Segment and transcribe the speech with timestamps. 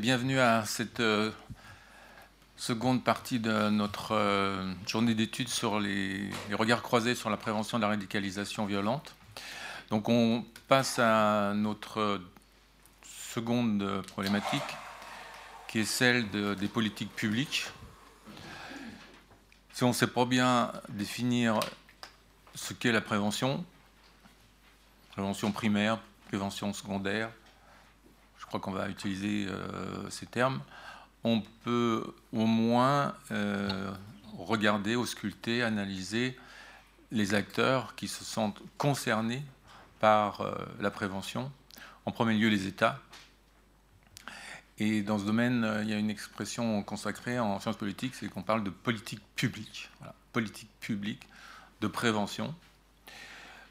[0.00, 1.32] Bienvenue à cette euh,
[2.56, 7.82] seconde partie de notre euh, journée d'études sur les, regards croisés sur la prévention de
[7.82, 9.16] la radicalisation violente.
[9.90, 12.20] Donc on passe à notre
[13.02, 14.62] seconde problématique
[15.66, 17.66] qui est celle des politiques publiques.
[19.72, 21.58] Si on ne sait pas bien définir
[22.54, 23.64] ce qu'est la prévention,
[25.10, 27.30] prévention primaire, prévention secondaire,
[28.48, 30.60] crois qu'on va utiliser euh, ces termes,
[31.22, 33.92] on peut au moins euh,
[34.38, 36.36] regarder, ausculter, analyser
[37.10, 39.42] les acteurs qui se sentent concernés
[40.00, 41.50] par euh, la prévention.
[42.06, 42.98] En premier lieu, les États.
[44.78, 48.42] Et dans ce domaine, il y a une expression consacrée en sciences politiques, c'est qu'on
[48.42, 49.90] parle de politique publique.
[50.32, 51.26] politique publique
[51.80, 52.54] de prévention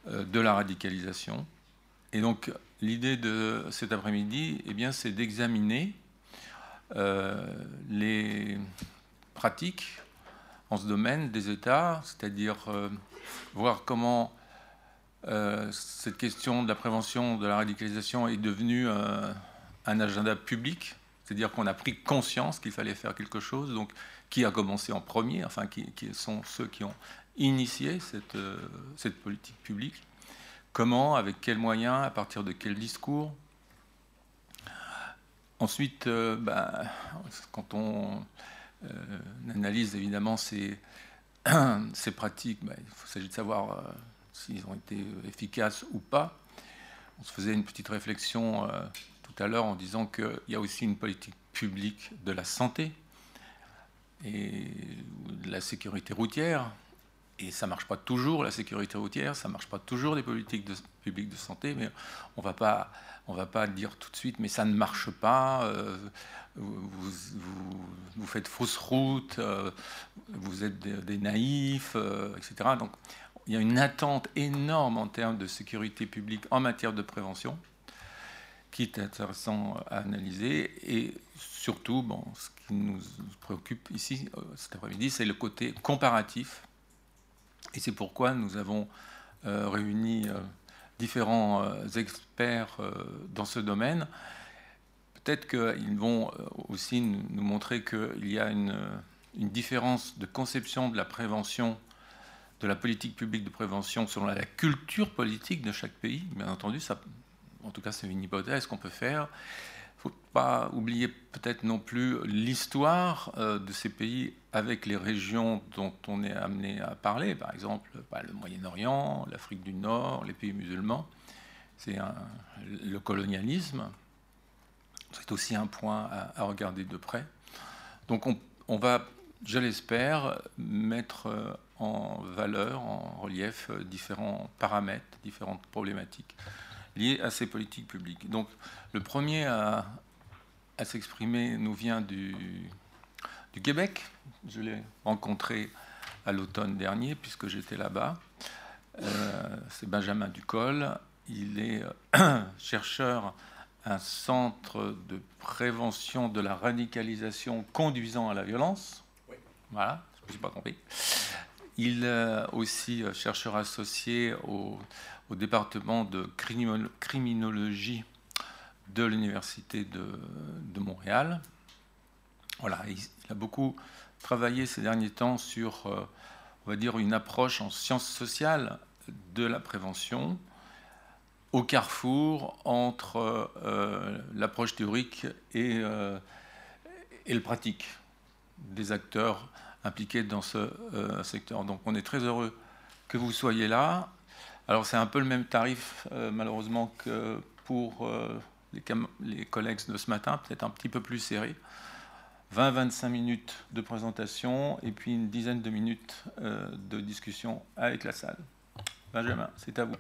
[0.05, 1.45] de la radicalisation.
[2.13, 5.93] Et donc, l'idée de cet après-midi, eh c'est d'examiner
[6.95, 7.45] euh,
[7.89, 8.57] les
[9.33, 9.99] pratiques
[10.69, 12.89] en ce domaine des États, c'est-à-dire euh,
[13.53, 14.33] voir comment
[15.27, 21.51] euh, cette question de la prévention de la radicalisation est devenue un agenda public, c'est-à-dire
[21.51, 23.73] qu'on a pris conscience qu'il fallait faire quelque chose.
[23.73, 23.91] Donc,
[24.29, 26.93] qui a commencé en premier, enfin, qui, sont ceux qui ont
[27.37, 30.06] initié cette politique publique?
[30.77, 33.33] Comment, avec quels moyens, à partir de quel discours
[35.57, 36.83] Ensuite, euh, bah,
[37.51, 38.23] quand on
[38.85, 40.77] euh, analyse évidemment ces,
[42.15, 43.91] pratiques, bah, il s'agit de savoir euh,
[44.33, 46.37] s'ils ont été efficaces ou pas.
[47.19, 48.69] On se faisait une petite réflexion
[49.23, 52.91] tout à l'heure en disant qu'il y a aussi une politique publique de la santé
[54.23, 54.67] et
[55.25, 56.71] de la sécurité routière,
[57.39, 60.23] et ça ne marche pas toujours, la sécurité routière, ça ne marche pas toujours les
[60.23, 61.89] politiques de, publiques de santé, mais
[62.35, 65.97] on ne va pas dire tout de suite, mais ça ne marche pas, euh,
[66.55, 69.69] vous, faites fausse route, euh,
[70.29, 72.71] vous êtes des, naïfs, euh, etc.
[72.79, 72.91] Donc
[73.45, 77.57] il y a une attente énorme en termes de sécurité publique en matière de prévention,
[78.71, 82.99] qui est intéressant à analyser, et surtout, bon, ce qui nous
[83.41, 86.66] préoccupe ici cet après-midi, c'est le côté comparatif
[87.73, 88.87] et c'est pourquoi nous avons
[89.45, 90.33] euh, réuni euh,
[90.99, 92.77] différents euh, experts
[93.33, 94.07] dans ce domaine.
[95.23, 96.31] Peut-être qu'ils vont
[96.69, 98.73] aussi nous montrer qu'il y a une,
[99.35, 101.77] différence de conception de la prévention,
[102.61, 106.23] de la politique publique de prévention selon la culture politique de chaque pays.
[106.35, 106.79] Bien entendu,
[107.63, 109.27] en tout cas, c'est une hypothèse qu'on peut faire
[109.97, 116.23] faut pas oublier peut-être non plus l'histoire de ces pays avec les régions dont on
[116.23, 121.07] est amené à parler, par exemple bah, le Moyen-Orient, l'Afrique du Nord, les pays musulmans.
[121.77, 121.97] C'est
[122.83, 123.87] le colonialisme.
[125.11, 127.23] C'est aussi un point à, regarder de près.
[128.07, 128.25] Donc
[128.67, 129.05] on, va,
[129.45, 136.35] je l'espère, mettre euh, en valeur, en relief, euh, différents paramètres, différentes problématiques
[136.95, 138.29] liées à ces politiques publiques.
[138.29, 138.47] Donc
[138.93, 139.85] le premier à,
[140.83, 142.35] s'exprimer nous vient du,
[143.53, 144.05] du Québec.
[144.47, 145.69] Je l'ai rencontré
[146.25, 148.19] à l'automne dernier puisque j'étais là-bas.
[149.01, 150.97] Euh, c'est Benjamin Ducol.
[151.29, 151.83] Il est
[152.15, 153.33] euh, chercheur
[153.83, 159.03] à un centre de prévention de la radicalisation conduisant à la violence.
[159.71, 160.75] Voilà, je ne pas compris.
[161.77, 164.79] Il est euh, aussi chercheur associé au,
[165.29, 166.29] au département de
[166.99, 168.03] criminologie
[168.89, 171.41] de l'Université de, Montréal.
[172.59, 172.83] Voilà,
[173.27, 173.75] il, a beaucoup
[174.19, 176.07] travaillé ces derniers temps sur, euh,
[176.65, 178.79] on va dire, une approche en sciences sociales
[179.33, 180.37] de la prévention
[181.53, 186.19] au carrefour entre euh, l'approche théorique et, euh,
[187.25, 187.85] et, le pratique
[188.57, 189.49] des acteurs
[189.83, 190.69] impliqués dans ce
[191.23, 191.63] secteur.
[191.63, 192.57] Donc on est très heureux
[193.07, 194.09] que vous soyez là.
[194.67, 198.09] Alors c'est un peu le même tarif malheureusement que pour
[199.19, 201.55] les, collègues de ce matin, peut-être un petit peu plus serré.
[202.55, 208.11] 20-25 minutes de présentation et puis une dizaine de minutes euh, de discussion avec la
[208.11, 208.37] salle.
[209.13, 209.95] Benjamin, c'est à vous.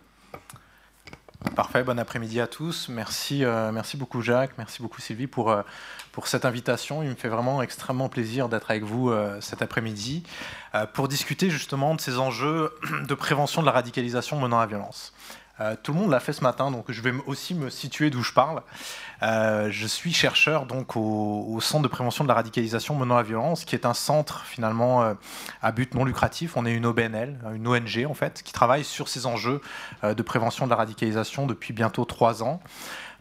[1.55, 2.89] Parfait, bon après-midi à tous.
[2.89, 5.61] Merci, euh, merci beaucoup Jacques, merci beaucoup Sylvie pour, euh,
[6.11, 7.03] pour cette invitation.
[7.03, 10.23] Il me fait vraiment extrêmement plaisir d'être avec vous cet après-midi
[10.93, 12.73] pour discuter justement de ces enjeux
[13.07, 15.13] de prévention de la radicalisation menant à la violence.
[15.59, 18.21] Euh, tout le monde l'a fait ce matin, donc je vais aussi me situer d'où
[18.21, 18.61] je parle.
[19.23, 23.23] Euh, je suis chercheur donc au, Centre de prévention de la radicalisation menant à la
[23.23, 25.13] violence, qui est un centre finalement euh,
[25.61, 26.55] à but non lucratif.
[26.55, 29.61] On est une OBNL, une ONG en fait, qui travaille sur ces enjeux
[30.03, 32.61] de prévention de la radicalisation depuis bientôt trois ans.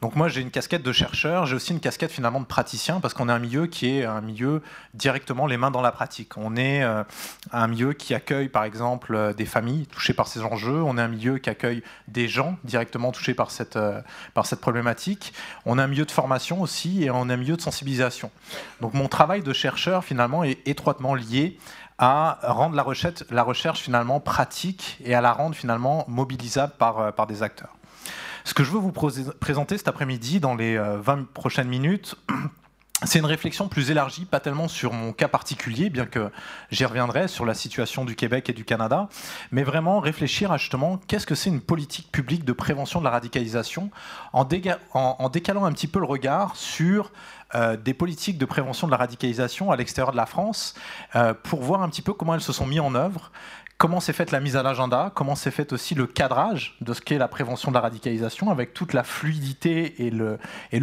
[0.03, 3.15] Donc moi j'ai une casquette de chercheur, j'ai aussi une casquette finalement de praticien parce
[3.15, 4.63] qu'on est un milieu qui est un milieu
[4.95, 6.37] directement les mains dans la pratique.
[6.37, 7.03] On est euh,
[7.51, 11.01] un milieu qui accueille par exemple euh, des familles touchées par ces enjeux, on est
[11.01, 14.03] un milieu qui accueille des gens directement touchés par cette, euh,
[14.35, 15.33] par cette problématique,
[15.65, 18.31] on est un milieu de formation aussi et on est un milieu de sensibilisation.
[18.83, 21.59] Donc mon travail de chercheur finalement est étroitement lié
[21.99, 27.15] à rendre la recherche, la recherche finalement pratique et à la rendre finalement mobilisable par,
[27.15, 27.76] par des acteurs.
[28.47, 32.15] Ce que je veux vous présenter cet après-midi, dans les 20 euh, prochaines minutes,
[33.05, 36.31] c'est une réflexion plus élargie, pas tellement sur mon cas particulier, bien que
[36.71, 39.09] j'y reviendrai, sur la situation du Québec et du Canada,
[39.51, 43.11] mais vraiment réfléchir à justement qu'est-ce que c'est une politique publique de prévention de la
[43.11, 43.91] radicalisation,
[44.33, 47.11] en, décalant un petit peu le regard sur
[47.57, 50.77] euh, des politiques de prévention de la radicalisation à l'extérieur de la France,
[51.17, 53.33] euh, pour voir un petit peu comment elles se sont mises en œuvre,
[53.79, 57.01] comment s'est faite la mise à l'agenda, comment s'est fait aussi le cadrage de ce
[57.01, 60.39] qu'est la prévention de la radicalisation, avec toute la fluidité et le,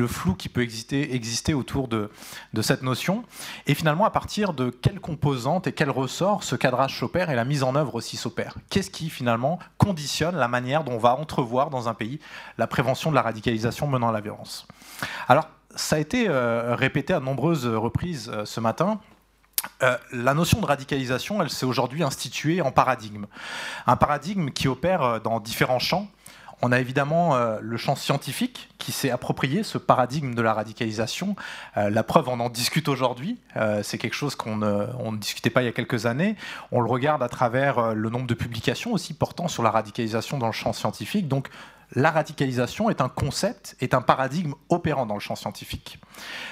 [0.07, 2.12] flou qui peut exister, autour de,
[2.54, 3.24] de cette notion,
[3.68, 7.45] et finalement à partir de quelles composantes et quels ressorts ce cadrage s'opère et la
[7.45, 8.56] mise en œuvre aussi s'opère?
[8.69, 12.19] Qu'est-ce qui finalement conditionne la manière dont on va entrevoir dans un pays
[12.57, 14.68] la prévention de la radicalisation menant à la violence?
[15.28, 19.00] Alors, ça a été euh, répété à nombreuses reprises euh, ce matin.
[19.81, 23.25] Euh, la notion de radicalisation, elle s'est aujourd'hui instituée en paradigme.
[23.88, 26.07] Un paradigme qui opère euh, dans différents champs.
[26.62, 31.36] On a évidemment euh, le champ scientifique qui s'est approprié ce paradigme de la radicalisation.
[31.75, 33.38] la preuve, on en discute aujourd'hui.
[33.81, 36.36] c'est quelque chose qu'on ne discutait pas il y a quelques années.
[36.71, 40.48] On le regarde à travers le nombre de publications aussi portant sur la radicalisation dans
[40.48, 41.30] le champ scientifique.
[41.30, 41.50] Donc,
[41.95, 46.00] la radicalisation est un concept, est un paradigme opérant dans le champ scientifique.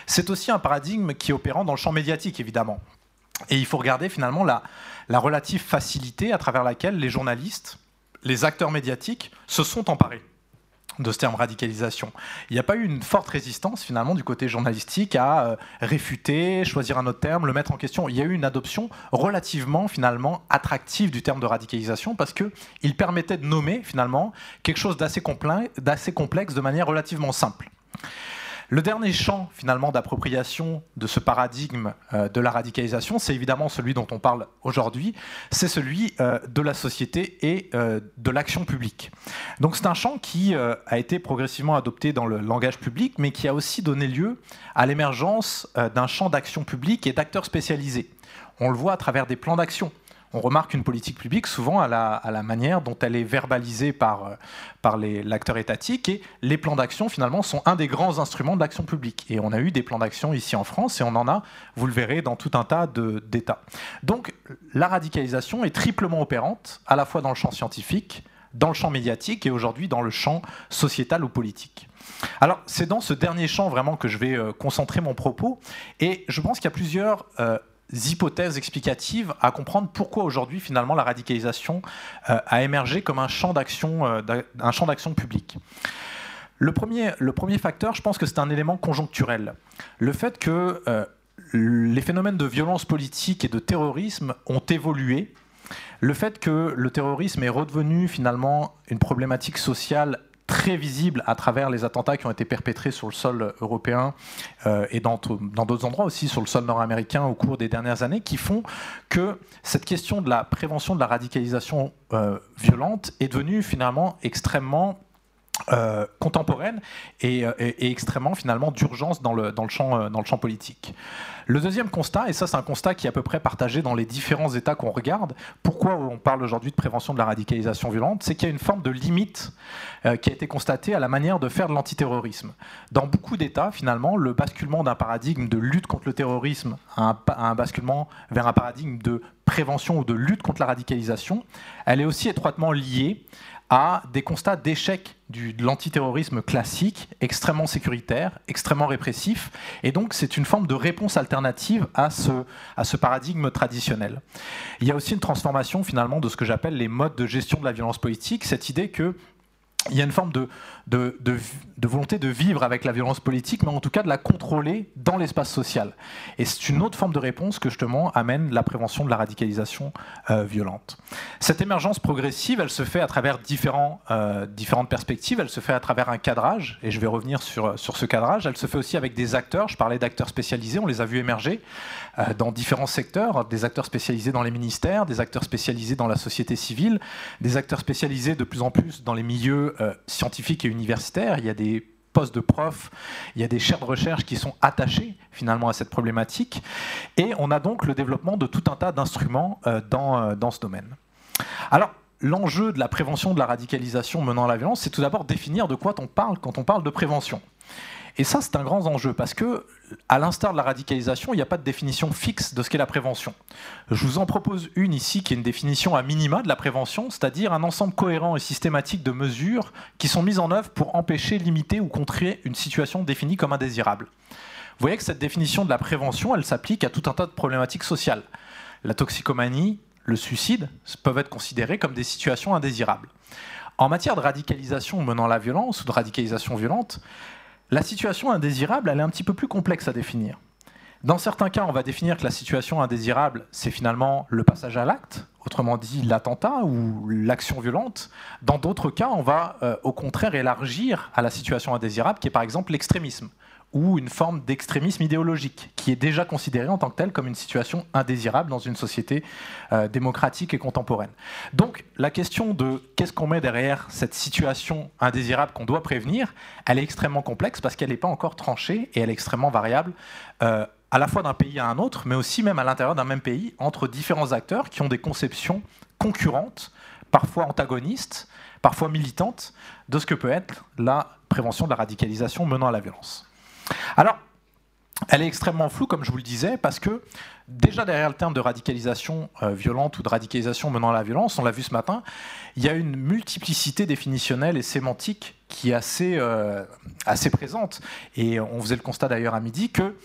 [0.05, 2.79] C'est aussi un paradigme qui est opérant dans le champ médiatique, évidemment.
[3.49, 4.63] Et il faut regarder finalement la,
[5.09, 7.79] relative facilité à travers laquelle les journalistes,
[8.23, 10.21] les acteurs médiatiques se sont emparés
[10.99, 12.11] de ce terme radicalisation.
[12.49, 16.63] Il n'y a pas eu une forte résistance finalement du côté journalistique à euh, réfuter,
[16.65, 18.07] choisir un autre terme, le mettre en question.
[18.09, 22.95] Il y a eu une adoption relativement finalement attractive du terme de radicalisation parce qu'il
[22.95, 24.33] permettait de nommer finalement
[24.63, 27.69] quelque chose d'assez complexe de manière relativement simple.
[28.73, 33.93] Le dernier champ finalement d'appropriation de ce paradigme euh, de la radicalisation, c'est évidemment celui
[33.93, 35.13] dont on parle aujourd'hui,
[35.51, 39.11] c'est celui euh, de la société et euh, de l'action publique.
[39.59, 43.49] Donc c'est un champ qui a été progressivement adopté dans le langage public, mais qui
[43.49, 44.39] a aussi donné lieu
[44.73, 48.09] à l'émergence d'un champ d'action publique et d'acteurs spécialisés.
[48.61, 49.91] On le voit à travers des plans d'action
[50.33, 54.37] on remarque une politique publique souvent à la, manière dont elle est verbalisée par,
[54.85, 56.09] euh, l'acteur étatique.
[56.09, 59.25] Et les plans d'action, finalement, sont un des grands instruments de l'action publique.
[59.29, 61.43] Et on a eu des plans d'action ici en France, et on en a,
[61.75, 63.61] vous le verrez, dans tout un tas d'États.
[64.03, 64.33] Donc
[64.73, 68.23] la radicalisation est triplement opérante, à la fois dans le champ scientifique,
[68.53, 71.87] dans le champ médiatique et aujourd'hui dans le champ sociétal ou politique.
[72.39, 75.59] Alors, c'est dans ce dernier champ vraiment que je vais euh, concentrer mon propos.
[75.99, 77.57] Et je pense qu'il y a plusieurs euh,
[77.93, 81.81] hypothèses explicatives à comprendre pourquoi aujourd'hui finalement la radicalisation
[82.29, 84.21] euh, a émergé comme un champ d'action euh,
[84.59, 85.57] un champ d'action public.
[86.57, 89.55] Le premier, le premier facteur, je pense que c'est un élément conjoncturel.
[89.97, 91.05] Le fait que euh,
[91.53, 95.33] les phénomènes de violence politique et de terrorisme ont évolué,
[96.01, 100.19] le fait que le terrorisme est redevenu finalement une problématique sociale
[100.51, 104.13] très visible à travers les attentats qui ont été perpétrés sur le sol européen
[104.65, 108.19] euh, et dans d'autres endroits aussi, sur le sol nord-américain au cours des dernières années,
[108.19, 108.61] qui font
[109.07, 114.99] que cette question de la prévention de la radicalisation euh, violente est devenue finalement extrêmement
[115.71, 116.81] euh, contemporaine
[117.19, 117.45] et,
[117.79, 120.95] extrêmement finalement d'urgence dans le, dans, le champ, politique.
[121.45, 123.93] Le deuxième constat, et ça c'est un constat qui est à peu près partagé dans
[123.93, 128.23] les différents États qu'on regarde, pourquoi on parle aujourd'hui de prévention de la radicalisation violente,
[128.23, 129.51] c'est qu'il y a une forme de limite
[130.05, 132.53] euh, qui a été constatée à la manière de faire de l'antiterrorisme.
[132.91, 137.55] Dans beaucoup d'États, finalement, le basculement d'un paradigme de lutte contre le terrorisme à un
[137.55, 141.43] basculement vers un paradigme de prévention ou de lutte contre la radicalisation,
[141.85, 143.25] elle est aussi étroitement liée
[143.71, 149.49] à des constats d'échec de l'antiterrorisme classique, extrêmement sécuritaire, extrêmement répressif.
[149.81, 152.31] Et donc, c'est une forme de réponse alternative à ce,
[152.75, 154.21] à ce paradigme traditionnel.
[154.81, 157.61] Il y a aussi une transformation, finalement, de ce que j'appelle les modes de gestion
[157.61, 159.15] de la violence politique, cette idée que
[159.89, 160.47] il y a une forme de,
[161.81, 165.17] volonté de vivre avec la violence politique, mais en tout cas de la contrôler dans
[165.17, 165.93] l'espace social.
[166.37, 169.91] Et c'est une autre forme de réponse que justement amène la prévention de la radicalisation
[170.29, 170.97] euh, violente.
[171.39, 173.39] Cette émergence progressive, elle se fait à travers
[174.11, 177.79] euh, différentes perspectives, elle se fait à travers un cadrage, et je vais revenir sur,
[177.79, 180.85] sur ce cadrage, elle se fait aussi avec des acteurs, je parlais d'acteurs spécialisés, on
[180.85, 181.61] les a vus émerger
[182.19, 186.17] euh, dans différents secteurs, des acteurs spécialisés dans les ministères, des acteurs spécialisés dans la
[186.17, 186.99] société civile,
[187.39, 191.37] des acteurs spécialisés de plus en plus dans les milieux euh, scientifiques et universitaires.
[191.37, 192.91] Il y a des postes de profs,
[193.35, 196.61] il y a des chaires de recherche qui sont attachées finalement à cette problématique,
[197.17, 200.51] et on a donc le développement de tout un tas d'instruments euh, dans, euh, dans
[200.51, 200.95] ce domaine.
[201.69, 205.23] Alors, l'enjeu de la prévention de la radicalisation menant à la violence, c'est tout d'abord
[205.23, 207.41] définir de quoi on parle quand on parle de prévention.
[208.21, 209.65] Et ça, c'est un grand enjeu parce que,
[210.07, 212.77] à l'instar de la radicalisation, il n'y a pas de définition fixe de ce qu'est
[212.77, 213.33] la prévention.
[213.89, 217.09] Je vous en propose une ici qui est une définition à minima de la prévention,
[217.09, 221.39] c'est-à-dire un ensemble cohérent et systématique de mesures qui sont mises en œuvre pour empêcher,
[221.39, 224.05] limiter ou contrer une situation définie comme indésirable.
[224.29, 227.31] Vous voyez que cette définition de la prévention, elle s'applique à tout un tas de
[227.31, 228.21] problématiques sociales.
[228.83, 230.69] La toxicomanie, le suicide
[231.01, 233.09] peuvent être considérés comme des situations indésirables.
[233.79, 237.01] En matière de radicalisation menant la violence ou de radicalisation violente,
[237.71, 240.37] la situation indésirable, elle est un petit peu plus complexe à définir.
[241.03, 244.85] Dans certains cas, on va définir que la situation indésirable, c'est finalement le passage à
[244.85, 248.11] l'acte, autrement dit l'attentat ou l'action violente.
[248.41, 252.31] Dans d'autres cas, on va euh, au contraire élargir à la situation indésirable, qui est
[252.31, 253.29] par exemple l'extrémisme
[253.73, 257.35] ou une forme d'extrémisme idéologique, qui est déjà considérée en tant que telle comme une
[257.35, 259.23] situation indésirable dans une société
[259.71, 261.11] euh, démocratique et contemporaine.
[261.53, 266.33] Donc la question de qu'est-ce qu'on met derrière cette situation indésirable qu'on doit prévenir,
[266.65, 269.93] elle est extrêmement complexe parce qu'elle n'est pas encore tranchée et elle est extrêmement variable.
[270.43, 273.05] Euh, à la fois d'un pays à un autre, mais aussi même à l'intérieur d'un
[273.05, 275.61] même pays, entre différents acteurs qui ont des conceptions
[275.97, 276.73] concurrentes,
[277.11, 278.27] parfois antagonistes,
[278.61, 279.53] parfois militantes,
[279.87, 283.30] de ce que peut être la prévention de la radicalisation menant à la violence.
[283.97, 284.17] Alors,
[285.09, 287.01] elle est extrêmement floue, comme je vous le disais, parce que
[287.47, 291.39] déjà derrière le terme de radicalisation euh, violente ou de radicalisation menant à la violence,
[291.39, 292.03] on l'a vu ce matin,
[292.55, 296.63] il y a une multiplicité définitionnelle et sémantique qui est assez, euh,
[297.05, 297.81] assez présente.
[298.15, 299.95] Et on faisait le constat d'ailleurs à midi que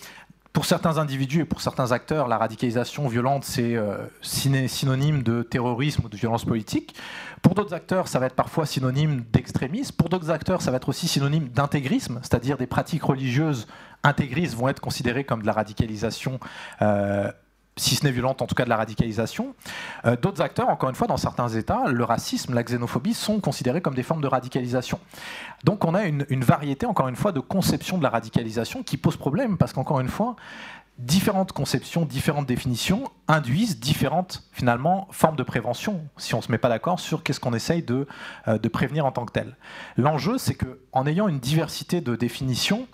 [0.56, 6.06] pour certains individus et pour certains acteurs, la radicalisation violente, c'est euh, synonyme de terrorisme
[6.06, 6.94] ou de violence politique.
[7.42, 9.94] Pour d'autres acteurs, ça va être parfois synonyme d'extrémisme.
[9.96, 13.66] Pour d'autres acteurs, ça va être aussi synonyme d'intégrisme, c'est-à-dire des pratiques religieuses
[14.02, 16.40] intégristes vont être considérées comme de la radicalisation
[16.80, 17.30] euh,
[17.78, 19.54] si ce n'est violente, en tout cas de la radicalisation.
[20.06, 23.82] Euh, d'autres acteurs, encore une fois, dans certains États, le racisme, la xénophobie sont considérés
[23.82, 24.98] comme des formes de radicalisation.
[25.64, 29.18] Donc on a une, variété, encore une fois, de conceptions de la radicalisation qui pose
[29.18, 30.36] problème, parce qu'encore une fois,
[30.96, 36.56] différentes conceptions, différentes définitions induisent différentes finalement formes de prévention si on ne se met
[36.56, 38.06] pas d'accord sur qu'est-ce qu'on essaye de,
[38.48, 39.58] euh, de, prévenir en tant que tel.
[39.98, 42.86] L'enjeu, c'est qu'en ayant une diversité de définitions,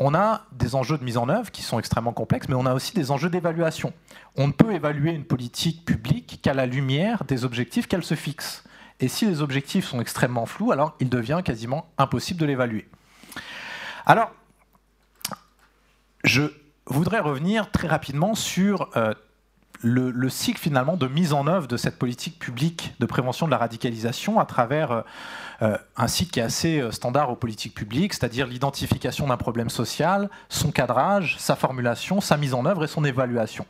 [0.00, 2.72] on a des enjeux de mise en œuvre qui sont extrêmement complexes, mais on a
[2.72, 3.92] aussi des enjeux d'évaluation.
[4.34, 8.64] On ne peut évaluer une politique publique qu'à la lumière des objectifs qu'elle se fixe.
[8.98, 12.88] Et si les objectifs sont extrêmement flous, alors il devient quasiment impossible de l'évaluer.
[14.06, 14.32] Alors,
[16.24, 16.42] je
[16.86, 19.12] voudrais revenir très rapidement sur euh,
[19.82, 23.58] le, cycle finalement de mise en œuvre de cette politique publique de prévention de la
[23.58, 25.02] radicalisation à travers euh,
[25.62, 29.70] euh, un cycle qui est assez euh, standard aux politiques publiques, c'est-à-dire l'identification d'un problème
[29.70, 33.66] social, son cadrage, sa formulation, sa mise en œuvre et son évaluation.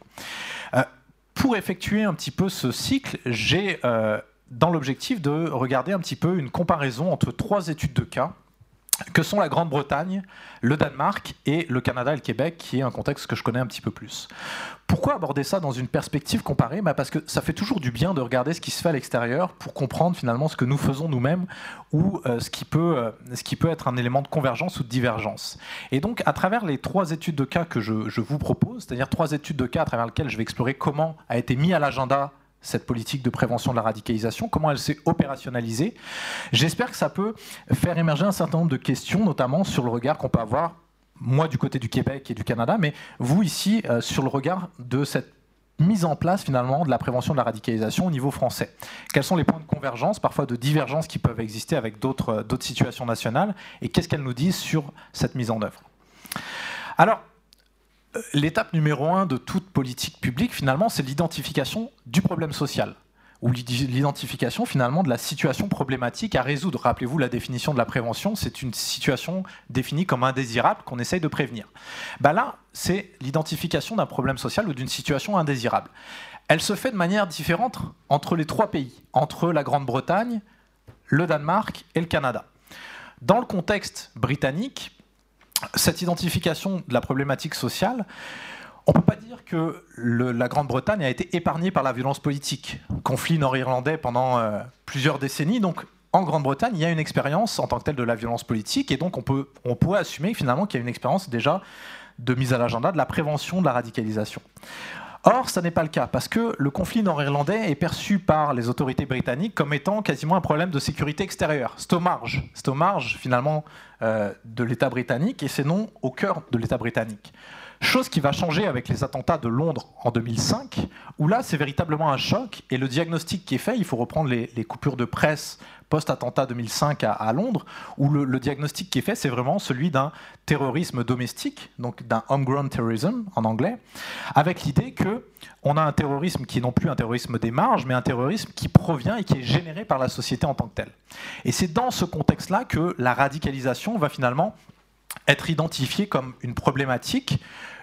[1.34, 3.80] pour effectuer un petit peu ce cycle, j'ai
[4.50, 8.34] dans l'objectif de regarder un petit peu une comparaison entre trois études de cas
[9.12, 10.22] que sont la Grande-Bretagne,
[10.60, 13.60] le Danemark et le Canada et le Québec, qui est un contexte que je connais
[13.60, 14.28] un petit peu plus.
[14.86, 16.82] Pourquoi aborder ça dans une perspective comparée?
[16.82, 18.92] Bah Parce que ça fait toujours du bien de regarder ce qui se fait à
[18.92, 21.46] l'extérieur pour comprendre finalement ce que nous faisons nous-mêmes
[21.92, 24.82] ou euh, ce, qui peut, euh, ce qui peut être un élément de convergence ou
[24.82, 25.58] de divergence.
[25.92, 29.08] Et donc, à travers les trois études de cas que je, je vous propose, c'est-à-dire
[29.08, 31.78] trois études de cas à travers lesquelles je vais explorer comment a été mis à
[31.78, 35.94] l'agenda cette politique de prévention de la radicalisation, comment elle s'est opérationnalisée.
[36.52, 37.34] J'espère que ça peut
[37.72, 40.74] faire émerger un certain nombre de questions, notamment sur le regard qu'on peut avoir,
[41.20, 44.68] moi du côté du Québec et du Canada, mais vous ici, euh, sur le regard
[44.78, 45.32] de cette
[45.78, 48.74] mise en place finalement de la prévention de la radicalisation au niveau français.
[49.14, 52.56] Quels sont les points de convergence, parfois de divergence qui peuvent exister avec d'autres euh,
[52.60, 55.80] situations nationales, et qu'est-ce qu'elles nous disent sur cette mise en œuvre?
[56.98, 57.20] Alors,
[58.32, 62.94] l'étape numéro un de toute politique publique, finalement, c'est l'identification du problème social
[63.42, 66.80] ou l'identification finalement de la situation problématique à résoudre.
[66.80, 71.28] Rappelez-vous la définition de la prévention, c'est une situation définie comme indésirable qu'on essaye de
[71.28, 71.66] prévenir.
[72.20, 75.90] Ben là, c'est l'identification d'un problème social ou d'une situation indésirable.
[76.48, 80.42] Elle se fait de manière différente entre les trois pays, entre la Grande-Bretagne,
[81.06, 82.44] le Danemark et le Canada.
[83.22, 84.99] Dans le contexte britannique,
[85.74, 88.06] cette identification de la problématique sociale,
[88.86, 92.80] on ne peut pas dire que la Grande-Bretagne a été épargnée par la violence politique.
[93.04, 97.68] Conflit nord-irlandais pendant euh, plusieurs décennies, donc en Grande-Bretagne, il y a une expérience en
[97.68, 100.66] tant que telle de la violence politique, et donc on, peut, on pourrait assumer finalement
[100.66, 101.62] qu'il y a une expérience déjà
[102.18, 104.42] de mise à l'agenda de la prévention de la radicalisation.
[105.24, 108.70] Or, ça n'est pas le cas, parce que le conflit nord-irlandais est perçu par les
[108.70, 111.74] autorités britanniques comme étant quasiment un problème de sécurité extérieure.
[111.76, 113.62] C'est au marge, c'est au marge finalement
[114.00, 117.34] euh, de l'État britannique, et c'est non au cœur de l'État britannique.
[117.82, 122.10] Chose qui va changer avec les attentats de Londres en 2005, où là c'est véritablement
[122.10, 125.58] un choc, et le diagnostic qui est fait, il faut reprendre les coupures de presse
[125.90, 127.66] post-attentat 2005 à, Londres,
[127.98, 130.12] où le, diagnostic qui est fait, c'est vraiment celui d'un
[130.46, 133.76] terrorisme domestique, donc d'un homegrown terrorism en anglais,
[134.34, 135.26] avec l'idée que
[135.62, 138.50] on a un terrorisme qui est non plus un terrorisme des marges, mais un terrorisme
[138.54, 140.92] qui provient et qui est généré par la société en tant que telle.
[141.44, 144.54] Et c'est dans ce contexte-là que la radicalisation va finalement
[145.28, 147.40] être identifiée comme une problématique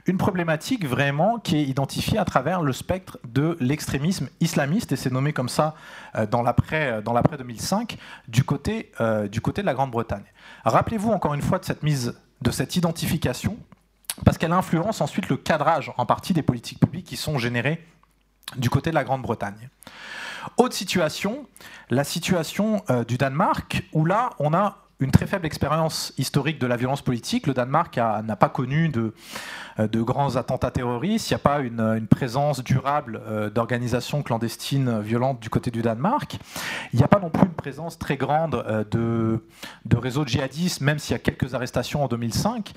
[0.07, 5.12] une problématique vraiment qui est identifiée à travers le spectre de l'extrémisme islamiste, et c'est
[5.12, 5.75] nommé comme ça
[6.15, 7.01] euh, dans l'après
[7.38, 10.24] 2005, du côté, euh, du côté de la Grande-Bretagne.
[10.63, 13.57] Rappelez-vous encore une fois de cette mise, de cette identification,
[14.24, 17.86] parce qu'elle influence ensuite le cadrage en partie des politiques publiques qui sont générées
[18.55, 19.69] du côté de la Grande-Bretagne.
[20.55, 21.46] Autre situation,
[21.89, 26.66] la situation euh, du Danemark, où là, on a une très faible expérience historique de
[26.66, 27.46] la violence politique.
[27.46, 29.13] Le Danemark n'a pas connu de,
[29.80, 31.30] euh, de, grands attentats terroristes.
[31.30, 36.38] Il n'y a pas une, présence durable euh, d'organisations clandestines violentes du côté du Danemark.
[36.94, 39.44] Il n'y a pas non plus une présence très grande euh, de,
[39.86, 42.74] de réseaux djihadistes, même s'il y a quelques arrestations en 2005.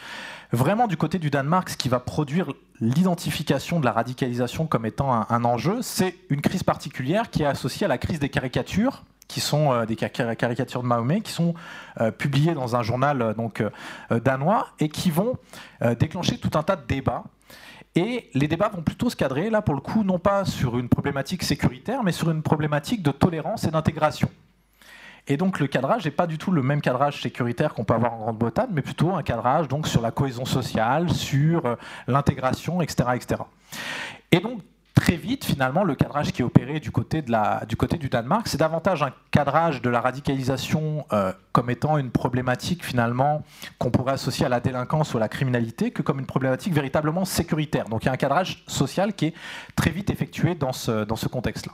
[0.52, 5.26] Vraiment, du côté du Danemark, ce qui va produire l'identification de la radicalisation comme étant
[5.30, 9.40] un enjeu, c'est une crise particulière qui est associée à la crise des caricatures qui
[9.40, 11.54] sont euh, des caricatures de Mahomet, qui sont
[12.00, 13.62] euh, publiées dans un journal euh, donc,
[14.10, 15.36] danois et qui vont
[15.98, 17.24] déclencher tout un tas de débats.
[17.94, 20.88] Et les débats vont plutôt se cadrer, là pour le coup, non pas sur une
[20.88, 24.28] problématique sécuritaire, mais sur une problématique de tolérance et d'intégration.
[25.28, 28.14] Et donc le cadrage n'est pas du tout le même cadrage sécuritaire qu'on peut avoir
[28.14, 31.76] en Grande-Bretagne, mais plutôt un cadrage donc sur la cohésion sociale, sur
[32.08, 33.42] l'intégration, etc., etc.
[34.32, 34.60] Et donc
[34.94, 39.12] très vite, finalement, le cadrage qui est opéré du côté, du, Danemark, c'est davantage un
[39.30, 43.42] cadrage de la radicalisation euh, comme étant une problématique, finalement,
[43.78, 47.24] qu'on pourrait associer à la délinquance ou à la criminalité, que comme une problématique véritablement
[47.24, 47.88] sécuritaire.
[47.88, 49.34] Donc il y a un cadrage social qui est
[49.76, 51.72] très vite effectué dans ce, contexte-là.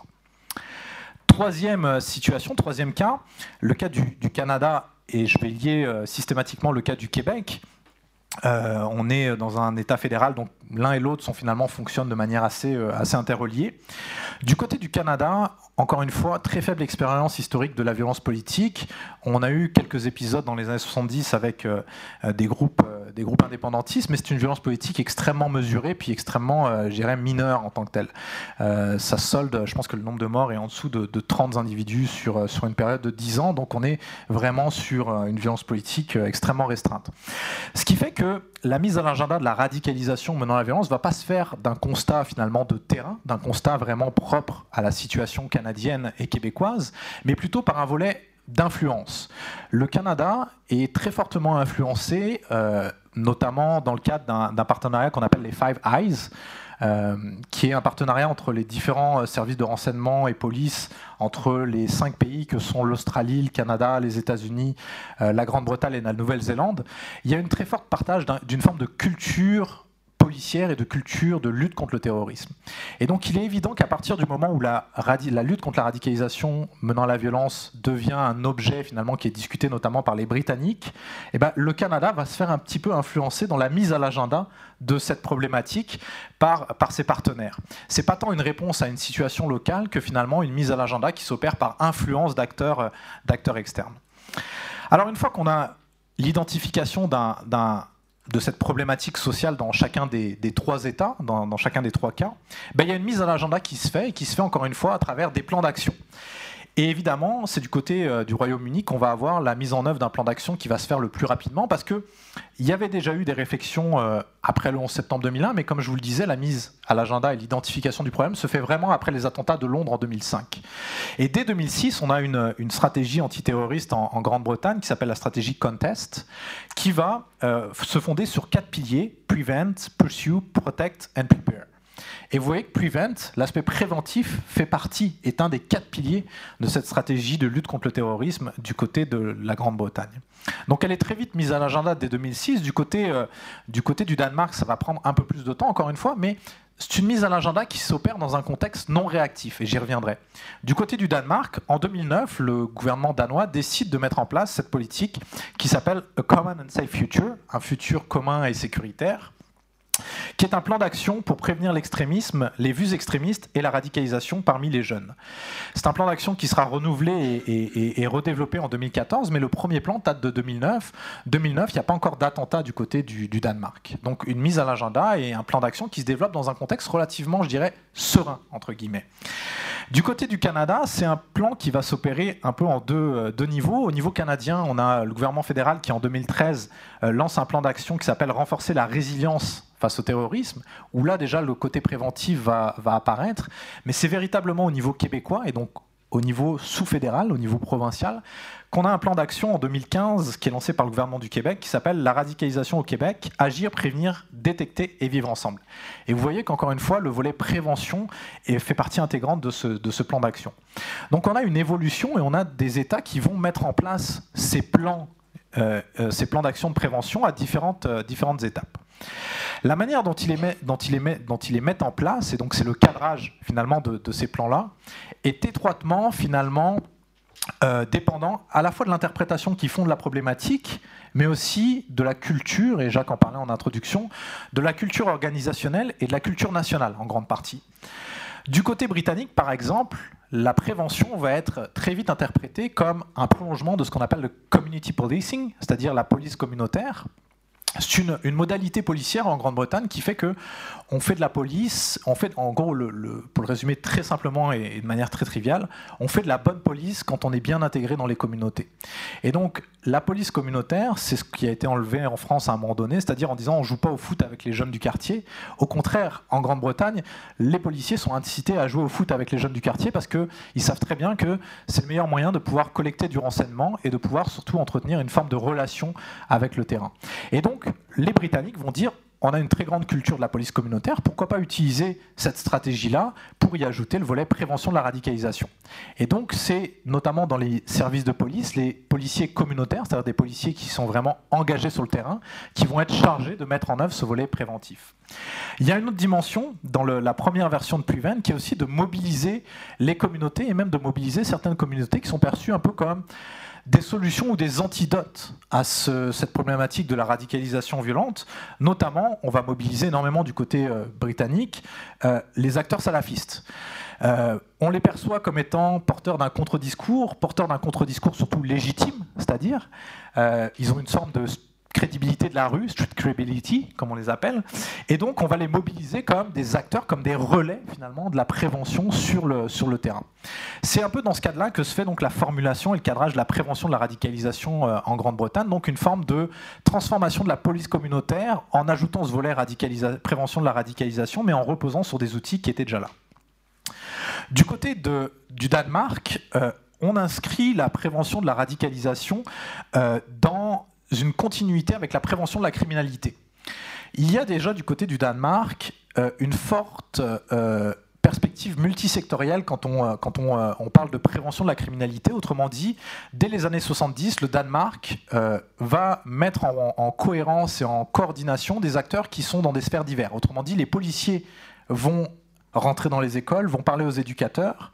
[1.26, 3.20] Troisième euh, situation, troisième cas,
[3.60, 7.60] le cas du, du Canada, et je vais lier euh, systématiquement le cas du Québec.
[8.44, 12.44] On est dans un État fédéral, donc l'un et l'autre sont finalement fonctionnent de manière
[12.44, 13.78] assez, euh, interreliée.
[14.42, 18.88] Du côté du Canada, encore une fois, très faible expérience historique de la violence politique.
[19.24, 21.82] On a eu quelques épisodes dans les années 70 avec euh,
[22.34, 26.88] des, groupes, euh, des groupes indépendantistes, mais c'est une violence politique extrêmement mesurée, puis extrêmement,
[26.88, 28.08] je dirais, mineure en tant que telle.
[28.98, 32.06] ça solde, je pense que le nombre de morts est en dessous de, 30 individus
[32.06, 33.98] sur, sur une période de 10 ans, donc on est
[34.28, 37.10] vraiment sur une violence politique extrêmement restreinte.
[37.74, 40.90] Ce qui fait que la mise à l'agenda de la radicalisation menant la violence ne
[40.90, 44.90] va pas se faire d'un constat finalement de terrain, d'un constat vraiment propre à la
[44.90, 46.92] situation canadienne et québécoise,
[47.24, 49.28] mais plutôt par un volet d'influence.
[49.70, 55.42] Le Canada est très fortement influencé, euh, notamment dans le cadre d'un partenariat qu'on appelle
[55.42, 56.30] les Five Eyes,
[56.82, 57.16] euh,
[57.50, 61.88] qui est un partenariat entre les différents euh, services de renseignement et police entre les
[61.88, 64.76] cinq pays que sont l'Australie, le Canada, les États-Unis,
[65.22, 66.84] euh, la Grande-Bretagne et la Nouvelle-Zélande.
[67.24, 69.85] Il y a une très forte partage d'une forme de culture
[70.26, 72.52] policière et de culture de lutte contre le terrorisme.
[72.98, 74.88] Et donc il est évident qu'à partir du moment où la,
[75.44, 79.68] lutte contre la radicalisation menant à la violence devient un objet finalement qui est discuté
[79.68, 80.92] notamment par les Britanniques,
[81.32, 84.00] eh ben, le Canada va se faire un petit peu influencer dans la mise à
[84.00, 84.48] l'agenda
[84.80, 86.00] de cette problématique
[86.40, 87.60] par, par ses partenaires.
[87.86, 91.12] C'est pas tant une réponse à une situation locale que finalement une mise à l'agenda
[91.12, 92.90] qui s'opère par influence d'acteurs
[93.54, 93.94] externes.
[94.90, 95.76] Alors une fois qu'on a
[96.18, 97.86] l'identification d'un
[98.28, 102.34] de cette problématique sociale dans chacun des, trois États, dans, chacun des trois cas,
[102.74, 104.42] ben, il y a une mise à l'agenda qui se fait et qui se fait
[104.42, 105.94] encore une fois à travers des plans d'action.
[106.78, 109.98] Et évidemment, c'est du côté euh, du Royaume-Uni qu'on va avoir la mise en œuvre
[109.98, 112.02] d'un plan d'action qui va se faire le plus rapidement parce qu'il
[112.60, 115.88] y avait déjà eu des réflexions euh, après le 11 septembre 2001, mais comme je
[115.88, 119.10] vous le disais, la mise à l'agenda et l'identification du problème se fait vraiment après
[119.10, 120.60] les attentats de Londres en 2005.
[121.18, 126.26] Et dès 2006, on a une, stratégie antiterroriste en, Grande-Bretagne qui s'appelle la stratégie Contest,
[126.74, 131.75] qui va euh, se fonder sur quatre piliers Prevent, Pursue, Protect and Prepare.
[132.32, 136.24] Et vous voyez que Prevent, l'aspect préventif, fait partie, est un des quatre piliers
[136.60, 140.20] de cette stratégie de lutte contre le terrorisme du côté de la Grande-Bretagne.
[140.68, 142.62] Donc elle est très vite mise à l'agenda dès 2006.
[142.62, 143.26] Du côté, euh,
[143.68, 146.14] du côté du Danemark, ça va prendre un peu plus de temps, encore une fois,
[146.16, 146.36] mais
[146.78, 150.18] c'est une mise à l'agenda qui s'opère dans un contexte non réactif, et j'y reviendrai.
[150.62, 154.70] Du côté du Danemark, en 2009, le gouvernement danois décide de mettre en place cette
[154.70, 155.20] politique
[155.58, 159.32] qui s'appelle A Common and Safe Future, un futur commun et sécuritaire,
[160.36, 164.70] qui est un plan d'action pour prévenir l'extrémisme, les vues extrémistes et la radicalisation parmi
[164.70, 165.14] les jeunes.
[165.74, 170.00] C'est un plan d'action qui sera renouvelé et, redéveloppé en 2014, mais le premier plan
[170.04, 170.92] date de 2009.
[171.26, 173.96] 2009, il n'y a pas encore d'attentat du côté du, du Danemark.
[174.02, 176.88] Donc une mise à l'agenda et un plan d'action qui se développe dans un contexte
[176.88, 179.06] relativement, je dirais, serein, entre guillemets.
[179.92, 183.46] Du côté du Canada, c'est un plan qui va s'opérer un peu en deux, euh,
[183.46, 183.84] niveaux.
[183.84, 186.70] Au niveau canadien, on a le gouvernement fédéral qui, en 2013,
[187.04, 191.18] euh, lance un plan d'action qui s'appelle Renforcer la résilience face au terrorisme, où là
[191.18, 193.48] déjà le côté préventif va, va apparaître,
[193.84, 195.70] mais c'est véritablement au niveau québécois et donc
[196.10, 198.22] au niveau sous-fédéral, au niveau provincial,
[198.70, 201.60] qu'on a un plan d'action en 2015 qui est lancé par le gouvernement du Québec
[201.60, 205.60] qui s'appelle La radicalisation au Québec, agir, prévenir, détecter et vivre ensemble.
[206.08, 208.06] Et vous voyez qu'encore une fois, le volet prévention
[208.58, 210.52] fait partie intégrante de ce, plan d'action.
[211.10, 214.22] Donc on a une évolution et on a des États qui vont mettre en place
[214.34, 215.08] ces plans,
[215.58, 218.02] euh, euh, d'action de prévention à différentes, euh,
[218.42, 218.78] étapes.
[219.62, 223.38] La manière dont ils les, dont les mettent en place, et donc c'est le cadrage
[223.42, 224.70] finalement de ces plans-là,
[225.24, 226.78] est étroitement finalement
[227.62, 230.80] euh, dépendant à la fois de l'interprétation qu'ils font de la problématique,
[231.14, 234.10] mais aussi de la culture, et Jacques en parlait en introduction,
[234.52, 237.62] de la culture organisationnelle et de la culture nationale en grande partie.
[238.48, 239.96] Du côté britannique, par exemple,
[240.32, 244.32] la prévention va être très vite interprétée comme un prolongement de ce qu'on appelle le
[244.50, 247.06] community policing, c'est-à-dire la police communautaire,
[247.80, 250.34] c'est une, modalité policière en Grande-Bretagne qui fait que
[250.90, 252.74] on fait de la police, on fait, en gros,
[253.34, 255.68] pour le résumer très simplement et, de manière très triviale,
[256.00, 258.68] on fait de la bonne police quand on est bien intégré dans les communautés.
[259.24, 262.56] Et donc, la police communautaire, c'est ce qui a été enlevé en France à un
[262.56, 265.24] moment donné, c'est-à-dire en disant on joue pas au foot avec les jeunes du quartier.
[265.58, 267.02] Au contraire, en Grande-Bretagne,
[267.38, 270.28] les policiers sont incités à jouer au foot avec les jeunes du quartier parce qu'ils
[270.62, 273.96] savent très bien que c'est le meilleur moyen de pouvoir collecter du renseignement et de
[273.96, 275.94] pouvoir surtout entretenir une forme de relation
[276.28, 276.92] avec le terrain.
[277.32, 280.50] Et donc, les Britanniques vont dire on a une très grande culture de la police
[280.50, 285.48] communautaire, pourquoi pas utiliser cette stratégie-là pour y ajouter le volet prévention de la radicalisation?
[285.98, 290.54] Et donc, c'est notamment dans les services de police, les policiers communautaires, c'est-à-dire des policiers
[290.54, 292.20] qui sont vraiment engagés sur le terrain,
[292.54, 294.94] qui vont être chargés de mettre en œuvre ce volet préventif.
[295.60, 298.56] Il y a une autre dimension dans la première version de Prevent qui est aussi
[298.56, 299.44] de mobiliser
[299.78, 303.04] les communautés et même de mobiliser certaines communautés qui sont perçues un peu comme
[303.66, 308.26] des solutions ou des antidotes à cette problématique de la radicalisation violente.
[308.60, 311.64] Notamment, on va mobiliser énormément du côté euh, britannique
[312.04, 313.44] euh, les acteurs salafistes.
[314.02, 319.70] Euh, on les perçoit comme étant porteurs d'un contre-discours, porteurs d'un contre-discours surtout légitime, c'est-à-dire
[320.58, 321.26] ils ont une sorte de
[321.76, 324.42] crédibilité de la rue, street credibility, comme on les appelle.
[324.88, 328.24] Et donc, on va les mobiliser comme des acteurs, comme des relais, finalement, de la
[328.24, 330.02] prévention sur le, sur le terrain.
[330.62, 333.12] C'est un peu dans ce cadre-là que se fait donc la formulation et le cadrage
[333.12, 336.30] de la prévention de la radicalisation euh, en Grande-Bretagne, donc une forme de
[336.64, 339.34] transformation de la police communautaire en ajoutant ce volet
[340.02, 342.88] prévention de la radicalisation, mais en reposant sur des outils qui étaient déjà là.
[344.30, 349.22] Du côté du Danemark, euh, on inscrit la prévention de la radicalisation
[349.76, 353.16] euh, dans une continuité avec la prévention de la criminalité.
[353.94, 357.00] Il y a déjà du côté du Danemark euh, une forte
[357.32, 357.72] euh,
[358.02, 362.12] perspective multisectorielle quand, on, euh, quand on, parle de prévention de la criminalité.
[362.12, 362.76] Autrement dit,
[363.14, 364.98] dès les années 70, le Danemark
[365.58, 370.12] va mettre en, cohérence et en coordination des acteurs qui sont dans des sphères diverses.
[370.14, 371.24] Autrement dit, les policiers
[371.68, 372.08] vont
[372.52, 374.72] rentrer dans les écoles, vont parler aux éducateurs,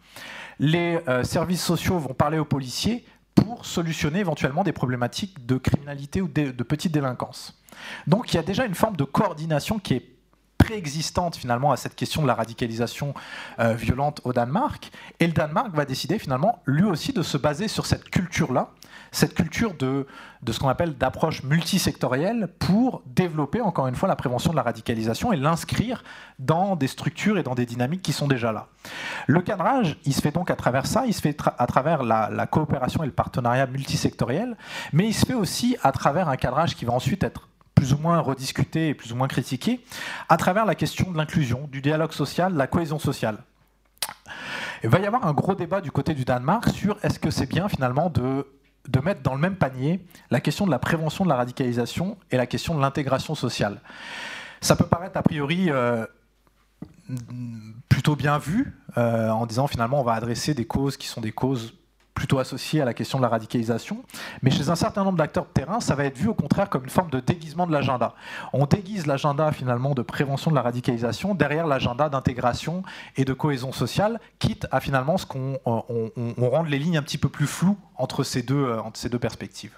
[0.59, 6.29] les services sociaux vont parler aux policiers, pour solutionner éventuellement des problématiques de criminalité ou
[6.29, 7.59] de, petite délinquance.
[8.07, 10.09] Donc il y a déjà une forme de coordination qui est
[10.59, 13.15] préexistante finalement à cette question de la radicalisation
[13.59, 14.91] euh, violente au Danemark.
[15.19, 18.71] Et le Danemark va décider finalement lui aussi de se baser sur cette culture-là
[19.13, 20.07] cette culture de,
[20.43, 24.63] de ce qu'on appelle d'approche multisectorielle pour développer encore une fois la prévention de la
[24.63, 26.03] radicalisation et l'inscrire
[26.39, 28.69] dans des structures et dans des dynamiques qui sont déjà là.
[29.27, 32.31] Le cadrage, il se fait donc à travers ça, il se fait à travers la,
[32.31, 34.57] la coopération et le partenariat multisectoriel,
[34.93, 37.99] mais il se fait aussi à travers un cadrage qui va ensuite être plus ou
[37.99, 39.85] moins rediscuté et plus ou moins critiqué,
[40.29, 43.39] à travers la question de l'inclusion, du dialogue social, de la cohésion sociale.
[44.85, 47.47] Il va y avoir un gros débat du côté du Danemark sur est-ce que c'est
[47.47, 48.47] bien finalement de
[48.89, 52.37] de mettre dans le même panier la question de la prévention de la radicalisation et
[52.37, 53.81] la question de l'intégration sociale.
[54.61, 56.07] Ça peut paraître a priori euh,
[57.89, 61.33] plutôt bien vu, euh, en disant finalement on va adresser des causes qui sont des
[61.33, 61.75] causes
[62.15, 64.03] plutôt associé à la question de la radicalisation.
[64.43, 66.85] Mais chez un certain nombre d'acteurs de terrain, ça va être vu au contraire comme
[66.85, 68.15] une forme de déguisement de l'agenda.
[68.53, 72.83] On déguise l'agenda finalement de prévention de la radicalisation derrière l'agenda d'intégration
[73.17, 77.19] et de cohésion sociale, quitte à finalement ce qu'on on, rende les lignes un petit
[77.19, 79.73] peu plus floues entre ces deux, euh, entre ces deux perspectives.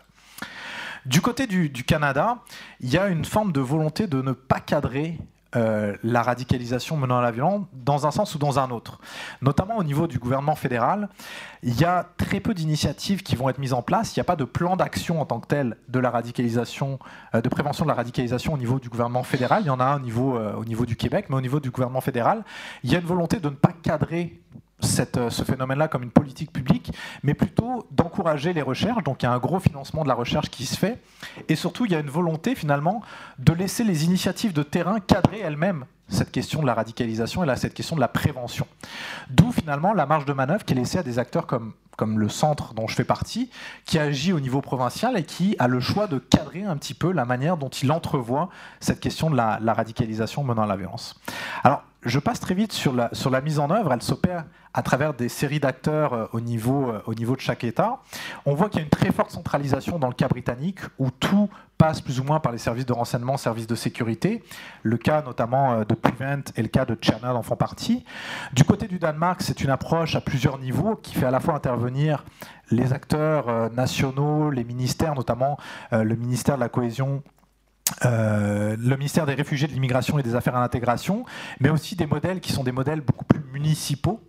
[1.07, 2.39] Du côté du, Canada,
[2.81, 5.19] il y a une forme de volonté de ne pas cadrer
[5.57, 9.01] euh, la radicalisation menant à la violence dans un sens ou dans un autre.
[9.43, 11.09] Notamment au niveau du gouvernement fédéral,
[11.63, 14.17] il y a très peu d'initiatives qui vont être mises en place.
[14.17, 16.99] Il n'y a pas de plan d'action en tant que tel de la radicalisation,
[17.35, 19.63] euh, de prévention de la radicalisation au niveau du gouvernement fédéral.
[19.63, 22.01] Il y en a un euh, au niveau du Québec, mais au niveau du gouvernement
[22.01, 22.45] fédéral,
[22.83, 24.41] il y a une volonté de ne pas cadrer
[25.17, 29.03] euh, ce phénomène-là comme une politique publique, mais plutôt d'encourager les recherches.
[29.05, 31.03] Donc il y a un gros financement de la recherche qui se fait.
[31.49, 33.03] Et surtout, il y a une volonté finalement
[33.39, 37.57] de laisser les initiatives de terrain cadrer elles-mêmes cette question de la radicalisation et là,
[37.57, 38.67] cette question de la prévention.
[39.31, 42.29] D'où finalement la marge de manœuvre qui est laissée à des acteurs comme, comme le
[42.29, 43.51] centre dont je fais partie,
[43.87, 47.11] qui agit au niveau provincial et qui a le choix de cadrer un petit peu
[47.11, 51.19] la manière dont il entrevoit cette question de la, la radicalisation menant à la violence.
[51.63, 53.93] Alors, je passe très vite sur la, mise en œuvre.
[53.93, 57.65] Elle s'opère à travers des séries d'acteurs euh, au, niveau, euh, au niveau de chaque
[57.65, 58.01] État.
[58.45, 61.49] On voit qu'il y a une très forte centralisation dans le cas britannique, où tout
[61.79, 64.43] passe plus ou moins par les services de renseignement, services de sécurité.
[64.83, 68.05] Le cas notamment euh, de Prevent et le cas de Channel en font partie.
[68.53, 71.55] Du côté du Danemark, c'est une approche à plusieurs niveaux qui fait à la fois
[71.55, 72.25] intervenir
[72.71, 75.59] les acteurs nationaux, les ministères, notamment
[75.93, 77.23] le ministère de la cohésion
[78.05, 81.25] euh, le ministère des Réfugiés, de l'Immigration et des Affaires à l'intégration,
[81.61, 84.21] mais aussi des modèles qui sont des modèles beaucoup plus municipaux,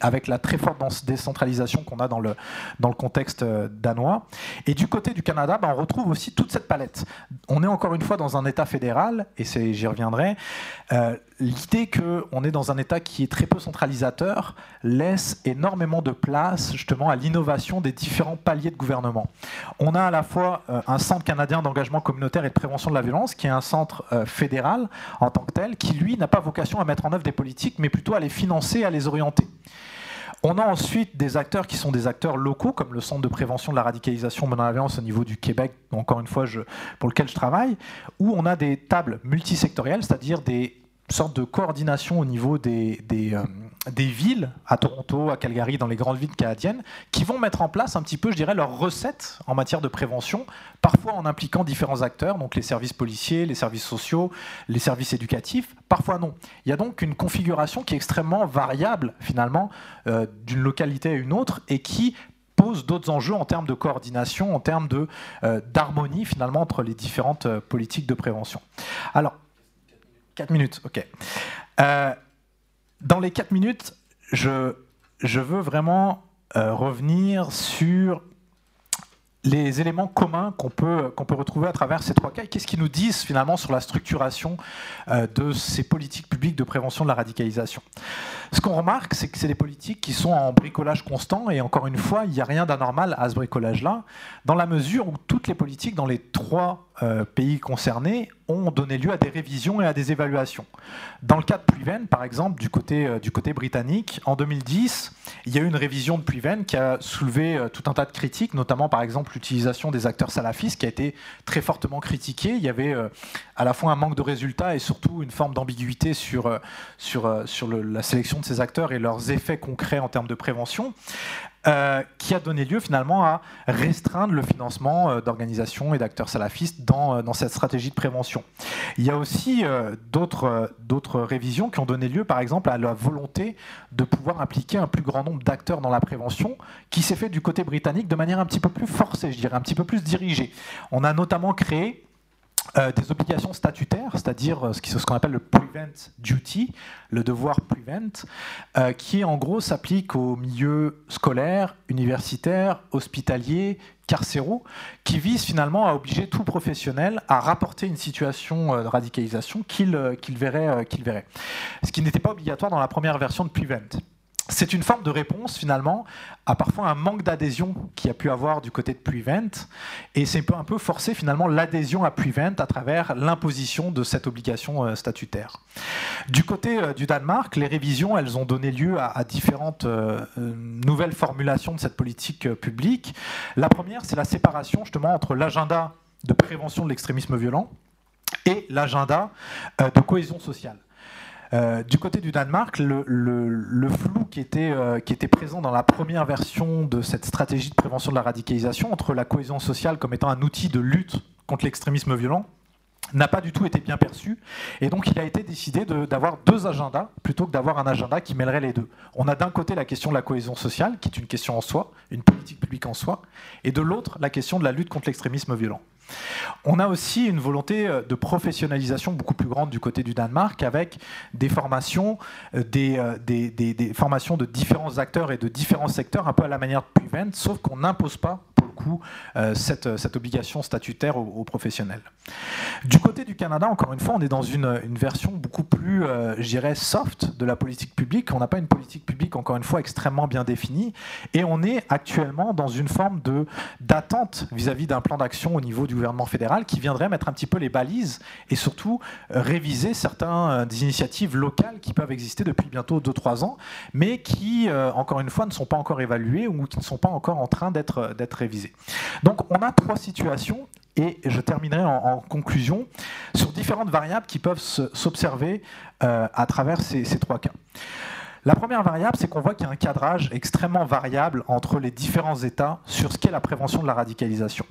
[0.00, 2.36] avec la très forte décentralisation qu'on a dans le,
[2.80, 4.26] dans le contexte euh, danois.
[4.66, 7.04] Et du côté du Canada, ben, on retrouve aussi toute cette palette.
[7.48, 10.36] On est encore une fois dans un État fédéral, et j'y reviendrai.
[10.92, 16.10] Euh, l'idée qu'on est dans un État qui est très peu centralisateur laisse énormément de
[16.10, 19.28] place justement à l'innovation des différents paliers de gouvernement.
[19.78, 22.94] On a à la fois euh, un centre canadien d'engagement communautaire et de prévention de
[22.94, 24.88] la violence, qui est un centre fédéral
[25.20, 27.78] en tant que tel, qui lui n'a pas vocation à mettre en œuvre des politiques,
[27.78, 29.46] mais plutôt à les financer, à les orienter.
[30.44, 33.72] On a ensuite des acteurs qui sont des acteurs locaux, comme le Centre de prévention
[33.72, 36.44] de la radicalisation menant la violence au niveau du Québec, encore une fois,
[37.00, 37.76] pour lequel je travaille,
[38.20, 40.76] où on a des tables multisectorielles, c'est-à-dire des
[41.10, 43.44] sorte de coordination au niveau euh,
[43.92, 47.68] des, villes, à Toronto, à Calgary, dans les grandes villes canadiennes, qui vont mettre en
[47.68, 50.46] place un petit peu, je dirais, leurs recettes en matière de prévention,
[50.82, 54.30] parfois en impliquant différents acteurs, donc les services policiers, les services sociaux,
[54.68, 56.34] les services éducatifs, parfois non.
[56.66, 59.70] Il y a donc une configuration qui est extrêmement variable, finalement,
[60.06, 62.14] euh, d'une localité à une autre, et qui
[62.54, 64.88] pose d'autres enjeux en termes de coordination, en termes
[65.44, 68.60] euh, d'harmonie, finalement, entre les différentes politiques de prévention.
[69.14, 69.34] Alors,
[70.38, 71.04] 4 minutes, ok.
[71.80, 72.14] Euh,
[73.00, 73.94] dans les 4 minutes,
[74.30, 74.72] je,
[75.18, 76.22] je veux vraiment
[76.54, 78.22] euh, revenir sur
[79.42, 82.78] les éléments communs qu'on peut, peut retrouver à travers ces trois cas et qu'est-ce qu'ils
[82.78, 84.58] nous disent finalement sur la structuration
[85.08, 87.82] euh, de ces politiques publiques de prévention de la radicalisation.
[88.52, 91.88] Ce qu'on remarque, c'est que c'est des politiques qui sont en bricolage constant et encore
[91.88, 94.04] une fois, il n'y a rien d'anormal à ce bricolage-là,
[94.44, 96.88] dans la mesure où toutes les politiques dans les trois
[97.34, 100.66] pays concernés ont donné lieu à des révisions et à des évaluations.
[101.22, 105.12] Dans le cas de Preven, par exemple, du côté, euh, du côté britannique, en 2010,
[105.46, 108.04] il y a eu une révision de Preven qui a soulevé euh, tout un tas
[108.04, 112.54] de critiques, notamment par exemple l'utilisation des acteurs salafistes qui a été très fortement critiquée.
[112.54, 112.94] Il y avait
[113.56, 116.58] à la fois un manque de résultats et surtout une forme d'ambiguïté sur,
[116.96, 120.94] sur, sur la sélection de ces acteurs et leurs effets concrets en termes de prévention.
[121.66, 126.84] Euh, qui a donné lieu finalement à restreindre le financement euh, d'organisations et d'acteurs salafistes
[126.84, 128.44] dans, euh, dans, cette stratégie de prévention.
[128.96, 129.64] Il y a aussi
[130.12, 133.56] d'autres révisions qui ont donné lieu par exemple à la volonté
[133.90, 136.56] de pouvoir impliquer un plus grand nombre d'acteurs dans la prévention
[136.90, 139.56] qui s'est fait du côté britannique de manière un petit peu plus forcée, je dirais,
[139.56, 140.52] un petit peu plus dirigée.
[140.92, 142.07] On a notamment créé
[142.76, 146.72] euh, des obligations statutaires, c'est-à-dire euh, ce qu'on appelle le prevent duty,
[147.10, 148.26] le devoir prevent,
[148.76, 154.64] euh, qui en gros s'applique aux milieux scolaires, universitaires, hospitaliers, carcéraux,
[155.04, 159.96] qui vise finalement à obliger tout professionnel à rapporter une situation de radicalisation qu'il
[160.36, 161.26] verrait, verrait.
[161.84, 163.98] Ce qui n'était pas obligatoire dans la première version de prevent
[164.48, 166.04] c'est une forme de réponse finalement
[166.46, 169.50] à parfois un manque d'adhésion qui a pu avoir du côté de Prevent,
[170.14, 174.84] et c'est un peu forcer finalement l'adhésion à Prevent à travers l'imposition de cette obligation
[174.84, 175.58] euh, statutaire.
[176.30, 181.12] Du côté euh, du Danemark, les révisions, elles ont donné lieu à, différentes euh, nouvelles
[181.12, 183.14] formulations de cette politique publique.
[183.56, 187.70] La première, c'est la séparation justement entre l'agenda de prévention de l'extrémisme violent
[188.46, 189.30] et l'agenda
[189.78, 190.78] de cohésion sociale.
[191.54, 196.84] Euh, du côté du Danemark, le, flou euh, qui était présent dans la première version
[196.84, 200.42] de cette stratégie de prévention de la radicalisation entre la cohésion sociale comme étant un
[200.42, 202.46] outil de lutte contre l'extrémisme violent
[203.14, 204.38] n'a pas du tout été bien perçu.
[204.82, 208.34] Et donc il a été décidé d'avoir deux agendas plutôt que d'avoir un agenda qui
[208.34, 208.88] mêlerait les deux.
[209.14, 211.62] On a d'un côté la question de la cohésion sociale, qui est une question en
[211.62, 213.22] soi, une politique publique en soi,
[213.64, 215.80] et de l'autre la question de la lutte contre l'extrémisme violent.
[216.64, 220.62] On a aussi une volonté euh, de professionnalisation beaucoup plus grande du côté du Danemark
[220.62, 220.98] avec
[221.34, 222.18] des formations,
[222.54, 226.58] euh, des, des, formations de différents acteurs et de différents secteurs, un peu à la
[226.58, 228.40] manière de Prevent, sauf qu'on n'impose pas
[228.78, 229.00] coup
[229.36, 232.02] euh, cette, cette, obligation statutaire aux, professionnels.
[232.84, 236.34] Du côté du Canada, encore une fois, on est dans une, version beaucoup plus, euh,
[236.38, 238.32] je dirais, soft de la politique publique.
[238.32, 240.92] On n'a pas une politique publique, encore une fois, extrêmement bien définie.
[241.34, 243.20] Et on est actuellement dans une forme
[243.80, 247.46] d'attente vis-à-vis d'un plan d'action au niveau du gouvernement fédéral qui viendrait mettre un petit
[247.46, 249.00] peu les balises et surtout
[249.34, 253.56] euh, réviser certaines des initiatives locales qui peuvent exister depuis bientôt 2-3 ans,
[253.92, 257.08] mais qui, encore une fois, ne sont pas encore évaluées ou qui ne sont pas
[257.08, 258.72] encore en train d'être révisées.
[259.22, 262.86] Donc on a trois situations et je terminerai en, conclusion
[263.34, 265.62] sur différentes variables qui peuvent s'observer
[266.02, 267.52] euh, à travers ces, trois cas.
[268.48, 271.90] La première variable, c'est qu'on voit qu'il y a un cadrage extrêmement variable entre les
[271.90, 274.64] différents États sur ce qu'est la prévention de la radicalisation.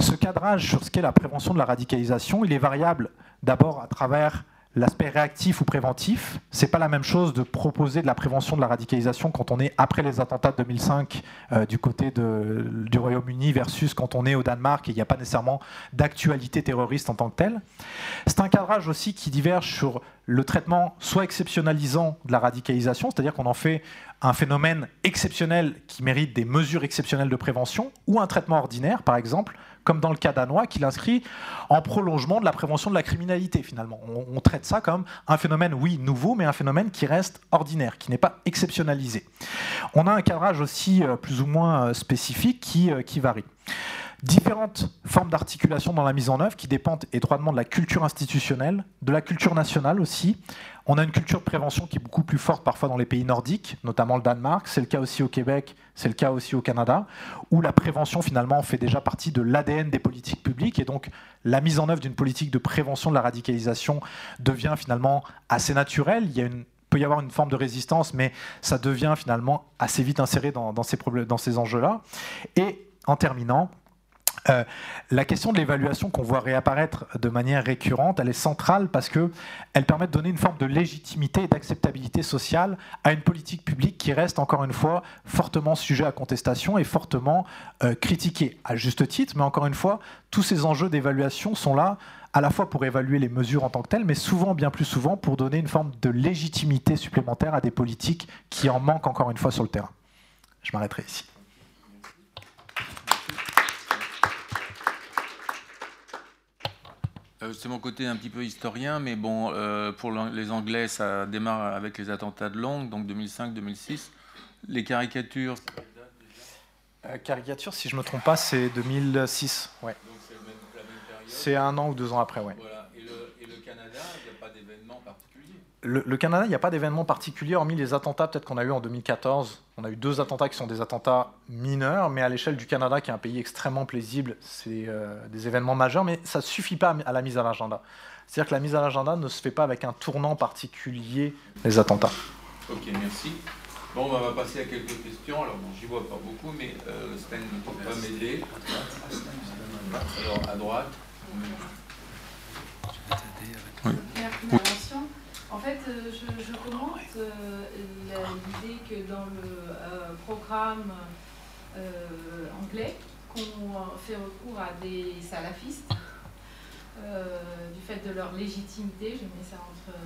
[0.00, 3.10] Ce cadrage sur ce qu'est la prévention de la radicalisation, il est variable
[3.44, 4.42] d'abord à travers
[4.76, 8.60] L'aspect réactif ou préventif, c'est pas la même chose de proposer de la prévention de
[8.60, 13.52] la radicalisation quand on est après les attentats de 2005 euh, du côté du Royaume-Uni
[13.52, 15.60] versus quand on est au Danemark et il n'y a pas nécessairement
[15.92, 17.60] d'actualité terroriste en tant que telle.
[18.26, 23.34] C'est un cadrage aussi qui diverge sur le traitement soit exceptionnalisant de la radicalisation, c'est-à-dire
[23.34, 23.82] qu'on en fait
[24.22, 29.16] un phénomène exceptionnel qui mérite des mesures exceptionnelles de prévention, ou un traitement ordinaire, par
[29.16, 31.22] exemple, comme dans le cas danois, qui l'inscrit
[31.68, 34.00] en prolongement de la prévention de la criminalité, finalement.
[34.06, 38.10] On, traite ça comme un phénomène, oui, nouveau, mais un phénomène qui reste ordinaire, qui
[38.10, 39.24] n'est pas exceptionnalisé.
[39.94, 43.44] On a un cadrage aussi euh, plus ou moins euh, spécifique euh, qui varie
[44.24, 48.84] différentes formes d'articulation dans la mise en œuvre qui dépendent étroitement de la culture institutionnelle,
[49.02, 50.38] de la culture nationale aussi.
[50.86, 53.24] On a une culture de prévention qui est beaucoup plus forte parfois dans les pays
[53.24, 56.60] nordiques, notamment le Danemark, c'est le cas aussi au Québec, c'est le cas aussi au
[56.60, 57.06] Canada,
[57.50, 61.08] où la prévention finalement fait déjà partie de l'ADN des politiques publiques et donc
[61.44, 64.00] la mise en œuvre d'une politique de prévention de la radicalisation
[64.40, 66.28] devient finalement assez naturelle.
[66.36, 70.52] Il peut y avoir une forme de résistance, mais ça devient finalement assez vite inséré
[70.52, 72.02] dans ces enjeux-là.
[72.56, 73.70] Et en terminant,
[74.48, 74.64] euh,
[75.10, 79.84] la question de l'évaluation qu'on voit réapparaître de manière récurrente, elle est centrale parce qu'elle
[79.86, 84.12] permet de donner une forme de légitimité et d'acceptabilité sociale à une politique publique qui
[84.12, 87.46] reste, encore une fois, fortement sujet à contestation et fortement
[87.82, 91.98] euh, critiquée, à juste titre, mais encore une fois, tous ces enjeux d'évaluation sont là
[92.32, 94.84] à la fois pour évaluer les mesures en tant que telles, mais souvent, bien plus
[94.84, 99.30] souvent, pour donner une forme de légitimité supplémentaire à des politiques qui en manquent encore
[99.30, 99.90] une fois sur le terrain.
[100.62, 101.24] Je m'arrêterai ici.
[107.52, 111.74] C'est mon côté un petit peu historien, mais bon, euh, pour les Anglais, ça démarre
[111.74, 114.10] avec les attentats de Londres, donc 2005-2006.
[114.68, 115.56] Les caricatures.
[117.06, 119.70] Euh, caricature, si je ne me trompe pas, c'est 2006.
[119.82, 119.94] Ouais.
[121.26, 122.56] C'est un an ou deux ans après, ouais
[123.46, 125.02] le, Canada, il n'y a pas d'événement
[125.84, 128.70] le, Canada, il n'y a pas d'événement particulier, hormis les attentats peut-être qu'on a eu
[128.70, 132.56] en 2014 on a eu deux attentats qui sont des attentats mineurs, mais à l'échelle
[132.56, 136.38] du Canada, qui est un pays extrêmement plaisible, c'est euh, des événements majeurs, mais ça
[136.38, 137.82] ne suffit pas à la mise à l'agenda.
[138.26, 141.78] C'est-à-dire que la mise à l'agenda ne se fait pas avec un tournant particulier des
[141.78, 142.12] attentats.
[142.70, 143.32] Ok, merci.
[143.96, 145.42] Bon, on va passer à quelques questions.
[145.42, 148.44] Alors, bon, j'y vois pas beaucoup, mais euh, Sven ne peut pas m'aider.
[150.24, 150.92] Alors, à droite.
[154.52, 154.58] Oui.
[155.54, 157.62] En fait, euh, je, commente euh,
[158.10, 160.92] l'idée que dans le euh, programme
[162.60, 162.96] anglais,
[163.28, 165.92] qu'on fait recours à des salafistes,
[167.72, 169.96] du fait de leur légitimité, je mets ça entre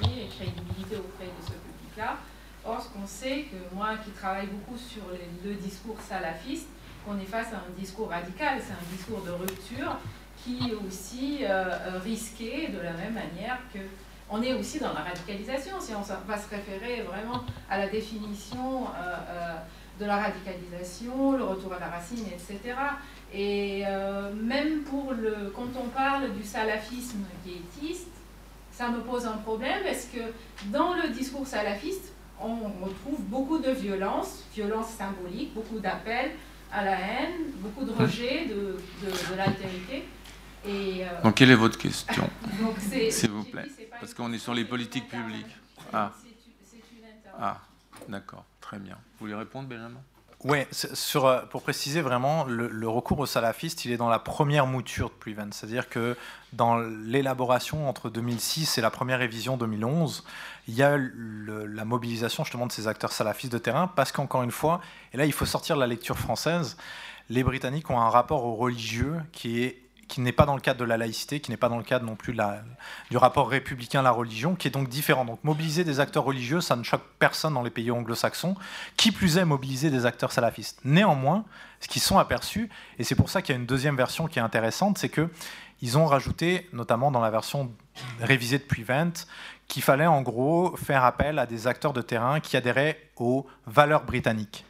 [0.00, 2.16] guillemets, et crédibilité auprès de ce public-là.
[2.64, 5.02] Or, ce qu'on sait, que moi qui travaille beaucoup sur
[5.44, 6.68] le discours salafiste,
[7.04, 9.96] qu'on est face à un discours radical, c'est un discours de rupture
[10.36, 11.44] qui est aussi
[12.04, 13.80] risqué de la même manière que
[14.30, 18.84] on est aussi dans la radicalisation, si on va se référer vraiment à la définition
[18.84, 19.54] euh, euh,
[20.00, 22.74] de la radicalisation, le retour à la racine, etc.
[23.32, 28.08] Et euh, même pour le, quand on parle du salafisme guétiste,
[28.72, 30.20] ça me pose un problème parce que
[30.72, 36.32] dans le discours salafiste, on retrouve beaucoup de violence, violence symbolique, beaucoup d'appels
[36.72, 38.76] à la haine, beaucoup de rejet de,
[39.06, 40.04] de l'altérité.
[40.66, 42.28] Euh, Donc, quelle est votre question
[43.10, 43.66] S'il vous plaît.
[44.00, 45.56] Parce qu'on est sur les politiques publiques.
[45.92, 46.12] Ah,
[47.40, 47.58] ah
[48.08, 48.94] d'accord, très bien.
[48.94, 50.00] Vous voulez répondre, Benjamin?
[50.44, 50.58] Oui,
[51.50, 55.48] pour préciser vraiment, le, recours aux salafistes, il est dans la première mouture de Prevent.
[55.52, 56.18] C'est-à-dire que
[56.52, 60.22] dans l'élaboration entre 2006 et la première révision 2011,
[60.68, 64.50] il y a la mobilisation justement de ces acteurs salafistes de terrain, parce qu'encore une
[64.50, 64.82] fois,
[65.14, 66.76] et là il faut sortir de la lecture française,
[67.30, 69.83] les Britanniques ont un rapport au religieux qui est
[70.14, 72.06] qui n'est pas dans le cadre de la laïcité, qui n'est pas dans le cadre
[72.06, 72.36] non plus
[73.10, 75.24] du rapport républicain à la religion, qui est donc différent.
[75.24, 78.54] Donc mobiliser des acteurs religieux, ça ne choque personne dans les pays anglo-saxons,
[78.96, 80.78] qui plus est mobiliser des acteurs salafistes.
[80.84, 81.44] Néanmoins,
[81.80, 84.38] ce qu'ils sont aperçus, et c'est pour ça qu'il y a une deuxième version qui
[84.38, 85.28] est intéressante, c'est que
[85.82, 87.72] ils ont rajouté, notamment dans la version
[88.20, 89.10] révisée de Prevent,
[89.66, 94.04] qu'il fallait en gros faire appel à des acteurs de terrain qui adhéraient aux valeurs
[94.04, 94.64] britanniques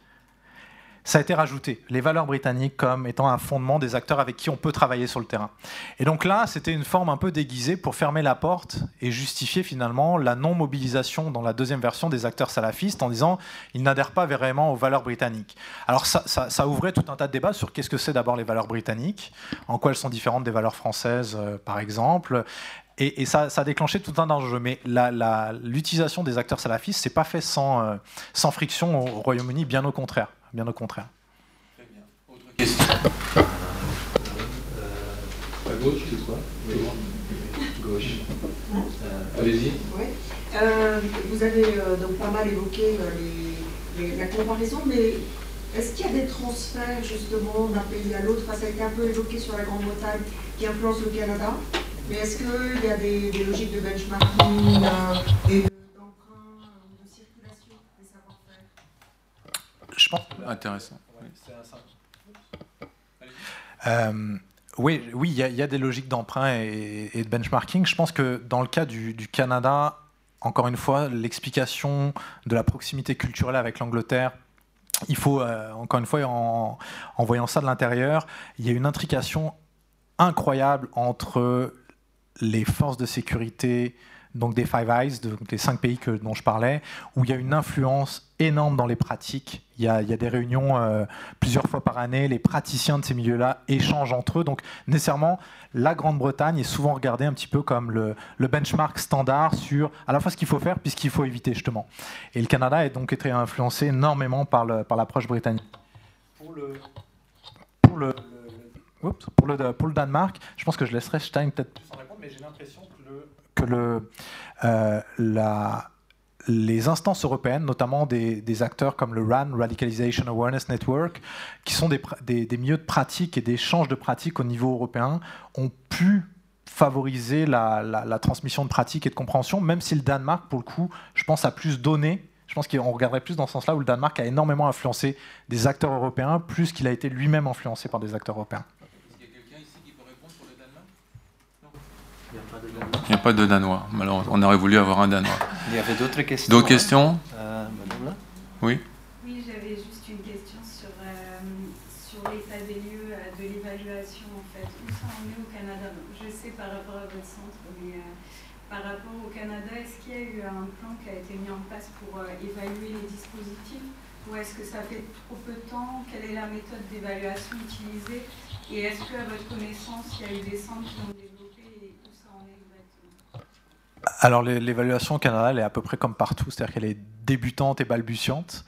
[1.05, 4.49] ça a été rajouté, les valeurs britanniques comme étant un fondement des acteurs avec qui
[4.49, 5.51] on peut travailler sur le terrain.
[5.99, 9.61] Et donc là, c'était une forme un peu déguisée pour fermer la porte et justifier
[9.61, 13.37] finalement la non-mobilisation dans la deuxième version des acteurs salafistes en disant
[13.75, 15.55] ils n'adhèrent pas vraiment aux valeurs britanniques.
[15.87, 18.67] Alors ça, ouvrait tout un tas de débats sur qu'est-ce que c'est d'abord les valeurs
[18.67, 19.31] britanniques,
[19.67, 22.43] en quoi elles sont différentes des valeurs françaises euh, par exemple,
[22.97, 24.57] et, ça, ça, a déclenché tout un enjeu.
[24.57, 27.95] Mais l'utilisation des acteurs salafistes, c'est pas fait sans, euh,
[28.33, 31.09] sans friction au Royaume-Uni, bien au contraire bien au contraire.
[31.77, 32.01] Très bien.
[32.29, 32.85] Autre question
[33.37, 33.41] euh,
[35.69, 36.37] À gauche, c'est quoi?
[36.69, 36.75] Oui.
[37.83, 38.11] Gauche.
[38.73, 39.71] Euh, Allez-y.
[39.97, 40.05] Oui.
[40.55, 40.99] Euh,
[41.29, 43.09] vous avez euh, donc pas mal évoqué euh,
[43.99, 45.15] les, les, la comparaison, mais
[45.77, 48.43] est-ce qu'il y a des transferts justement d'un pays à l'autre?
[48.47, 50.21] Ça a été un peu évoqué sur la Grande-Bretagne
[50.57, 51.53] qui influence le Canada.
[52.09, 54.87] Mais est-ce qu'il y a des, des, logiques de benchmarking
[55.49, 55.63] et
[59.97, 60.21] je pense.
[60.45, 60.99] Intéressant.
[63.87, 64.37] Euh,
[64.77, 67.85] oui, oui, il y, a des logiques d'emprunt et, de benchmarking.
[67.85, 69.99] Je pense que dans le cas du, Canada,
[70.41, 72.13] encore une fois, l'explication
[72.45, 74.33] de la proximité culturelle avec l'Angleterre,
[75.07, 76.77] il faut, euh, encore une fois, en,
[77.17, 78.27] en, voyant ça de l'intérieur,
[78.59, 79.53] il y a une intrication
[80.17, 81.73] incroyable entre
[82.41, 83.95] les forces de sécurité
[84.35, 86.81] donc des Five Eyes, donc les cinq pays que, dont je parlais,
[87.15, 89.65] où il y a une influence énorme dans les pratiques.
[89.77, 91.05] Il y a, des réunions euh,
[91.39, 94.43] plusieurs fois par année, les praticiens de ces milieux-là échangent entre eux.
[94.43, 95.39] Donc nécessairement,
[95.73, 100.19] la Grande-Bretagne est souvent regardée un petit peu comme le, benchmark standard sur à la
[100.19, 101.87] fois ce qu'il faut faire puis ce qu'il faut éviter justement.
[102.33, 105.63] Et le Canada est donc été influencé énormément par l'approche britannique.
[106.37, 106.73] Pour le,
[107.81, 108.13] pour le,
[109.35, 112.19] pour le, pour le Danemark, je pense que je laisserai Stein peut-être plus en répondre,
[112.21, 112.94] mais j'ai l'impression que
[113.61, 114.09] le,
[114.63, 115.01] euh,
[116.47, 121.21] les instances européennes, notamment des, acteurs comme le RAN, Radicalization Awareness Network,
[121.63, 125.19] qui sont des, milieux de pratique et d'échange de pratiques au niveau européen,
[125.57, 126.23] ont pu
[126.65, 130.65] favoriser la, la, transmission de pratiques et de compréhension, même si le Danemark, pour le
[130.65, 132.29] coup, je pense, a plus donné.
[132.47, 135.17] Je pense qu'on regarderait plus dans ce sens-là où le Danemark a énormément influencé
[135.49, 138.65] des acteurs européens, plus qu'il a été lui-même influencé par des acteurs européens.
[143.07, 143.87] Il n'y a pas de Danois.
[143.91, 145.37] Malheureusement, on aurait voulu avoir un Danois.
[145.69, 146.51] Il y avait d'autres questions.
[146.51, 148.13] D'autres questions euh, Madame là
[148.61, 148.79] Oui.
[149.25, 151.39] Oui, j'avais juste une question sur, euh,
[151.89, 154.65] sur l'état des lieux euh, de l'évaluation en fait.
[154.65, 155.93] Où ça en est au Canada?
[156.17, 157.99] Je sais par rapport à votre centre, mais
[158.69, 161.49] par rapport au Canada, est-ce qu'il y a eu un plan qui a été mis
[161.49, 163.85] en place pour évaluer les dispositifs?
[164.25, 166.03] Ou est-ce que ça fait trop peu de temps?
[166.09, 168.25] Quelle est la méthode d'évaluation utilisée?
[168.71, 171.13] Et est-ce qu'à votre connaissance, il y a eu des centres qui ont
[174.19, 177.81] alors l'évaluation au Canada, elle est à peu près comme partout, c'est-à-dire qu'elle est débutante
[177.81, 178.65] et balbutiante.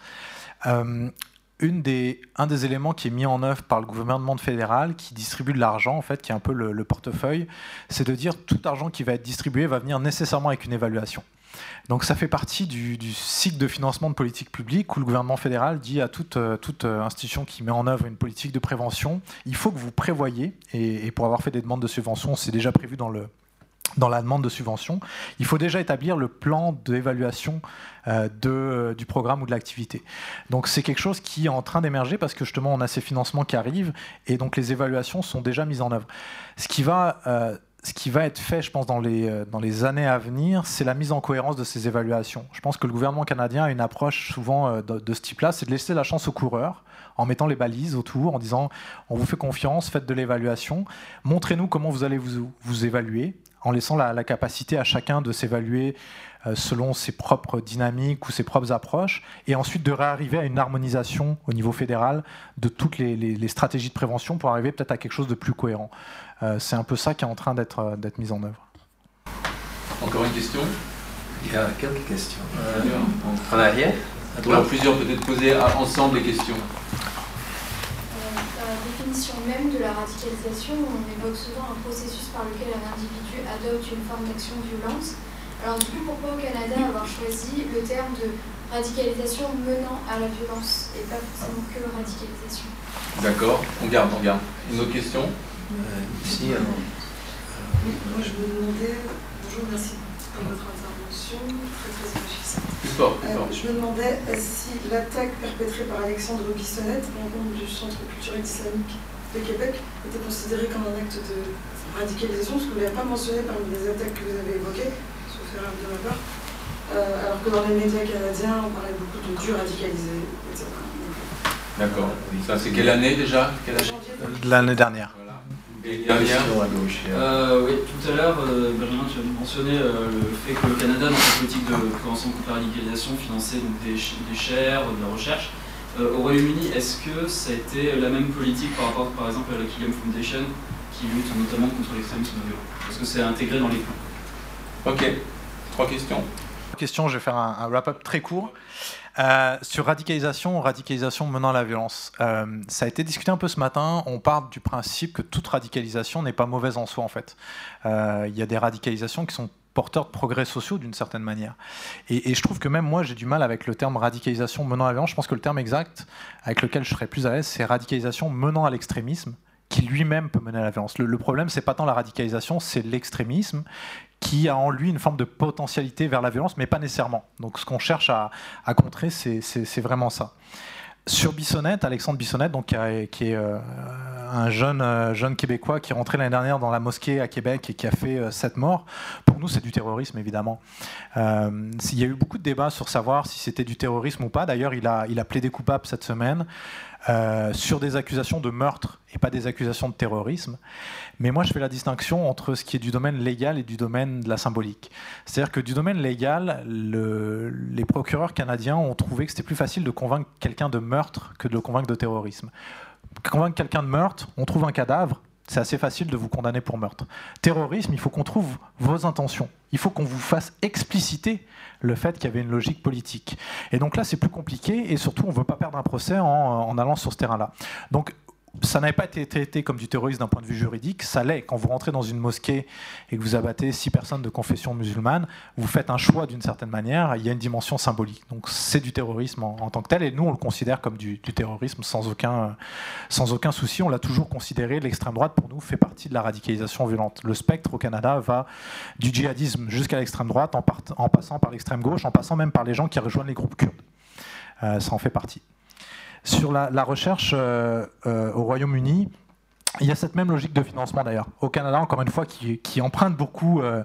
[0.65, 1.09] Euh,
[1.59, 5.13] une des, un des éléments qui est mis en œuvre par le gouvernement fédéral, qui
[5.13, 7.47] distribue de l'argent, en fait, qui est un peu le, portefeuille,
[7.89, 11.23] c'est de dire tout argent qui va être distribué va venir nécessairement avec une évaluation.
[11.89, 15.79] Donc ça fait partie du, cycle de financement de politique publique où le gouvernement fédéral
[15.79, 19.21] dit à toute, euh, toute, euh, institution qui met en œuvre une politique de prévention,
[19.47, 22.71] il faut que vous prévoyez, et, pour avoir fait des demandes de subventions, c'est déjà
[22.71, 23.27] prévu dans le,
[23.95, 24.99] dans la demande de subvention,
[25.39, 27.61] il faut déjà établir le plan d'évaluation
[28.07, 30.03] euh, euh, du programme ou de l'activité.
[30.49, 33.01] Donc c'est quelque chose qui est en train d'émerger parce que justement on a ces
[33.01, 33.93] financements qui arrivent
[34.27, 36.07] et donc les évaluations sont déjà mises en œuvre.
[36.57, 37.57] Ce qui va, euh,
[38.15, 41.63] être fait, je pense, dans les, années à venir, c'est la mise en cohérence de
[41.63, 42.45] ces évaluations.
[42.51, 45.71] Je pense que le gouvernement canadien a une approche souvent de, ce type-là, c'est de
[45.71, 46.83] laisser la chance aux coureurs
[47.15, 48.69] en mettant les balises autour, en disant
[49.09, 50.85] on vous fait confiance, faites de l'évaluation,
[51.23, 55.95] montrez-nous comment vous allez vous évaluer, en laissant la, capacité à chacun de s'évaluer
[56.45, 60.59] euh, selon ses propres dynamiques ou ses propres approches, et ensuite de réarriver à une
[60.59, 62.23] harmonisation au niveau fédéral
[62.57, 65.89] de toutes les, stratégies de prévention pour arriver peut-être à quelque chose de plus cohérent.
[66.43, 68.67] Euh, c'est un peu ça qui est en train d'être euh, mis en œuvre.
[70.01, 70.61] Encore une question?
[71.45, 72.41] Il y a quelques questions.
[73.53, 73.93] en arrière?
[74.67, 76.55] Plusieurs peut-être poser ensemble les questions.
[79.17, 83.89] Définition même de la radicalisation, on évoque souvent un processus par lequel un individu adopte
[83.89, 85.17] une forme d'action violente.
[85.65, 88.37] Alors du coup, pourquoi au Canada avoir choisi le terme de
[88.69, 92.69] radicalisation menant à la violence et pas forcément que radicalisation
[93.25, 94.41] D'accord, on garde, on garde.
[94.69, 95.25] Une autre question?
[95.25, 96.77] Euh, ici, alors.
[96.77, 99.97] Moi, je me demandais, bonjour, merci
[100.29, 100.86] pour votre intervention,
[101.35, 102.63] très très enrichissante.
[102.99, 108.95] Euh, je me demandais si l'attaque perpétrée par Alexandre Bissonnette, membre du Centre culturel islamique
[109.35, 109.75] de Québec,
[110.07, 111.37] était considérée comme un acte de
[111.99, 114.91] radicalisation, parce que vous ne l'avez pas mentionné parmi les attaques que vous avez évoquées,
[115.27, 116.19] sauf erreur de ma part,
[116.87, 120.23] Euh, alors que dans les médias canadiens, on parlait beaucoup de du radicalisé,
[120.53, 120.65] etc.
[121.77, 122.11] D'accord.
[122.47, 123.51] Ça, c'est quelle année déjà?
[124.45, 125.13] L'année dernière.
[127.09, 130.75] Euh, oui, tout à l'heure, euh, Benjamin, tu as mentionné euh, le fait que le
[130.75, 135.01] Canada, dans sa politique de prévention contre la radicalisation, finançait donc, des, des chaires, de
[135.01, 135.49] la recherche.
[135.99, 139.53] Euh, au Royaume-Uni, est-ce que ça a été la même politique par rapport, par exemple,
[139.55, 140.43] à la Killiam Foundation,
[140.91, 144.91] qui lutte notamment contre l'extrémisme violent Est-ce que c'est intégré dans les plans?
[144.91, 145.03] Ok.
[145.71, 146.23] Trois questions.
[146.77, 148.51] Question, je vais faire un, un wrap-up très court.
[149.19, 152.11] Euh, sur radicalisation, radicalisation menant à la violence.
[152.21, 154.03] Euh, ça a été discuté un peu ce matin.
[154.05, 157.35] On part du principe que toute radicalisation n'est pas mauvaise en soi, en fait.
[157.85, 161.55] Euh, Il y a des radicalisations qui sont porteurs de progrès sociaux d'une certaine manière.
[162.09, 164.87] Et, je trouve que même moi, j'ai du mal avec le terme radicalisation menant à
[164.87, 165.11] la violence.
[165.11, 166.07] Je pense que le terme exact
[166.43, 169.35] avec lequel je serais plus à l'aise, c'est radicalisation menant à l'extrémisme
[169.69, 170.97] qui lui-même peut mener à la violence.
[170.97, 173.63] Le, le problème, c'est pas tant la radicalisation, c'est l'extrémisme
[174.19, 177.23] qui a en lui une forme de potentialité vers la violence, mais pas nécessairement.
[177.39, 178.31] Donc ce qu'on cherche à,
[178.73, 180.33] contrer, c'est- vraiment ça.
[181.05, 183.59] Sur Bissonnette, Alexandre Bissonnette, donc, qui, est euh,
[184.33, 187.69] un jeune, euh, jeune Québécois qui est rentré l'année dernière dans la mosquée à Québec
[187.69, 188.85] et qui a fait euh, sept morts,
[189.23, 190.59] pour nous c'est du terrorisme évidemment.
[191.15, 194.45] Il y a eu beaucoup de débats sur savoir si c'était du terrorisme ou pas.
[194.45, 196.45] D'ailleurs, il a, il a plaidé coupable cette semaine
[197.53, 200.57] sur des accusations de meurtre et pas des accusations de terrorisme.
[201.19, 203.75] Mais moi, je fais la distinction entre ce qui est du domaine légal et du
[203.77, 204.91] domaine de la symbolique.
[205.25, 209.83] C'est-à-dire que du domaine légal, le- les procureurs canadiens ont trouvé que c'était plus facile
[209.83, 212.51] de convaincre quelqu'un de meurtre que de le convaincre de terrorisme.
[213.29, 216.77] Convaincre quelqu'un de meurtre, on trouve un cadavre, c'est assez facile de vous condamner pour
[216.77, 217.05] meurtre.
[217.41, 219.49] Terrorisme, il faut qu'on trouve vos intentions.
[219.71, 221.45] Il faut qu'on vous fasse expliciter
[221.79, 223.37] le fait qu'il y avait une logique politique.
[223.71, 226.19] Et donc là, c'est plus compliqué et surtout, on ne veut pas perdre un procès
[226.19, 227.53] en, en allant sur ce terrain-là.
[227.91, 228.13] Donc,
[228.61, 231.41] ça n'avait pas été traité comme du terrorisme d'un point de vue juridique, ça l'est.
[231.41, 232.67] Quand vous rentrez dans une mosquée
[233.11, 235.27] et que vous abattez six personnes de confession musulmane,
[235.57, 238.23] vous faites un choix d'une certaine manière, il y a une dimension symbolique.
[238.29, 241.19] Donc c'est du terrorisme en, tant que tel, et nous on le considère comme du,
[241.19, 242.55] terrorisme sans aucun,
[243.09, 243.83] sans aucun souci.
[243.83, 247.21] On l'a toujours considéré, l'extrême droite pour nous fait partie de la radicalisation violente.
[247.23, 248.45] Le spectre au Canada va
[248.99, 252.73] du djihadisme jusqu'à l'extrême droite, en passant par l'extrême gauche, en passant même par les
[252.73, 253.81] gens qui rejoignent les groupes kurdes.
[254.63, 255.41] Euh, ça en fait partie.
[256.27, 259.07] Sur la, recherche euh, euh, au Royaume-Uni,
[259.79, 261.27] il y a cette même logique de financement d'ailleurs.
[261.39, 263.81] Au Canada, encore une fois, qui, emprunte beaucoup euh,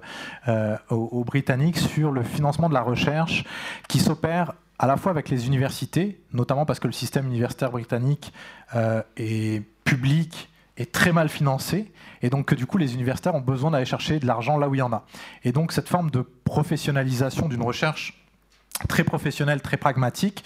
[0.89, 3.45] aux, Britanniques sur le financement de la recherche
[3.87, 8.33] qui s'opère à la fois avec les universités, notamment parce que le système universitaire britannique
[9.15, 13.71] est public et très mal financé, et donc que du coup les universitaires ont besoin
[13.71, 15.05] d'aller chercher de l'argent là où il y en a.
[15.45, 18.22] Et donc cette forme de professionnalisation d'une recherche
[18.87, 20.43] très professionnelle, très pragmatique,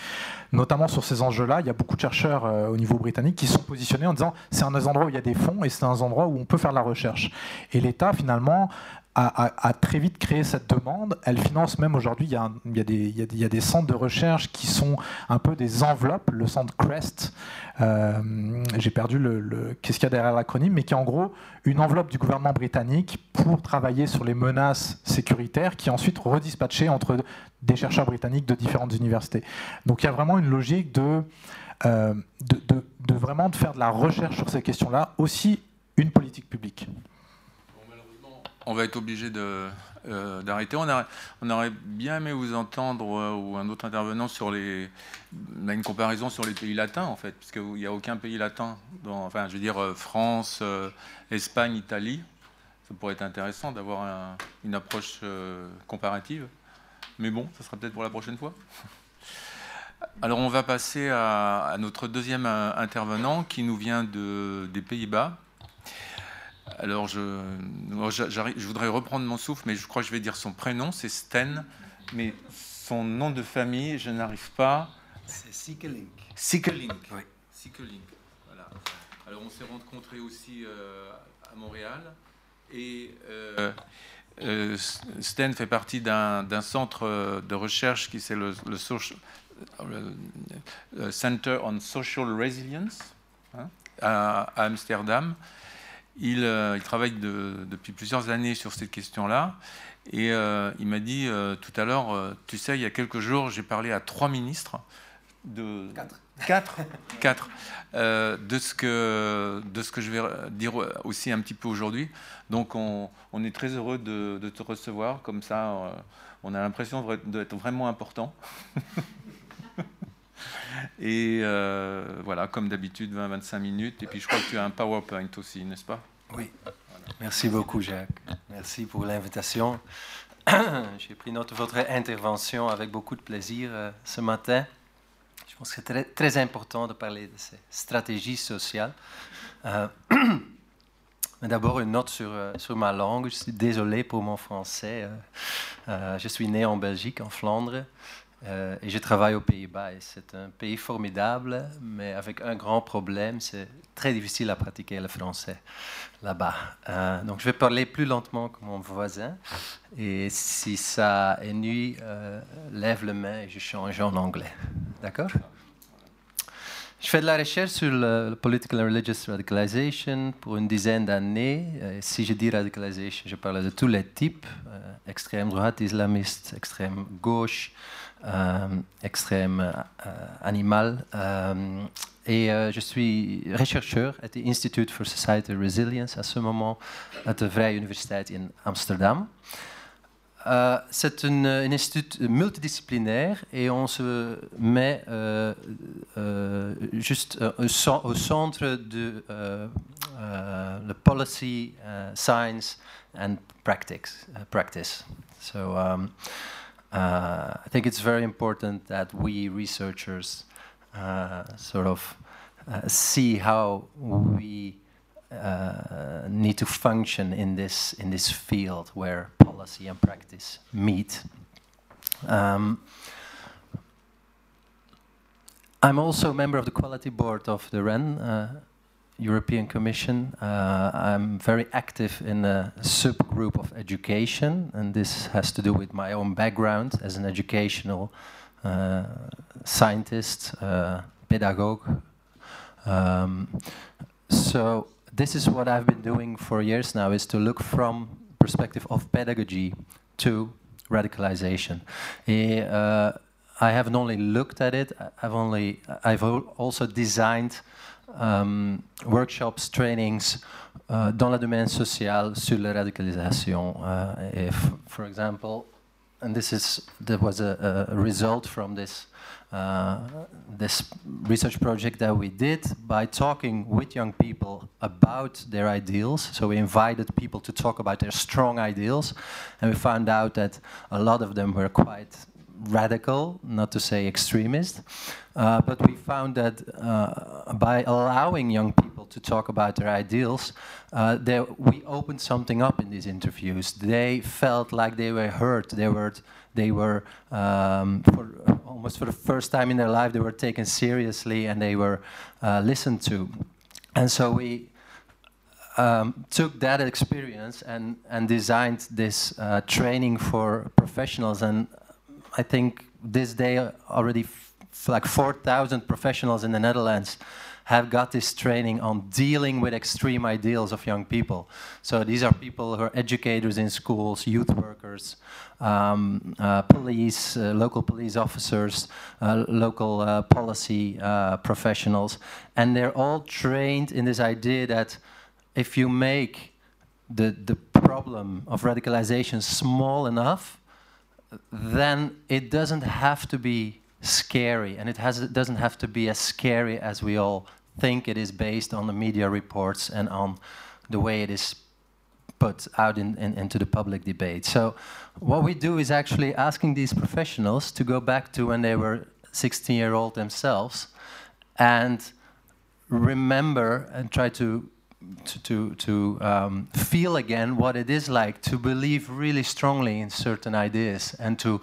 [0.51, 1.61] notamment sur ces enjeux-là.
[1.61, 4.34] Il y a beaucoup de chercheurs euh, au niveau britannique qui sont positionnés en disant
[4.51, 6.38] c'est un des endroits où il y a des fonds et c'est un endroit où
[6.38, 7.32] on peut faire de la recherche.
[7.73, 8.69] Et l'État, finalement,
[9.18, 11.18] a, très vite créé cette demande.
[11.24, 14.95] Elle finance même aujourd'hui, il, y a des- centres de recherche qui sont
[15.28, 17.34] un peu des enveloppes, le centre CREST,
[17.82, 21.34] euh, j'ai perdu le, qu'est-ce qu'il y a derrière l'acronyme, mais qui est en gros
[21.65, 26.89] une enveloppe du gouvernement britannique pour travailler sur les menaces sécuritaires qui est ensuite redispatchée
[26.89, 27.18] entre
[27.63, 29.43] des chercheurs britanniques de différentes universités.
[29.86, 31.24] Donc il y a vraiment une logique de,
[31.86, 35.59] euh, de vraiment de faire de la recherche sur ces questions-là, aussi
[35.97, 36.88] une politique publique.
[38.70, 40.76] On va être obligé euh, d'arrêter.
[40.76, 44.89] On, aurait bien aimé vous entendre euh, ou un autre intervenant sur les,
[45.63, 48.18] on a une comparaison sur les pays latins en fait, parce qu'il n'y a aucun
[48.18, 50.61] pays latin, enfin je veux dire euh, France,
[51.32, 52.22] Espagne, Italie.
[52.89, 55.22] Ça pourrait être intéressant d'avoir un- une approche
[55.88, 56.45] comparative.
[57.20, 58.53] Mais bon, ça sera peut-être pour la prochaine fois.
[60.22, 65.38] Alors on va passer à, notre deuxième intervenant qui nous vient de, des Pays-Bas.
[66.78, 67.19] Alors je,
[68.67, 71.65] voudrais reprendre mon souffle, mais je crois que je vais dire son prénom, c'est Sten,
[72.13, 72.34] mais
[72.86, 74.89] son nom de famille, je n'arrive pas.
[75.25, 76.07] C'est Sikelink.
[76.36, 76.93] Sikelink.
[77.11, 77.21] Oui.
[77.51, 78.03] Sikelink.
[78.47, 78.69] Voilà.
[79.28, 81.09] Alors on s'est rencontrés aussi euh,
[81.51, 82.13] à Montréal
[82.71, 83.71] et euh,
[84.41, 84.78] euh,
[85.19, 89.17] Sten fait partie d'un centre de recherche qui c'est le, le, soci-
[89.84, 90.13] le-
[90.95, 92.99] le Center on Social Resilience.
[93.57, 93.67] hein.
[94.01, 95.34] à, Amsterdam.
[96.20, 99.55] Il, il travaille depuis plusieurs années sur cette question-là.
[100.11, 101.30] Et il m'a dit
[101.61, 104.80] tout à l'heure, tu sais, il y a quelques jours, j'ai parlé à trois ministres
[105.45, 105.88] de...
[105.93, 106.20] Quatre.
[106.45, 106.78] Quatre,
[107.20, 107.49] quatre.
[107.93, 112.09] Euh, de, ce que, de ce que je vais dire aussi un petit peu aujourd'hui.
[112.49, 113.09] Donc on,
[113.43, 115.22] est très heureux de, te recevoir.
[115.22, 115.91] Comme ça, euh,
[116.43, 118.34] on a l'impression d'être vraiment important.
[120.99, 124.03] Et euh, voilà, comme d'habitude, 20-25 minutes.
[124.03, 126.01] Et puis je crois que tu as un PowerPoint aussi, n'est-ce pas?
[126.36, 126.49] Oui.
[127.21, 128.09] Merci beaucoup, Jacques.
[128.49, 129.80] Merci pour l'invitation.
[130.97, 133.69] J'ai pris note de votre intervention avec beaucoup de plaisir
[134.03, 134.65] ce matin.
[135.57, 138.93] Je pense que c'est très, important de parler de ces stratégies sociales.
[139.65, 139.88] Euh,
[141.41, 143.30] mais d'abord, une note sur, euh, sur, ma langue.
[143.30, 145.09] Je suis désolé pour mon français.
[145.88, 147.86] Euh, je suis né en Belgique, en Flandre.
[148.45, 153.41] Euh, et je travaille aux Pays-Bas c'est un pays formidable, mais avec un grand problème,
[153.41, 155.57] c'est très difficile à pratiquer le français
[156.21, 156.53] là-bas.
[156.88, 159.38] Euh, donc je vais parler plus lentement que mon voisin
[159.97, 162.39] et si ça ennuie, euh,
[162.71, 164.53] lève le main et je change en anglais.
[165.01, 165.31] D'accord?
[166.99, 171.67] Je fais de la recherche sur le, political and religious radicalization pour une dizaine d'années.
[172.01, 174.47] si je dis radicalization, je parle de tous les types,
[175.07, 178.06] extrême droite islamiste, extrême gauche, euh,
[179.03, 180.11] extrême euh,
[180.41, 181.05] animal.
[181.15, 181.84] Euh,
[182.26, 186.78] et je suis chercheur à l'Institute for Society Resilience à ce moment
[187.26, 189.28] à la Vrije Universiteit in Amsterdam.
[190.91, 195.05] C'est un, institut multidisciplinaire et on se met
[196.91, 199.24] juste au centre de
[200.20, 201.76] la policy,
[202.13, 202.78] science
[203.18, 204.26] and practice.
[204.51, 205.05] practice.
[205.39, 206.11] So, um,
[206.97, 210.45] uh, I think it's very important that we researchers
[210.95, 212.17] uh, sort of
[212.67, 214.77] uh, see how we
[215.31, 221.23] uh, need to function in this in this field where policy and practice meet.
[222.27, 222.79] Um,
[225.83, 228.61] I'm also a member of the quality board of the REN, uh,
[229.20, 230.34] European Commission.
[230.41, 235.93] Uh, I'm very active in a subgroup of education, and this has to do with
[235.93, 238.11] my own background as an educational
[238.63, 239.05] uh,
[239.63, 242.01] scientist, uh, pedagogue.
[242.86, 243.47] Um,
[244.30, 248.09] so this is what I've been doing for years now: is to look from
[248.39, 249.74] perspective of pedagogy
[250.18, 250.53] to
[250.89, 251.82] radicalization.
[252.28, 253.13] Uh,
[253.59, 254.91] I haven't only looked at it;
[255.24, 257.61] I've only I've also designed
[258.15, 260.39] um, workshops, trainings
[260.89, 263.75] uh, dans le domaine social sur la radicalisation.
[263.83, 265.65] Uh, if, for example,
[266.21, 269.07] and this is there was a, a result from this
[269.51, 269.99] uh,
[270.49, 270.83] this
[271.23, 276.29] research project that we did by talking with young people about their ideals.
[276.33, 279.13] So we invited people to talk about their strong ideals,
[279.61, 280.59] and we found out that
[280.91, 282.25] a lot of them were quite
[282.69, 284.81] radical, not to say extremist.
[285.38, 290.51] Uh, but we found that uh, by allowing young people to talk about their ideals,
[290.91, 291.15] uh,
[291.59, 293.73] we opened something up in these interviews.
[293.73, 295.69] They felt like they were heard.
[295.69, 296.13] They were,
[296.55, 298.29] they were um, for,
[298.65, 302.01] almost for the first time in their life, they were taken seriously and they were
[302.41, 303.29] uh, listened to.
[303.95, 304.69] And so we
[305.77, 311.43] um, took that experience and, and designed this uh, training for professionals.
[311.43, 311.67] And
[312.35, 314.25] I think this day already
[314.88, 317.17] like 4,000 professionals in the Netherlands
[317.67, 321.49] have got this training on dealing with extreme ideals of young people.
[321.82, 325.17] So these are people who are educators in schools, youth workers,
[325.59, 328.88] um, uh, police, uh, local police officers,
[329.21, 332.19] uh, local uh, policy uh, professionals,
[332.55, 334.97] and they're all trained in this idea that
[335.53, 336.53] if you make
[337.09, 340.57] the, the problem of radicalization small enough,
[341.51, 346.09] then it doesn't have to be scary, and it, has, it doesn't have to be
[346.09, 347.47] as scary as we all
[347.79, 350.37] think it is based on the media reports and on
[350.89, 351.55] the way it is
[352.39, 354.45] put out in, in, into the public debate.
[354.45, 354.75] So
[355.19, 359.07] what we do is actually asking these professionals to go back to when they were
[359.31, 360.87] 16 year old themselves
[361.57, 362.11] and
[362.89, 364.69] remember and try to
[365.25, 370.09] to, to, to um, feel again what it is like to believe really strongly in
[370.09, 371.61] certain ideas and to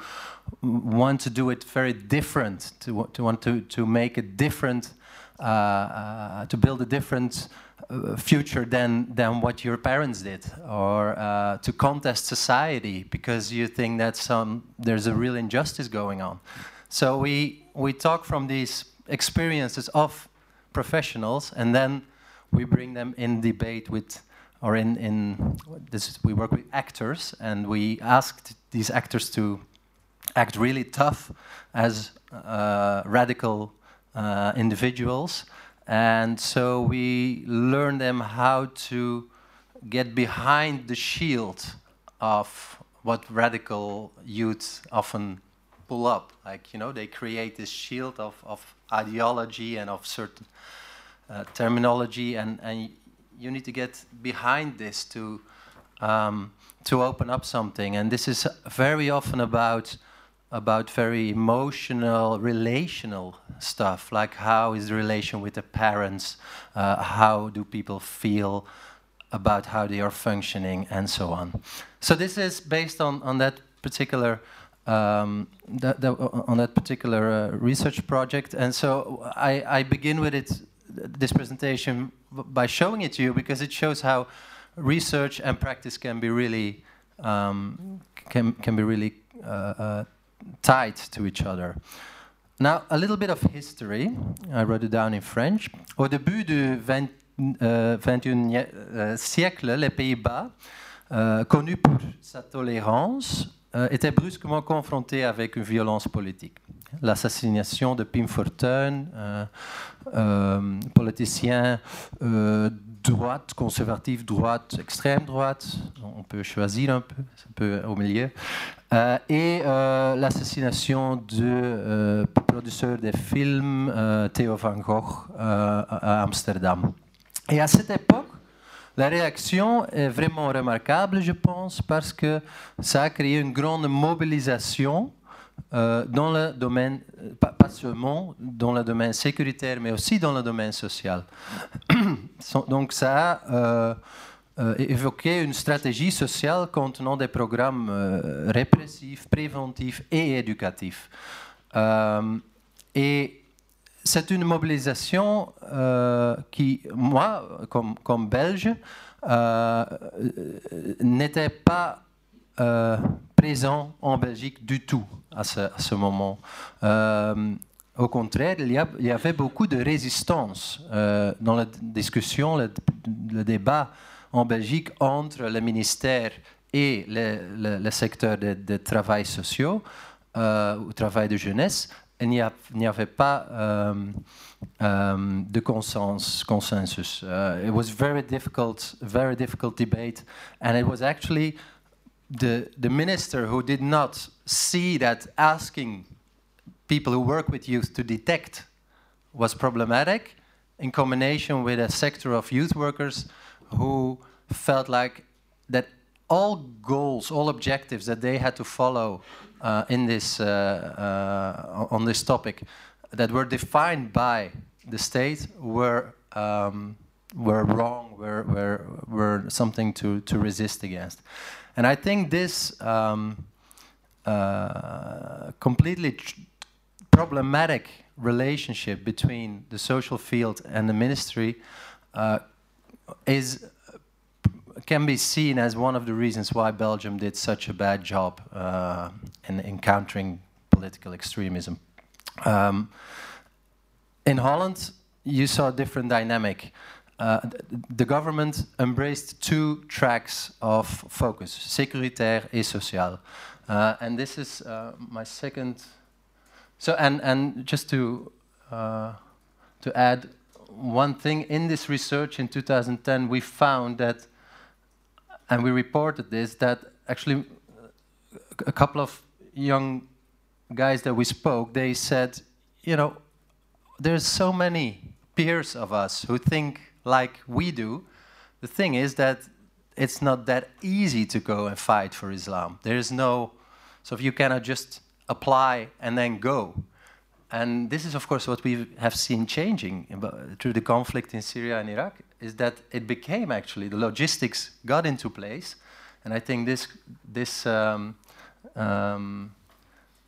[0.63, 4.93] want to do it very different, to, to want to, to make a different,
[5.39, 7.49] uh, uh, to build a different
[7.91, 13.67] uh, future than, than what your parents did, or uh, to contest society because you
[13.67, 16.41] think that some, there's a real injustice going on.
[16.89, 20.29] So we, we talk from these experiences of
[20.73, 22.03] professionals and then
[22.55, 24.23] we bring them in debate with,
[24.63, 25.59] or in, in
[25.91, 29.61] this, we work with actors, and we asked these actors to
[30.35, 31.33] act really tough
[31.73, 33.73] as uh, radical
[34.15, 35.45] uh, individuals.
[35.87, 39.31] And so we learn them how to
[39.89, 41.75] get behind the shield
[42.21, 45.41] of what radical youths often
[45.89, 46.33] pull up.
[46.45, 50.47] Like, you know, they create this shield of, of ideology and of certain
[51.29, 52.91] uh, terminology, and, and
[53.39, 55.41] you need to get behind this to,
[56.01, 56.53] um,
[56.85, 57.97] to open up something.
[57.97, 59.97] And this is very often about
[60.55, 66.37] about very emotional, relational stuff, like how is the relation with the parents,
[66.77, 68.65] uh, how do people feel
[69.33, 71.61] about how they are functioning, and so on.
[72.01, 74.41] So this is based on, on that particular
[74.87, 76.13] um, that, that,
[76.47, 80.51] on that particular uh, research project, and so I, I begin with it
[80.89, 84.29] this presentation by showing it to you because it shows how
[84.77, 86.85] research and practice can be really
[87.19, 90.05] um, can can be really uh, uh,
[90.63, 91.75] tied to each other.
[92.61, 94.11] Now, a little bit of history.
[94.53, 95.69] I wrote it down in French.
[95.99, 97.09] Au début du 20,
[97.63, 100.51] euh, 21e euh, siècle, les Pays-Bas,
[101.13, 106.59] euh, connus pour sa tolérance, euh, étaient brusquement confrontés avec une violence politique.
[107.03, 109.45] L'assassination de Pim Fortuyn, euh,
[110.15, 111.81] euh, politicien
[113.03, 115.67] droite, conservative, droite, extrême droite,
[116.03, 118.31] on peut choisir un peu, un peu au milieu,
[118.95, 123.93] euh, et euh, l'assassination du euh, producteur des films
[124.33, 126.93] Theo van Gogh à Amsterdam.
[127.51, 128.29] Et à cette époque,
[128.97, 132.41] la réaction est vraiment remarquable, je pense, parce que
[132.79, 135.13] ça a créé une grande mobilisation
[135.73, 137.01] dans le domaine,
[137.41, 141.25] pas, seulement dans le domaine sécuritaire, mais aussi dans le domaine social.
[142.69, 143.97] Donc ça a
[144.61, 151.11] euh, évoquer une stratégie sociale contenant des programmes euh, répressifs, préventifs et éducatifs.
[151.75, 152.39] Euh,
[152.95, 153.43] et
[154.05, 155.53] c'est une mobilisation
[156.53, 158.71] qui, moi, comme, comme Belge,
[161.01, 162.03] n'était pas
[163.35, 166.39] présent en Belgique du tout à ce, à ce moment.
[167.97, 170.83] Au contraire, il y, a, il y, avait beaucoup de résistance
[171.41, 172.71] dans la discussion, le,
[173.33, 173.91] le débat
[174.35, 176.33] en Belgique entre le ministère
[176.73, 179.79] et le, le, secteur de, de, travail social,
[180.37, 181.89] euh, ou travail de jeunesse,
[182.21, 184.13] il n'y avait pas um,
[184.81, 186.43] um, de consensus.
[186.43, 187.23] consensus.
[187.23, 190.25] Uh, it was very difficult, very difficult debate,
[190.61, 191.55] and it was actually
[192.29, 196.07] the the minister who did not see that asking
[196.89, 198.67] people who work with youth to detect
[199.33, 200.35] was problematic,
[200.79, 203.29] in combination with a sector of youth workers
[203.77, 204.19] who
[204.53, 205.25] felt like
[205.69, 205.89] that
[206.29, 209.23] all goals, all objectives that they had to follow
[209.61, 212.63] uh, in this uh, uh, on this topic
[213.11, 214.51] that were defined by
[214.91, 216.97] the state were um,
[217.35, 221.21] were wrong, were, were, were something to, to resist against.
[221.77, 223.47] And I think this um,
[224.25, 226.17] uh, completely
[227.11, 231.57] problematic relationship between the social field and the ministry
[232.15, 232.39] uh,
[233.27, 233.65] is
[234.87, 238.41] can be seen as one of the reasons why Belgium did such a bad job
[238.53, 239.11] uh,
[239.49, 240.41] in encountering
[240.71, 241.79] political extremism.
[242.45, 242.91] Um,
[244.27, 244.91] in Holland,
[245.25, 246.73] you saw a different dynamic.
[247.19, 247.41] Uh,
[247.89, 253.19] the government embraced two tracks of focus, sécuritaire et social.
[253.69, 255.83] Uh, and this is uh, my second.
[256.79, 258.33] So, and, and just to,
[258.71, 259.13] uh,
[259.81, 260.29] to add
[260.77, 264.27] one thing, in this research in 2010, we found that
[265.51, 267.45] and we reported this that actually
[268.67, 269.23] a couple of
[269.53, 270.09] young
[270.75, 272.41] guys that we spoke, they said,
[272.83, 273.17] you know,
[273.99, 278.05] there's so many peers of us who think like we do.
[278.61, 279.43] The thing is that
[279.97, 282.79] it's not that easy to go and fight for Islam.
[282.83, 283.53] There is no,
[284.03, 286.75] so if you cannot just apply and then go.
[287.51, 290.07] And this is, of course, what we have seen changing
[290.59, 295.07] through the conflict in Syria and Iraq is that it became actually the logistics got
[295.07, 295.77] into place,
[296.25, 296.89] and I think this
[297.33, 298.17] this um,
[298.77, 299.55] um,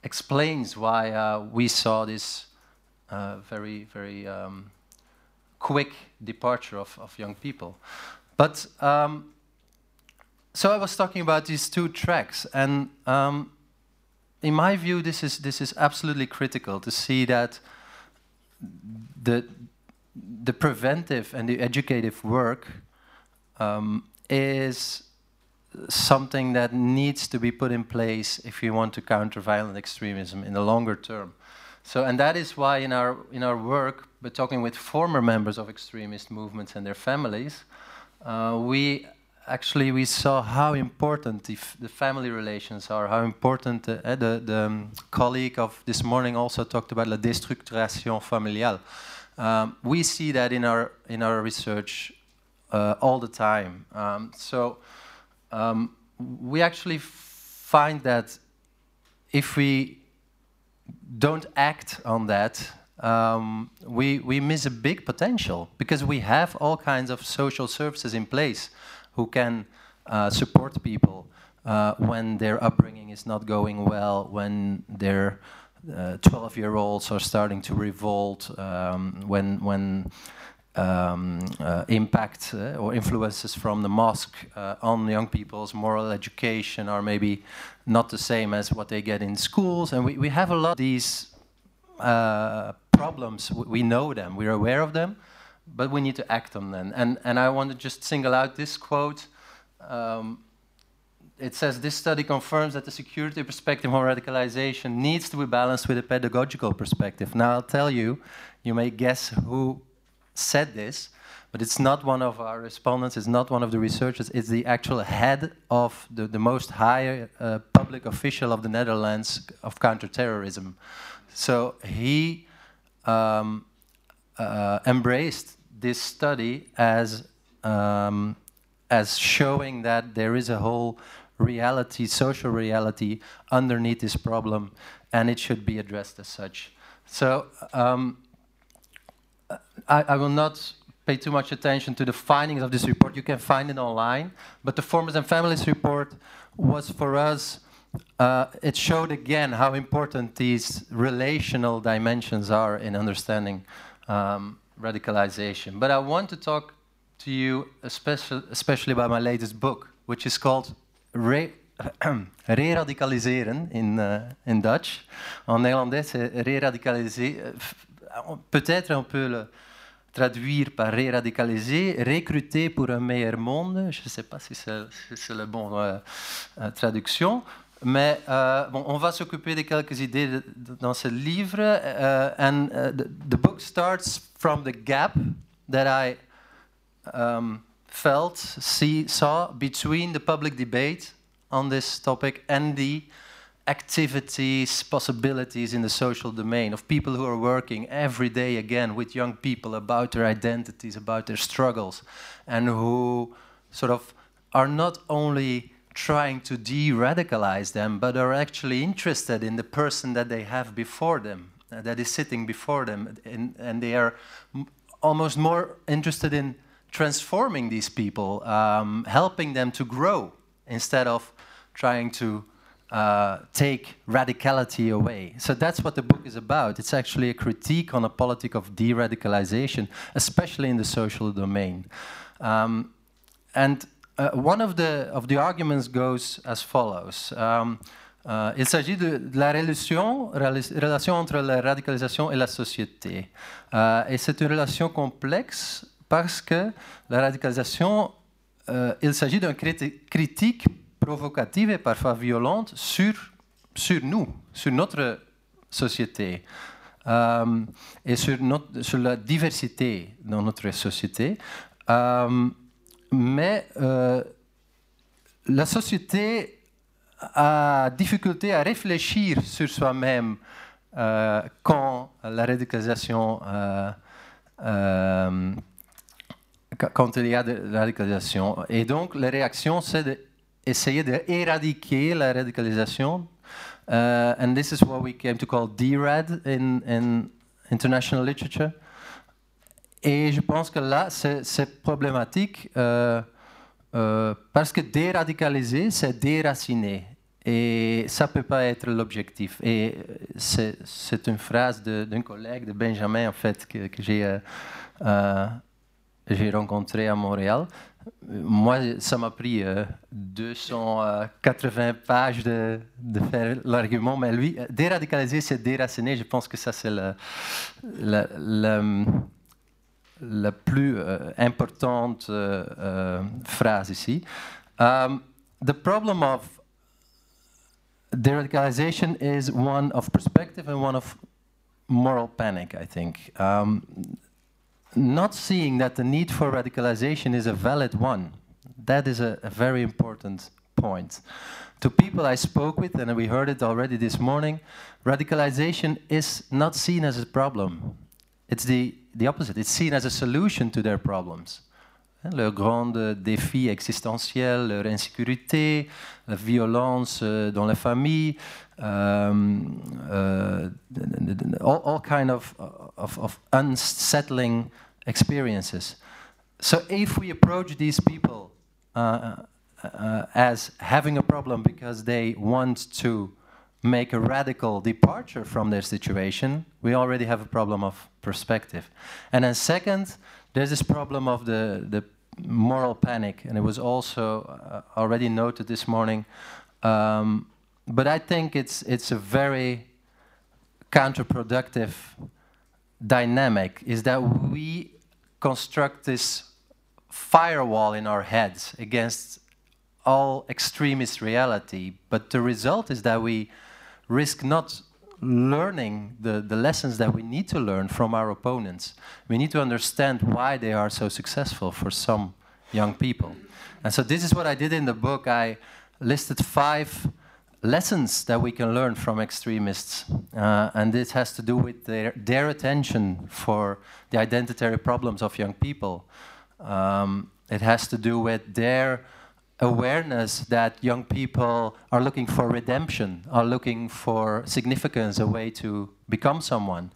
[0.03, 2.47] explains why uh, we saw this
[3.11, 4.71] uh, very very um,
[5.59, 5.93] quick
[6.23, 7.77] departure of, of young people.
[8.37, 9.33] But um,
[10.55, 13.53] so I was talking about these two tracks, and um,
[14.43, 17.61] in my view, this is this is absolutely critical to see that
[19.23, 19.45] the
[20.45, 22.67] the preventive and the educative work
[23.59, 25.03] um, is
[25.89, 30.43] something that needs to be put in place if we want to counter violent extremism
[30.45, 31.35] in the longer term.
[31.83, 35.59] So, and that is why in our in our work, but talking with former members
[35.59, 37.65] of extremist movements and their families,
[38.25, 39.07] uh, we
[39.47, 44.57] actually we saw how important the, the family relations are, how important uh, the, the
[44.57, 48.81] um, colleague of this morning also talked about la déstructuration familiale.
[49.39, 52.13] Um, we see that in our in our research
[52.73, 53.85] uh, all the time.
[53.93, 54.79] Um, so
[55.53, 58.39] um, we actually find that
[59.33, 59.99] if we
[61.19, 62.71] don't act on that,
[63.01, 68.15] um, we, we miss a big potential because we have all kinds of social services
[68.15, 68.71] in place
[69.17, 69.67] who can
[70.07, 71.27] uh, support people
[71.65, 75.41] uh, when their upbringing is not going well, when their
[75.87, 80.11] 12-year-olds uh, are starting to revolt, um, when, when
[80.77, 86.89] um, uh, impact uh, or influences from the mosque uh, on young people's moral education
[86.89, 87.43] are maybe
[87.87, 89.93] not the same as what they get in schools.
[89.93, 91.29] And we, we have a lot of these
[91.99, 93.51] uh, problems.
[93.51, 95.17] We know them, we're aware of them,
[95.77, 96.93] but we need to act on them.
[96.97, 99.27] And, and I want to just single out this quote.
[99.81, 100.43] Um,
[101.39, 105.87] it says this study confirms that the security perspective on radicalization needs to be balanced
[105.87, 107.35] with a pedagogical perspective.
[107.35, 108.19] Now, I'll tell you,
[108.63, 109.83] you may guess who
[110.35, 111.11] said this,
[111.53, 114.65] but it's not one of our respondents, it's not one of the researchers, it's the
[114.67, 120.77] actual head of the, the most high uh, public official of the Netherlands of counterterrorism.
[121.35, 122.47] So he
[123.05, 123.67] um,
[124.39, 127.27] uh, embraced this study as,
[127.65, 128.37] um,
[128.91, 130.99] as showing that there is a whole
[131.39, 133.21] reality, social reality
[133.51, 134.73] underneath this problem,
[135.13, 136.73] and it should be addressed as such.
[137.05, 138.19] So um,
[139.89, 140.73] I, I, will not
[141.05, 143.15] pay too much attention to the findings of this report.
[143.15, 144.33] You can find it online.
[144.65, 146.15] But the Formers and Families report
[146.57, 147.61] was for us,
[148.19, 153.65] uh, it showed again how important these relational dimensions are in understanding
[154.09, 155.79] um, radicalization.
[155.79, 156.75] But I want to talk
[157.25, 160.75] to you especially, especially about my latest book, which is called
[161.13, 161.53] Re
[162.49, 165.05] Re-radicaliseren in, uh, in Dutch.
[165.47, 167.37] En néerlandais, c'est re-radicaliser.
[168.51, 169.47] Peut-être on peut le
[170.13, 173.89] traduire par ré-radicaliser, recruter pour un meilleur monde.
[173.91, 175.99] Je ne sais pas si c'est la bonne euh,
[176.59, 177.43] euh, traduction.
[177.85, 180.41] Mais euh, bon, on va s'occuper de quelques idées
[180.81, 181.61] dans ce livre.
[181.61, 185.15] Uh, and uh, the, the, book starts from the gap
[185.69, 186.17] that I
[187.13, 191.13] um, felt, see, saw between the public debate
[191.51, 193.03] on this topic and the
[193.69, 199.15] activities, possibilities in the social domain of people who are working every day again with
[199.15, 202.03] young people about their identities, about their struggles,
[202.47, 203.35] and who
[203.71, 204.15] sort of
[204.53, 210.13] are not only trying to de radicalize them, but are actually interested in the person
[210.13, 214.15] that they have before them, uh, that is sitting before them, in, and they are
[215.03, 216.55] almost more interested in
[216.91, 220.33] transforming these people, um, helping them to grow
[220.67, 221.33] instead of
[221.75, 222.45] trying to
[222.91, 225.35] uh, take radicality away.
[225.39, 226.79] So that's what the book is about.
[226.79, 231.87] It's actually a critique on a politic of de radicalization, especially in the social domain.
[232.41, 232.93] Um,
[233.55, 233.87] and
[234.19, 237.33] uh, one of the, of the arguments goes as follows.
[237.37, 237.79] Um,
[238.25, 240.33] uh, il s'agit de, la relation,
[241.13, 243.31] entre la radicalisation et la société.
[243.73, 246.73] Uh, et c'est une relation complexe parce que
[247.11, 248.13] la radicalisation,
[248.69, 250.65] uh, il s'agit d'une critique
[251.01, 253.15] provocative et parfois violente sur,
[253.75, 255.21] sur nous, sur notre
[255.71, 256.43] société
[257.07, 257.65] euh,
[258.05, 258.39] et sur,
[258.99, 261.39] la diversité dans notre société.
[261.89, 262.49] Euh,
[263.11, 264.23] mais euh,
[265.47, 266.59] la société
[267.21, 270.37] a difficulté à réfléchir sur soi-même
[270.97, 273.91] euh, quand la radicalisation euh,
[274.65, 275.53] euh,
[276.93, 278.57] quand il y a de la radicalisation.
[278.69, 280.27] Et donc, la réaction, c'est
[280.65, 283.27] essayer d'éradiquer la radicalisation.
[283.89, 287.31] Uh, and this is what we came to call DRAD in, in
[287.71, 288.73] international literature.
[290.07, 293.21] Et je pense que là, c'est problématique euh,
[293.93, 297.05] euh, parce que déradicaliser, c'est déraciner.
[297.45, 299.61] Et ça ne peut pas être l'objectif.
[299.65, 299.97] Et
[300.37, 304.39] c'est une phrase d'un collègue de Benjamin, en fait, que, j'ai euh,
[305.05, 305.49] euh
[306.53, 307.67] rencontré à Montréal.
[308.29, 309.65] Moi, ça m'a pris
[310.13, 312.81] 280 euh, pages de,
[313.31, 316.17] faire l'argument, mais lui, déradicaliser, c'est déraciner.
[316.17, 317.15] Je pense que ça, c'est le,
[320.21, 324.25] la plus euh, importante euh, euh, phrase ici.
[324.79, 325.23] Um,
[325.65, 326.49] the problem of
[328.15, 331.17] deradicalization is one of perspective and one of
[331.89, 333.33] moral panic, I think.
[333.39, 333.83] Um,
[334.95, 338.33] not seeing that the need for radicalization is a valid one,
[338.85, 341.21] that is a, a very important point.
[341.81, 344.61] To people I spoke with, and we heard it already this morning,
[345.05, 347.97] radicalization is not seen as a problem.
[348.49, 349.59] It's the, the opposite.
[349.59, 351.63] It's seen as a solution to their problems.
[352.33, 355.89] Le grand défi existentiel, leur insécurité,
[356.27, 358.37] la violence euh, dans la famille,
[358.79, 359.81] um,
[360.11, 360.69] uh,
[361.61, 362.55] all, all kind of,
[362.97, 364.71] of, of unsettling
[365.07, 365.97] experiences.
[366.61, 368.51] So if we approach these people
[368.97, 369.37] uh,
[369.85, 373.33] uh, as having a problem because they want to
[373.87, 378.91] make a radical departure from their situation, we already have a problem of perspective.
[379.33, 380.17] And then second,
[380.53, 382.05] there's this problem of the, the
[382.47, 386.25] moral panic, and it was also uh, already noted this morning.
[386.83, 387.47] Um,
[387.87, 389.87] but I think it's, it's a very
[390.91, 391.93] counterproductive
[393.07, 394.93] dynamic, is that we
[395.41, 396.45] construct this
[397.11, 399.41] firewall in our heads against
[400.05, 403.51] all extremist reality, but the result is that we
[404.09, 404.83] risk not
[405.21, 408.95] learning the, the lessons that we need to learn from our opponents.
[409.29, 412.35] We need to understand why they are so successful for some
[412.73, 413.35] young people.
[413.83, 415.27] And so this is what I did in the book.
[415.27, 415.57] I
[416.01, 417.09] listed five
[417.63, 420.05] lessons that we can learn from extremists.
[420.37, 423.79] Uh, and this has to do with their, their attention for
[424.11, 426.05] the identitary problems of young people.
[426.61, 429.05] Um, it has to do with their
[429.61, 435.91] awareness that young people are looking for redemption, are looking for significance, a way to
[436.09, 436.93] become someone.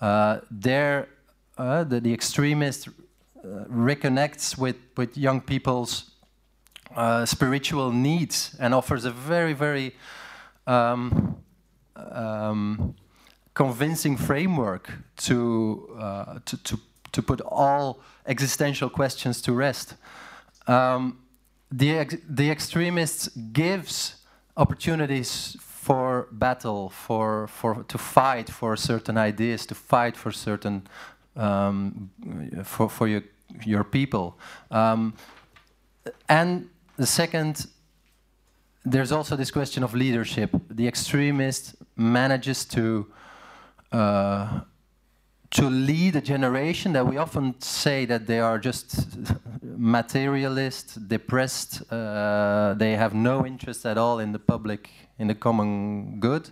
[0.00, 1.08] Uh, there,
[1.58, 6.12] uh, the, the extremist uh, reconnects with, with young people's
[6.96, 9.94] uh, spiritual needs and offers a very, very
[10.66, 11.36] um,
[11.96, 12.94] um,
[13.54, 16.80] convincing framework to, uh, to, to,
[17.12, 19.94] to, put all existential questions to rest.
[20.66, 21.18] Um,
[21.70, 24.16] the, ex the extremists gives
[24.56, 30.86] opportunities for battle, for, for to fight for certain ideas, to fight for certain
[31.36, 32.10] um,
[32.64, 33.22] for, for your,
[33.64, 34.38] your people.
[34.70, 35.14] Um,
[36.28, 37.68] and the second,
[38.84, 40.50] there's also this question of leadership.
[40.68, 43.06] The extremist manages to
[43.92, 44.60] uh,
[45.50, 49.06] to lead a generation that we often say that they are just
[49.62, 56.20] materialist, depressed, uh, they have no interest at all in the public, in the common
[56.20, 56.50] good.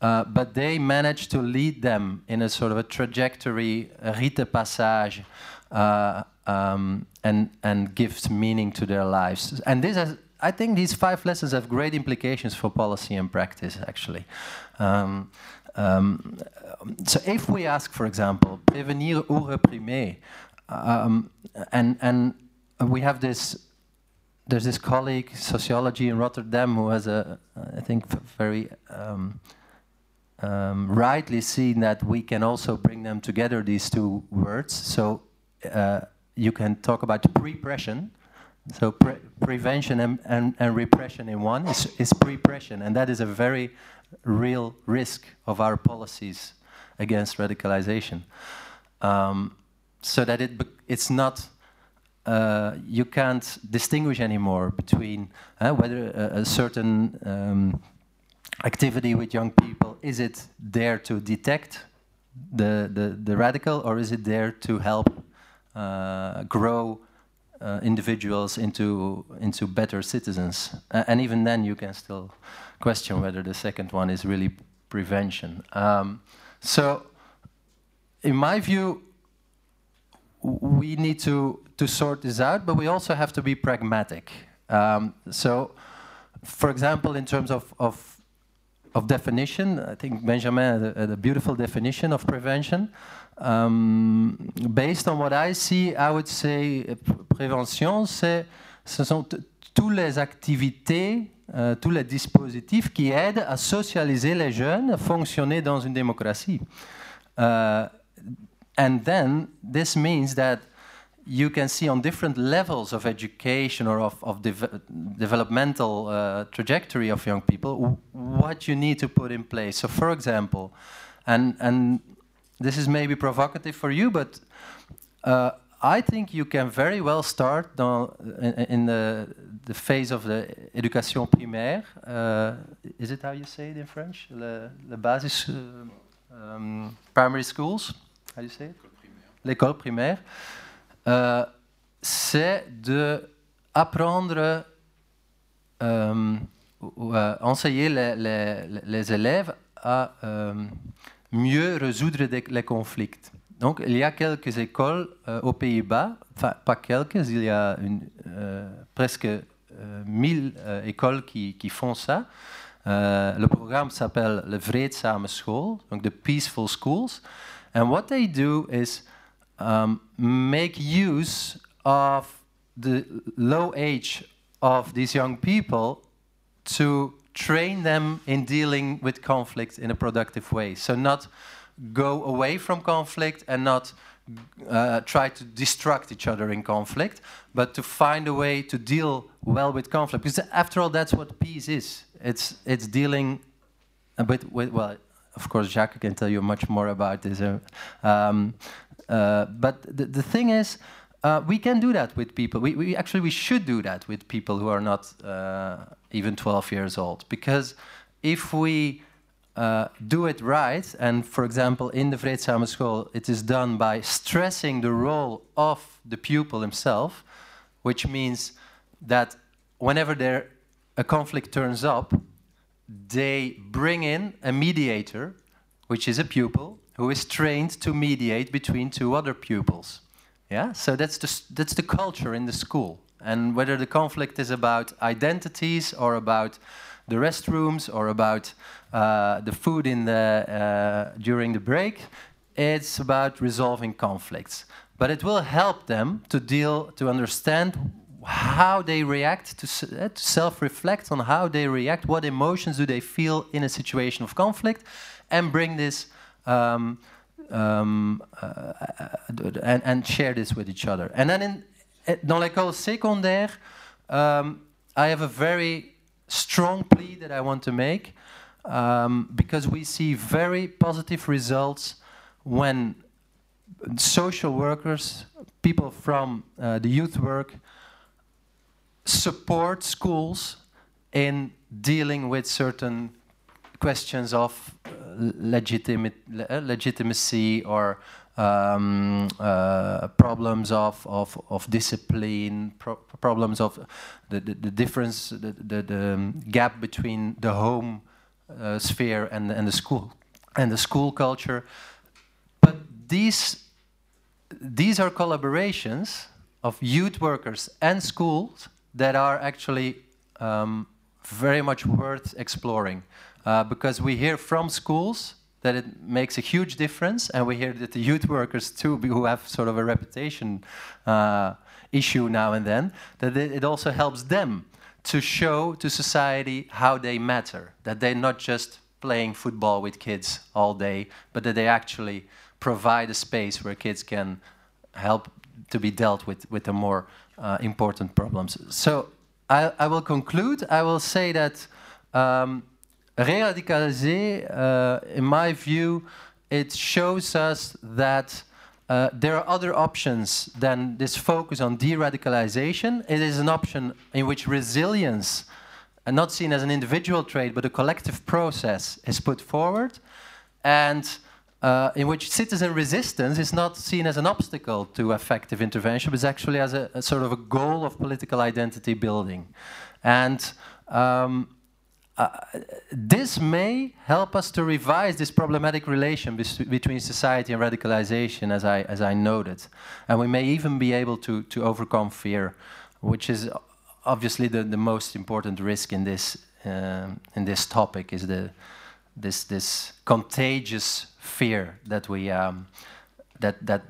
[0.00, 4.52] Uh, but they manage to lead them in a sort of a trajectory, a rite
[4.52, 5.22] passage,
[5.70, 9.60] uh, um, and, and gives meaning to their lives.
[9.60, 13.78] And this has, I think these five lessons have great implications for policy and practice,
[13.86, 14.26] actually.
[14.78, 15.30] Um,
[15.76, 16.38] um,
[17.04, 20.16] so if we ask, for example, prévenir ou réprimer,
[20.68, 21.30] um,
[21.72, 22.34] and, and
[22.80, 23.66] we have this,
[24.46, 27.38] there's this colleague, sociology in Rotterdam, who has a,
[27.76, 28.06] I think,
[28.36, 29.40] very um,
[30.40, 34.72] um, rightly seen that we can also bring them together, these two words.
[34.72, 35.22] So
[35.70, 36.02] uh,
[36.36, 38.10] you can talk about repression,
[38.72, 43.20] so pre prevention and, and, and, repression in one is, is repression, and that is
[43.20, 43.70] a very
[44.24, 46.54] real risk of our policies
[46.98, 48.22] against radicalization.
[49.00, 49.56] Um,
[50.02, 50.50] so that it
[50.86, 51.48] it's not
[52.26, 55.28] uh, you can't distinguish anymore between
[55.60, 57.82] uh, whether a, a certain um,
[58.64, 61.80] activity with young people is it there to detect
[62.52, 65.22] the, the, the radical or is it there to help
[65.74, 66.98] uh, grow
[67.60, 72.32] uh, individuals into into better citizens and even then you can still
[72.84, 74.50] question whether the second one is really
[74.88, 75.50] prevention.
[75.72, 76.20] Um,
[76.60, 76.84] so,
[78.22, 78.86] in my view,
[80.42, 81.34] we need to,
[81.80, 84.30] to sort this out, but we also have to be pragmatic.
[84.68, 85.70] Um, so,
[86.58, 87.96] for example, in terms of, of,
[88.94, 92.92] of definition, I think Benjamin had a, had a beautiful definition of prevention.
[93.38, 96.94] Um, based on what I see, I would say uh,
[97.34, 99.24] prévention, ce sont
[99.74, 105.60] toutes les activités euh, tous les dispositifs qui aident à socialiser les jeunes, à fonctionner
[105.60, 106.60] dans une démocratie.
[107.38, 107.88] Uh,
[108.78, 110.60] and then this means that
[111.26, 114.52] you can see on different levels of education or of, of de
[115.18, 119.78] developmental uh, trajectory of young people what you need to put in place.
[119.78, 120.72] So, for example,
[121.26, 122.00] and and
[122.60, 124.40] this is maybe provocative for you, but
[125.24, 125.50] uh,
[125.86, 128.08] I think you can very well start dans,
[128.40, 129.26] in, in the,
[129.66, 131.84] the phase of the éducation primaire.
[132.06, 132.54] Uh,
[132.98, 134.26] is it how you say it in French?
[134.30, 135.84] Le, le basis, uh,
[136.32, 137.92] um, primary schools?
[138.34, 138.76] How do you say it?
[139.44, 140.22] L'école primaire.
[141.06, 141.44] Uh,
[142.00, 143.28] c'est de
[143.74, 144.64] apprendre,
[145.80, 146.46] um,
[146.96, 150.70] uh, enseigner les, les, les, élèves à um,
[151.30, 153.10] mieux résoudre des, les conflits.
[153.64, 157.78] Donc, il y a quelques écoles euh, aux Pays-Bas, enfin, pas quelques, il y a
[158.26, 162.26] euh, presque euh, 1000 euh, écoles qui, font ça.
[162.84, 167.22] Le programme s'appelle le Vreedzame School, donc the Peaceful Schools.
[167.74, 169.04] And what they do is
[169.58, 172.26] um, make use of
[172.78, 173.06] the
[173.38, 174.26] low age
[174.60, 176.02] of these young people
[176.76, 180.74] to train them in dealing with conflict in a productive way.
[180.74, 181.28] So, not
[181.92, 183.92] go away from conflict and not
[184.68, 187.20] uh, try to destruct each other in conflict,
[187.54, 190.24] but to find a way to deal well with conflict.
[190.24, 192.04] Because after all, that's what peace is.
[192.22, 193.40] It's it's dealing
[194.16, 194.96] a bit with well.
[195.36, 197.40] Of course, Jacques can tell you much more about this.
[197.40, 197.58] Uh,
[198.04, 198.54] um,
[199.08, 200.78] uh, but the, the thing is,
[201.24, 202.60] uh, we can do that with people.
[202.60, 205.78] We, we actually we should do that with people who are not uh,
[206.12, 207.28] even 12 years old.
[207.28, 207.74] Because
[208.22, 209.02] if we
[209.56, 214.00] uh, do it right, and for example, in the Vreedzame School, it is done by
[214.00, 217.24] stressing the role of the pupil himself,
[217.82, 218.52] which means
[219.00, 219.36] that
[219.78, 220.50] whenever there
[220.96, 222.14] a conflict turns up,
[222.88, 225.34] they bring in a mediator,
[225.86, 230.00] which is a pupil, who is trained to mediate between two other pupils.
[230.50, 233.00] Yeah, so that's the, that's the culture in the school.
[233.20, 236.58] And whether the conflict is about identities or about
[237.08, 238.54] the restrooms or about
[238.94, 242.02] uh, the food in the, uh, during the break,
[242.54, 244.66] it's about resolving conflicts.
[244.96, 247.90] But it will help them to deal, to understand
[248.24, 252.86] how they react, to, uh, to self reflect on how they react, what emotions do
[252.86, 254.84] they feel in a situation of conflict,
[255.28, 256.06] and bring this.
[256.46, 256.98] Um,
[257.50, 258.72] um, uh,
[259.62, 261.10] and, and, share this with each other.
[261.14, 261.64] And then in,
[262.06, 263.50] eh, dans l'école secondaire,
[264.08, 264.60] um,
[264.96, 268.14] I have a very strong plea that I want to make
[268.64, 271.96] um, because we see very positive results
[272.44, 272.94] when
[273.96, 275.26] social workers,
[275.62, 277.54] people from uh, the youth work,
[279.04, 280.56] support schools
[281.12, 283.10] in dealing with certain
[283.78, 286.14] questions of uh, legitimate,
[286.48, 288.00] uh, legitimacy or
[288.36, 293.78] um, uh, problems of, of, of discipline, pro problems of
[294.30, 298.02] the, the, the difference, the, the, the gap between the home
[298.48, 300.12] uh, sphere and, and the school
[300.56, 301.64] and the school culture.
[302.60, 302.76] But
[303.08, 303.64] these,
[304.60, 306.26] these are collaborations
[306.62, 309.96] of youth workers and schools that are actually
[310.40, 310.86] um,
[311.24, 313.02] very much worth exploring.
[313.44, 317.30] Uh, because we hear from schools that it makes a huge difference.
[317.30, 320.64] And we hear that the youth workers too, who have sort of a reputation
[321.06, 321.54] uh,
[321.92, 324.66] issue now and then, that it also helps them
[325.04, 330.40] to show to society how they matter, that they're not just playing football with kids
[330.54, 332.26] all day, but that they actually
[332.58, 334.40] provide a space where kids can
[334.94, 335.30] help
[335.70, 337.06] to be dealt with with the more
[337.38, 338.56] uh, important problems.
[338.74, 339.08] So
[339.50, 340.64] I, I, will conclude.
[340.70, 341.66] I will say that
[342.14, 342.62] um,
[343.18, 346.06] Radicaliser, uh, in my view,
[346.50, 348.42] it shows us that
[348.88, 353.04] uh, there are other options than this focus on de-radicalization.
[353.08, 355.44] It is an option in which resilience,
[356.04, 359.98] and not seen as an individual trait, but a collective process, is put forward,
[360.62, 361.18] and
[361.62, 366.16] uh, in which citizen resistance is not seen as an obstacle to effective intervention, but
[366.16, 369.46] is actually as a, a, sort of a goal of political identity building.
[370.02, 370.52] And
[370.88, 371.48] um,
[372.16, 372.28] uh,
[372.92, 378.82] this may help us to revise this problematic relation between society and radicalization, as I,
[378.82, 379.66] as I noted.
[380.06, 382.54] And we may even be able to, to overcome fear,
[383.00, 383.50] which is
[384.04, 388.50] obviously the, the most important risk in this, uh, in this topic, is the,
[389.16, 392.68] this, this contagious fear that we, um,
[393.40, 393.82] that, that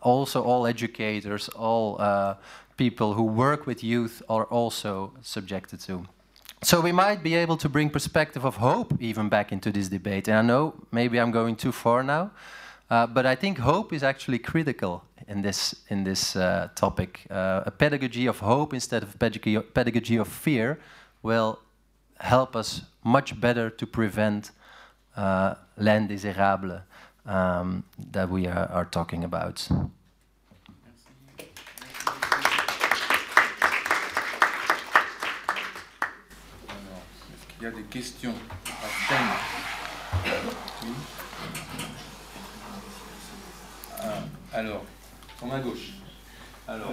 [0.00, 2.36] also all educators, all uh,
[2.76, 6.06] people who work with youth are also subjected to.
[6.64, 10.28] So we might be able to bring perspective of hope even back into this debate.
[10.28, 12.30] And I know maybe I'm going too far now,
[12.88, 17.26] uh, but I think hope is actually critical in this in this uh, topic.
[17.30, 20.78] Uh, a pedagogy of hope instead of pedagogy, of fear
[21.22, 21.58] will
[22.20, 24.50] help us much better to prevent
[25.18, 26.80] uh, l'indésirable
[27.26, 29.68] um, that we are, are talking about.
[37.64, 38.34] Y a des questions
[38.66, 39.18] à thème
[43.98, 44.04] ah,
[44.52, 44.84] Alors,
[45.38, 45.92] sur ma gauche.
[46.68, 46.92] Alors,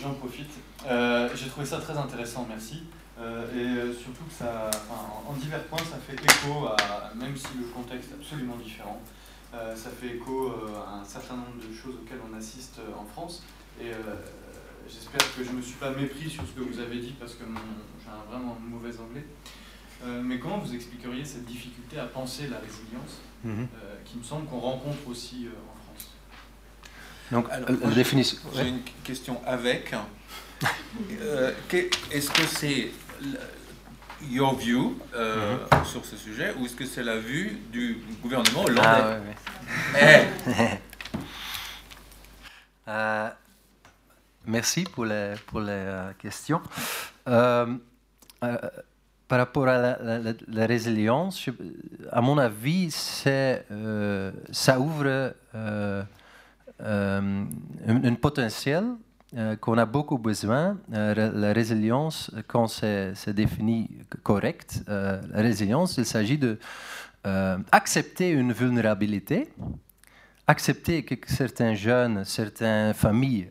[0.00, 0.50] j'en profite.
[0.86, 2.84] Euh, j'ai trouvé ça très intéressant, merci.
[3.18, 4.70] Euh, et euh, surtout que ça,
[5.28, 8.98] en divers points, ça fait écho à, même si le contexte est absolument différent,
[9.52, 10.54] ça fait écho
[10.86, 13.44] à un certain nombre de choses auxquelles on assiste en France.
[13.78, 13.90] Et
[14.88, 17.34] j'espère que je ne me suis pas mépris sur ce que vous avez dit parce
[17.34, 19.26] que j'ai un vraiment mauvais anglais.
[20.22, 23.68] Mais comment vous expliqueriez cette difficulté à penser la résilience, mhm.
[24.04, 26.10] qui me semble qu'on rencontre aussi en France?
[27.30, 28.38] Donc, la définition.
[28.54, 29.94] J'ai une question avec.
[31.20, 31.52] Euh,
[32.10, 32.90] est-ce que c'est
[34.28, 35.84] your view euh, mhm.
[35.84, 38.82] sur ce sujet ou est-ce que c'est la vue du gouvernement hollandais?
[38.84, 39.18] ah,
[39.94, 40.78] ouais, eh.
[42.88, 43.28] euh,
[44.44, 46.60] Merci pour les, pour les questions.
[49.32, 51.48] Par rapport à la, résilience,
[52.10, 57.46] à mon avis, ça ouvre un,
[57.86, 58.84] un potentiel
[59.34, 60.76] euh, qu'on a beaucoup besoin.
[60.92, 63.88] Euh, la résilience, quand c'est défini
[64.22, 66.58] correct, euh, résilience, il s'agit de
[67.24, 69.48] accepter une vulnérabilité,
[70.46, 73.48] accepter que certains jeunes, certaines familles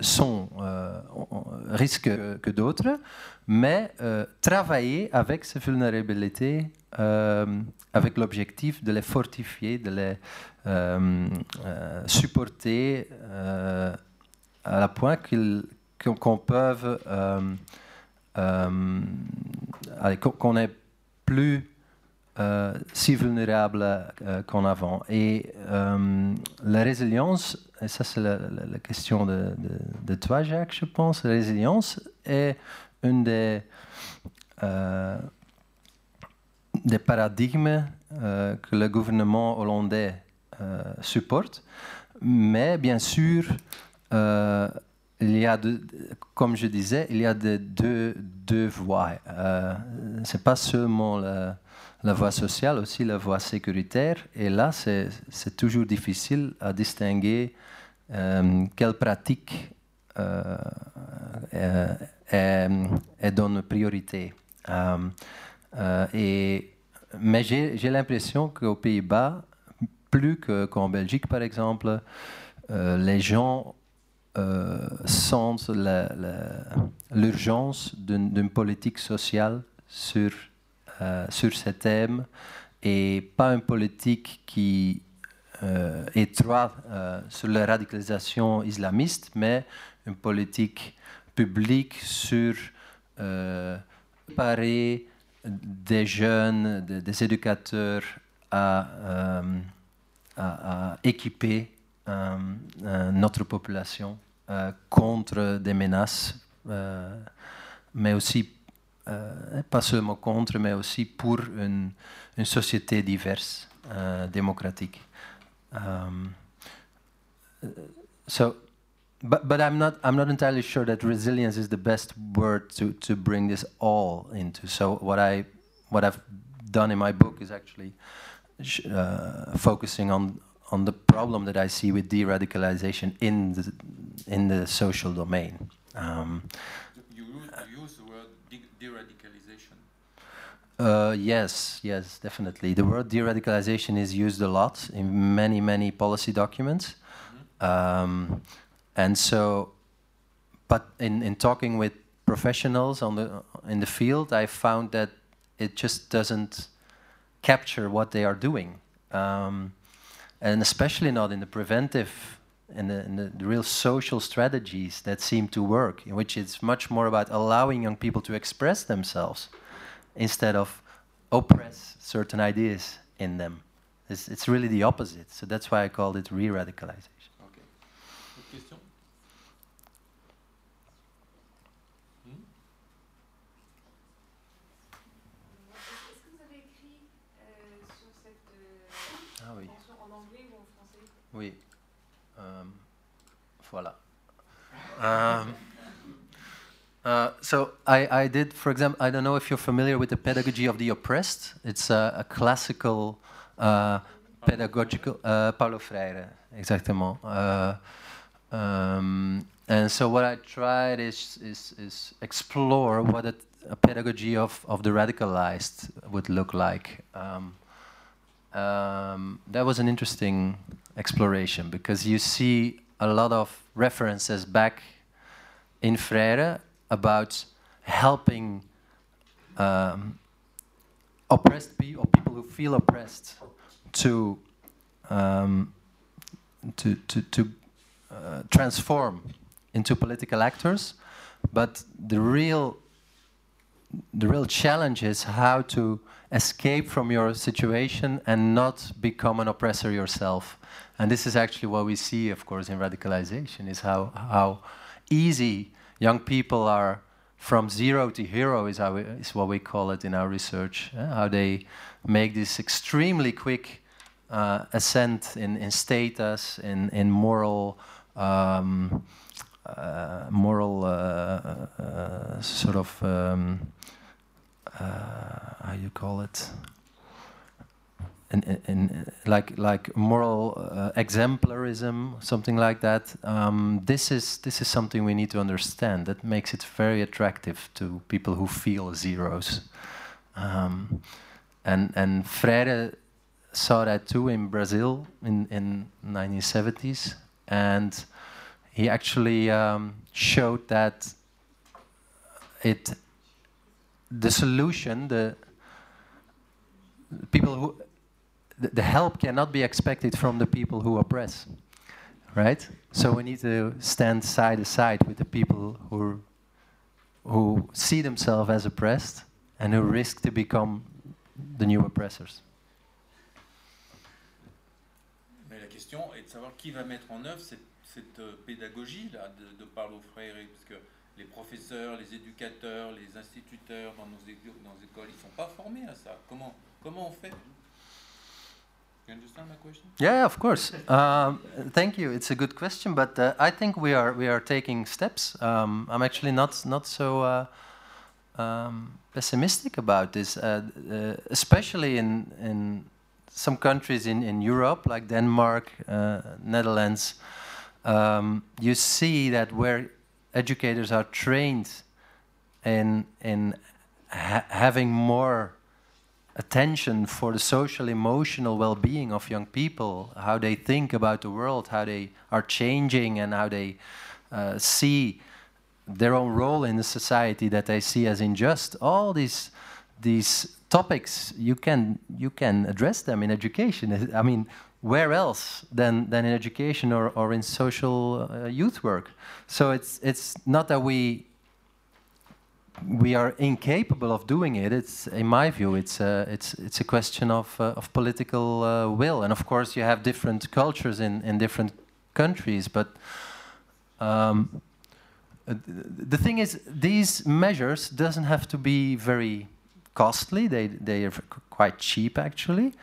[0.00, 0.48] sont
[1.68, 2.98] risquent que d'autres,
[3.48, 3.90] mais
[4.40, 10.16] travailler avec ces vulnérabilités avec l'objectif de les fortifier, de les
[12.06, 13.08] supporter
[14.68, 15.16] à la point
[16.20, 16.76] qu'on peut
[17.06, 17.54] euh,
[18.36, 19.00] euh,
[20.38, 20.70] qu'on est
[21.24, 21.68] plus
[22.38, 24.12] euh, si vulnérable
[24.46, 25.02] qu'en avant.
[25.08, 28.38] Et la résilience, et ça c'est la,
[28.82, 29.54] question de,
[30.02, 32.56] de, toi Jacques, je pense, la résilience est
[33.02, 33.62] une des,
[36.84, 40.14] des paradigmes que le gouvernement hollandais
[41.00, 41.62] supporte.
[42.20, 43.44] Mais bien sûr,
[44.12, 44.68] euh,
[45.20, 45.58] il y a,
[46.34, 49.12] comme je disais, il y a de, deux, deux voies.
[49.28, 49.74] Euh,
[50.24, 51.56] Ce n'est pas seulement la,
[52.02, 54.16] la, voie sociale, aussi la voie sécuritaire.
[54.34, 57.54] Et là, c'est toujours difficile à distinguer
[58.12, 59.70] euh, quelle pratique
[62.32, 62.86] euh,
[63.20, 64.34] est, est, donne priorité.
[66.14, 66.74] et,
[67.20, 69.42] mais j'ai l'impression qu'aux Pays-Bas,
[70.10, 72.00] plus qu'en Belgique, par exemple,
[72.68, 73.74] les gens
[74.38, 75.70] euh, sentent
[77.10, 80.30] l'urgence d'une politique sociale sur,
[81.00, 81.50] euh, sur
[81.80, 82.24] thème
[82.82, 85.02] et pas une politique qui
[85.64, 86.04] euh,
[86.36, 86.68] trop
[87.30, 89.66] sur la radicalisation islamiste, mais
[90.06, 90.96] une politique
[91.40, 92.54] publique sur
[94.26, 95.06] préparer
[95.44, 98.02] des jeunes, des, éducateurs
[98.50, 99.42] à,
[100.36, 101.70] à équiper
[103.12, 104.18] notre population
[104.50, 106.34] euh, contre des menaces,
[106.70, 107.14] euh,
[107.92, 108.48] mais aussi,
[109.06, 111.90] euh, pas seulement contre, mais aussi pour une,
[112.38, 113.68] une société diverse,
[114.32, 115.00] démocratique.
[118.26, 118.56] So,
[119.22, 122.92] but, but I'm not I'm not entirely sure that resilience is the best word to,
[122.92, 124.66] to bring this all into.
[124.66, 125.44] So what I
[125.88, 126.20] what I've
[126.70, 127.94] done in my book is actually
[128.90, 130.40] uh, focusing on
[130.70, 133.72] on the problem that I see with de-radicalization in the,
[134.26, 135.70] in the social domain.
[135.94, 136.42] Um,
[137.14, 138.26] you, you, use the word
[138.78, 139.76] de-radicalization.
[140.78, 142.74] Uh, yes, yes, definitely.
[142.74, 146.86] The word de-radicalization is used a lot in many, many policy documents.
[146.86, 146.98] Mm
[147.60, 148.04] -hmm.
[148.04, 148.42] um,
[148.98, 149.70] and so,
[150.66, 151.92] but in, in talking with
[152.26, 155.10] professionals on the, in the field, I found that
[155.56, 156.66] it just doesn't
[157.40, 158.80] capture what they are doing.
[159.12, 159.72] Um,
[160.40, 162.38] and especially not in the preventive
[162.74, 167.06] in the, the, real social strategies that seem to work, in which it's much more
[167.06, 169.48] about allowing young people to express themselves
[170.16, 170.82] instead of
[171.32, 173.62] oppress certain ideas in them.
[174.10, 175.30] It's, it's really the opposite.
[175.30, 177.08] So that's why I called it re-radicalization.
[191.34, 191.52] Oui.
[192.38, 192.72] Um,
[193.70, 193.94] voilà.
[195.00, 195.54] Um,
[197.04, 200.16] uh, so I, I did, for example, I don't know if you're familiar with the
[200.16, 201.54] pedagogy of the oppressed.
[201.64, 203.16] It's a, a classical
[203.58, 204.00] uh,
[204.44, 207.18] pedagogical uh, Paulo Freire, exactement.
[207.22, 207.76] Uh,
[208.50, 214.64] um, and so what I tried is, is, is explore what it a pedagogy of,
[214.68, 217.00] of the radicalized would look like.
[217.14, 217.54] Um,
[218.54, 220.56] um, that was an interesting
[220.98, 224.82] exploration because you see a lot of references back
[225.80, 226.60] in Freire
[226.90, 227.44] about
[227.82, 228.62] helping
[229.56, 230.18] um,
[231.30, 233.34] oppressed people or people who feel oppressed
[233.92, 234.38] to
[235.08, 235.72] um,
[236.76, 237.52] to to, to
[238.10, 239.22] uh, transform
[239.74, 240.94] into political actors,
[241.52, 242.76] but the real
[244.12, 246.00] the real challenge is how to
[246.30, 250.58] escape from your situation and not become an oppressor yourself.
[250.98, 254.58] And this is actually what we see, of course, in radicalization: is how how
[255.10, 257.00] easy young people are
[257.38, 260.90] from zero to hero is, we, is what we call it in our research.
[260.96, 261.64] Uh, how they
[262.06, 263.82] make this extremely quick
[264.30, 267.78] uh, ascent in, in status, in, in moral,
[268.16, 269.04] um,
[270.30, 273.72] moral uh, uh, sort of, um,
[274.78, 274.84] uh,
[275.64, 276.50] how you call it?
[278.30, 283.14] in, in, like like moral uh, exemplarism, something like that.
[283.24, 286.06] Um, this is this is something we need to understand.
[286.06, 289.62] That makes it very attractive to people who feel zeros.
[290.36, 291.02] Um,
[291.64, 292.94] and and Freire
[293.52, 297.14] saw that too in Brazil in in 1970s,
[297.48, 298.04] and
[298.78, 301.12] he actually um, showed that
[302.62, 302.94] it
[304.08, 305.34] the solution the
[307.32, 307.74] people who
[308.56, 311.46] the, help cannot be expected from the people who oppress,
[312.36, 312.68] right?
[312.92, 316.20] So we need to stand side to side with the people who
[317.24, 319.24] who see themselves as oppressed
[319.58, 320.84] and who risk to become
[321.58, 322.42] the new oppressors.
[325.50, 327.58] Mais la question est de savoir qui va mettre en œuvre cette,
[327.98, 330.84] cette euh, pédagogie-là de, de Paulo Freire, parce que
[331.16, 334.18] les professeurs, les éducateurs, les instituteurs dans nos,
[334.62, 336.16] dans nos écoles, ils ne sont pas formés à ça.
[336.28, 337.32] Comment, comment on fait?
[339.08, 339.88] You understand my question?
[339.98, 340.72] Yeah, of course.
[340.86, 341.40] Um,
[341.72, 342.12] thank you.
[342.12, 345.34] It's a good question, but uh, I think we are we are taking steps.
[345.40, 347.46] Um, I'm actually not not so uh,
[348.36, 350.60] um, pessimistic about this, uh,
[350.92, 352.84] uh especially in in
[353.30, 357.14] some countries in in Europe, like Denmark, uh, Netherlands.
[357.84, 359.90] Um, you see that where
[360.34, 361.70] educators are trained
[362.64, 363.54] in in
[364.10, 365.52] ha having more
[366.36, 371.68] attention for the social emotional well-being of young people how they think about the world
[371.68, 373.76] how they are changing and how they
[374.30, 375.20] uh, see
[375.86, 379.50] their own role in the society that they see as unjust all these
[380.00, 384.10] these topics you can you can address them in education.
[384.14, 384.46] I mean
[384.80, 389.10] where else than than in education or, or in social uh, youth work
[389.46, 391.24] so it's it's not that we
[392.86, 394.72] we are incapable of doing it.
[394.72, 398.88] It's, in my view, it's a, it's, it's a question of, uh, of political uh,
[398.88, 399.22] will.
[399.22, 401.72] And of course, you have different cultures in, in different
[402.14, 402.68] countries.
[402.68, 402.88] But
[404.00, 404.60] um,
[405.46, 409.48] the thing is, these measures doesn't have to be very
[409.94, 410.46] costly.
[410.46, 411.12] They, they are
[411.50, 412.74] quite cheap, actually.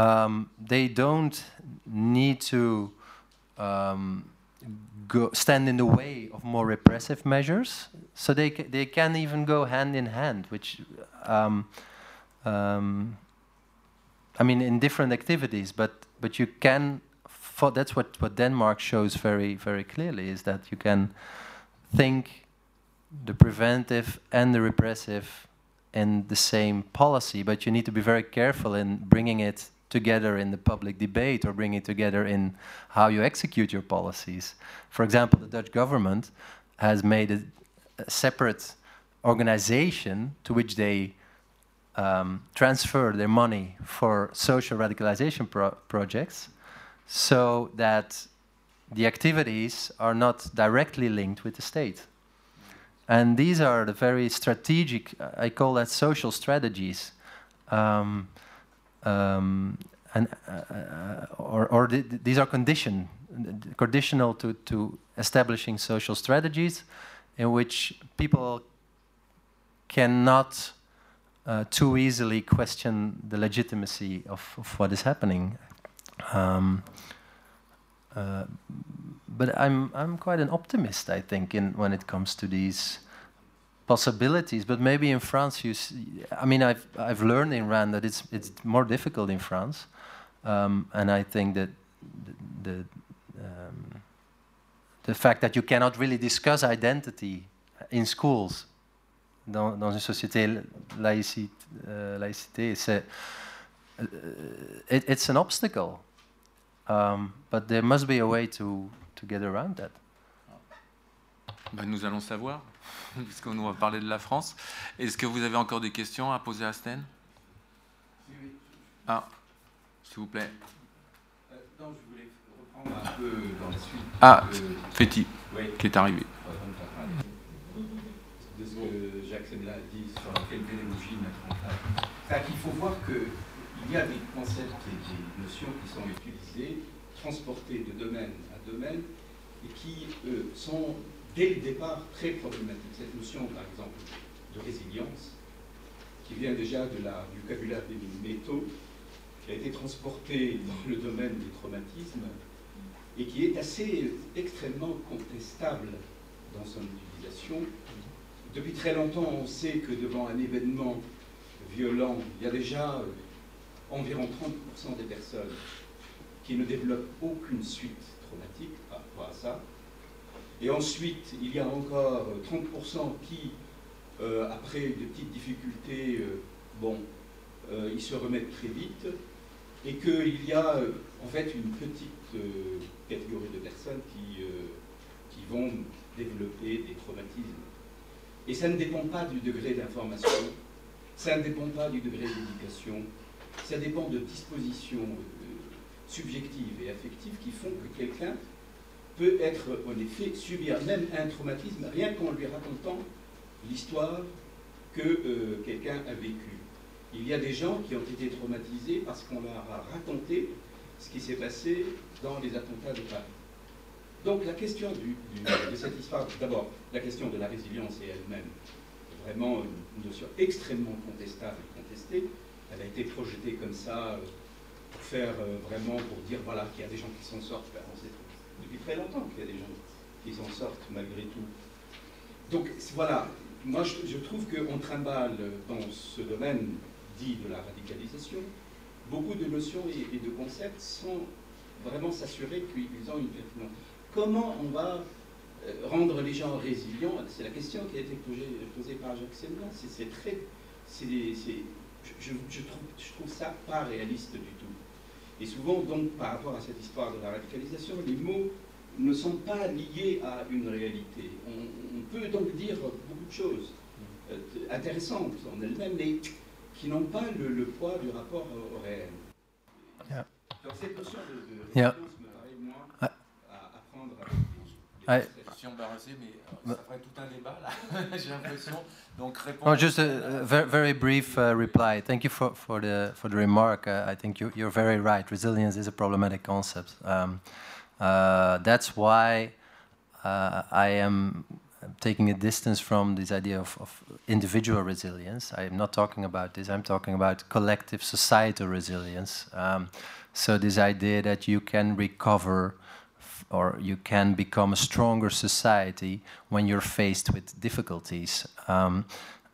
[0.00, 1.36] Um, they don't
[1.84, 2.90] need to
[3.58, 4.24] um,
[5.08, 7.88] go, stand in the way of more repressive measures.
[8.14, 10.68] So they, ca they can even go hand in hand, which,
[11.26, 11.68] um,
[12.44, 13.18] um,
[14.40, 17.00] I mean, in different activities, but, but you can,
[17.74, 21.12] that's what, what Denmark shows very, very clearly, is that you can
[21.96, 22.46] think
[23.26, 25.46] the preventive and the repressive
[25.92, 30.38] in the same policy, but you need to be very careful in bringing it together
[30.38, 32.54] in the public debate or bring it together in
[32.90, 34.54] how you execute your policies.
[34.88, 36.30] For example, the Dutch government
[36.76, 37.42] has made a,
[37.98, 38.74] a separate
[39.24, 41.12] organization to which they
[41.96, 46.48] um, transfer their money for social radicalization pro projects
[47.06, 48.26] so that
[48.92, 52.06] the activities are not directly linked with the state.
[53.08, 57.12] And these are the very strategic, I call that social strategies.
[57.68, 58.28] Um,
[59.04, 59.78] um,
[60.14, 63.08] and uh, uh, or, or th these are condition,
[63.76, 66.84] conditional to, to establishing social strategies
[67.36, 68.62] in which people
[69.88, 70.72] cannot
[71.46, 75.58] uh, too easily question the legitimacy of, of what is happening.
[76.32, 76.82] Um,
[78.14, 78.44] uh,
[79.28, 82.98] but I'm I'm quite an optimist, I think, in when it comes to these
[83.90, 84.64] possibilities.
[84.64, 85.74] But maybe in France, you.
[85.74, 89.86] See, I mean, I've I've learned in RAN that it's it's more difficult in France,
[90.44, 91.70] um, and I think that
[92.62, 92.84] the the,
[93.38, 94.02] um,
[95.02, 97.42] the fact that you cannot really discuss identity
[97.90, 98.66] in schools
[99.46, 100.62] dans, dans une société
[100.98, 101.50] laïcité,
[101.88, 103.04] euh, laïcité c'est
[103.98, 104.04] uh,
[104.88, 105.98] it, it's an obstacle.
[106.86, 109.90] Um, but there must be a way to, to get around that.
[111.72, 112.62] Ben, nous allons savoir,
[113.26, 114.56] puisqu'on nous va parler de la France.
[114.98, 117.02] Est-ce que vous avez encore des questions à poser à Sten?
[119.06, 119.26] Ah,
[120.04, 120.50] s'il vous plaît.
[121.52, 122.28] Euh, non, je voulais
[122.76, 123.30] reprendre un peu
[123.60, 124.00] dans la suite.
[124.20, 125.26] Ah, euh, Féti,
[125.56, 125.70] oui.
[125.78, 126.22] qui est arrivé.
[128.58, 132.08] De ce que Jacques Semla a dit sur quelle pédagogie mettre en place.
[132.28, 136.82] C'est-à-dire qu'il faut voir qu'il y a des concepts et des notions qui sont utilisées,
[137.20, 139.02] transportées de domaine à domaine,
[139.64, 140.94] et qui euh, sont
[141.34, 142.94] dès le départ très problématiques.
[142.98, 143.98] Cette notion, par exemple,
[144.54, 145.32] de résilience,
[146.26, 148.64] qui vient déjà de la, du vocabulaire des métaux,
[149.44, 152.28] qui a été transportée dans le domaine des traumatismes,
[153.18, 155.88] et qui est assez extrêmement contestable
[156.54, 157.60] dans son utilisation.
[158.54, 161.00] Depuis très longtemps, on sait que devant un événement
[161.76, 163.04] violent, il y a déjà euh,
[163.90, 165.52] environ 30% des personnes
[166.44, 167.90] qui ne développent aucune suite
[168.26, 169.60] traumatique par rapport à ça.
[170.62, 173.52] Et ensuite, il y a encore 30% qui,
[174.20, 176.40] euh, après de petites difficultés, euh,
[176.80, 176.98] bon,
[177.72, 179.06] euh, ils se remettent très vite.
[179.86, 180.76] Et qu'il y a
[181.24, 182.10] en fait une petite
[183.08, 184.42] catégorie de personnes qui,
[185.30, 185.70] qui vont
[186.18, 187.64] développer des traumatismes.
[188.46, 190.28] Et ça ne dépend pas du degré d'information,
[191.16, 193.04] ça ne dépend pas du degré d'éducation,
[193.64, 195.16] ça dépend de dispositions
[196.06, 198.34] subjectives et affectives qui font que quelqu'un
[199.20, 202.98] peut être en effet subir même un traumatisme rien qu'en lui racontant
[203.68, 204.22] l'histoire
[204.94, 206.56] que euh, quelqu'un a vécue.
[207.12, 210.48] Il y a des gens qui ont été traumatisés parce qu'on leur a raconté
[210.98, 211.84] ce qui s'est passé
[212.22, 213.22] dans les attentats de Paris.
[214.24, 215.14] Donc la question du,
[215.44, 218.48] de cette histoire, d'abord la question de la résilience est elle-même
[219.26, 219.64] vraiment
[219.98, 222.24] une notion extrêmement contestable et contestée.
[222.72, 224.18] Elle a été projetée comme ça euh,
[224.92, 227.66] pour faire euh, vraiment, pour dire voilà qu'il y a des gens qui s'en sortent.
[228.70, 229.64] Depuis très longtemps qu'il y a des gens
[230.24, 231.40] qui s'en sortent malgré tout.
[232.50, 233.28] Donc voilà,
[233.64, 235.36] moi je, je trouve qu'on trimballe
[235.68, 236.74] dans ce domaine
[237.18, 238.38] dit de la radicalisation
[239.10, 241.26] beaucoup de notions et, de concepts sans
[241.84, 243.70] vraiment s'assurer qu'ils ont une pertinence.
[244.14, 245.02] Comment on va
[245.66, 247.16] euh, rendre les gens résilients?
[247.28, 248.16] C'est la question qui a été
[248.76, 249.68] posée, par Jacques Semblin.
[249.72, 250.38] C'est très.
[251.00, 251.54] je,
[252.20, 254.59] je, trouve, je trouve ça pas réaliste du tout.
[255.40, 258.50] Et souvent, donc, par rapport à cette histoire de la radicalisation, les mots
[258.98, 261.30] ne sont pas liés à une réalité.
[261.46, 263.72] On, on peut donc dire beaucoup de choses
[264.30, 264.36] euh,
[264.70, 266.16] intéressantes en elles-mêmes, mais
[266.74, 269.08] qui n'ont pas le, le, poids du rapport au, au réel.
[270.10, 270.26] Yeah.
[270.62, 271.94] Donc cette notion de, de Yeah.
[272.20, 273.04] me paraît, moi, I-
[273.50, 274.34] à, à prendre avec
[275.22, 276.32] des- I- des Je suis embarrassé, mais
[276.70, 278.76] euh, ça ferait tout un débat là, j'ai l'impression.
[279.62, 282.00] Oh, just a, a very, very brief uh, reply.
[282.00, 283.86] Thank you for, for the for the remark.
[283.86, 285.30] Uh, I think you, you're very right.
[285.30, 286.94] Resilience is a problematic concept.
[287.04, 287.40] Um,
[288.00, 289.52] uh, that's why
[290.24, 291.44] uh, I am
[292.00, 295.52] taking a distance from this idea of, of individual resilience.
[295.54, 296.68] I am not talking about this.
[296.68, 299.46] I'm talking about collective societal resilience.
[299.52, 299.90] Um,
[300.32, 302.74] so this idea that you can recover
[303.50, 308.46] or you can become a stronger society when you're faced with difficulties.
[308.68, 309.04] Um,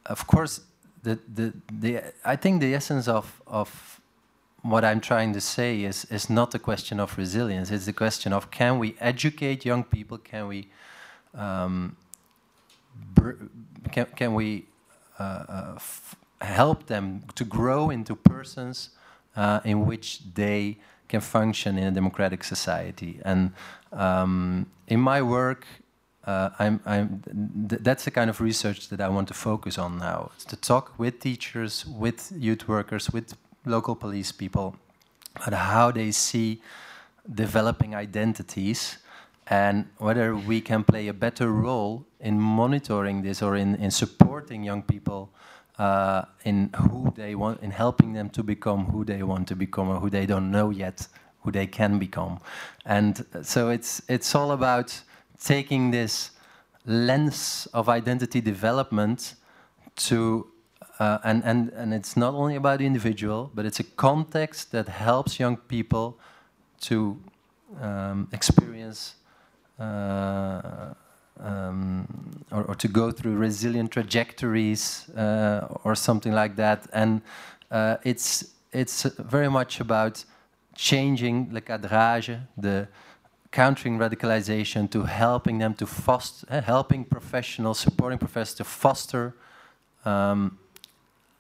[0.05, 0.61] of course,
[1.03, 4.01] the, the, the, I think the essence of, of
[4.63, 7.71] what I'm trying to say is, is not a question of resilience.
[7.71, 10.19] It's the question of can we educate young people?
[10.19, 10.69] Can we,
[11.35, 11.97] um,
[13.93, 14.67] can, can we
[15.19, 15.79] uh, uh,
[16.43, 18.91] help them to grow into persons
[19.37, 20.79] uh, in which they
[21.09, 23.21] can function in a democratic society?
[23.25, 23.53] And
[23.93, 25.67] um, in my work,
[26.25, 27.23] uh, I'm, I'm,
[27.69, 30.31] th- that's the kind of research that I want to focus on now.
[30.35, 34.77] It's to talk with teachers, with youth workers, with local police people,
[35.37, 36.61] about how they see
[37.33, 38.99] developing identities
[39.49, 44.65] and whether we can play a better role in monitoring this or in, in supporting
[44.65, 45.31] young people
[45.79, 49.89] uh, in who they want, in helping them to become who they want to become
[49.89, 51.09] or who they don't know yet
[51.43, 52.39] who they can become.
[52.85, 55.01] And so it's, it's all about
[55.43, 56.31] taking this
[56.87, 59.35] lens of identity development
[59.97, 60.47] to
[60.99, 64.89] uh, and, and, and it's not only about the individual, but it's a context that
[64.89, 66.19] helps young people
[66.81, 67.21] to
[67.83, 69.17] um, experience
[69.79, 70.95] uh,
[71.41, 72.07] um,
[72.51, 76.87] or, or, to go through resilient trajectories uh, or something like that.
[76.93, 77.21] And
[77.71, 80.25] uh, it's, it's very much about
[80.75, 82.89] changing le cadrage, the
[83.53, 89.35] countering radicalization to helping them to foster, uh, helping professionals, supporting professors to foster
[90.05, 90.59] um,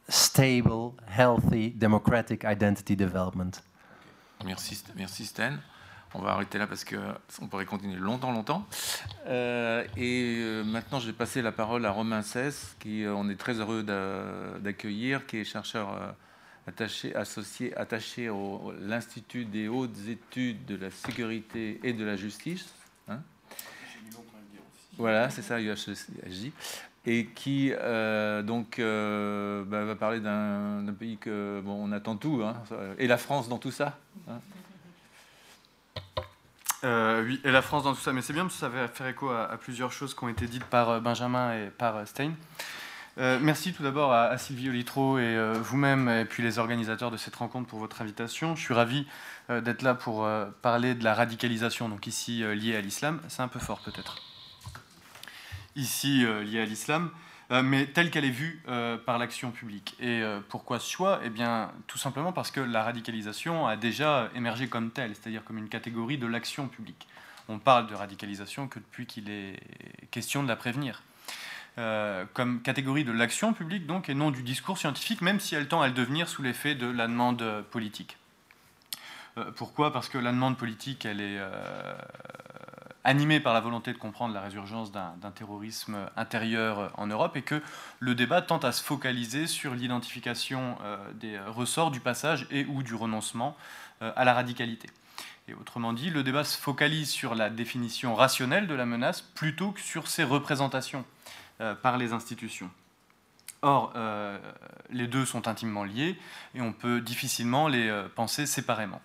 [0.09, 3.60] stable, healthy, democratic identity development.
[4.44, 5.62] Merci, merci Stan.
[6.19, 8.67] On va arrêter là parce qu'on pourrait continuer longtemps, longtemps.
[9.27, 13.29] Euh, et euh, maintenant, je vais passer la parole à Romain Cesse, qui euh, on
[13.29, 13.83] est très heureux
[14.63, 16.15] d'accueillir, qui est chercheur
[16.67, 18.35] attaché, associé, attaché à
[18.81, 22.73] l'Institut des hautes études de la sécurité et de la justice.
[23.09, 23.21] Hein.
[24.97, 26.51] voilà, c'est ça, UHJ.
[27.05, 27.73] Et qui
[28.43, 32.55] donc bah, va parler d'un pays que bon, on attend tout, hein,
[32.99, 33.99] et la France dans tout ça.
[34.29, 34.41] Hein.
[36.85, 38.12] Euh, oui, et la France dans tout ça.
[38.12, 40.47] Mais c'est bien parce que ça va faire écho à, plusieurs choses qui ont été
[40.47, 42.32] dites par euh, Benjamin et par euh, Stein.
[43.16, 47.66] merci tout d'abord à, Sylvie Olitro et vous-même et puis les organisateurs de cette rencontre
[47.66, 48.55] pour votre invitation.
[48.55, 49.06] Je suis ravi
[49.48, 50.28] d'être là pour
[50.60, 53.23] parler de la radicalisation, donc ici liée à l'islam.
[53.28, 54.16] C'est un peu fort peut-être.
[55.77, 57.10] Ici liée à l'islam.
[57.52, 59.94] Euh, mais telle qu'elle est vue euh, par l'action publique.
[60.01, 61.20] Et euh, pourquoi ce choix?
[61.24, 65.59] Eh bien, tout simplement parce que la radicalisation a déjà émergé comme telle, c'est-à-dire comme
[65.59, 67.06] une catégorie de l'action publique.
[67.48, 69.60] On parle de radicalisation que depuis qu'il est
[70.10, 71.02] question de la prévenir.
[72.32, 75.81] comme catégorie de l'action publique, donc, et non du discours scientifique, même si elle tend
[75.82, 78.16] à le devenir sous l'effet de la demande politique.
[79.55, 79.93] pourquoi?
[79.93, 81.39] Parce que la demande politique, elle est
[83.07, 87.62] animé par la volonté de comprendre la résurgence d'un terrorisme intérieur en Europe et que
[88.01, 92.83] le débat tente à se focaliser sur l'identification euh, des ressorts du passage et ou
[92.83, 93.57] du renoncement
[94.03, 94.91] euh, à la radicalité.
[95.47, 99.70] Et autrement dit, le débat se focalise sur la définition rationnelle de la menace plutôt
[99.70, 101.05] que sur ses représentations
[101.61, 102.70] euh, par les institutions.
[103.62, 103.95] Or,
[104.91, 106.19] les deux sont intimement liés
[106.55, 109.01] et on peut difficilement les penser séparément.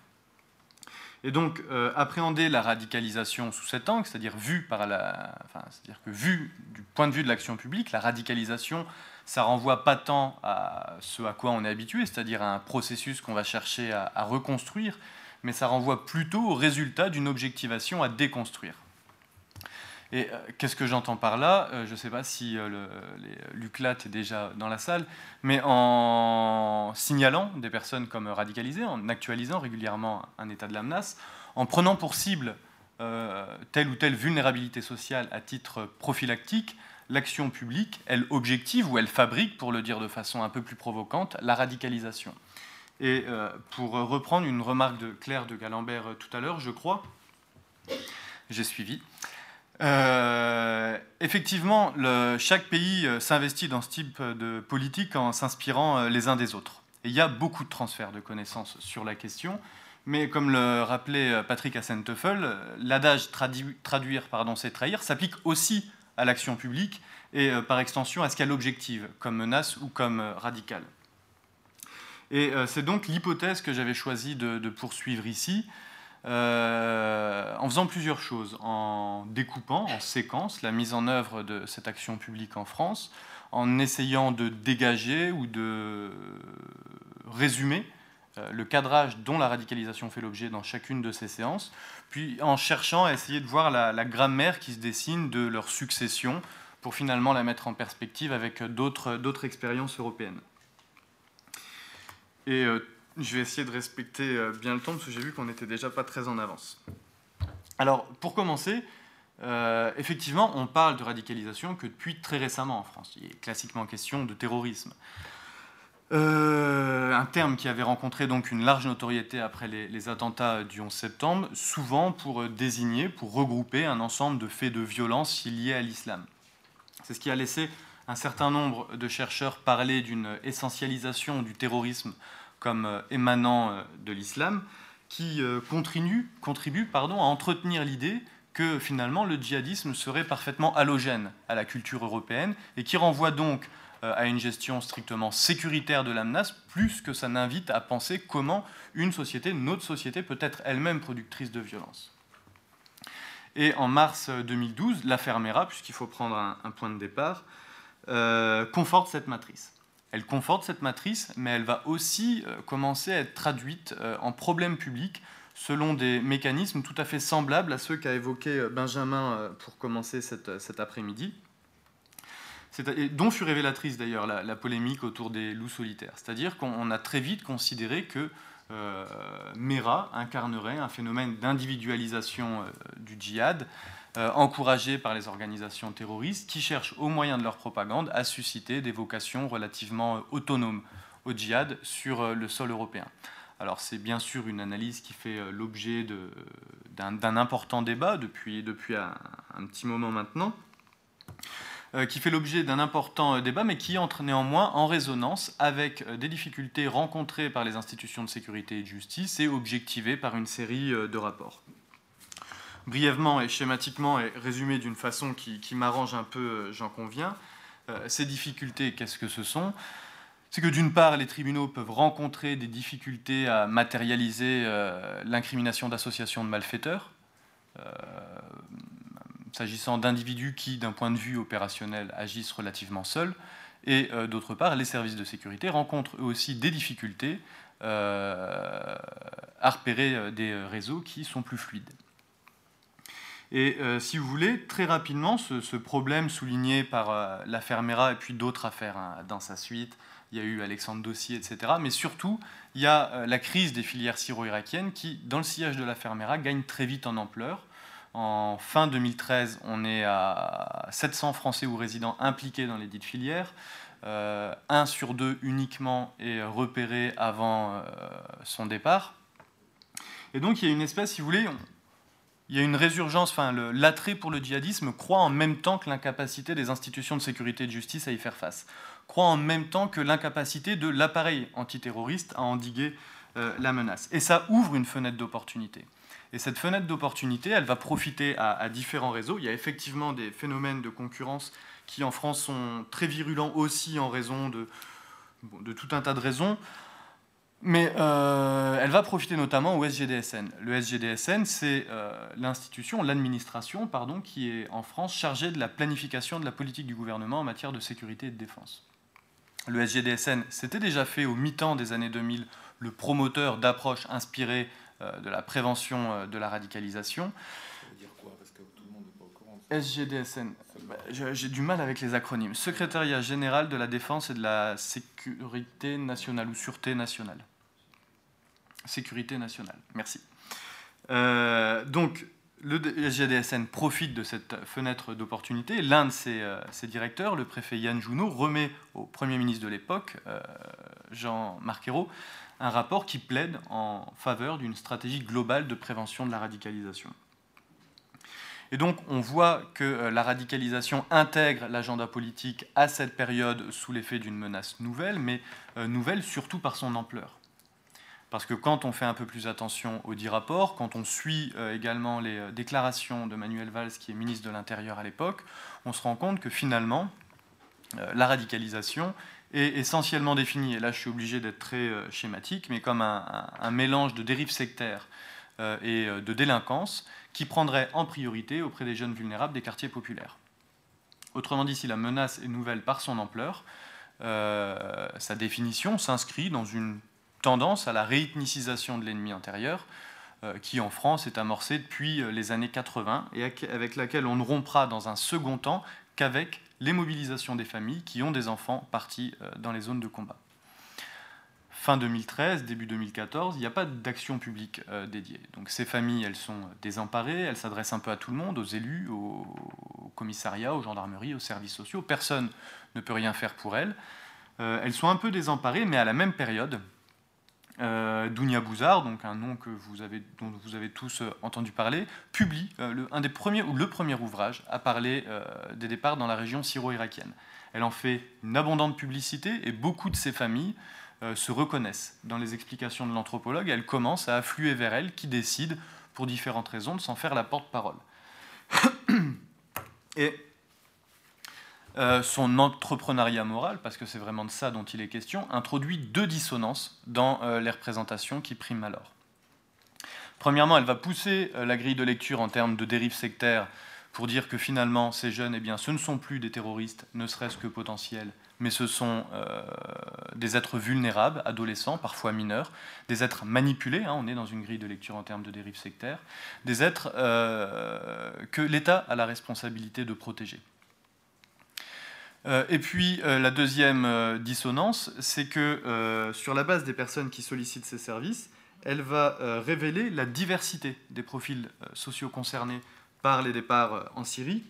[1.24, 5.62] Et donc, euh, appréhender la radicalisation sous cet angle, c'est-à-dire vu par la, enfin,
[6.04, 8.84] que vu du point de vue de l'action publique, la radicalisation,
[9.24, 13.20] ça renvoie pas tant à ce à quoi on est habitué, c'est-à-dire à un processus
[13.20, 14.98] qu'on va chercher à, reconstruire,
[15.44, 18.74] mais ça renvoie plutôt au résultat d'une objectivation à déconstruire.
[20.12, 21.68] Et euh, qu'est-ce que j'entends par là?
[21.72, 22.86] Euh, Je ne sais pas si euh,
[23.54, 25.06] l'UCLAT est déjà dans la salle,
[25.42, 31.16] mais en signalant des personnes comme radicalisées, en actualisant régulièrement un état de la menace,
[31.56, 32.56] en prenant pour cible
[33.72, 36.76] telle ou telle vulnérabilité sociale à titre prophylactique,
[37.08, 40.76] l'action publique, elle objective ou elle fabrique, pour le dire de façon un peu plus
[40.76, 42.32] provocante, la radicalisation.
[43.00, 43.24] Et
[43.70, 47.02] pour reprendre une remarque de Claire de Galambert tout à l'heure, je crois,
[48.50, 49.02] j'ai suivi,
[49.82, 51.92] euh, effectivement,
[52.38, 56.54] chaque pays euh, s'investit dans ce type de politique en s'inspirant euh, les uns des
[56.54, 56.82] autres.
[57.04, 59.58] Et il y a beaucoup de transferts de connaissances sur la question,
[60.06, 66.54] mais comme le rappelait Patrick Assenteufel, l'adage traduire, pardon, c'est trahir s'applique aussi à l'action
[66.54, 67.02] publique
[67.32, 70.84] et par extension à ce qu'elle objective, comme menace ou comme radicale.
[72.30, 75.66] Et c'est donc l'hypothèse que j'avais choisi de poursuivre ici,
[76.24, 81.88] euh, en faisant plusieurs choses, en découpant en séquence la mise en œuvre de cette
[81.88, 83.12] action publique en France,
[83.50, 86.10] en essayant de dégager ou de
[87.30, 87.86] résumer
[88.38, 91.70] euh, le cadrage dont la radicalisation fait l'objet dans chacune de ces séances,
[92.08, 96.40] puis en cherchant à essayer de voir la, grammaire qui se dessine de leur succession
[96.80, 100.40] pour finalement la mettre en perspective avec d'autres expériences européennes.
[102.46, 102.86] Et euh,
[103.18, 105.66] je vais essayer de respecter euh, bien le temps parce que j'ai vu qu'on n'était
[105.66, 106.80] déjà pas très en avance.
[107.78, 108.82] Alors, pour commencer,
[109.42, 113.14] euh, effectivement, on parle de radicalisation que depuis très récemment en France.
[113.16, 114.92] Il est classiquement question de terrorisme.
[116.12, 120.80] Euh, un terme qui avait rencontré donc une large notoriété après les, les, attentats du
[120.80, 125.80] 11 septembre, souvent pour désigner, pour regrouper un ensemble de faits de violence liés à
[125.80, 126.26] l'islam.
[127.02, 127.70] C'est ce qui a laissé
[128.08, 132.12] un certain nombre de chercheurs parler d'une essentialisation du terrorisme
[132.62, 134.62] comme euh, émanant euh, de l'islam,
[135.08, 138.22] qui euh, contribue, pardon, à entretenir l'idée
[138.54, 143.68] que finalement le djihadisme serait parfaitement halogène à la culture européenne et qui renvoie donc
[144.02, 148.66] à une gestion strictement sécuritaire de la menace, plus que ça n'invite à penser comment
[148.94, 152.12] une société, notre société, peut être elle-même productrice de violence.
[153.54, 157.44] Et en mars 2012, l'affaire Mera, puisqu'il faut prendre un, point de départ,
[158.72, 159.71] conforte cette matrice
[160.12, 164.30] elle conforte cette matrice, mais elle va aussi euh, commencer à être traduite euh, en
[164.30, 165.22] problèmes publics
[165.54, 170.20] selon des mécanismes tout à fait semblables à ceux qu'a évoqué euh, Benjamin pour commencer
[170.20, 171.34] cet après-midi,
[173.12, 176.12] dont fut révélatrice d'ailleurs la, polémique autour des loups solitaires.
[176.16, 178.30] C'est-à-dire qu'on a très vite considéré que
[179.56, 182.64] Mera incarnerait un phénomène d'individualisation
[182.96, 183.66] du djihad
[184.16, 188.92] encouragés par les organisations terroristes qui cherchent au moyen de leur propagande à susciter des
[188.92, 190.82] vocations relativement autonomes
[191.24, 193.06] au djihad sur le sol européen.
[193.58, 196.06] Alors c'est bien sûr une analyse qui fait l'objet
[196.90, 198.62] d'un important débat depuis,
[198.94, 200.52] un, petit moment maintenant.
[201.94, 206.00] Euh, qui fait l'objet d'un important euh, débat, mais qui entre néanmoins en résonance avec
[206.02, 210.34] euh, des difficultés rencontrées par les institutions de sécurité et de justice et objectivées par
[210.34, 211.62] une série de rapports.
[212.86, 217.36] Brièvement et schématiquement, et résumé d'une façon qui, m'arrange un peu, j'en conviens,
[218.06, 219.72] ces difficultés, qu'est-ce que ce sont?
[220.50, 224.64] C'est que d'une part, les tribunaux peuvent rencontrer des difficultés à matérialiser
[225.24, 227.10] l'incrimination d'associations de malfaiteurs
[229.52, 233.34] s'agissant d'individus qui, d'un point de vue opérationnel, agissent relativement seuls.
[233.84, 237.40] Et euh, d'autre part, les services de sécurité rencontrent eux aussi des difficultés
[237.82, 238.96] euh,
[239.60, 241.90] à repérer euh, des réseaux qui sont plus fluides.
[243.54, 248.64] Et si vous voulez, très rapidement, ce, problème souligné par l'affaire Mera et puis d'autres
[248.64, 249.98] affaires hein, dans sa suite,
[250.32, 251.74] il y a eu Alexandre Dossier, etc.
[251.78, 252.40] Mais surtout,
[252.74, 256.38] il y a la crise des filières syro-irakiennes qui, dans le sillage de l'affaire Mera,
[256.38, 257.66] gagne très vite en ampleur.
[258.14, 263.54] En fin 2013, on est à 700 Français ou résidents impliqués dans les dites filières.
[264.04, 267.82] Euh, un sur deux uniquement est repéré avant euh,
[268.44, 269.14] son départ.
[270.34, 271.46] Et donc il y a une espèce, si vous voulez,
[272.52, 275.88] il y a une résurgence, enfin l'attrait pour le djihadisme croît en même temps que
[275.88, 278.66] l'incapacité des institutions de sécurité et de justice à y faire face,
[279.08, 282.94] croît en même temps que l'incapacité de l'appareil antiterroriste à endiguer
[283.38, 284.10] euh, la menace.
[284.12, 285.86] Et ça ouvre une fenêtre d'opportunité.
[286.34, 289.38] Et cette fenêtre d'opportunité, elle va profiter à, différents réseaux.
[289.38, 291.54] Il y a effectivement des phénomènes de concurrence
[291.86, 296.58] qui en France sont très virulents aussi en raison de tout un tas de raisons.
[297.64, 300.48] Mais euh, elle va profiter notamment au SGDSN.
[300.60, 306.40] Le SGDSN, c'est euh, l'institution, l'administration, pardon, qui est en France chargée de la planification
[306.40, 308.84] de la politique du gouvernement en matière de sécurité et de défense.
[309.68, 312.48] Le SGDSN s'était déjà fait au mi-temps des années 2000
[312.80, 314.68] le promoteur d'approches inspirées
[315.00, 317.32] euh, de la prévention de la radicalisation.
[319.70, 320.52] SGDSN,
[320.82, 322.56] bah, j'ai du mal avec les acronymes.
[322.56, 327.46] Secrétariat général de la défense et de la sécurité nationale ou sûreté nationale.
[328.84, 330.20] Sécurité nationale, merci.
[331.10, 332.26] Euh, donc,
[332.60, 335.82] le SGDSN profite de cette fenêtre d'opportunité.
[335.82, 336.40] L'un de ses,
[336.84, 340.16] directeurs, le préfet Yann Junot, remet au Premier ministre de l'époque,
[341.10, 342.08] Jean-Marc Ayrault,
[342.60, 347.10] un rapport qui plaide en faveur d'une stratégie globale de prévention de la radicalisation.
[348.72, 353.92] Et donc on voit que euh, la radicalisation intègre l'agenda politique à cette période sous
[353.92, 355.42] l'effet d'une menace nouvelle, mais
[355.76, 357.38] euh, nouvelle surtout par son ampleur.
[358.32, 361.52] Parce que quand on fait un peu plus attention aux dix rapports, quand on suit
[361.56, 365.44] euh, également les déclarations de Manuel Valls, qui est ministre de l'Intérieur à l'époque,
[365.84, 367.08] on se rend compte que finalement,
[368.14, 369.14] la radicalisation
[369.52, 373.70] est essentiellement défini, et là je suis obligé d'être très euh, schématique, mais comme un,
[373.70, 375.08] mélange de dérives sectaires
[375.60, 379.88] euh, et euh, de délinquance qui prendrait en priorité auprès des jeunes vulnérables des quartiers
[379.88, 380.36] populaires.
[381.34, 383.64] Autrement dit, si la menace est nouvelle par son ampleur,
[384.20, 387.00] sa définition s'inscrit dans une
[387.42, 389.86] tendance à la réethnicisation de l'ennemi antérieur,
[390.60, 394.88] qui en France est amorcée depuis les années 80 et avec laquelle on ne rompra
[394.88, 395.84] dans un second temps
[396.16, 400.08] qu'avec les mobilisations des familles qui ont des enfants partis euh, dans les zones de
[400.08, 400.36] combat.
[401.70, 405.40] Fin 2013, début 2014, il n'y a pas d'action publique euh, dédiée.
[405.54, 408.64] Donc ces familles, elles sont désemparées, elles s'adressent un peu à tout le monde, aux
[408.64, 409.46] élus, aux,
[410.16, 412.02] commissariats, aux gendarmeries, aux services sociaux.
[412.02, 412.50] Personne
[412.96, 413.94] ne peut rien faire pour elles.
[414.58, 416.80] Euh, elles sont un peu désemparées, mais à la même période,
[417.80, 421.72] euh, Dounia Bouzard, donc un nom que vous avez, dont vous avez tous euh, entendu
[421.72, 425.24] parler, publie euh, le, un des premiers, ou le premier ouvrage à parler
[425.74, 427.32] des départs dans la région syro-irakienne.
[427.72, 430.74] Elle en fait une abondante publicité et beaucoup de ses familles
[431.36, 433.68] se reconnaissent dans les explications de l'anthropologue.
[433.68, 435.78] Elle commence à affluer vers elle, qui décide,
[436.14, 437.94] pour différentes raisons, de s'en faire la porte-parole.
[440.16, 440.34] et
[441.98, 445.98] euh, son entrepreneuriat moral, parce que c'est vraiment de ça dont il est question, introduit
[445.98, 449.12] deux dissonances dans euh, les représentations qui priment alors.
[450.38, 453.66] Premièrement, elle va pousser euh, la grille de lecture en termes de dérive sectaire
[454.14, 457.26] pour dire que finalement, ces jeunes, eh bien, ce ne sont plus des terroristes, ne
[457.26, 459.24] serait-ce que potentiels, mais ce sont
[460.36, 462.72] des êtres vulnérables, adolescents, parfois mineurs,
[463.08, 465.76] des êtres manipulés, hein, on est dans une grille de lecture en termes de dérive
[465.76, 466.18] sectaire,
[466.66, 467.10] des êtres
[468.50, 470.60] que l'État a la responsabilité de protéger.
[472.46, 477.30] Euh, et puis euh, la deuxième euh, dissonance, c'est que sur la base des personnes
[477.30, 478.50] qui sollicitent ces services,
[478.84, 482.80] elle va révéler la diversité des profils sociaux concernés
[483.22, 484.64] par les départs en Syrie.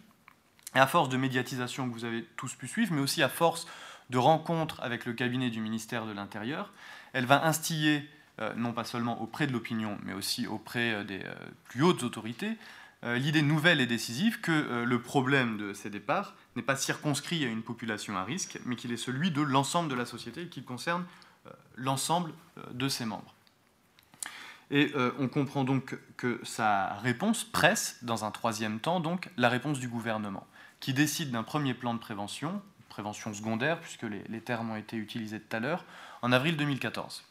[0.75, 3.67] Et à force de médiatisation que vous avez tous pu suivre, mais aussi à force
[4.11, 6.73] de rencontres avec le cabinet du ministère de l'Intérieur,
[7.15, 8.07] elle va instiller,
[8.57, 11.23] non pas seulement auprès de l'opinion, mais aussi auprès des
[11.65, 12.59] plus hautes autorités,
[13.05, 17.63] l'idée nouvelle et décisive que le problème de ces départs n'est pas circonscrit à une
[17.63, 21.05] population à risque, mais qu'il est celui de l'ensemble de la société et qu'il concerne
[21.77, 22.33] l'ensemble
[22.73, 23.35] de ses membres.
[24.73, 29.51] Et euh, on comprend donc que sa réponse presse, dans un troisième temps, donc la
[29.51, 30.47] réponse du gouvernement,
[30.81, 35.41] qui décide d'un premier plan de prévention, prévention secondaire, puisque les, termes ont été utilisés
[35.41, 35.85] tout à l'heure,
[36.23, 37.23] en avril 2014.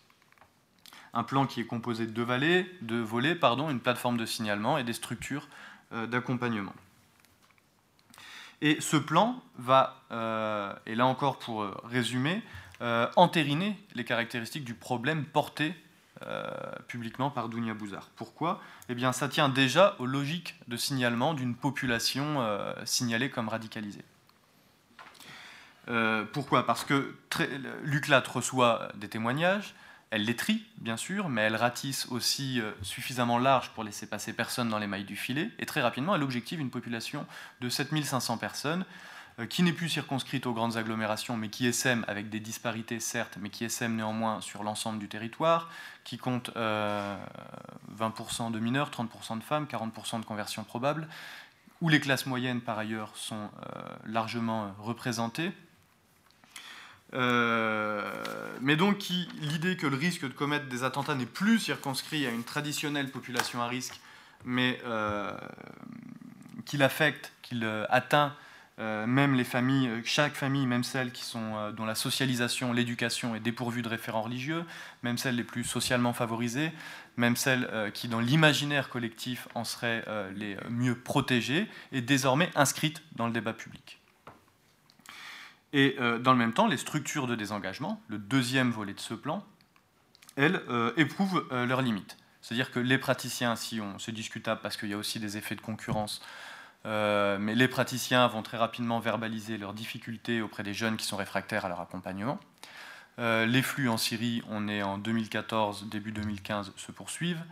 [1.14, 4.78] Un plan qui est composé de deux volets, de volets pardon, une plateforme de signalement
[4.78, 5.48] et des structures
[5.94, 6.74] euh, d'accompagnement.
[8.62, 12.42] Et ce plan va, euh, et là encore pour résumer,
[13.16, 15.76] entériner les caractéristiques du problème porté
[16.28, 16.52] euh,
[16.88, 18.10] publiquement par Dounia Bouzard.
[18.16, 18.62] Pourquoi?
[18.90, 24.06] Eh bien, ça tient déjà aux logiques de signalement d'une population euh, signalée comme radicalisée.
[25.88, 26.68] Euh, pourquoi?
[26.68, 27.16] Parce que
[27.82, 29.74] l'UCLAT reçoit des témoignages,
[30.12, 34.70] elle les trie, bien sûr, mais elle ratisse aussi suffisamment large pour laisser passer personne
[34.70, 37.26] dans les mailles du filet, et très rapidement, elle objective une population
[37.62, 38.86] de 7500 personnes,
[39.40, 43.38] euh, qui n'est plus circonscrite aux grandes agglomérations, mais qui essaime avec des disparités certes,
[43.40, 45.70] mais qui essaime néanmoins sur l'ensemble du territoire,
[46.04, 51.08] qui compte 20% euh, de mineurs, 30% de femmes, 40% de conversions probables,
[51.80, 55.52] où les classes moyennes par ailleurs sont euh, largement représentées.
[57.14, 59.10] Mais donc
[59.42, 63.62] l'idée que le risque de commettre des attentats n'est plus circonscrit à une traditionnelle population
[63.62, 64.00] à risque,
[64.46, 64.80] mais
[66.66, 68.34] qu'il affecte, qu'il atteint
[68.82, 72.74] euh, même les familles, euh, chaque famille, même celles qui sont, euh, dont la socialisation,
[72.74, 74.66] l'éducation est dépourvue de référents religieux,
[75.04, 76.72] même celles les plus socialement favorisées,
[77.16, 83.28] même celles qui, dans l'imaginaire collectif, en seraient les mieux protégées, est désormais inscrite dans
[83.28, 84.01] le débat public.
[85.74, 89.46] Et dans le même temps, les structures de désengagement, le deuxième volet de ce plan,
[90.36, 90.62] elles
[90.98, 92.18] éprouvent leurs limites.
[92.42, 95.56] C'est-à-dire que les praticiens, si on, c'est discutable parce qu'il y a aussi des effets
[95.56, 96.22] de concurrence,
[96.86, 101.18] euh, mais les praticiens vont très rapidement verbaliser leurs difficultés auprès des jeunes qui sont
[101.18, 102.40] réfractaires à leur accompagnement.
[103.20, 107.44] Euh, les flux en Syrie, on est en 2014, début 2015, se poursuivent.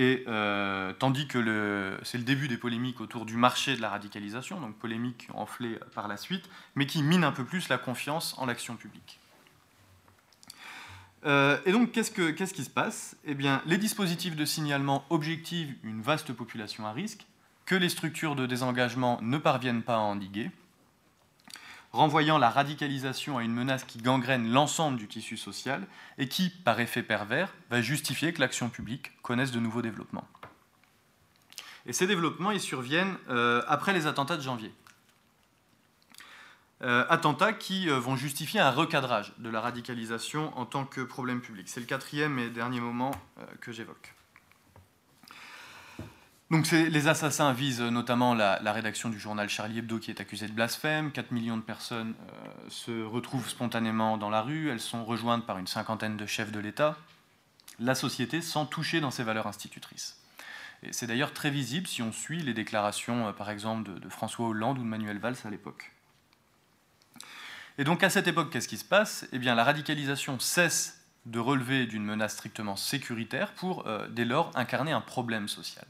[0.00, 4.60] Et euh, tandis que c'est le début des polémiques autour du marché de la radicalisation,
[4.60, 7.78] donc polémiques qui ont enflé par la suite, mais qui minent un peu plus la
[7.78, 9.18] confiance en l'action publique.
[11.26, 13.16] et donc, qu'est-ce, qu'est-ce qui se passe?
[13.24, 17.26] Eh bien, les dispositifs de signalement objectivent une vaste population à risque,
[17.66, 20.52] que les structures de désengagement ne parviennent pas à endiguer,
[21.92, 25.86] renvoyant la radicalisation à une menace qui gangrène l'ensemble du tissu social
[26.18, 30.26] et qui, par effet pervers, va justifier que l'action publique connaisse de nouveaux développements.
[31.86, 34.72] Et ces développements, ils surviennent euh, après les attentats de janvier.
[36.82, 41.40] Euh, attentats qui euh, vont justifier un recadrage de la radicalisation en tant que problème
[41.40, 41.68] public.
[41.68, 43.10] C'est le quatrième et dernier moment
[43.60, 44.14] que j'évoque.
[46.50, 50.52] Donc les assassins visent notamment la, rédaction du journal Charlie Hebdo qui est accusé de
[50.52, 51.12] blasphème.
[51.12, 54.70] 4 millions de personnes euh, se retrouvent spontanément dans la rue.
[54.70, 56.96] Elles sont rejointes par une cinquantaine de chefs de l'État.
[57.78, 60.18] La société sans toucher dans ses valeurs institutrices.
[60.82, 64.48] Et c'est d'ailleurs très visible si on suit les déclarations, euh, par exemple, de, François
[64.48, 65.92] Hollande ou de Manuel Valls à l'époque.
[67.76, 69.26] Et donc à cette époque, qu'est-ce qui se passe?
[69.32, 74.50] Eh bien, la radicalisation cesse de relever d'une menace strictement sécuritaire pour, euh, dès lors,
[74.56, 75.84] incarner un problème social.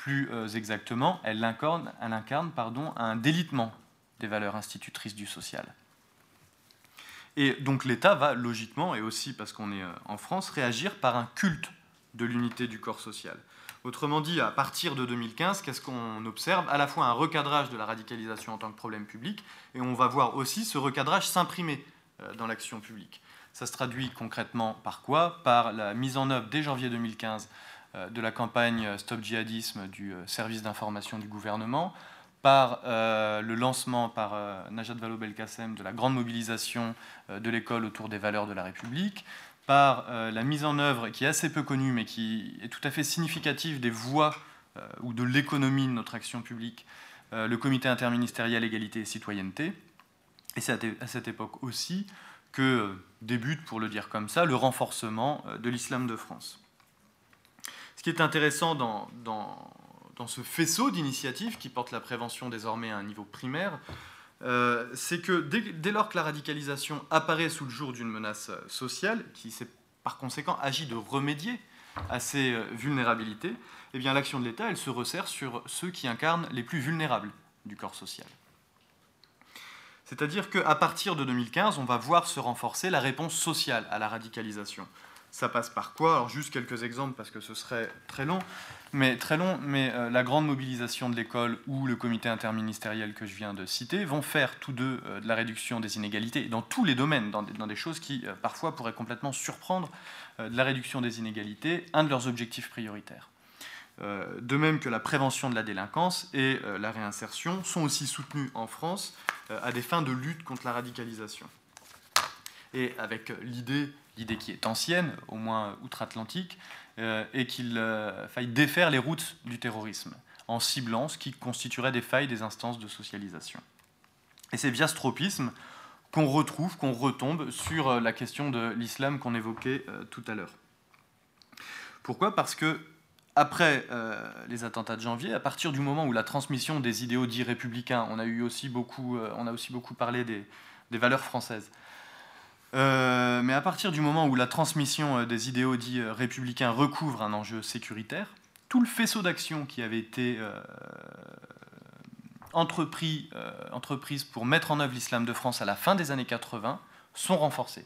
[0.00, 3.70] Plus euh, exactement, elle incarne, un délitement
[4.18, 5.74] des valeurs institutrices du social.
[7.36, 11.18] Et donc l'État va logiquement, et aussi parce qu'on est euh, en France, réagir par
[11.18, 11.70] un culte
[12.14, 13.36] de l'unité du corps social.
[13.84, 16.66] Autrement dit, à partir de 2015, qu'est-ce qu'on observe?
[16.70, 19.44] À la fois un recadrage de la radicalisation en tant que problème public,
[19.74, 21.84] et on va voir aussi ce recadrage s'imprimer
[22.22, 23.20] euh, dans l'action publique.
[23.52, 25.42] Ça se traduit concrètement par quoi?
[25.44, 30.12] Par la mise en œuvre dès janvier 2015 euh, de la campagne Stop Djihadisme du
[30.12, 31.92] euh, service d'information du gouvernement,
[32.42, 34.32] par euh, le lancement par
[34.70, 36.94] Najat Vallaud-Belkacem de la grande mobilisation
[37.28, 39.26] de l'école autour des valeurs de la République,
[39.66, 42.90] par la mise en œuvre qui est assez peu connue mais qui est tout à
[42.90, 44.34] fait significative des voies
[45.02, 46.86] ou de l'économie de notre action publique,
[47.30, 49.74] le comité interministériel égalité et citoyenneté.
[50.56, 52.06] Et c'est à cette époque aussi
[52.52, 56.59] que débute, pour le dire comme ça, le renforcement de l'islam de France.
[58.00, 59.10] Ce qui est intéressant dans,
[60.26, 63.78] ce faisceau d'initiatives qui porte la prévention désormais à un niveau primaire,
[64.40, 69.22] euh, c'est que dès, lors que la radicalisation apparaît sous le jour d'une menace sociale,
[69.34, 69.54] qui
[70.02, 71.60] par conséquent agit de remédier
[72.08, 73.52] à ces euh, vulnérabilités,
[73.92, 77.30] eh bien l'action de l'État, elle se resserre sur ceux qui incarnent les plus vulnérables
[77.66, 78.26] du corps social.
[80.06, 84.08] C'est-à-dire qu'à partir de 2015, on va voir se renforcer la réponse sociale à la
[84.08, 84.88] radicalisation.
[85.30, 86.16] Ça passe par quoi?
[86.16, 88.40] Alors juste quelques exemples parce que ce serait très long.
[88.92, 93.24] Mais très long, mais euh, la grande mobilisation de l'école ou le comité interministériel que
[93.24, 96.62] je viens de citer vont faire tous deux euh, de la réduction des inégalités dans
[96.62, 99.88] tous les domaines, dans des, choses qui euh, parfois pourraient complètement surprendre
[100.38, 103.28] de la réduction des inégalités, un de leurs objectifs prioritaires.
[104.00, 108.66] de même que la prévention de la délinquance et la réinsertion sont aussi soutenus en
[108.66, 109.14] France
[109.50, 111.46] à des fins de lutte contre la radicalisation.
[112.72, 116.58] Et avec l'idée l'idée qui est ancienne, au moins outre-Atlantique,
[116.98, 120.14] euh, et qu'il euh, faille défaire les routes du terrorisme
[120.48, 123.60] en ciblant ce qui constituerait des failles des instances de socialisation.
[124.52, 125.52] Et c'est via ce tropisme
[126.12, 130.52] qu'on retrouve, qu'on retombe sur euh, la question de l'islam qu'on évoquait tout à l'heure.
[132.02, 132.34] Pourquoi?
[132.34, 132.80] Parce que
[133.36, 133.86] après
[134.48, 138.06] les attentats de janvier, à partir du moment où la transmission des idéaux dits républicains,
[138.10, 140.44] on a eu aussi beaucoup, on a aussi beaucoup parlé des,
[140.90, 141.70] des valeurs françaises,
[142.74, 146.70] euh, mais à partir du moment où la transmission euh, des idéaux dits euh, républicains
[146.70, 148.28] recouvre un enjeu sécuritaire,
[148.68, 150.38] tout le faisceau d'action qui avait été
[152.52, 153.28] entrepris,
[153.72, 156.78] entreprise pour mettre en œuvre l'islam de France à la fin des années 80
[157.12, 157.84] sont renforcés.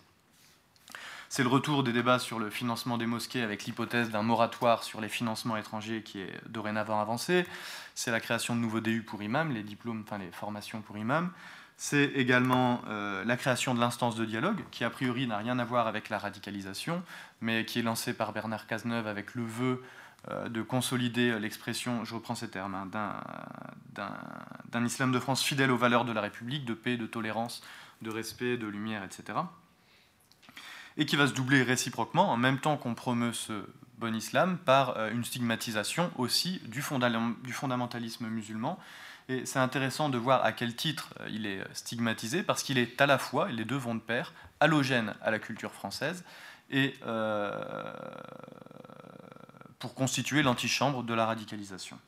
[1.31, 5.01] C'est le retour des débats sur le financement des mosquées avec l'hypothèse d'un moratoire sur
[5.01, 7.47] les financements étrangers qui est dorénavant avancé.
[7.95, 11.31] C'est la création de nouveaux DU pour imams, les diplômes, enfin les formations pour imams.
[11.77, 15.65] C'est également euh, la création de l'instance de dialogue, qui a priori n'a rien à
[15.65, 17.03] voir avec la radicalisation,
[17.41, 19.83] mais qui est lancée par Bernard Cazeneuve avec le vœu
[20.31, 22.89] euh, de consolider l'expression, je reprends ces termes, hein,
[24.71, 27.63] d'un islam de France fidèle aux valeurs de la République, de paix, de tolérance,
[28.03, 29.39] de respect, de lumière, etc.
[30.97, 33.67] Et qui va se doubler réciproquement, en même temps qu'on promeut ce
[33.99, 38.79] bon islam, par euh, une stigmatisation aussi du fondamentalisme musulman
[39.29, 43.01] et c'est intéressant de voir à quel titre euh, il est stigmatisé, parce qu'il est
[43.01, 46.25] à la fois, les deux vont de pair, halogène à la culture française,
[46.71, 47.53] et euh,
[49.79, 51.99] pour constituer l'antichambre de la radicalisation.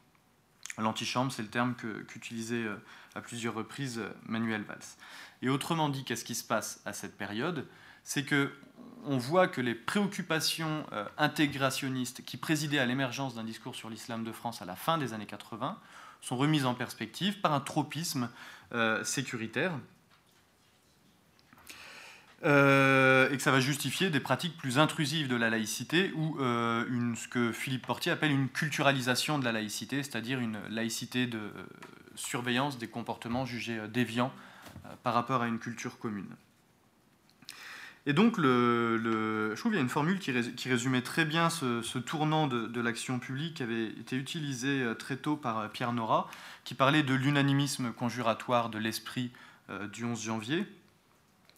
[0.79, 1.75] L'antichambre, c'est le terme
[2.07, 2.77] qu'utilisait euh,
[3.15, 4.79] à plusieurs reprises Manuel Valls.
[5.41, 7.67] Et autrement dit, qu'est-ce qui se passe à cette période?
[8.05, 8.53] C'est que
[9.09, 10.85] on voit que les préoccupations
[11.17, 15.13] intégrationnistes qui présidaient à l'émergence d'un discours sur l'islam de France à la fin des
[15.13, 15.79] années 80
[16.21, 18.29] sont remises en perspective par un tropisme
[18.73, 19.73] euh, sécuritaire.
[22.45, 27.15] Euh, et que ça va justifier des pratiques plus intrusives de la laïcité ou euh,
[27.15, 31.51] ce que Philippe Portier appelle une culturalisation de la laïcité, c'est-à-dire une laïcité de
[32.15, 34.33] surveillance des comportements jugés déviants
[35.03, 36.37] par rapport à une culture commune.
[38.09, 42.47] Et donc, je trouve qu'il y a une formule qui, résumait très bien ce, tournant
[42.47, 46.31] de, l'action publique qui avait été utilisé euh, très tôt par euh, Pierre Nora,
[46.63, 49.33] qui parlait de l'unanimisme conjuratoire de l'esprit
[49.71, 50.65] euh, du 11 janvier.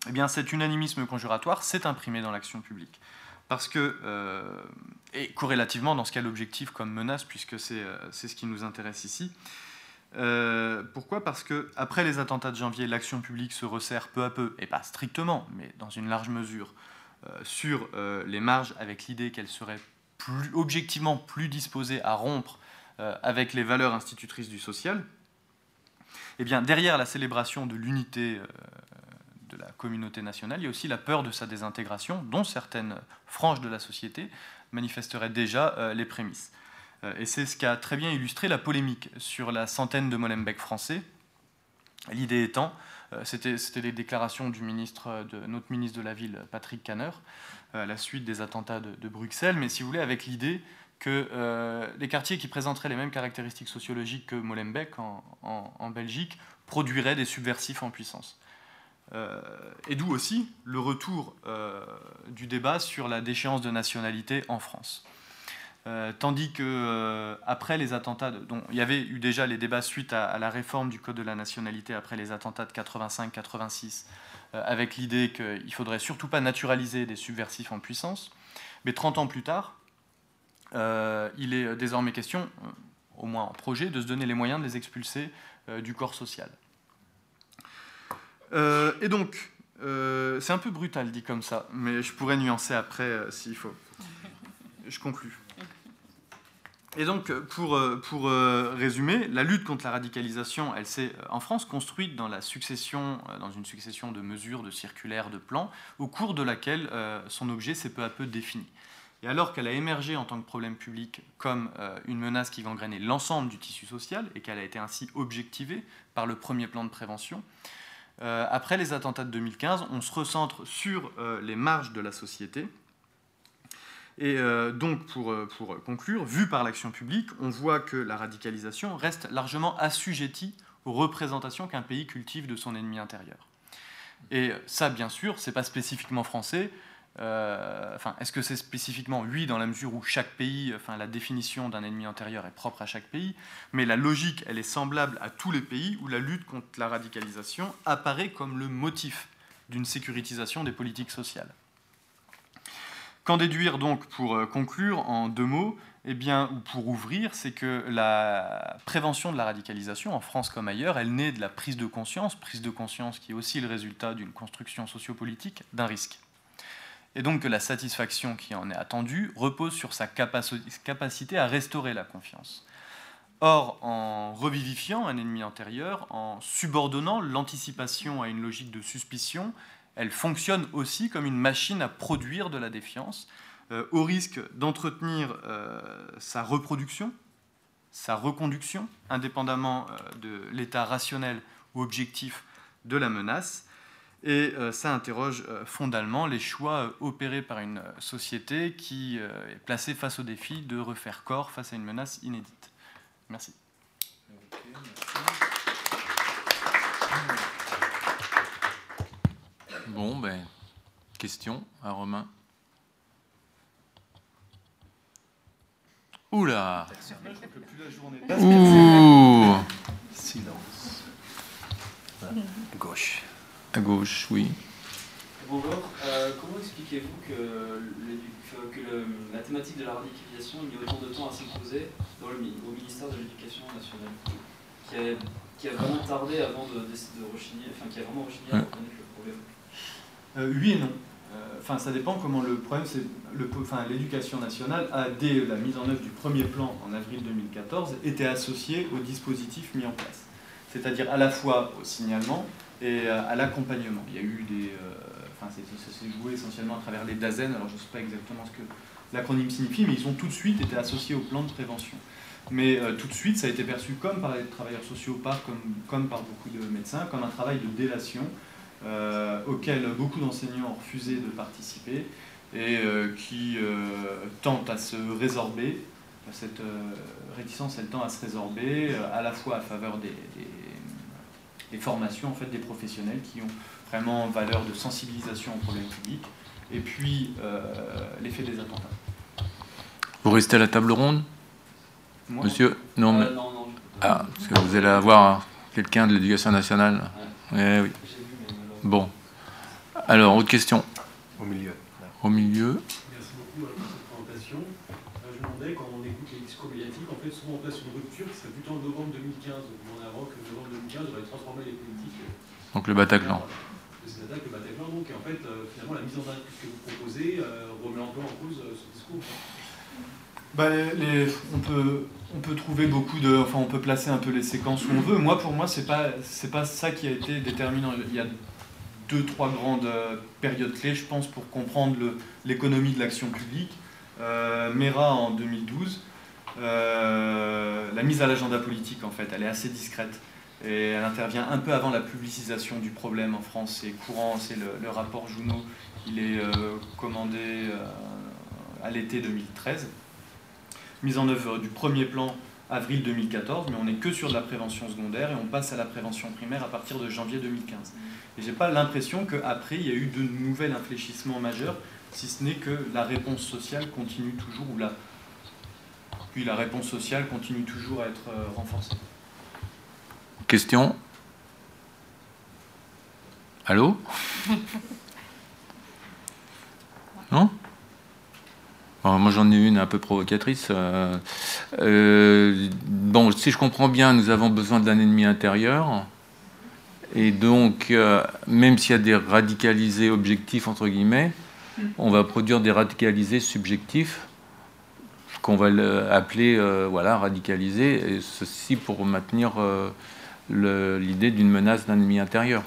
[0.09, 2.99] Eh bien, cet unanimisme conjuratoire s'est imprimé dans l'action publique.
[3.49, 3.97] Parce que,
[5.15, 9.33] et corrélativement dans ce cas l'objectif comme menace, puisque c'est ce qui nous intéresse ici,
[10.17, 11.23] euh, pourquoi?
[11.23, 14.67] Parce que après les attentats de janvier, l'action publique se resserre peu à peu, et
[14.67, 16.75] pas strictement, mais dans une large mesure,
[17.27, 19.81] euh, sur euh, les marges, avec l'idée qu'elle serait
[20.55, 22.59] objectivement plus disposée à rompre
[23.23, 25.05] avec les valeurs institutrices du social.
[26.41, 28.41] Eh bien, derrière la célébration de l'unité
[29.49, 32.97] de la communauté nationale, il y a aussi la peur de sa désintégration, dont certaines
[33.27, 34.29] franges de la société
[34.73, 36.51] manifesteraient déjà les prémices.
[37.05, 40.17] Euh, et c'est ce qui a très bien illustré la polémique sur la centaine de
[40.17, 41.03] Molenbeek français.
[42.13, 42.73] L'idée étant,
[43.13, 47.11] euh, c'était les déclarations du ministre, de notre ministre de la Ville, Patrick Canner,
[47.75, 50.63] euh, à la suite des attentats de, Bruxelles, mais si vous voulez, avec l'idée
[50.99, 57.15] que les quartiers qui présenteraient les mêmes caractéristiques sociologiques que Molenbeek en, en, Belgique produiraient
[57.15, 58.41] des subversifs en puissance.
[59.87, 61.37] et d'où aussi le retour
[62.27, 65.05] du débat sur la déchéance de nationalité en France.
[65.89, 68.31] Euh, tandis que euh, après les attentats,
[68.71, 71.35] il y avait eu déjà les débats suite à, la réforme du code de la
[71.35, 74.05] nationalité après les attentats de 85-86,
[74.55, 78.31] euh, avec l'idée qu'il faudrait surtout pas naturaliser des subversifs en puissance.
[78.85, 79.77] Mais 30 ans plus tard,
[80.75, 82.51] il est désormais question,
[83.17, 85.31] au moins en projet, de se donner les moyens de les expulser
[85.83, 86.51] du corps social.
[88.53, 89.51] et donc,
[89.81, 93.75] c'est un peu brutal dit comme ça, mais je pourrais nuancer après s'il faut.
[94.87, 95.39] Je conclus.
[97.01, 101.27] Et donc, pour, euh, pour euh, résumer, la lutte contre la radicalisation, elle s'est euh,
[101.31, 105.71] en France construite dans, la succession, dans une succession de mesures, de circulaires, de plans,
[106.01, 106.91] au cours de laquelle
[107.29, 108.67] son objet s'est peu à peu défini.
[109.23, 111.71] Et alors qu'elle a émergé en tant que problème public comme
[112.07, 115.85] une menace qui gangrénait l'ensemble du tissu social et qu'elle a été ainsi objectivée
[116.15, 117.43] par le premier plan de prévention,
[118.21, 121.13] après les attentats de 2015, on se recentre sur
[121.43, 122.67] les marges de la société
[124.19, 128.17] et euh, donc, pour, euh, pour, conclure, vu par l'action publique, on voit que la
[128.17, 130.55] radicalisation reste largement assujettie
[130.85, 133.47] aux représentations qu'un pays cultive de son ennemi intérieur.
[134.33, 136.71] Et ça, bien sûr, c'est pas spécifiquement français.
[137.21, 141.07] Euh, enfin, est-ce que c'est spécifiquement oui dans la mesure où chaque pays, enfin la
[141.07, 143.35] définition d'un ennemi intérieur est propre à chaque pays,
[143.73, 146.89] mais la logique, elle est semblable à tous les pays où la lutte contre la
[146.89, 149.29] radicalisation apparaît comme le motif
[149.69, 151.53] d'une sécurisation des politiques sociales.
[153.29, 155.77] Qu'en déduire donc pour euh, conclure en deux mots
[156.07, 160.67] eh bien, ou pour ouvrir, c'est que la prévention de la radicalisation, en France comme
[160.67, 163.69] ailleurs, elle naît de la prise de conscience, prise de conscience qui est aussi le
[163.69, 166.21] résultat d'une construction sociopolitique, d'un risque.
[167.17, 171.93] Et donc que la satisfaction qui en est attendue repose sur sa capacité à restaurer
[171.93, 172.65] la confiance.
[173.43, 179.53] Or, en revivifiant un ennemi antérieur, en subordonnant l'anticipation à une logique de suspicion,
[179.99, 183.29] elle fonctionne aussi comme une machine à produire de la défiance,
[183.73, 185.83] euh, au risque d'entretenir euh,
[186.19, 187.13] sa reproduction,
[187.91, 191.43] sa reconduction, indépendamment euh, de l'état rationnel
[191.75, 192.45] ou objectif
[192.85, 193.67] de la menace.
[194.25, 200.25] Et ça interroge fondamentalement les choix opérés par une société qui est placée face au
[200.25, 202.73] défi de refaire corps face à une menace inédite.
[203.29, 203.55] merci.
[209.89, 210.45] Bon, ben,
[211.19, 212.27] question à Romain.
[216.31, 216.87] Oula
[218.39, 219.57] Ouh
[220.13, 221.05] Silence.
[222.79, 223.23] Gauche.
[223.73, 224.51] À gauche, oui.
[225.49, 225.73] Bonjour.
[226.05, 227.81] Euh, comment expliquez-vous que,
[229.33, 231.89] la thématique de la radicalisation ait mis autant de temps à s'imposer
[232.23, 235.17] au ministère de l'Éducation nationale
[235.59, 238.97] qui a, vraiment tardé avant de, de, rechigner, enfin qui a vraiment rechigné à reconnaître
[238.99, 239.41] le problème?
[240.47, 240.91] Oui et non.
[241.35, 243.03] Euh, enfin, ça dépend comment le problème, c'est
[243.89, 248.27] l'éducation nationale a dès la mise en œuvre du premier plan en avril 2014 été
[248.27, 250.25] associée au dispositif mis en place,
[250.73, 252.47] c'est-à-dire à la fois au signalement
[252.81, 254.03] et euh, à l'accompagnement.
[254.09, 254.73] Il y a eu des,
[255.41, 257.55] enfin, ça s'est joué essentiellement à travers les DAZEN.
[257.55, 258.67] Alors je ne sais pas exactement ce que
[259.13, 261.97] l'acronyme signifie, mais ils ont tout de suite été associés au plan de prévention.
[262.51, 265.61] Mais tout de suite, ça a été perçu comme par les travailleurs sociaux, par, comme,
[265.87, 268.23] comme par beaucoup de médecins, comme un travail de délation
[268.87, 272.07] euh, auquel beaucoup d'enseignants ont refusé de participer
[272.55, 273.75] et euh, qui euh,
[274.41, 275.83] tente à se résorber.
[276.31, 276.61] Cette
[277.39, 280.13] réticence, elle tend à se résorber à la fois à faveur des,
[281.73, 283.47] des, formations en fait, des professionnels qui ont
[283.91, 286.21] vraiment valeur de sensibilisation au problème public,
[286.71, 287.31] et puis
[288.23, 288.91] l'effet des attentats.
[290.23, 291.23] Vous restez à la table ronde?
[292.29, 292.77] Monsieur?
[292.99, 293.25] Non, mais...
[293.31, 293.69] non, non,
[294.03, 297.11] Ah, parce que vous allez avoir quelqu'un de l'éducation nationale.
[297.55, 297.91] Eh oui.
[298.89, 299.07] Bon.
[300.09, 300.83] Alors, autre question
[301.39, 301.75] Au milieu.
[302.23, 302.81] Au milieu.
[303.13, 304.65] Merci beaucoup pour cette présentation.
[304.65, 307.85] Euh, je me demandais, quand on écoute les discours médiatiques, en fait, souvent on passe
[307.85, 309.61] une rupture qui serait plutôt en novembre 2015.
[309.61, 312.17] On avant que novembre 2015 aurait transformé les politiques.
[312.17, 313.45] Euh, Donc le Bataclan.
[314.09, 316.81] C'est le Bataclan, donc, et en fait, euh, finalement, la mise en œuvre que vous
[316.89, 317.45] proposez
[317.85, 319.21] remet un peu en cause ce discours.
[320.57, 323.37] Bah, les, on, peut, on peut trouver beaucoup de.
[323.37, 325.19] Enfin, on peut placer un peu les séquences où on veut.
[325.19, 327.93] Moi, pour moi, c'est pas, c'est pas ça qui a été déterminant.
[328.09, 328.25] Il y a
[329.09, 331.97] deux, trois grandes euh, périodes clés, je pense, pour comprendre
[332.45, 333.73] l'économie de l'action publique.
[334.21, 336.01] Euh, MERA en 2012,
[336.61, 340.21] euh, la mise à l'agenda politique, en fait, elle est assez discrète.
[340.65, 343.79] Et elle intervient un peu avant la publicisation du problème en France.
[343.81, 345.65] C'est courant, c'est le, rapport Junot,
[346.09, 346.41] il est
[346.97, 347.71] commandé
[348.83, 349.87] à l'été 2013.
[351.05, 352.35] Mise en œuvre du premier plan
[352.71, 355.77] avril 2014, mais on n'est que sur de la prévention secondaire et on passe à
[355.77, 357.95] la prévention primaire à partir de janvier 2015.
[358.39, 361.77] Et j'ai pas l'impression qu'après, il y a eu de nouvelles infléchissements majeurs,
[362.13, 364.93] si ce n'est que la réponse sociale continue toujours, ou la...
[366.33, 368.97] Puis la réponse sociale continue toujours à être euh, renforcée.
[370.47, 370.95] Question?
[373.67, 373.97] Allô?
[377.31, 377.51] Non?
[379.05, 380.69] Moi j'en ai une un peu provocatrice.
[380.71, 381.17] Euh,
[381.81, 386.05] euh, bon, si je comprends bien, nous avons besoin d'un ennemi intérieur.
[387.15, 391.33] Et donc, euh, même s'il y a des radicalisés objectifs, entre guillemets,
[391.97, 394.27] on va produire des radicalisés subjectifs,
[395.43, 395.69] qu'on va
[396.13, 396.61] appeler
[396.91, 399.53] voilà, radicalisés, et ceci pour maintenir
[400.51, 402.65] l'idée d'une menace d'un ennemi intérieur.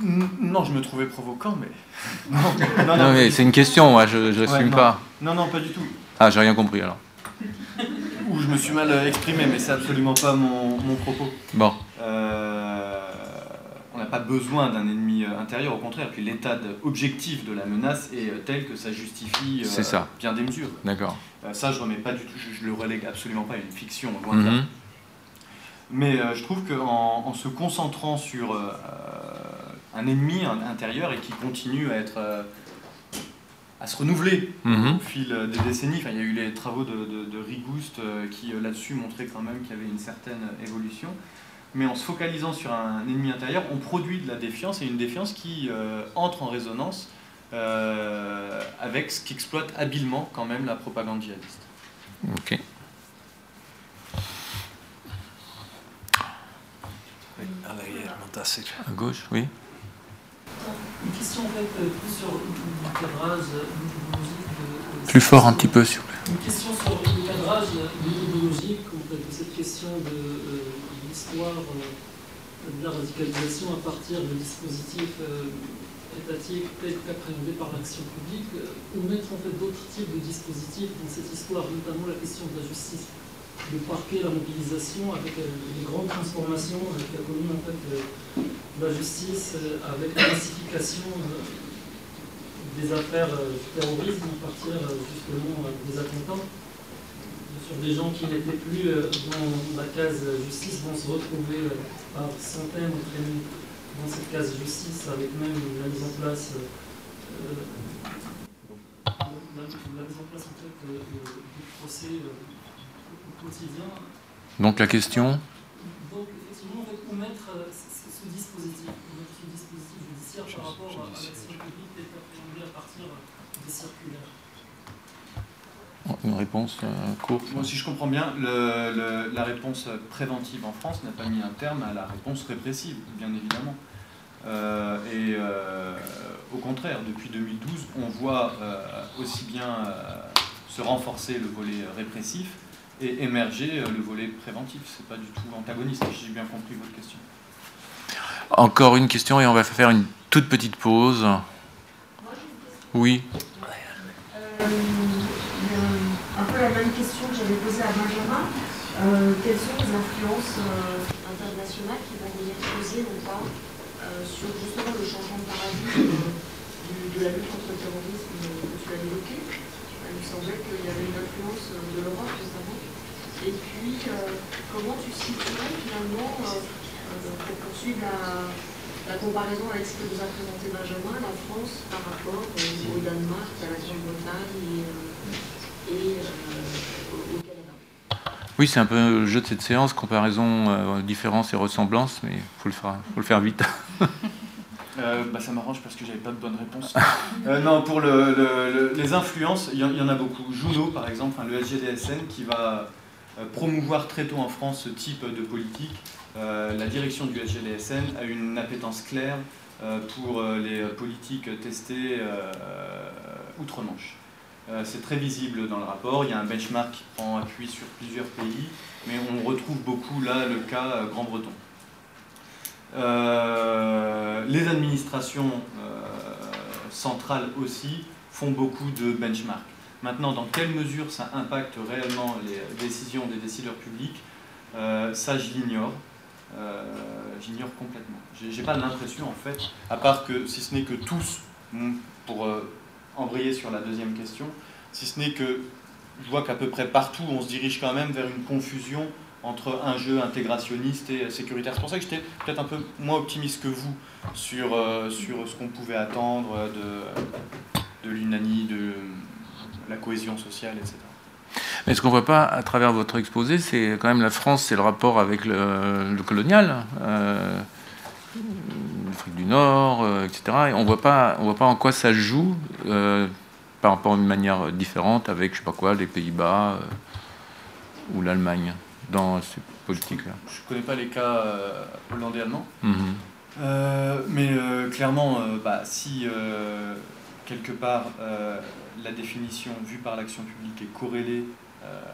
[0.00, 1.68] Non, je me trouvais provoquant, mais.
[2.86, 5.00] non, non, mais c'est une question, moi, je n'assume pas.
[5.20, 5.86] Non, non, pas du tout.
[6.18, 6.98] Ah, j'ai rien compris alors.
[8.30, 11.28] Ou je me suis mal exprimé, mais c'est absolument pas mon, mon propos.
[11.54, 11.72] Bon.
[12.00, 13.00] Euh,
[13.94, 17.66] on n'a pas besoin d'un ennemi euh, intérieur, au contraire, puis l'état objectif de la
[17.66, 20.08] menace est euh, tel que ça justifie ça.
[20.18, 20.68] bien des mesures.
[20.84, 21.16] D'accord.
[21.52, 24.36] ça, je remets pas du tout, je, le relègue absolument pas à une fiction, loin
[24.36, 24.50] de là.
[24.50, 24.64] Mhm.
[25.92, 28.56] Mais je trouve qu'en en se concentrant sur
[29.94, 32.44] un ennemi intérieur et qui continue à être
[33.80, 34.96] à se renouveler mhm.
[34.96, 36.02] au fil des décennies.
[36.04, 39.40] il y a eu les travaux de, de, Rigouste euh, qui euh, là-dessus montraient quand
[39.40, 41.08] même qu'il y avait une certaine évolution.
[41.74, 44.98] Mais en se focalisant sur un ennemi intérieur, on produit de la défiance et une
[44.98, 47.08] défiance qui euh, entre en résonance
[47.52, 51.62] avec ce qu'exploite habilement quand même la propagande djihadiste.
[52.36, 52.60] Ok.
[58.86, 59.46] À gauche, oui.
[61.04, 65.68] Une question en fait euh, plus sur le cadrage idéologique de, Plus fort un petit
[65.68, 66.20] peu, s'il vous plaît.
[66.28, 67.72] Une question sur le cadrage
[68.04, 70.68] idéologique de cette question de, euh,
[71.08, 75.16] l'histoire euh, de la radicalisation à partir de dispositifs
[76.12, 78.52] étatiques tels qu'appréhendés par l'action publique,
[78.92, 82.60] ou mettre en fait d'autres types de dispositifs dans cette histoire, notamment la question de
[82.60, 83.08] la justice
[83.72, 85.46] le parquet, la mobilisation, avec euh,
[85.78, 87.80] les grandes transformations qui a connu en fait
[88.80, 95.98] la justice, euh, avec la classification euh, des affaires du terrorisme à partir justement des
[95.98, 96.42] attentats.
[97.66, 101.70] Sur des gens qui n'étaient plus dans la case justice vont se retrouver
[102.12, 103.46] par centaines entraînés
[103.94, 106.54] dans cette case justice avec même la mise en place
[109.06, 112.18] la, mise en place du procès
[113.40, 113.84] quotidien.
[114.58, 115.40] Donc la question?
[116.12, 121.48] Donc effectivement, où mettre euh, ce, dispositif, mettre ce dispositif judiciaire par rapport à l'action
[121.48, 123.04] publique est appréhendée à partir
[123.64, 124.28] des circulaires.
[126.24, 126.88] Une réponse euh,
[127.22, 131.40] courte Moi, si je comprends bien, le, la réponse préventive en France n'a pas mis
[131.40, 133.74] un terme à la réponse répressive, bien évidemment.
[134.46, 135.36] Euh, et
[136.52, 138.52] au contraire, depuis 2012, on voit
[139.18, 139.84] aussi bien
[140.68, 142.48] se renforcer le volet répressif
[143.00, 144.80] et émerger euh, le volet préventif.
[144.84, 147.18] C'est pas du tout antagoniste, si j'ai bien compris votre question.
[148.50, 151.26] Encore une question et on va faire une toute petite pause.
[152.92, 153.22] Oui.
[154.34, 154.66] Euh,
[156.38, 158.44] un peu la même question que j'avais posée à Benjamin.
[159.00, 160.60] Euh, quelles sont les influences
[161.24, 163.40] internationales qui vont venir poser ou pas
[164.26, 166.10] sur justement le changement de paradigme
[166.90, 169.36] de la lutte contre le terrorisme que tu as évoqué?
[170.10, 172.79] Il me semblait qu'il y avait une influence de l'Europe justement.
[173.46, 174.36] Et puis, euh,
[174.70, 178.00] comment tu situerais finalement, euh, euh, pour poursuivre
[179.08, 183.48] la, comparaison avec ce que nous a présenté Benjamin, la France par rapport au Danemark,
[183.62, 184.84] à la Grande-Bretagne
[185.90, 186.16] et,
[187.12, 188.20] au Canada?
[188.58, 192.42] Oui, c'est un peu le jeu de cette séance, comparaison, différence et ressemblance, mais il
[192.58, 193.62] faut, le faire, faut le faire vite.
[194.00, 196.94] bah, ça m'arrange parce que j'avais pas de bonne réponse.
[197.64, 200.52] non, pour le, les influences, il y, en a beaucoup.
[200.52, 202.90] Juno, par exemple, le SGDSN, qui va
[203.46, 205.94] promouvoir très tôt en France ce type de politique.
[206.36, 209.36] Euh, la direction du SGDSN a une appétence claire
[209.82, 212.20] euh, pour les politiques testées
[213.60, 214.16] outre-Manche.
[214.84, 217.86] C'est très visible dans le rapport, il y a un benchmark qui prend appui sur
[217.98, 218.68] plusieurs pays,
[219.08, 221.50] mais on retrouve beaucoup là le cas Grand-Breton.
[224.48, 225.50] les administrations
[226.90, 229.64] centrales aussi font beaucoup de benchmarks.
[230.02, 234.16] Maintenant, dans quelle mesure ça impacte réellement les décisions des décideurs publics,
[234.74, 235.92] euh, ça je l'ignore.
[236.56, 236.84] Euh,
[237.40, 238.18] j'ignore complètement.
[238.50, 239.58] J'ai pas l'impression en fait,
[239.88, 241.40] à part que si ce n'est que tous,
[242.26, 242.68] pour euh,
[243.16, 244.46] embrayer sur la deuxième question,
[244.90, 245.60] si ce n'est que
[246.24, 249.06] je vois qu'à peu près partout on se dirige quand même vers une confusion
[249.42, 251.74] entre un jeu intégrationniste et sécuritaire.
[251.74, 253.94] C'est pour ça que j'étais peut-être un peu moins optimiste que vous
[254.34, 254.76] sur,
[255.10, 258.92] sur ce qu'on pouvait attendre de, de l'UNANI, de,
[259.90, 260.94] la cohésion sociale, etc.
[261.86, 264.64] Mais ce qu'on ne voit pas à travers votre exposé, c'est quand même la France,
[264.64, 267.58] c'est le rapport avec le, colonial, euh,
[269.06, 270.42] l'Afrique du Nord, euh, etc.
[270.68, 272.56] Et on voit pas, on voit pas en quoi ça joue
[272.86, 273.26] euh,
[273.82, 276.78] par rapport à une manière différente avec, je sais pas quoi, les Pays-Bas
[278.14, 278.72] ou l'Allemagne
[279.10, 280.32] dans ces politiques-là.
[280.46, 281.44] Je ne connais pas les cas
[282.12, 283.14] hollandais allemands, mhm.
[284.28, 284.50] mais
[284.92, 286.28] clairement, bah, si
[287.50, 288.06] quelque part
[289.02, 291.44] la définition vue par l'action publique est corrélée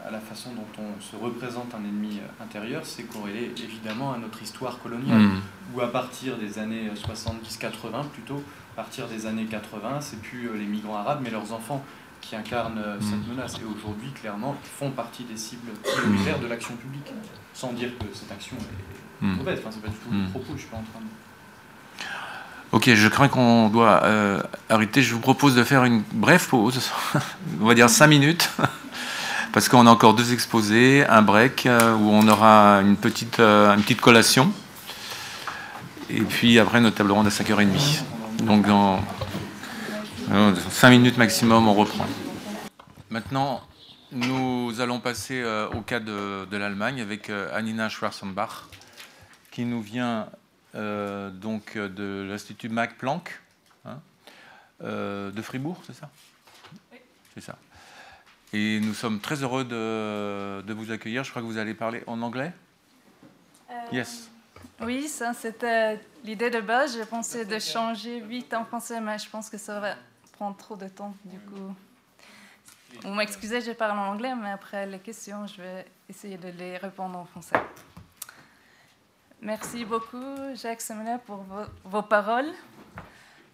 [0.05, 4.41] à la façon dont on se représente un ennemi intérieur, c'est corrélé évidemment à notre
[4.41, 5.41] histoire coloniale, mm.
[5.75, 8.41] où à partir des années 70-80 plutôt,
[8.73, 11.83] à partir des années 80, c'est plus les migrants arabes, mais leurs enfants
[12.21, 13.31] qui incarnent cette mm.
[13.31, 13.55] menace.
[13.61, 17.11] Et aujourd'hui, clairement, font partie des cibles prioritaires de l'action publique,
[17.53, 18.55] sans dire que cette action
[19.21, 19.59] est mauvaise.
[19.59, 21.05] Enfin, c'est pas du tout le propos, je suis pas en train de...
[22.73, 25.01] Ok, je crains qu'on doit euh, arrêter.
[25.01, 26.91] Je vous propose de faire une brève pause,
[27.61, 28.49] on va dire 5 minutes,
[29.53, 33.73] parce qu'on a encore deux exposés, un break euh, où on aura une petite, euh,
[33.73, 34.51] une petite collation,
[36.09, 38.03] et puis après notre table ronde à 5h30.
[38.43, 38.99] Donc dans
[40.69, 42.05] 5 minutes maximum, on reprend.
[43.09, 43.61] Maintenant,
[44.11, 45.41] nous allons passer
[45.73, 48.65] au cas de, de l'Allemagne avec Anina Schwarzenbach,
[49.51, 50.27] qui nous vient
[50.75, 53.41] euh, donc euh, de l'Institut Mac Planck
[53.85, 53.99] hein,
[54.83, 56.09] euh, de Fribourg, c'est ça?
[56.91, 56.99] Oui.
[57.33, 57.57] C'est ça.
[58.53, 61.23] Et nous sommes très heureux de, de, vous accueillir.
[61.23, 62.53] Je crois que vous allez parler en anglais?
[63.91, 64.29] Yes.
[64.81, 66.95] Oui, ça c'était l'idée de base.
[66.97, 69.95] J'ai pensé de changer vite en français, mais je pense que ça va
[70.33, 71.15] prendre trop de temps.
[71.25, 71.73] Du coup,
[73.03, 76.77] vous m'excusez, je parle en anglais, mais après les questions, je vais essayer de les
[76.77, 77.57] répondre en français.
[79.41, 81.45] Merci beaucoup, Jacques Semenet, pour
[81.83, 82.51] vos, paroles.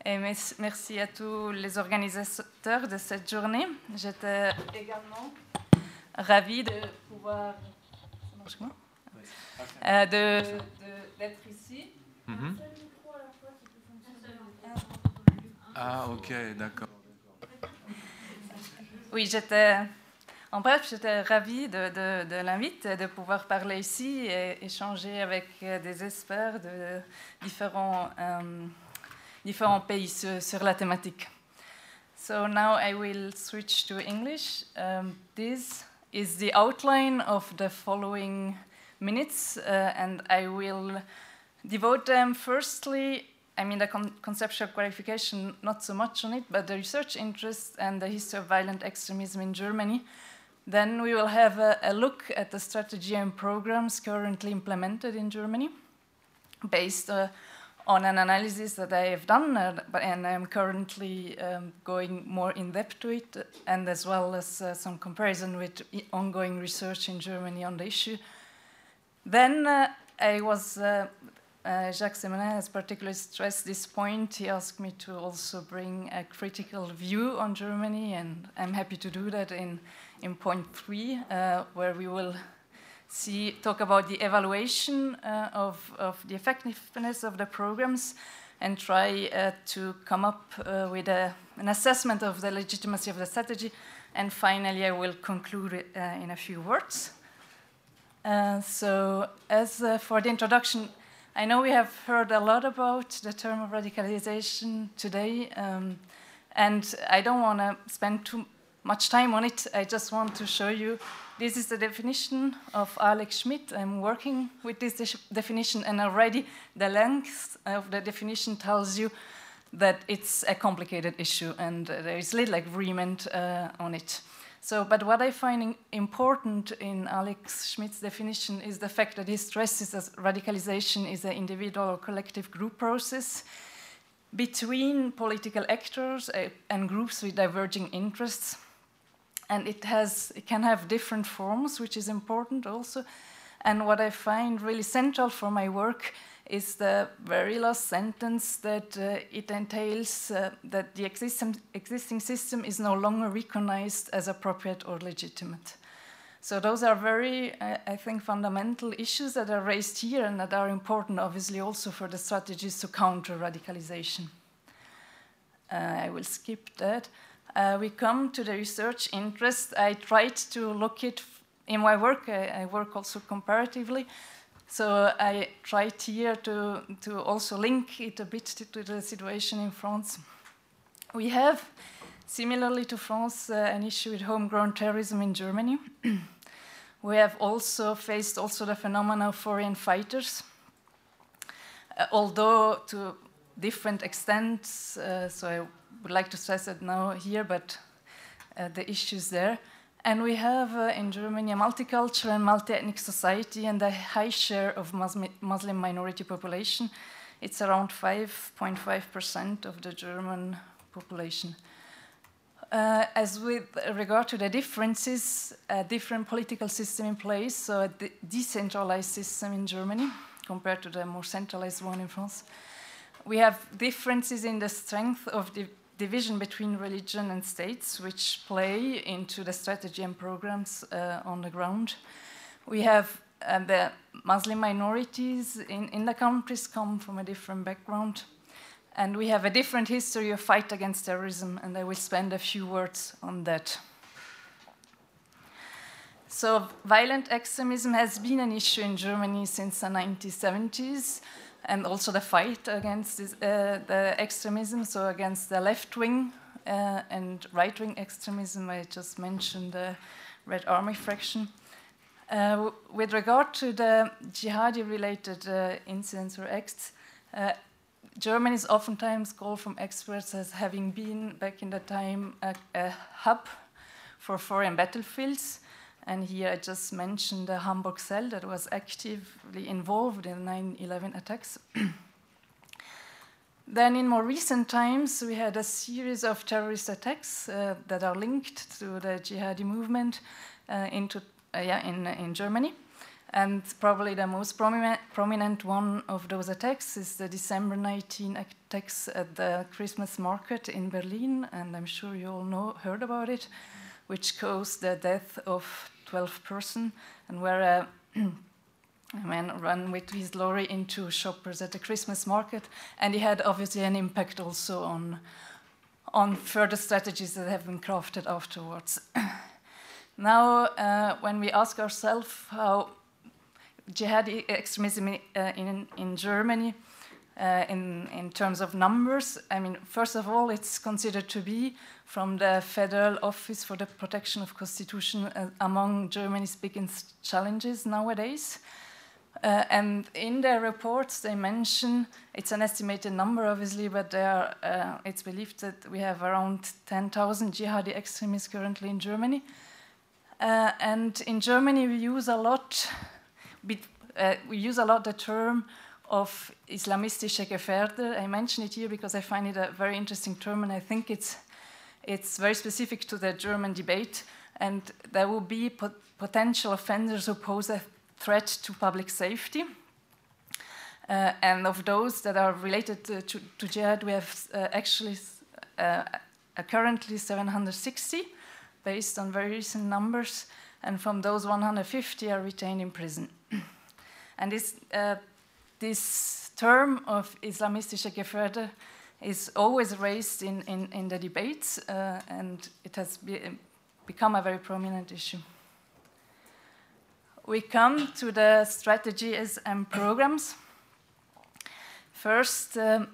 [0.06, 3.68] Et merci à tous les organisateurs de cette journée.
[3.96, 5.34] J'étais également
[6.18, 6.72] ravie de
[7.10, 7.56] pouvoir.
[9.86, 11.92] Euh, d'être ici.
[12.28, 12.58] Mhm.
[15.76, 16.88] Ah, ok, d'accord.
[19.12, 19.80] Oui, j'étais
[20.54, 25.48] en bref, j'étais ravie de, de, de l'invite, de pouvoir parler ici et échanger avec
[25.64, 27.02] euh, des experts de
[27.42, 28.70] différents, um,
[29.44, 31.28] différents pays sur, la thématique.
[32.16, 34.66] So now I will switch to English.
[34.78, 38.56] Um, this is the outline of the following
[39.00, 41.02] minutes, uh, and I will
[41.66, 43.26] devote them firstly
[43.56, 47.76] I mean, the con conceptual qualification, not so much on it, but the research interest
[47.78, 50.02] and the history of violent extremism in Germany,
[50.66, 55.30] then we will have a, a, look at the strategy and programs currently implemented in
[55.30, 55.70] Germany
[56.70, 57.28] based uh,
[57.86, 62.72] on an analysis that I have done, uh, and I'm currently um, going more in
[62.72, 63.36] depth to it,
[63.68, 65.82] and as well as uh, some comparison with
[66.14, 68.18] ongoing research in Germany on the issue.
[69.26, 71.08] Then uh, I was uh,
[71.66, 74.36] uh, Jacques Semenin has particularly stressed this point.
[74.36, 79.10] He asked me to also bring a critical view on Germany, and I'm happy to
[79.10, 79.80] do that in
[80.24, 82.34] in point three, uh, where we will
[83.10, 88.16] see talk about the evaluation uh, of, of the effectiveness of the programs
[88.62, 93.18] and try uh, to come up uh, with a, an assessment of the legitimacy of
[93.18, 93.72] the strategy.
[94.16, 97.12] And finally, I will conclude uh, in a few words.
[98.24, 100.88] Uh, so, as for the introduction,
[101.36, 106.00] I know we have heard a lot about the term of radicalization today, um,
[106.56, 108.46] and I don't want to spend too
[108.84, 109.68] much time on it.
[109.74, 111.00] I just want to show you
[111.40, 113.74] this is the definition of Alex Schmidt.
[113.74, 116.46] I'm working with this de definition, and already
[116.76, 119.10] the length of the definition tells you
[119.74, 124.22] that it's a complicated issue and uh, there is little agreement uh, on it.
[124.62, 129.36] So, but what I find important in Alex Schmidt's definition is the fact that he
[129.38, 133.44] stresses that radicalization is an individual or collective group process
[134.36, 138.58] between political actors uh, and groups with diverging interests
[139.54, 143.04] and it has it can have different forms, which is important also.
[143.66, 146.14] And what I find really central for my work
[146.46, 152.66] is the very last sentence that uh, it entails uh, that the existing, existing system
[152.66, 155.78] is no longer recognized as appropriate or legitimate.
[156.42, 160.54] So those are very, uh, I think, fundamental issues that are raised here and that
[160.54, 164.28] are important, obviously, also for the strategies to counter radicalization.
[165.72, 167.08] Uh, I will skip that
[167.56, 169.74] uh, we come to the research interest.
[169.78, 171.22] I tried to look it
[171.68, 172.28] in my work.
[172.28, 174.08] I, I, work also comparatively.
[174.68, 179.72] So I tried here to, to also link it a bit to, the situation in
[179.72, 180.18] France.
[181.14, 181.64] We have,
[182.26, 185.78] similarly to France, uh, an issue with homegrown terrorism in Germany.
[187.04, 190.42] we have also faced also the phenomenon of foreign fighters.
[191.96, 193.16] Uh, although to
[193.60, 195.68] different extents, uh, so I
[196.04, 197.78] would like to stress it now here, but
[198.58, 199.58] uh, the issues there.
[200.06, 204.78] And we have uh, in Germany a multicultural and multi-ethnic society and a high share
[204.78, 206.90] of Muslim minority population.
[207.40, 210.58] It's around 5.5% of the German
[210.92, 211.56] population.
[212.70, 217.88] Uh, as with regard to the differences, a different political system in place, so a
[217.88, 220.10] de decentralized system in Germany
[220.46, 222.44] compared to the more centralized one in France.
[223.26, 225.68] We have differences in the strength of the
[226.06, 231.50] division between religion and states, which play into the strategy and programs uh, on the
[231.50, 231.96] ground.
[232.66, 233.92] We have uh, the
[234.24, 238.24] Muslim minorities in, in the countries come from a different background.
[238.98, 242.40] And we have a different history of fight against terrorism, and I will spend a
[242.40, 243.80] few words on that.
[246.28, 251.22] So, violent extremism has been an issue in Germany since the 1970s,
[251.66, 256.34] and also the fight against this, uh, the extremism, so against the left wing
[256.68, 258.70] uh, and right wing extremism.
[258.70, 259.96] I just mentioned the
[260.46, 261.48] Red Army fraction.
[262.30, 266.92] Uh, with regard to the jihadi related uh, incidents or acts,
[267.34, 267.52] uh,
[268.18, 272.94] Germany is oftentimes called from experts as having been, back in the time, a, a
[273.14, 273.48] hub
[274.20, 275.60] for foreign battlefields.
[276.06, 281.14] And here I just mentioned the Hamburg cell that was actively involved in 9 11
[281.16, 281.58] attacks.
[283.68, 288.16] then, in more recent times, we had a series of terrorist attacks uh, that are
[288.16, 290.20] linked to the jihadi movement
[290.68, 291.22] uh, into,
[291.56, 292.74] uh, yeah, in, in Germany.
[293.34, 299.10] And probably the most prominent, prominent one of those attacks is the December 19 attacks
[299.16, 303.48] at the Christmas market in Berlin, and I'm sure you all know, heard about it,
[304.06, 306.92] which caused the death of 12 person,
[307.28, 307.88] and where a,
[309.16, 312.70] a man ran with his lorry into shoppers at the Christmas market,
[313.00, 315.20] and he had obviously an impact also on,
[316.14, 319.02] on further strategies that have been crafted afterwards.
[320.18, 322.90] now, uh, when we ask ourselves how
[323.92, 326.76] jihadi extremism uh, in, in Germany
[327.40, 329.40] uh, in, in terms of numbers.
[329.50, 331.76] I mean, first of all, it's considered to be
[332.14, 338.60] from the Federal Office for the Protection of Constitution uh, among Germany's biggest challenges nowadays.
[339.44, 345.00] Uh, and in their reports, they mention it's an estimated number, obviously, but are, uh,
[345.04, 349.42] it's believed that we have around 10,000 jihadi extremists currently in Germany.
[350.40, 352.88] Uh, and in Germany, we use a lot
[354.18, 355.66] uh, we use a lot the term
[356.12, 358.16] of Islamistische Gefährder.
[358.24, 361.10] I mention it here because I find it a very interesting term, and I think
[361.10, 361.38] it's
[362.04, 364.24] it's very specific to the German debate.
[364.58, 364.82] And
[365.12, 367.82] there will be pot potential offenders who pose a
[368.18, 369.64] threat to public safety.
[371.10, 375.18] Uh, and of those that are related to, to, to jihad, we have uh, actually
[375.78, 376.04] uh,
[376.70, 378.22] currently 760,
[378.86, 380.46] based on very recent numbers.
[380.82, 383.30] And from those, 150 are retained in prison.
[384.38, 385.16] And this, uh,
[385.80, 388.70] this term of Islamistische Gefährder
[389.24, 393.40] is always raised in, in, in the debates, uh, and it has be,
[394.06, 395.40] become a very prominent issue.
[397.46, 400.56] We come to the strategies and programs.
[402.14, 403.08] First, um,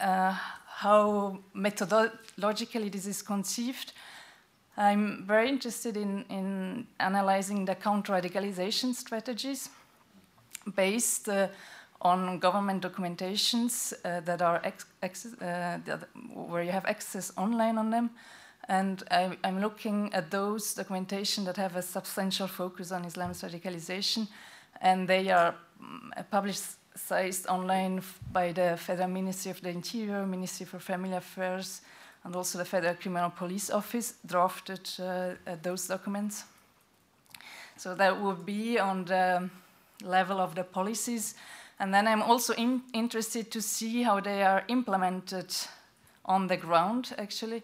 [0.00, 0.34] uh,
[0.66, 3.92] how methodologically this is conceived.
[4.76, 9.68] I'm very interested in, in analyzing the counter radicalization strategies
[10.74, 11.48] based uh,
[12.02, 18.10] on government documentations uh, that are uh, that, where you have access online on them.
[18.68, 24.28] And I, am looking at those documentation that have a substantial focus on Islamist radicalization,
[24.80, 28.02] and they are mm, publicized online
[28.32, 31.82] by the Federal Ministry of the Interior, Ministry for Family Affairs,
[32.24, 36.44] and also the Federal Criminal Police Office drafted uh, those documents.
[37.76, 39.48] So that would be on the
[40.04, 41.34] level of the policies.
[41.80, 45.56] And then I'm also in, interested to see how they are implemented
[46.26, 47.62] on the ground, actually,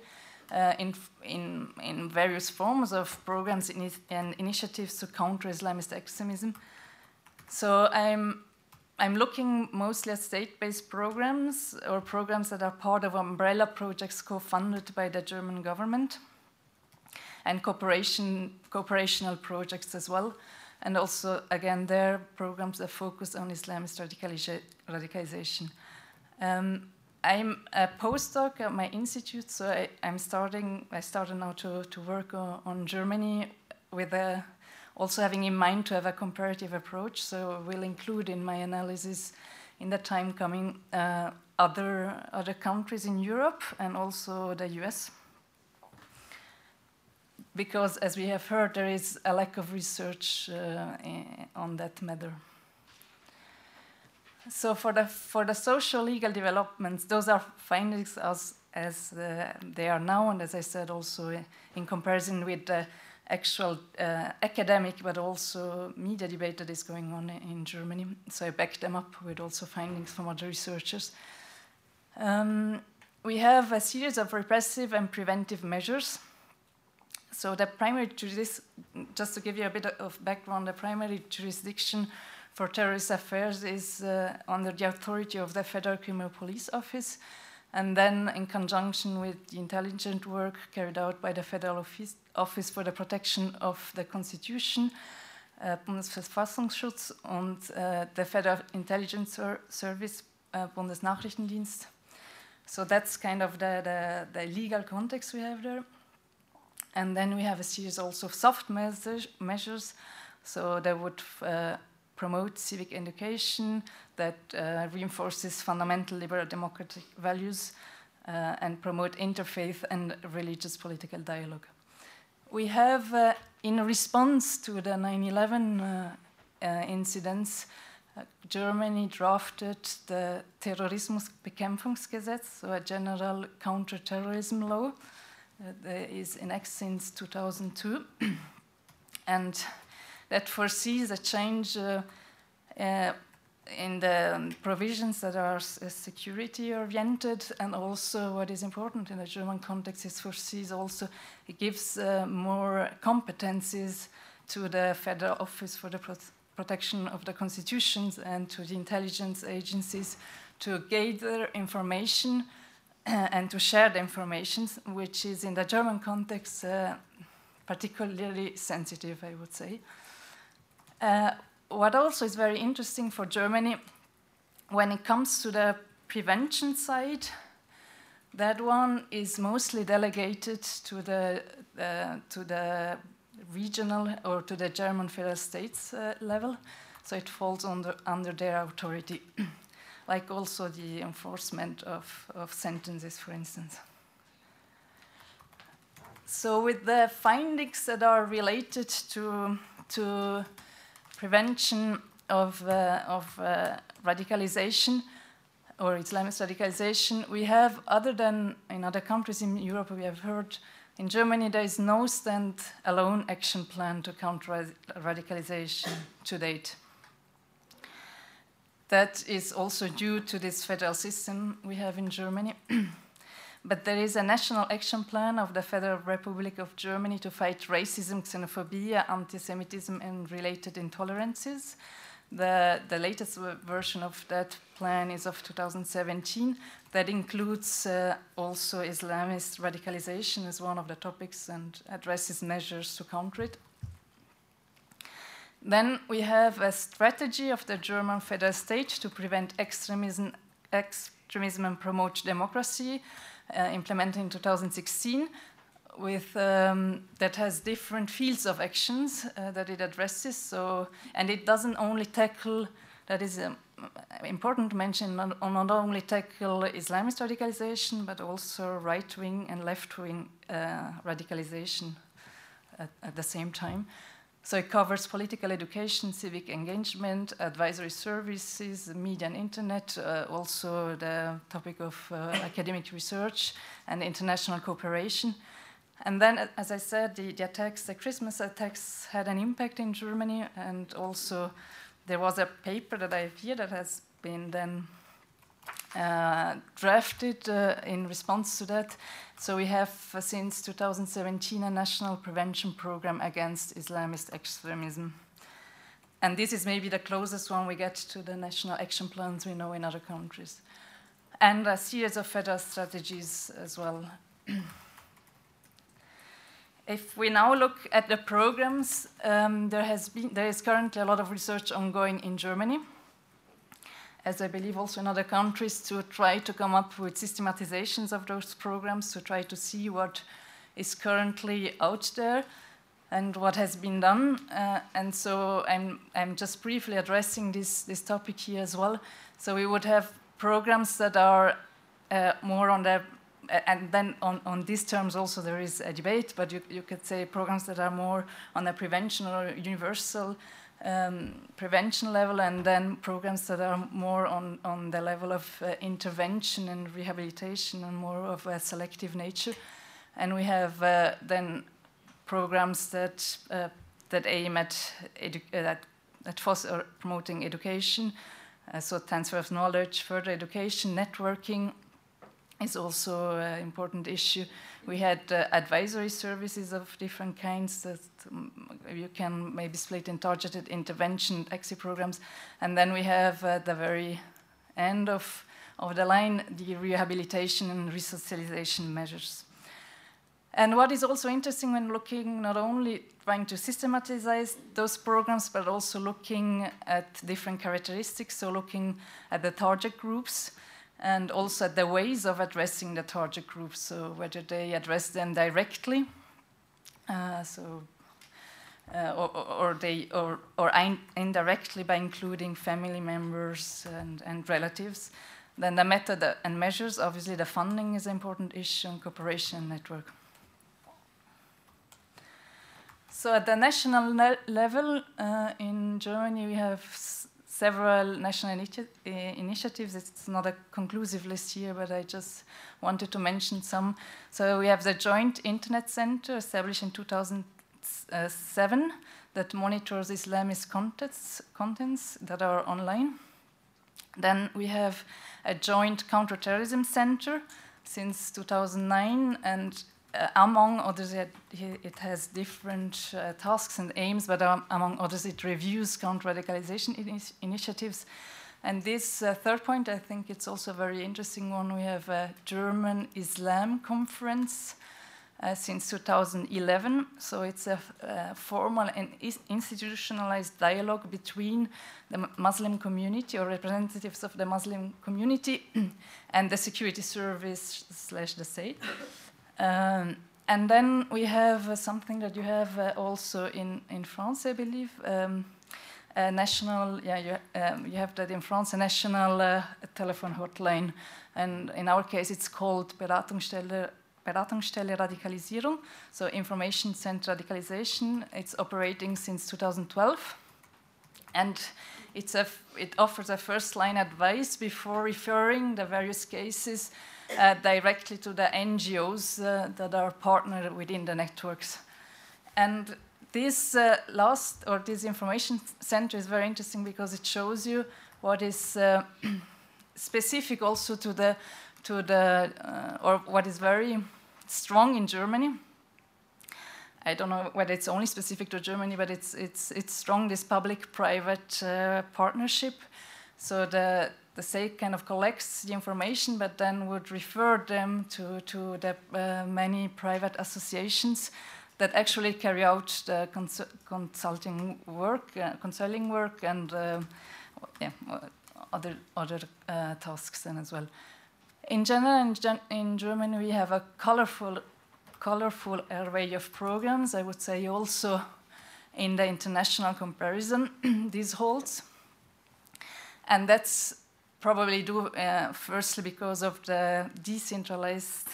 [0.51, 3.71] uh, in, in, in various forms of programs
[4.09, 6.55] and initiatives to counter Islamist extremism.
[7.49, 8.43] So I'm,
[8.99, 14.95] I'm looking mostly at state-based programs or programs that are part of umbrella projects co-funded
[14.95, 16.21] by the German government
[17.45, 20.35] and cooperation, cooperational projects as well
[20.83, 24.01] and also, again, their programs that focus on Islamist
[24.89, 25.71] radicalization.
[26.41, 26.89] Um,
[27.25, 30.87] I'm a postdoc at my institute, so I, am starting.
[30.93, 33.53] I started now to, to work on, on Germany
[33.91, 34.45] with a,
[34.97, 37.23] also having in mind to have a comparative approach.
[37.23, 39.33] So we'll include in my analysis,
[39.81, 45.11] in the time coming, uh, other other countries in Europe and also the U.S
[47.57, 50.97] because, as we have heard, there is a lack of research uh,
[51.57, 52.33] on that matter.
[54.49, 59.89] So for the, for the social legal developments, those are findings as as uh, they
[59.89, 61.43] are now, and as I said, also
[61.75, 62.87] in comparison with the
[63.29, 68.07] actual uh, academic but also media debate that is going on in Germany.
[68.29, 71.13] So I backed them up with also findings from other researchers.
[72.17, 72.81] Um,
[73.25, 76.19] we have a series of repressive and preventive measures.
[77.37, 78.09] So the primary
[79.15, 82.07] just to give you a bit of background, the primary jurisdiction
[82.55, 87.19] for terrorist affairs is uh, under the authority of the Federal Criminal Police Office,
[87.75, 92.71] and then in conjunction with the intelligence work carried out by the Federal Office, Office
[92.71, 94.91] for the Protection of the Constitution,
[95.63, 101.87] uh, Bundesverfassungsschutz und uh, the Federal Intelligence Ser Service, uh, Bundesnachrichtendienst.
[102.65, 105.85] So that's kind of the, the, the, legal context we have there.
[106.97, 109.93] And then we have a series also of soft measures, measures
[110.43, 111.77] so that would uh,
[112.17, 113.83] promote civic education
[114.17, 117.73] that uh, reinforces fundamental liberal democratic values
[118.27, 121.67] uh, and promote interfaith and religious political dialogue.
[122.51, 126.17] We have, uh, in response to the 9 11 uh,
[126.63, 127.67] uh, incidents,
[128.49, 134.93] Germany drafted the Terrorismusbekämpfungsgesetz, so a general counterterrorism law
[135.61, 138.05] that is in act since 2002.
[139.27, 139.65] and
[140.29, 142.03] that foresees a change uh,
[142.79, 143.13] uh,
[143.79, 149.25] in the provisions that are uh, security oriented and also what is important in the
[149.25, 151.09] German context is foresees also
[151.49, 154.09] it gives uh, more competencies
[154.49, 156.15] to the Federal Office for the Pro
[156.55, 160.17] Protection of the Constitutions and to the intelligence agencies
[160.59, 162.45] to gather information
[163.33, 166.95] and to share the information, which is in the German context uh,
[167.67, 169.81] particularly sensitive, I would say.
[171.01, 171.33] Uh,
[171.69, 173.77] what also is very interesting for Germany,
[174.71, 175.77] when it comes to the
[176.09, 177.27] prevention side,
[178.35, 181.43] that one is mostly delegated to the
[181.79, 182.97] uh, to the
[183.53, 186.57] regional or to the German federal states uh, level,
[187.03, 189.23] so it falls under under their authority,
[190.09, 193.79] like also the enforcement of, of sentences, for instance.
[196.27, 199.59] So with the findings that are related to
[199.89, 200.45] to
[201.17, 205.03] prevention of, uh, of uh, radicalization
[205.79, 210.59] or Islamist radicalization, we have, other than in other countries in Europe, we have heard
[210.99, 214.67] in Germany there is no stand-alone action plan to counter
[214.97, 215.93] radicalization
[216.25, 216.77] to date.
[218.89, 222.55] That is also due to this federal system we have in Germany.
[223.69, 227.63] But there is a national action plan of the Federal Republic of Germany to fight
[227.63, 231.75] racism, xenophobia, anti Semitism, and related intolerances.
[232.31, 236.57] The, the latest version of that plan is of 2017.
[236.93, 243.05] That includes uh, also Islamist radicalization as one of the topics and addresses measures to
[243.05, 243.59] counter it.
[245.67, 250.33] Then we have a strategy of the German federal state to prevent extremism,
[250.73, 253.03] extremism and promote democracy
[253.53, 255.29] uh, implemented in 2016
[255.99, 260.37] with um, that has different fields of actions uh, that it addresses.
[260.37, 260.87] So,
[261.17, 262.69] and it doesn't only tackle
[263.07, 263.57] that is um,
[264.25, 269.99] important to mention not, not, only tackle Islamist radicalization but also right wing and left
[269.99, 271.93] wing uh, radicalization
[272.79, 273.87] at, at, the same time.
[274.47, 281.41] So it covers political education, civic engagement, advisory services, media and internet, uh, also the
[281.49, 283.55] topic of uh, academic research
[283.89, 285.35] and international cooperation.
[286.05, 289.93] And then, as I said, the, the, attacks, the Christmas attacks had an impact in
[289.93, 291.51] Germany, and also
[292.07, 294.87] there was a paper that I here that has been then
[295.97, 298.97] uh, drafted uh, in response to that.
[299.39, 305.15] So we have uh, since 2017 a national prevention program against Islamist extremism.
[306.21, 309.55] And this is maybe the closest one we get to the national action plans we
[309.55, 310.61] know in other countries.
[311.41, 314.05] And a series of federal strategies as well.
[316.87, 321.05] if we now look at the programs, um, there, has been, there is currently a
[321.05, 322.81] lot of research ongoing in Germany
[324.27, 328.27] as I believe also in other countries, to try to come up with systematizations of
[328.27, 330.21] those programs, to try to see what
[330.75, 332.45] is currently out there
[333.13, 334.41] and what has been done.
[334.51, 339.01] Uh, and so I'm, I'm just briefly addressing this, this topic here as well.
[339.39, 341.57] So we would have programs that are
[342.11, 343.03] uh, more on the,
[343.69, 347.07] and then on, on these terms also there is a debate, but you, you could
[347.07, 348.27] say programs that are more
[348.57, 350.37] on the prevention or universal
[350.85, 355.75] um, prevention level, and then programs that are more on, on the level of uh,
[355.81, 359.55] intervention and rehabilitation and more of a selective nature.
[360.17, 361.65] And we have uh, then
[362.27, 363.69] programs that, uh,
[364.11, 364.93] that aim at,
[365.23, 365.75] uh,
[366.27, 368.13] at, foster promoting education,
[368.73, 371.73] uh, so transfer of knowledge, further education, networking
[372.61, 374.45] is also an important issue.
[374.87, 378.01] We had uh, advisory services of different kinds that
[378.31, 382.21] um, you can maybe split in targeted intervention exit programs.
[382.61, 384.21] And then we have uh, the very
[384.77, 385.45] end of,
[385.79, 389.45] of the line, the rehabilitation and resocialization measures.
[390.55, 395.69] And what is also interesting when looking not only trying to systematize those programs, but
[395.69, 398.97] also looking at different characteristics, so looking
[399.31, 400.53] at the target groups
[401.01, 406.07] and also the ways of addressing the target groups, so whether they address them directly,
[407.09, 407.83] uh, so
[408.95, 415.11] uh, or, or, they or, or in, indirectly by including family members and, and relatives.
[415.59, 420.13] Then the method and measures, obviously the funding is an important issue and cooperation network.
[423.11, 424.15] So at the national
[424.47, 426.85] level uh, in Germany, we have
[427.59, 429.95] several national initi eh, initiatives.
[429.95, 432.45] It's not a conclusive list here, but I just
[432.83, 433.97] wanted to mention some.
[434.31, 438.93] So we have the Joint Internet Center established in 2007
[439.33, 443.15] that monitors Islamist contents, contents that are online.
[444.19, 445.05] Then we have
[445.45, 447.41] a joint counterterrorism center
[447.85, 449.85] since 2009, and
[450.19, 455.27] uh, among others, it, it has different uh, tasks and aims, but um, among others,
[455.27, 458.07] it reviews counter-radicalization initiatives.
[458.63, 461.75] And this uh, third point, I think it's also a very interesting one.
[461.75, 464.75] We have a German Islam conference
[465.43, 467.07] uh, since 2011.
[467.19, 469.09] So it's a uh, formal and
[469.49, 471.69] institutionalized dialogue between
[472.11, 475.67] the Muslim community or representatives of the Muslim community
[476.31, 478.79] and the security service slash the state.
[479.59, 480.17] Um,
[480.49, 484.53] and then we have uh, something that you have uh, also in, in France, I
[484.53, 484.91] believe.
[485.05, 485.45] Um,
[486.15, 489.63] a national, yeah, you, um, you have that in France, a national uh,
[489.95, 490.93] telephone hotline.
[491.35, 493.91] And in our case, it's called Beratungsstelle,
[494.27, 495.79] Beratungsstelle Radikalisierung,
[496.13, 498.25] so Information Center Radicalization.
[498.33, 500.37] It's operating since 2012.
[501.35, 501.61] And
[502.15, 502.47] it's a,
[502.79, 506.93] it offers a first line advice before referring the various cases
[507.39, 511.79] uh, directly to the NGOs uh, that are partnered within the networks.
[512.57, 512.97] And
[513.33, 517.85] this uh, last, or this information center is very interesting because it shows you
[518.21, 519.03] what is uh,
[519.95, 521.37] specific also to the,
[521.83, 523.99] to the uh, or what is very
[524.47, 525.55] strong in Germany.
[527.05, 530.43] I don't know whether it's only specific to Germany, but it's, it's, it's strong, this
[530.43, 531.63] public-private
[532.15, 532.75] partnership.
[533.37, 538.41] So the, the state kind of collects the information, but then would refer them to,
[538.43, 541.31] to the uh, many private associations
[541.79, 547.01] that actually carry out the cons consulting work, uh, consulting work, and uh,
[547.81, 547.91] yeah,
[548.73, 550.87] other other uh, tasks then as well.
[551.69, 554.59] In general, in, gen in, Germany, we have a colorful,
[555.19, 557.15] colorful array of programs.
[557.15, 558.21] I would say also
[558.95, 560.71] in the international comparison,
[561.11, 561.83] this holds,
[563.29, 564.06] and that's
[564.47, 568.29] probably do uh, firstly because of the decentralized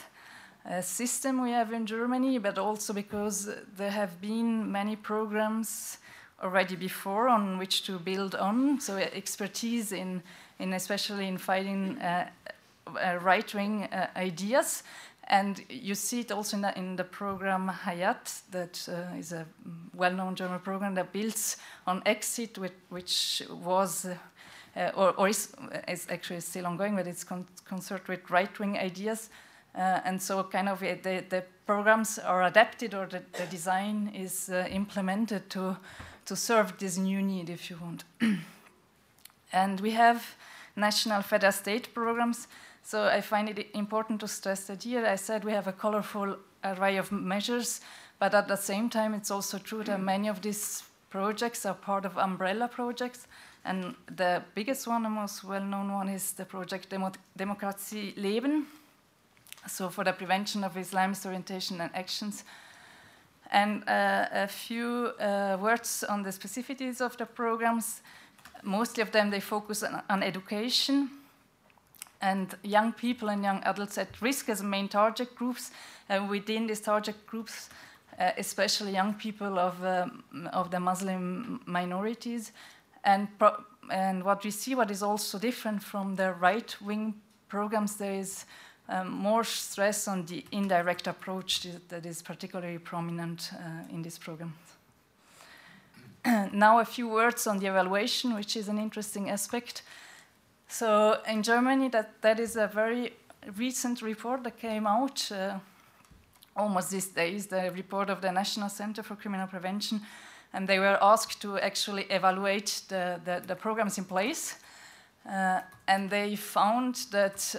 [0.69, 3.49] uh, system we have in Germany, but also because
[3.79, 5.97] there have been many programs
[6.43, 8.79] already before on which to build on.
[8.79, 10.23] So expertise in,
[10.59, 12.29] in especially in fighting uh,
[12.87, 14.83] uh right-wing uh, ideas.
[15.29, 19.47] And you see it also in the, in the program Hayat, that uh, is a
[19.95, 21.57] well-known German program that builds
[21.87, 24.15] on Exit, which, which was uh,
[24.95, 25.55] or, or is,
[25.89, 29.31] is, actually still ongoing, but it's con concerned with right-wing ideas.
[29.75, 34.11] Uh, and so kind of uh, the, the programs are adapted or the, the design
[34.15, 35.77] is uh, implemented to,
[36.27, 38.05] to serve this new need, if you want.
[39.53, 40.35] and we have
[40.77, 42.49] national federal state programs.
[42.83, 46.37] So I find it important to stress that here I said we have a colorful
[46.65, 47.81] array of measures,
[48.19, 50.83] but at the same time, it's also true that many of these
[51.13, 53.27] projects are part of umbrella projects.
[53.65, 58.67] And the biggest one, the most well-known one, is the project Demo Demokratie Leben,
[59.67, 62.45] so for the prevention of Islamist orientation and actions.
[63.51, 68.01] And uh, a few uh, words on the specificities of the programs.
[68.63, 71.11] Mostly of them, they focus on, on education
[72.21, 75.71] and young people and young adults at risk as main target groups.
[76.09, 77.69] And within these target groups,
[78.19, 82.53] uh, especially young people of, um, of the Muslim minorities.
[83.05, 83.29] And,
[83.91, 87.15] and what we see, what is also different from the right wing
[87.49, 88.45] programs, there is
[88.89, 94.55] um, more stress on the indirect approach that is particularly prominent uh, in this program.
[96.53, 99.83] now, a few words on the evaluation, which is an interesting aspect.
[100.69, 103.15] So, in Germany, that, that is a very
[103.57, 105.59] recent report that came out uh,
[106.57, 110.01] almost these days, the report of the National Center for Criminal Prevention,
[110.53, 114.57] and they were asked to actually evaluate the, the, the programs in place.
[115.29, 117.55] Uh, and they found that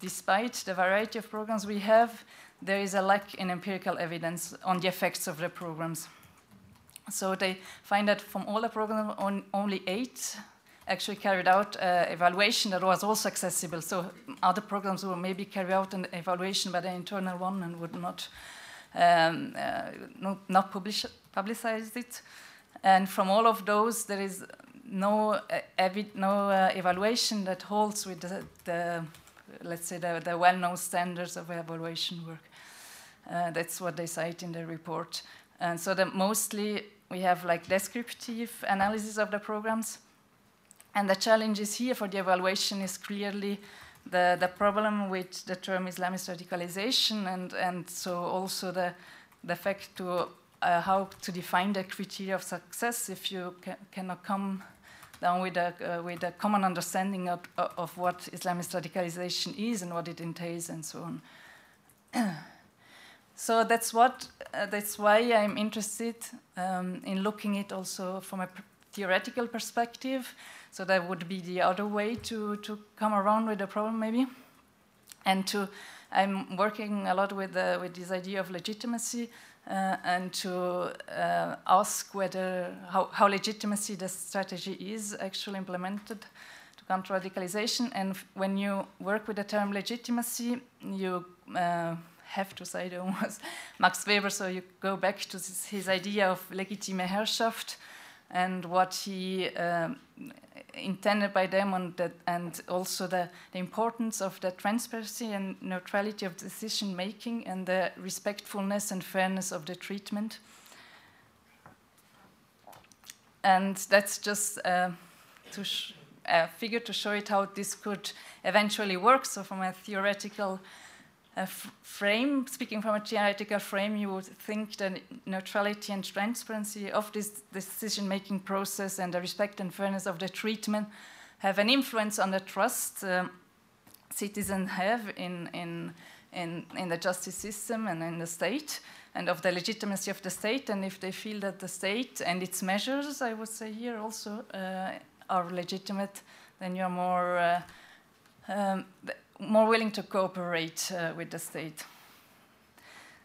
[0.00, 2.24] despite the variety of programs we have,
[2.62, 6.08] there is a lack in empirical evidence on the effects of the programs.
[7.10, 10.36] So they find that from all the programs, on only eight
[10.86, 13.80] actually carried out uh, evaluation that was also accessible.
[13.80, 14.10] So
[14.42, 18.28] other programs will maybe carry out an evaluation by the internal one and would not
[18.94, 19.90] um, uh,
[20.20, 21.04] no, not publish,
[21.36, 22.22] publicize it.
[22.82, 24.44] And from all of those, there is
[24.84, 29.04] no uh, no uh, evaluation that holds with the, the
[29.62, 32.44] let's say the, the well-known standards of evaluation work.
[33.30, 35.22] Uh, that's what they cite in the report.
[35.60, 39.98] And so that mostly we have like descriptive analysis of the programs
[40.94, 43.60] and the challenges here for the evaluation is clearly
[44.10, 48.92] the, the problem with the term Islamist radicalization and, and so also the,
[49.42, 50.28] the fact to
[50.62, 54.62] uh, how to define the criteria of success if you ca cannot come
[55.20, 59.92] down with a, uh, with a common understanding of, of what Islamist radicalization is and
[59.92, 61.22] what it entails and so on.
[63.36, 66.16] so that's what uh, that's why I'm interested
[66.56, 68.48] um, in looking at also from a
[68.92, 70.34] theoretical perspective
[70.74, 74.26] so that would be the other way to, to come around with the problem, maybe.
[75.24, 75.68] And to,
[76.10, 79.30] I'm working a lot with, uh, with this idea of legitimacy
[79.70, 86.22] uh, and to uh, ask whether how, how legitimacy the strategy is actually implemented
[86.76, 87.92] to counter radicalization.
[87.94, 91.24] And when you work with the term legitimacy, you
[91.54, 91.94] uh,
[92.24, 93.40] have to say it almost
[93.78, 97.76] Max Weber, so you go back to his idea of legitime Herrschaft
[98.28, 100.00] and what he um,
[100.76, 106.26] intended by them and, that, and also the, the, importance of the transparency and neutrality
[106.26, 110.38] of decision making and the respectfulness and fairness of the treatment.
[113.42, 114.90] And that's just uh,
[115.52, 115.64] to
[116.26, 118.10] a figure to show it how this could
[118.44, 119.26] eventually work.
[119.26, 120.60] So, from a theoretical
[121.82, 127.42] frame, speaking from a theoretical frame, you would think that neutrality and transparency of this
[127.52, 130.86] decision making process and the respect and fairness of the treatment
[131.38, 133.30] have an influence on the trust um,
[134.10, 135.92] citizens have in, in,
[136.32, 138.80] in, in the justice system and in the state
[139.16, 140.70] and of the legitimacy of the state.
[140.70, 144.44] And if they feel that the state and its measures, I would say here also,
[144.54, 144.92] uh,
[145.28, 146.22] are legitimate,
[146.60, 147.38] then you're more.
[147.38, 147.62] Uh,
[148.46, 148.84] um,
[149.38, 151.84] more willing to cooperate uh, with the state.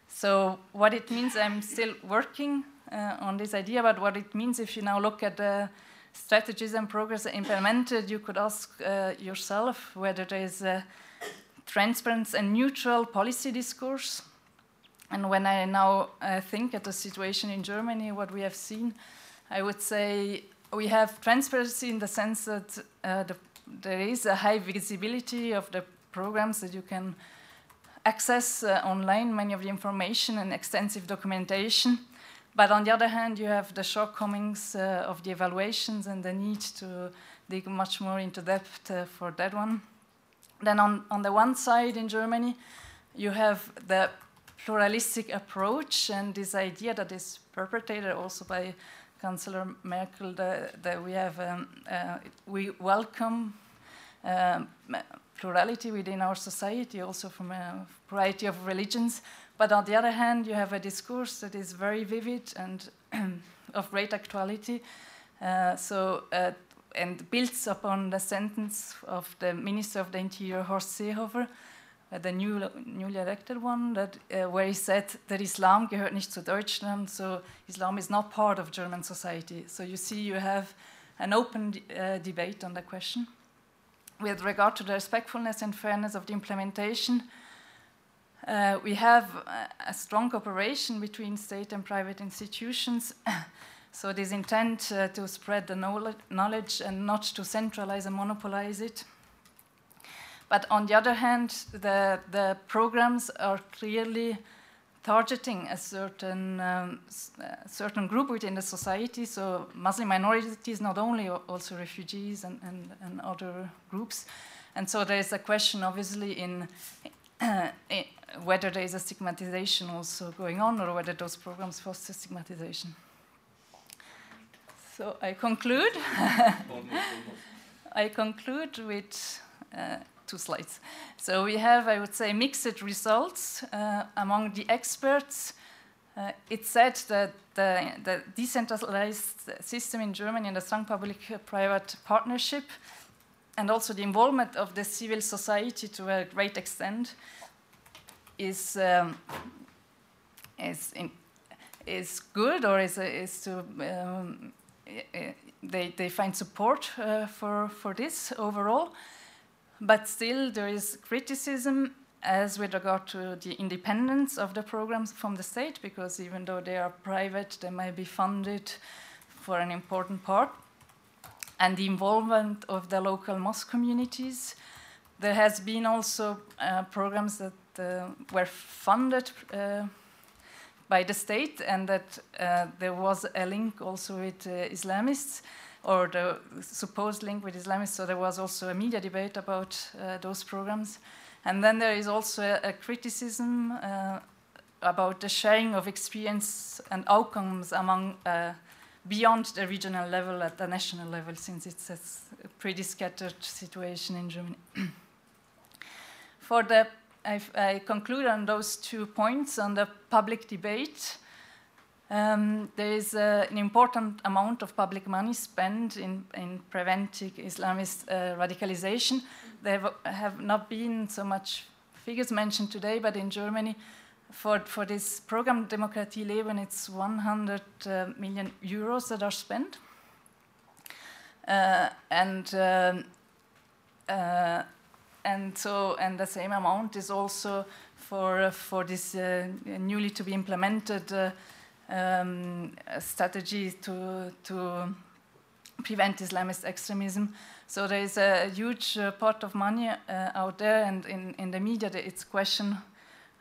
[0.08, 4.58] So what it means, I'm still working uh, on this idea, but what it means
[4.58, 5.70] if you now look at the
[6.12, 10.84] strategies and progress implemented, you could ask uh, yourself whether there is a
[11.66, 14.22] transparent and neutral policy discourse.
[15.10, 18.94] And when I now uh, think at the situation in Germany, what we have seen,
[19.50, 24.34] I would say we have transparency in the sense that uh, the, there is a
[24.34, 27.14] high visibility of the programs that you can
[28.04, 31.98] access uh, online many of the information and extensive documentation.
[32.54, 36.32] But on the other hand, you have the shortcomings uh, of the evaluations and the
[36.32, 37.10] need to
[37.48, 39.82] dig much more into depth uh, for that one.
[40.62, 42.56] Then on, on the one side in Germany,
[43.16, 44.10] you have the
[44.64, 48.74] pluralistic approach and this idea that is perpetrated also by
[49.20, 53.54] Chancellor Merkel that, that we have um, uh, we welcome
[54.24, 54.68] um,
[55.40, 59.22] plurality within our society, also from a variety of religions.
[59.58, 62.90] But on the other hand, you have a discourse that is very vivid and
[63.74, 64.80] of great actuality.
[65.40, 66.52] Uh, so, uh,
[66.94, 71.46] and builds upon the sentence of the Minister of the Interior, Horst Seehofer,
[72.12, 76.32] uh, the new, newly elected one, that, uh, where he said that Islam gehört nicht
[76.32, 79.64] zu Deutschland, so Islam is not part of German society.
[79.68, 80.74] So you see, you have
[81.18, 83.26] an open uh, debate on the question
[84.20, 87.22] with regard to the respectfulness and fairness of the implementation,
[88.46, 89.30] uh, we have
[89.86, 93.14] a strong cooperation between state and private institutions.
[93.92, 95.76] so this intent uh, to spread the
[96.30, 99.04] knowledge and not to centralize and monopolize it.
[100.48, 104.38] But on the other hand, the, the programs are clearly
[105.02, 107.00] targeting a certain um,
[107.66, 109.24] certain group within the society.
[109.24, 114.26] So Muslim minorities, not only also refugees and, and, and other groups.
[114.76, 116.68] And so there is a question, obviously, in,
[118.44, 122.94] whether there is a stigmatization also going on, or whether those programs foster stigmatization.
[124.96, 125.92] So I conclude.
[127.92, 129.40] I conclude with.
[129.76, 129.96] Uh,
[130.30, 130.80] two slides.
[131.16, 135.54] So we have, I would say, mixed results uh, among the experts.
[136.16, 142.64] Uh, it said that the, the, decentralized system in Germany and the strong public-private partnership
[143.56, 147.14] and also the involvement of the civil society to a great extent
[148.38, 149.16] is, um,
[150.58, 151.10] is, in,
[151.86, 154.52] is good or is, is to, um,
[155.62, 158.92] they, they find support uh, for, for this overall.
[159.80, 165.36] But still, there is criticism as with regard to the independence of the programs from
[165.36, 168.72] the state, because even though they are private, they may be funded
[169.28, 170.50] for an important part.
[171.58, 174.54] And the involvement of the local mosque communities.
[175.18, 179.86] There has been also uh, programs that uh, were funded uh,
[180.88, 185.42] by the state, and that uh, there was a link also with uh, Islamists
[185.84, 187.94] or the supposed link with Islamists.
[187.94, 190.98] So there was also a media debate about uh, those programs.
[191.44, 194.18] And then there is also a, a criticism uh,
[194.82, 198.52] about the sharing of experience and outcomes among uh,
[199.08, 201.98] beyond the regional level at the national level, since it's a
[202.58, 204.56] pretty scattered situation in Germany.
[206.40, 206.86] For the,
[207.24, 211.16] I, I conclude on those two points on the public debate.
[212.10, 218.04] Um, there is uh, an important amount of public money spent in, in preventing Islamist
[218.08, 219.22] uh, radicalization.
[219.62, 221.66] There have not been so much
[222.04, 223.76] figures mentioned today, but in Germany,
[224.32, 229.78] for, for this program Demokratie Leben, it's 100 uh, million euros that are spent.
[231.46, 233.04] Uh, and um,
[234.08, 234.62] uh,
[235.24, 237.64] and so and the same amount is also
[237.94, 241.12] for uh, for this newly to be implemented
[241.90, 244.94] um, strategy to, to
[245.82, 247.34] prevent Islamist extremism.
[247.66, 251.50] So there is a huge uh, pot of money uh, out there, and in, in
[251.50, 252.76] the media, it's question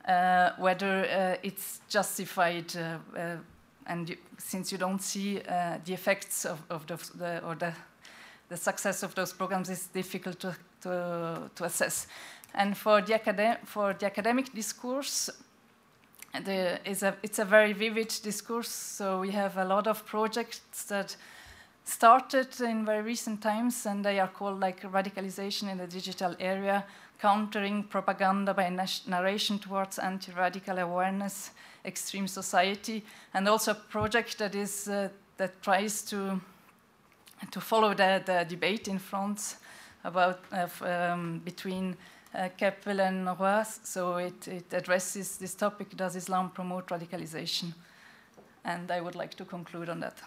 [0.08, 2.76] uh, whether uh, it's justified.
[2.76, 3.38] Uh, uh,
[3.88, 7.74] and you, since you don't see the effects of, of the, the, or the,
[8.50, 12.06] the success of those programs, it's difficult to, to, to assess.
[12.54, 15.32] And for the, academ- for the academic discourse,
[16.34, 18.70] the, it's, a, it's a very vivid discourse.
[18.70, 21.16] So we have a lot of projects that
[21.84, 26.86] started in very recent times, and they are called like radicalization in the digital area,
[27.20, 28.70] countering propaganda by
[29.08, 31.52] narration towards anti-radical awareness,
[31.84, 36.40] extreme society, and also a project that is uh, that tries to
[37.52, 39.58] to follow the, the debate in France
[40.04, 41.96] about uh, um, between
[42.36, 47.74] uh, Keppel and Roas, so it, it addresses this topic, does Islam promote radicalization?
[48.66, 50.18] And I would like to conclude on that.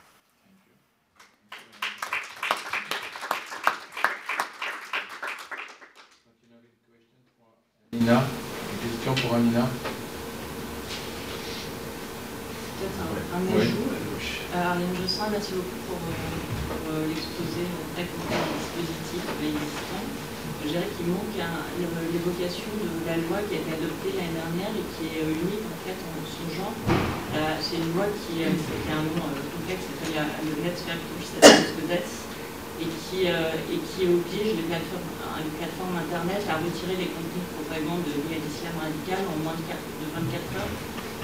[7.92, 8.22] Amina,
[8.80, 9.66] question pour Amina
[12.78, 13.62] Peut-être un, un oui.
[13.62, 13.92] ajout.
[14.54, 16.12] Euh, Arlène Jossin, merci beaucoup pour, euh,
[16.84, 17.62] pour l'exposé
[17.94, 18.36] très complet
[18.76, 20.06] des dispositifs existants.
[20.62, 24.86] Je dirais qu'il manque l'évocation de la loi qui a été adoptée l'année dernière et
[24.94, 26.76] qui est euh, unique en fait en son genre.
[27.34, 31.02] Euh, c'est une loi qui, euh, qui a un nom complexe, qui s'appelle le Netzwerk
[32.82, 35.06] et qui, et qui oblige les plateformes,
[35.38, 39.54] les plateformes Internet à retirer les contenus de propagande liés à l'islam radical en moins
[39.54, 40.74] de, 24 heures,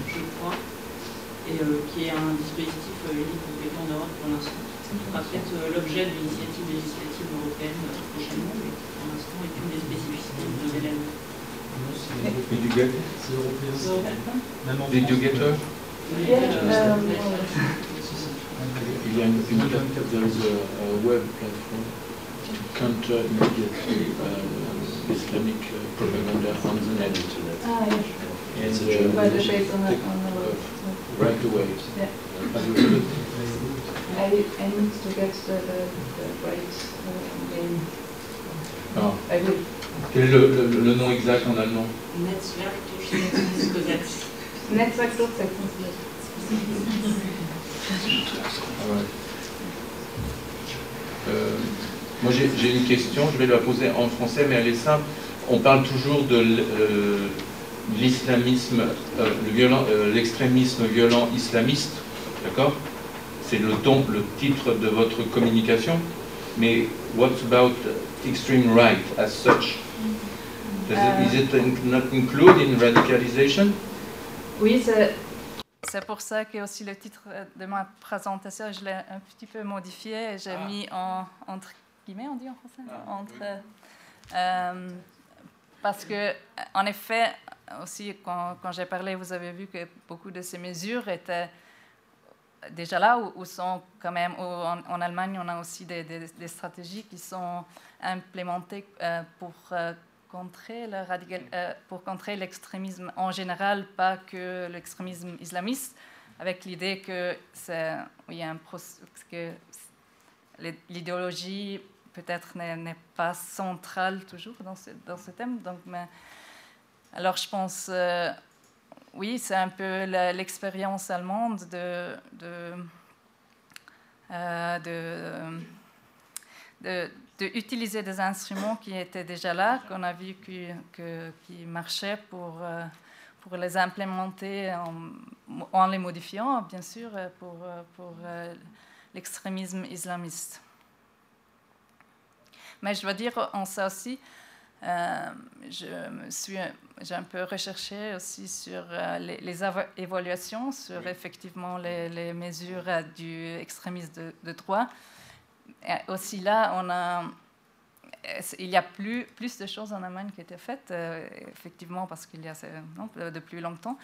[0.06, 0.54] je crois,
[1.50, 4.67] et qui est un dispositif unique compétent en Europe pour l'instant.
[4.88, 7.76] Ce sera peut-être l'objet de l'initiative législative européenne
[8.08, 11.04] prochainement, mais l'instant est une des spécificités de l'élève.
[12.48, 12.88] Did you get
[14.90, 15.52] Did you get her?
[16.16, 16.24] Il
[19.18, 19.60] y a une, une
[20.10, 21.84] there is a, a web platform
[22.46, 27.12] to counter immediately uh, Islamic uh, propaganda on the net.
[27.66, 28.64] Ah, yeah.
[28.64, 30.32] And uh, by the shape on the, on the
[31.22, 31.68] right away.
[31.98, 32.08] Yeah.
[34.18, 35.58] I, I need to get the,
[36.44, 36.74] right
[37.06, 37.80] uh, name?
[38.96, 39.12] Ah.
[40.12, 41.86] Quel est le, le, le, nom exact en allemand?
[42.18, 42.74] Netzwerk.
[44.72, 46.08] Netzwerk Durchsetzungsgesetz.
[51.28, 51.56] Euh,
[52.22, 55.04] moi j'ai une question, je vais la poser en français, mais elle est simple.
[55.48, 57.28] On parle toujours de, euh,
[57.98, 58.82] l'islamisme,
[60.12, 61.92] l'extrémisme violent islamiste,
[62.44, 62.74] d'accord?
[63.48, 65.98] C'est le le titre de votre communication.
[66.58, 66.86] Mais
[67.16, 67.74] what about
[68.26, 69.78] extreme right as such?
[70.86, 73.72] Does it, is it not included in radicalization?
[74.60, 75.14] Oui, c'est
[75.82, 77.22] c'est pour ça que aussi le titre
[77.56, 80.36] de ma présentation, je l'ai un petit peu modifié.
[80.36, 80.66] J'ai ah.
[80.66, 81.70] mis en, entre
[82.06, 82.82] guillemets, on dit en français?
[82.90, 83.62] Ah, entre,
[84.34, 84.90] euh,
[85.80, 86.32] Parce que,
[86.74, 87.32] en effet,
[87.82, 91.48] aussi, quand, quand j'ai parlé, vous avez vu que beaucoup de ces mesures étaient
[92.70, 97.64] déjà là, ou, sont quand même, en, Allemagne, on a aussi des, stratégies qui sont
[98.00, 99.92] implémentées euh, pour euh,
[100.28, 105.96] contrer le radical, euh, pour contrer l'extrémisme en général, pas que l'extrémisme islamiste,
[106.38, 107.96] avec l'idée que c'est
[108.28, 108.58] oui, un
[109.30, 109.50] que
[110.88, 111.80] l'idéologie
[112.12, 115.58] peut-être n'est pas centrale toujours dans ce, dans ce thème.
[115.60, 115.78] Donc,
[117.12, 117.90] alors je pense,
[119.18, 122.72] oui, c'est un peu l'expérience allemande de, de,
[124.30, 125.60] euh, de,
[126.80, 132.16] de d'utiliser des instruments qui étaient déjà là, qu'on a vu qui, que, qui marchaient
[132.30, 132.84] pour, euh,
[133.40, 135.12] pour les implémenter en,
[135.72, 137.56] en, les modifiant, bien sûr, pour,
[137.94, 138.54] pour euh,
[139.14, 140.60] l'extrémisme islamiste.
[142.82, 144.18] Mais je dois dire en ça aussi,
[144.82, 145.30] euh,
[145.68, 146.56] je me suis,
[147.02, 148.84] j'ai un peu recherché aussi sur
[149.18, 149.60] les, les,
[149.96, 152.84] évaluations sur effectivement les, les mesures
[153.16, 154.88] du extrémisme de, de droit
[156.08, 157.24] aussi là, on a,
[158.58, 162.26] il y a plus, plus de choses en Allemagne qui étaient faites, euh, effectivement, parce
[162.26, 162.54] qu'il y a
[162.96, 163.98] non, de plus longtemps.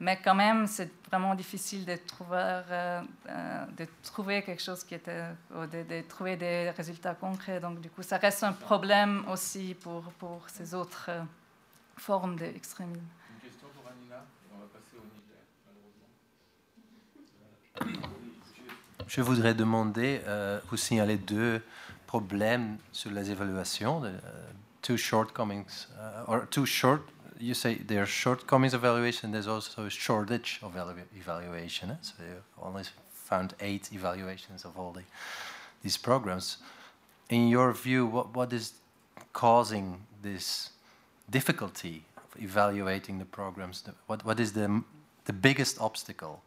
[0.00, 4.94] Mais quand même, c'est vraiment difficile de trouver, euh, euh, de trouver quelque chose qui
[4.94, 7.60] était, de, de, trouver des résultats concrets.
[7.60, 11.10] Donc, du coup, ça reste un problème aussi pour, pour ces autres
[11.96, 13.00] formes d'extrémisme.
[13.00, 15.04] Une question pour Anina, on va passer au
[17.94, 18.10] Niger,
[19.06, 21.62] je voudrais demander, euh, vous signalez deux
[22.06, 24.10] problèmes sur les évaluations, uh,
[24.82, 27.02] two shortcomings, uh, or two short,
[27.44, 30.76] you say there are shortcomings of evaluation, there's also a shortage of
[31.16, 31.90] evaluation.
[31.90, 31.96] Eh?
[32.02, 35.02] So you only found eight evaluations of all the,
[35.82, 36.58] these programs.
[37.28, 38.74] In your view, what, what is
[39.32, 40.70] causing this
[41.30, 43.84] difficulty of evaluating the programs?
[44.06, 44.82] What, what is the,
[45.24, 46.42] the biggest obstacle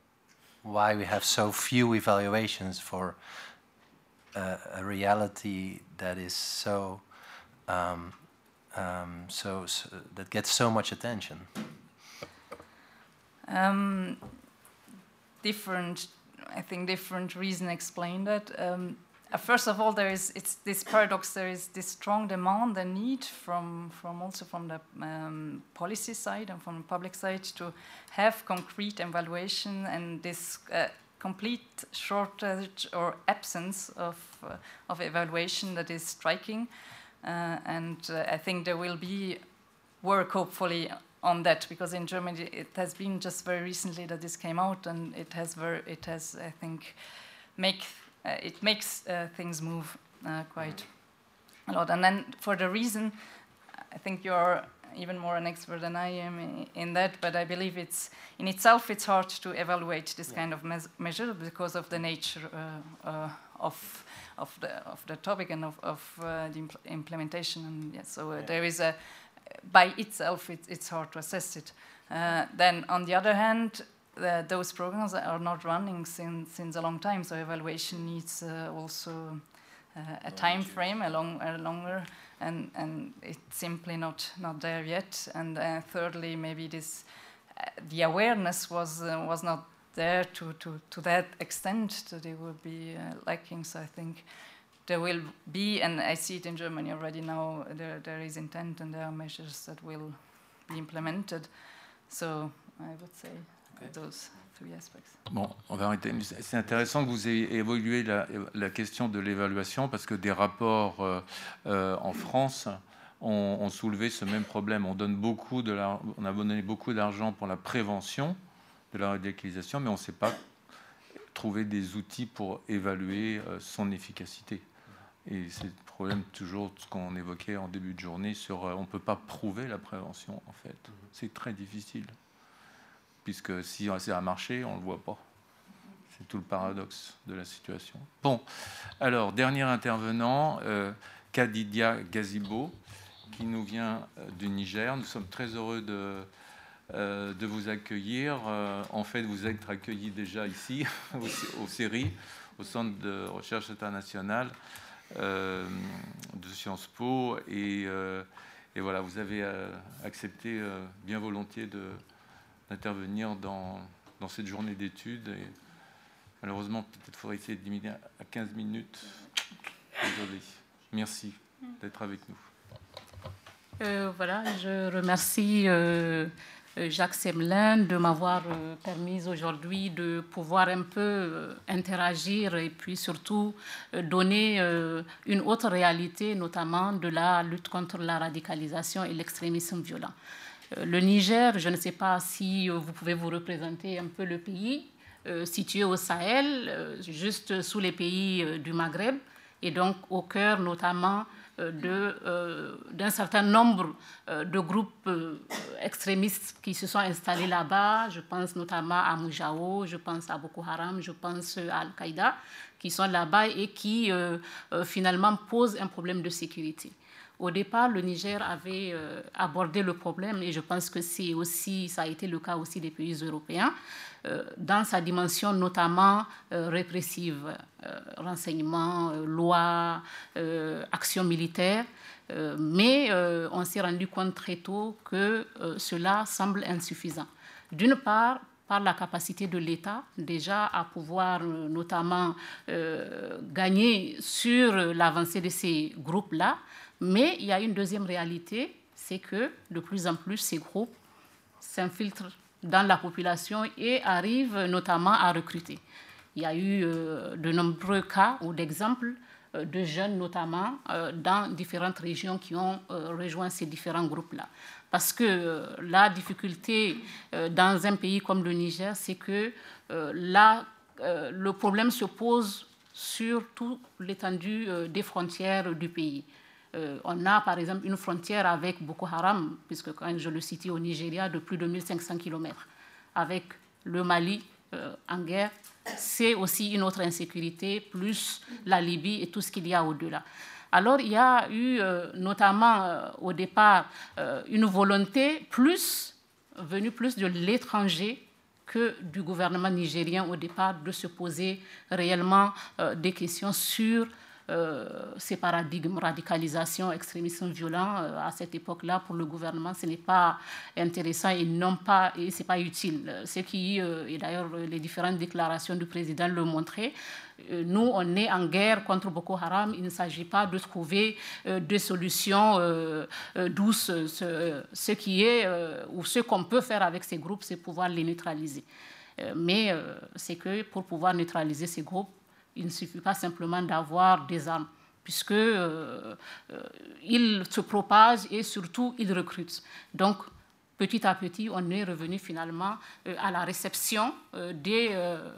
[0.63, 3.15] why we have so few evaluations for
[4.35, 7.01] uh, a reality that is so,
[7.67, 8.13] um,
[8.77, 11.39] um, so, so, that gets so much attention.
[13.47, 14.17] Um,
[15.41, 16.07] different,
[16.55, 18.51] I think, different reason explain that.
[18.59, 18.97] Um,
[19.31, 21.33] uh, first of all, there is it's this paradox.
[21.33, 26.49] There is this strong demand and need from from also from the um, policy side
[26.49, 27.73] and from the public side to
[28.11, 30.87] have concrete evaluation and this uh,
[31.19, 34.55] complete shortage or absence of uh,
[34.89, 36.67] of evaluation that is striking.
[37.23, 39.39] Uh, and uh, I think there will be
[40.01, 40.91] work hopefully
[41.23, 44.87] on that because in Germany it has been just very recently that this came out
[44.87, 46.95] and it has very it has I think
[47.57, 47.83] make
[48.23, 50.83] uh, it makes uh, things move uh, quite
[51.67, 51.89] a lot.
[51.89, 53.11] And then for the reason,
[53.93, 54.63] I think you're
[54.95, 58.89] even more an expert than I am in that, but I believe it's in itself
[58.89, 60.35] it's hard to evaluate this yeah.
[60.35, 62.49] kind of me measure because of the nature
[63.03, 63.29] uh,
[63.59, 64.05] of
[64.37, 67.65] of the of the topic and of, of uh, the impl implementation.
[67.65, 68.45] And yeah, so yeah.
[68.45, 68.95] there is a
[69.71, 71.71] by itself it, it's hard to assess it.
[72.57, 73.83] then on the other hand,
[74.47, 79.39] those programs are not running since, since a long time, so evaluation needs uh, also
[79.95, 82.03] uh, a time frame, a, long, a longer,
[82.39, 85.27] and, and it's simply not, not there yet.
[85.33, 87.03] And uh, thirdly, maybe this,
[87.59, 89.65] uh, the awareness was, uh, was not
[89.97, 93.65] there to, to, to that extent that it would be uh, lacking.
[93.65, 94.23] So I think
[94.85, 95.19] there will
[95.51, 99.03] be, and I see it in Germany already now, there, there is intent and there
[99.03, 100.13] are measures that will
[100.69, 101.49] be implemented.
[102.07, 103.29] So I would say
[105.31, 106.11] Bon, on va arrêter.
[106.39, 111.01] C'est intéressant que vous ayez évolué la, la question de l'évaluation parce que des rapports
[111.01, 111.21] euh,
[111.67, 112.67] euh, en France
[113.21, 114.85] ont, ont, soulevé ce même problème.
[114.85, 115.77] On, donne beaucoup de
[116.17, 118.35] on a donné beaucoup d'argent pour la prévention
[118.93, 120.33] de la radicalisation, mais on ne sait pas
[121.33, 124.61] trouver des outils pour évaluer euh, son efficacité.
[125.29, 128.85] Et c'est le problème toujours ce qu'on évoquait en début de journée sur on ne
[128.85, 130.77] peut pas prouver la prévention en fait.
[131.11, 132.05] C'est très difficile
[133.27, 135.17] puisque si ça a marché, on ne le voit pas.
[136.17, 137.99] C'est tout le paradoxe de la situation.
[138.23, 138.39] Bon,
[139.01, 140.93] alors, dernier intervenant, euh,
[141.33, 142.71] Kadidia Gazibo,
[143.33, 144.95] qui nous vient euh, du Niger.
[144.95, 146.23] Nous sommes très heureux de,
[146.93, 148.41] de vous accueillir.
[148.91, 150.85] en fait, vous êtes accueillis déjà ici,
[151.61, 152.11] au, CERI,
[152.57, 154.49] au Centre de recherche internationale
[155.15, 157.37] de Sciences Po.
[157.47, 157.87] Et,
[158.75, 159.45] voilà, vous avez
[160.03, 160.61] accepté
[161.05, 161.69] bien volontiers
[162.69, 163.79] d'intervenir dans,
[164.19, 165.35] dans cette journée d'études.
[166.41, 169.03] Malheureusement, peut-être faudrait essayer de diminuer à 15 minutes.
[170.01, 170.39] Désolé.
[170.93, 171.33] Merci
[171.81, 172.37] d'être avec nous.
[173.81, 176.25] Euh, voilà, je remercie euh,
[176.89, 183.53] Jacques Semelin de m'avoir euh, permis aujourd'hui de pouvoir un peu interagir et puis surtout
[183.93, 184.59] donner
[185.25, 190.13] une autre réalité, notamment de la lutte contre la radicalisation et l'extrémisme violent.
[190.75, 194.85] Le Niger, je ne sais pas si vous pouvez vous représenter un peu le pays,
[195.45, 199.15] situé au Sahel, juste sous les pays du Maghreb,
[199.61, 203.95] et donc au cœur notamment euh, euh, d'un certain nombre
[204.29, 205.09] euh, de groupes
[205.81, 208.09] extrémistes qui se sont installés là-bas.
[208.09, 212.35] Je pense notamment à Moujao, je pense à Boko Haram, je pense à Al-Qaïda,
[212.79, 214.11] qui sont là-bas et qui
[214.85, 216.91] finalement posent un problème de sécurité.
[217.39, 218.95] Au départ, le Niger avait
[219.35, 222.81] abordé le problème et je pense que c'est aussi, ça a été le cas aussi
[222.81, 223.73] des pays européens.
[224.27, 230.01] Euh, dans sa dimension notamment euh, répressive, euh, renseignement, loi,
[230.91, 231.85] action militaire.
[232.59, 233.09] mais
[233.51, 237.27] on s'est rendu compte très tôt que cela semble insuffisant.
[237.71, 242.35] D'une part, par la capacité de l'État déjà à pouvoir notamment
[243.53, 246.57] gagner sur l'avancée de ces groupes-là.
[246.99, 250.93] Mais il y a une deuxième réalité, c'est que de plus en plus ces groupes
[251.59, 252.31] s'infiltrent
[252.63, 255.79] dans la population et arrive notamment à recruter.
[256.35, 259.13] Il y a eu euh, de nombreux cas ou d'exemples
[259.55, 264.47] euh, de jeunes notamment euh, dans différentes régions qui ont rejoint ces différents groupes-là.
[264.89, 266.97] Parce que la difficulté
[267.51, 269.51] dans un pays comme le Niger, c'est que
[269.89, 270.63] là,
[271.03, 276.23] le problème se pose sur toute l'étendue des frontières du pays.
[276.75, 280.65] Euh, on a par exemple une frontière avec Boko Haram, puisque quand je le cite
[280.67, 282.67] au Nigeria, de plus de 1500 km,
[283.15, 283.43] avec
[283.83, 285.51] le Mali euh, en guerre.
[285.95, 290.23] C'est aussi une autre insécurité, plus la Libye et tout ce qu'il y a au-delà.
[290.71, 293.85] Alors il y a eu euh, notamment au départ
[294.49, 296.13] une volonté plus
[296.57, 298.21] venue plus de l'étranger
[298.65, 302.51] que du gouvernement nigérien au départ de se poser réellement
[302.97, 304.07] des questions sur
[305.17, 310.37] ces paradigmes, radicalisation, extrémisme violent, euh, à cette époque-là, pour le gouvernement, ce n'est pas
[310.77, 313.13] intéressant et non pas, et c'est pas utile.
[313.25, 316.93] Ce qui, euh, et d'ailleurs, les différentes déclarations du président le montraient,
[317.51, 319.71] nous, on est en guerre contre Boko Haram.
[319.77, 322.57] Il ne s'agit pas de trouver des solutions
[323.49, 323.91] douces.
[324.07, 325.47] Ce, qui est,
[325.93, 328.63] ou ce qu'on peut faire avec ces groupes, c'est pouvoir les neutraliser.
[329.35, 329.71] mais
[330.15, 332.09] c'est que pour pouvoir neutraliser ces groupes,
[332.57, 334.67] il ne suffit pas simplement d'avoir des armes,
[335.03, 336.15] puisque euh,
[336.51, 339.63] euh se propagent et surtout ils recrutent.
[339.93, 340.17] Donc,
[340.77, 342.75] petit à petit, on est revenu finalement
[343.07, 344.95] euh, à la réception euh, des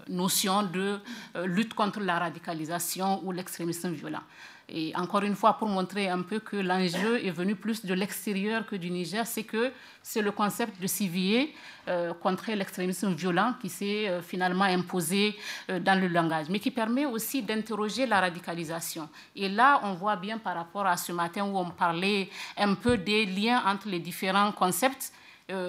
[0.08, 1.00] notions de
[1.46, 4.24] lutte contre la radicalisation ou l'extrémisme violent.
[4.72, 8.66] Et encore une fois, pour montrer un peu que l'enjeu est venu plus de l'extérieur
[8.68, 9.72] que du Niger, c'est que
[10.04, 11.56] c'est le concept de civier
[11.88, 15.36] euh, contre l'extrémisme violent qui s'est euh, finalement imposé
[15.70, 19.10] euh, dans le langage, mais qui permet aussi d'interroger la radicalisation.
[19.36, 22.98] Et là, on voit bien par rapport à ce matin où on parlait un peu
[22.98, 25.12] des liens entre les différents concepts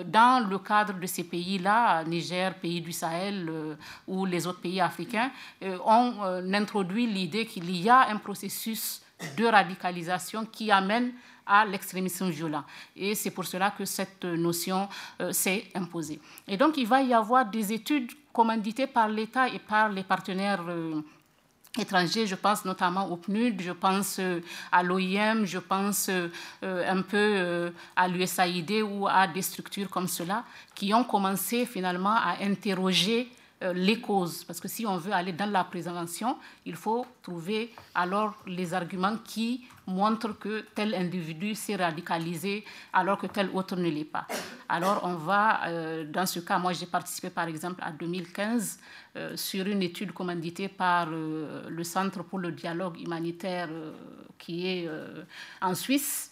[0.05, 3.75] dans le cadre de ces pays-là, Niger, pays du Sahel euh,
[4.07, 5.31] ou les autres pays africains,
[5.63, 9.03] euh, ont introduit l'idée qu'il y a un processus
[9.37, 11.13] de radicalisation qui amène
[11.47, 12.65] à l'extrémisme violent.
[12.95, 14.89] Et c'est pour cela que cette notion
[15.33, 16.21] s'est imposée.
[16.47, 20.65] Et donc, il va y avoir des études commanditées par l'État et par les partenaires
[21.77, 24.41] je pense notamment au PNUD, je pense euh,
[24.73, 26.29] à l'OIM, je pense euh,
[26.63, 32.17] un peu euh, à l'USAID ou à des structures comme cela, qui ont commencé finalement
[32.17, 33.31] à interroger
[33.75, 34.45] les causes.
[34.45, 39.17] Parce que si on veut aller dans la prévention, il faut trouver alors les arguments
[39.25, 44.27] qui montrent que tel individu s'est radicalisé alors que tel autre ne l'est pas.
[44.69, 48.79] Alors on va, euh, dans ce cas, moi j'ai participé par exemple en 2015
[49.17, 53.69] euh, sur une étude commanditée par le Centre pour le dialogue humanitaire
[54.39, 54.89] qui est
[55.61, 56.31] en Suisse,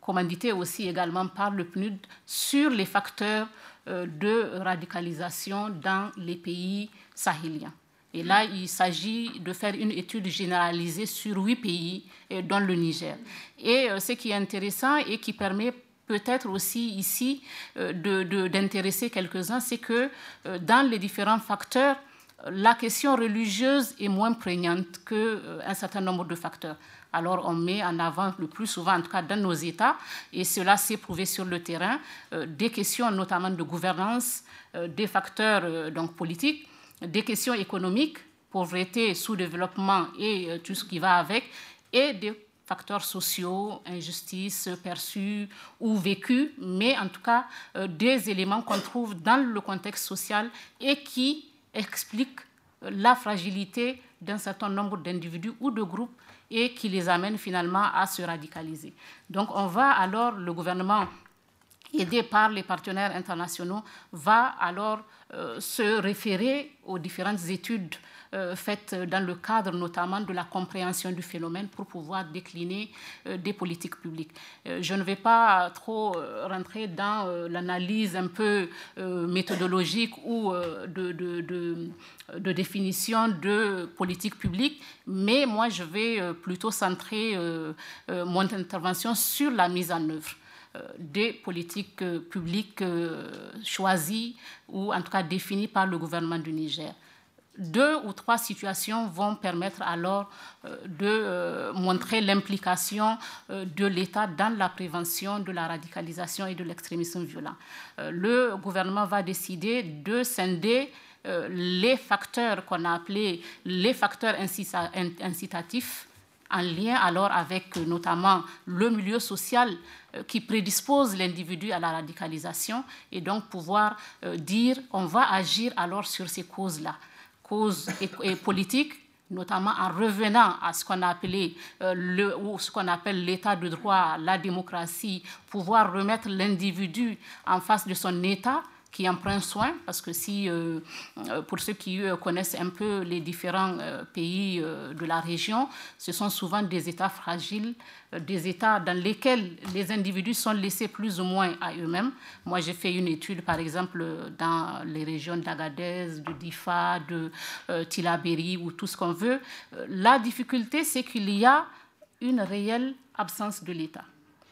[0.00, 6.90] commandité aussi également par le PNUD sur les facteurs euh, de radicalisation dans les pays
[7.14, 7.72] sahéliens.
[8.12, 12.04] Et là, il s'agit de faire une étude généralisée sur huit pays,
[12.44, 13.16] dont le Niger.
[13.58, 15.72] Et euh, ce qui est intéressant et qui permet
[16.06, 17.42] peut-être aussi ici
[17.76, 20.08] d'intéresser quelques-uns, c'est que
[20.60, 21.96] dans les différents facteurs,
[22.44, 26.76] la question religieuse est moins prégnante qu'un certain nombre de facteurs.
[27.16, 29.96] Alors on met en avant le plus souvent, en tout cas dans nos États,
[30.32, 31.98] et cela s'est prouvé sur le terrain,
[32.46, 34.42] des questions notamment de gouvernance,
[34.74, 36.68] des facteurs donc politiques,
[37.00, 38.18] des questions économiques,
[38.50, 41.44] pauvreté, sous-développement et euh, tout ce qui va avec,
[41.92, 42.32] et des
[42.64, 47.44] facteurs sociaux, injustices perçues ou vécues, mais en tout cas
[47.76, 52.40] euh, des éléments qu'on trouve dans le contexte social et qui expliquent
[52.82, 56.18] euh, la fragilité d'un certain nombre d'individus ou de groupes
[56.50, 58.94] et qui les amènent finalement à se radicaliser.
[59.28, 61.06] Donc on va alors, le gouvernement
[61.94, 65.00] aidé par les partenaires internationaux, va alors
[65.58, 68.05] se référer aux différentes études euh,
[68.54, 72.90] faites dans le cadre notamment de la compréhension du phénomène pour pouvoir décliner
[73.26, 74.30] euh, des politiques publiques.
[74.66, 76.16] Euh, je ne vais pas trop
[76.48, 80.52] rentrer dans l'analyse un peu méthodologique ou
[80.86, 87.36] de, définition de politique publique, mais moi je vais plutôt centrer
[88.08, 90.34] mon intervention sur la mise en œuvre
[90.98, 92.82] des politiques publiques
[93.64, 94.36] choisies
[94.68, 96.94] ou en tout cas définies par le gouvernement du Niger
[97.58, 100.30] deux ou trois situations vont permettre alors
[100.64, 103.18] euh, de euh, montrer l'implication
[103.50, 107.54] euh, de l'État dans la prévention de la radicalisation et de l'extrémisme violent.
[107.98, 110.92] Le gouvernement va décider de scinder
[111.50, 116.06] les facteurs qu'on a appelés les facteurs incitatifs
[116.50, 119.70] en lien alors avec notamment le milieu social
[120.28, 123.96] qui prédispose l'individu à la radicalisation et donc pouvoir
[124.36, 126.94] dire on va agir alors sur ces causes-là
[127.48, 128.92] causes et, politiques,
[129.30, 134.16] notamment en revenant à ce qu'on euh, le, ou ce qu'on appelle l'état de droit,
[134.18, 138.62] la démocratie, pouvoir remettre l'individu en face de son état
[138.96, 140.80] qui en prend soin, parce que si, euh,
[141.28, 143.76] euh, pour ceux qui connaissent un peu les différents
[144.14, 145.68] pays de la région,
[145.98, 147.74] ce sont souvent des États fragiles,
[148.18, 152.12] des États dans lesquels les individus sont laissés plus ou moins à eux-mêmes.
[152.46, 154.02] Moi, j'ai fait une étude, par exemple,
[154.38, 157.30] dans les régions d'Agadez, de Difa, de
[157.90, 159.40] Tilaberi, ou tout ce qu'on veut.
[159.90, 161.66] La difficulté, c'est qu'il y a
[162.22, 164.04] une réelle absence de l'État.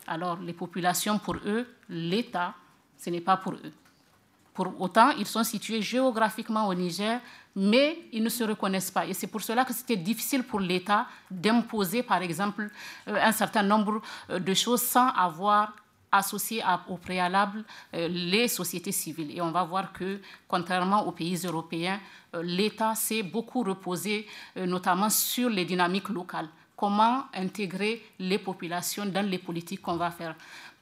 [0.06, 2.52] Alors, les populations, pour eux, l'État,
[2.98, 3.72] ce n'est pas pour eux.
[4.54, 7.20] Pour autant, ils sont situés géographiquement au Niger,
[7.56, 9.04] mais ils ne se reconnaissent pas.
[9.04, 12.70] Et c'est pour cela que c'était difficile pour l'État d'imposer, par exemple,
[13.08, 14.00] euh, un certain nombre
[14.30, 15.72] euh, de choses sans avoir
[16.12, 19.36] associé au préalable euh, les sociétés civiles.
[19.36, 21.98] Et on va voir que, contrairement aux pays européens,
[22.42, 24.26] l'État s'est beaucoup reposé
[24.56, 26.48] notamment sur les dynamiques locales.
[26.76, 30.34] Comment intégrer les populations dans les politiques qu'on va faire?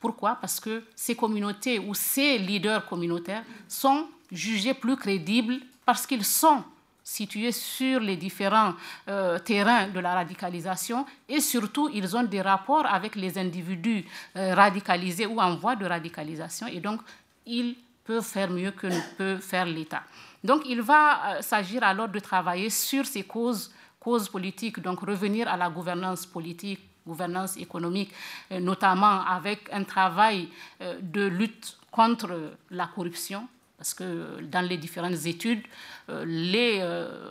[0.03, 0.37] Pourquoi?
[0.41, 6.65] Parce que ces communautés ou ces leaders communautaires sont jugés plus crédibles parce qu'ils sont
[7.05, 8.75] situés sur les différents
[9.09, 14.05] euh, terrains de la radicalisation et surtout ils ont des rapports avec les individus
[14.37, 17.01] euh, radicalisés ou en voie de radicalisation et donc
[17.47, 20.03] ils peuvent faire mieux que ne peut faire l'État.
[20.43, 25.47] Donc il va euh, s'agir alors de travailler sur ces causes, causes politiques, donc revenir
[25.49, 28.13] à la gouvernance politique gouvernance économique,
[28.51, 30.49] euh, notamment avec un travail
[30.81, 35.63] euh, de lutte contre la corruption, parce que dans les différentes études,
[36.09, 36.83] euh, les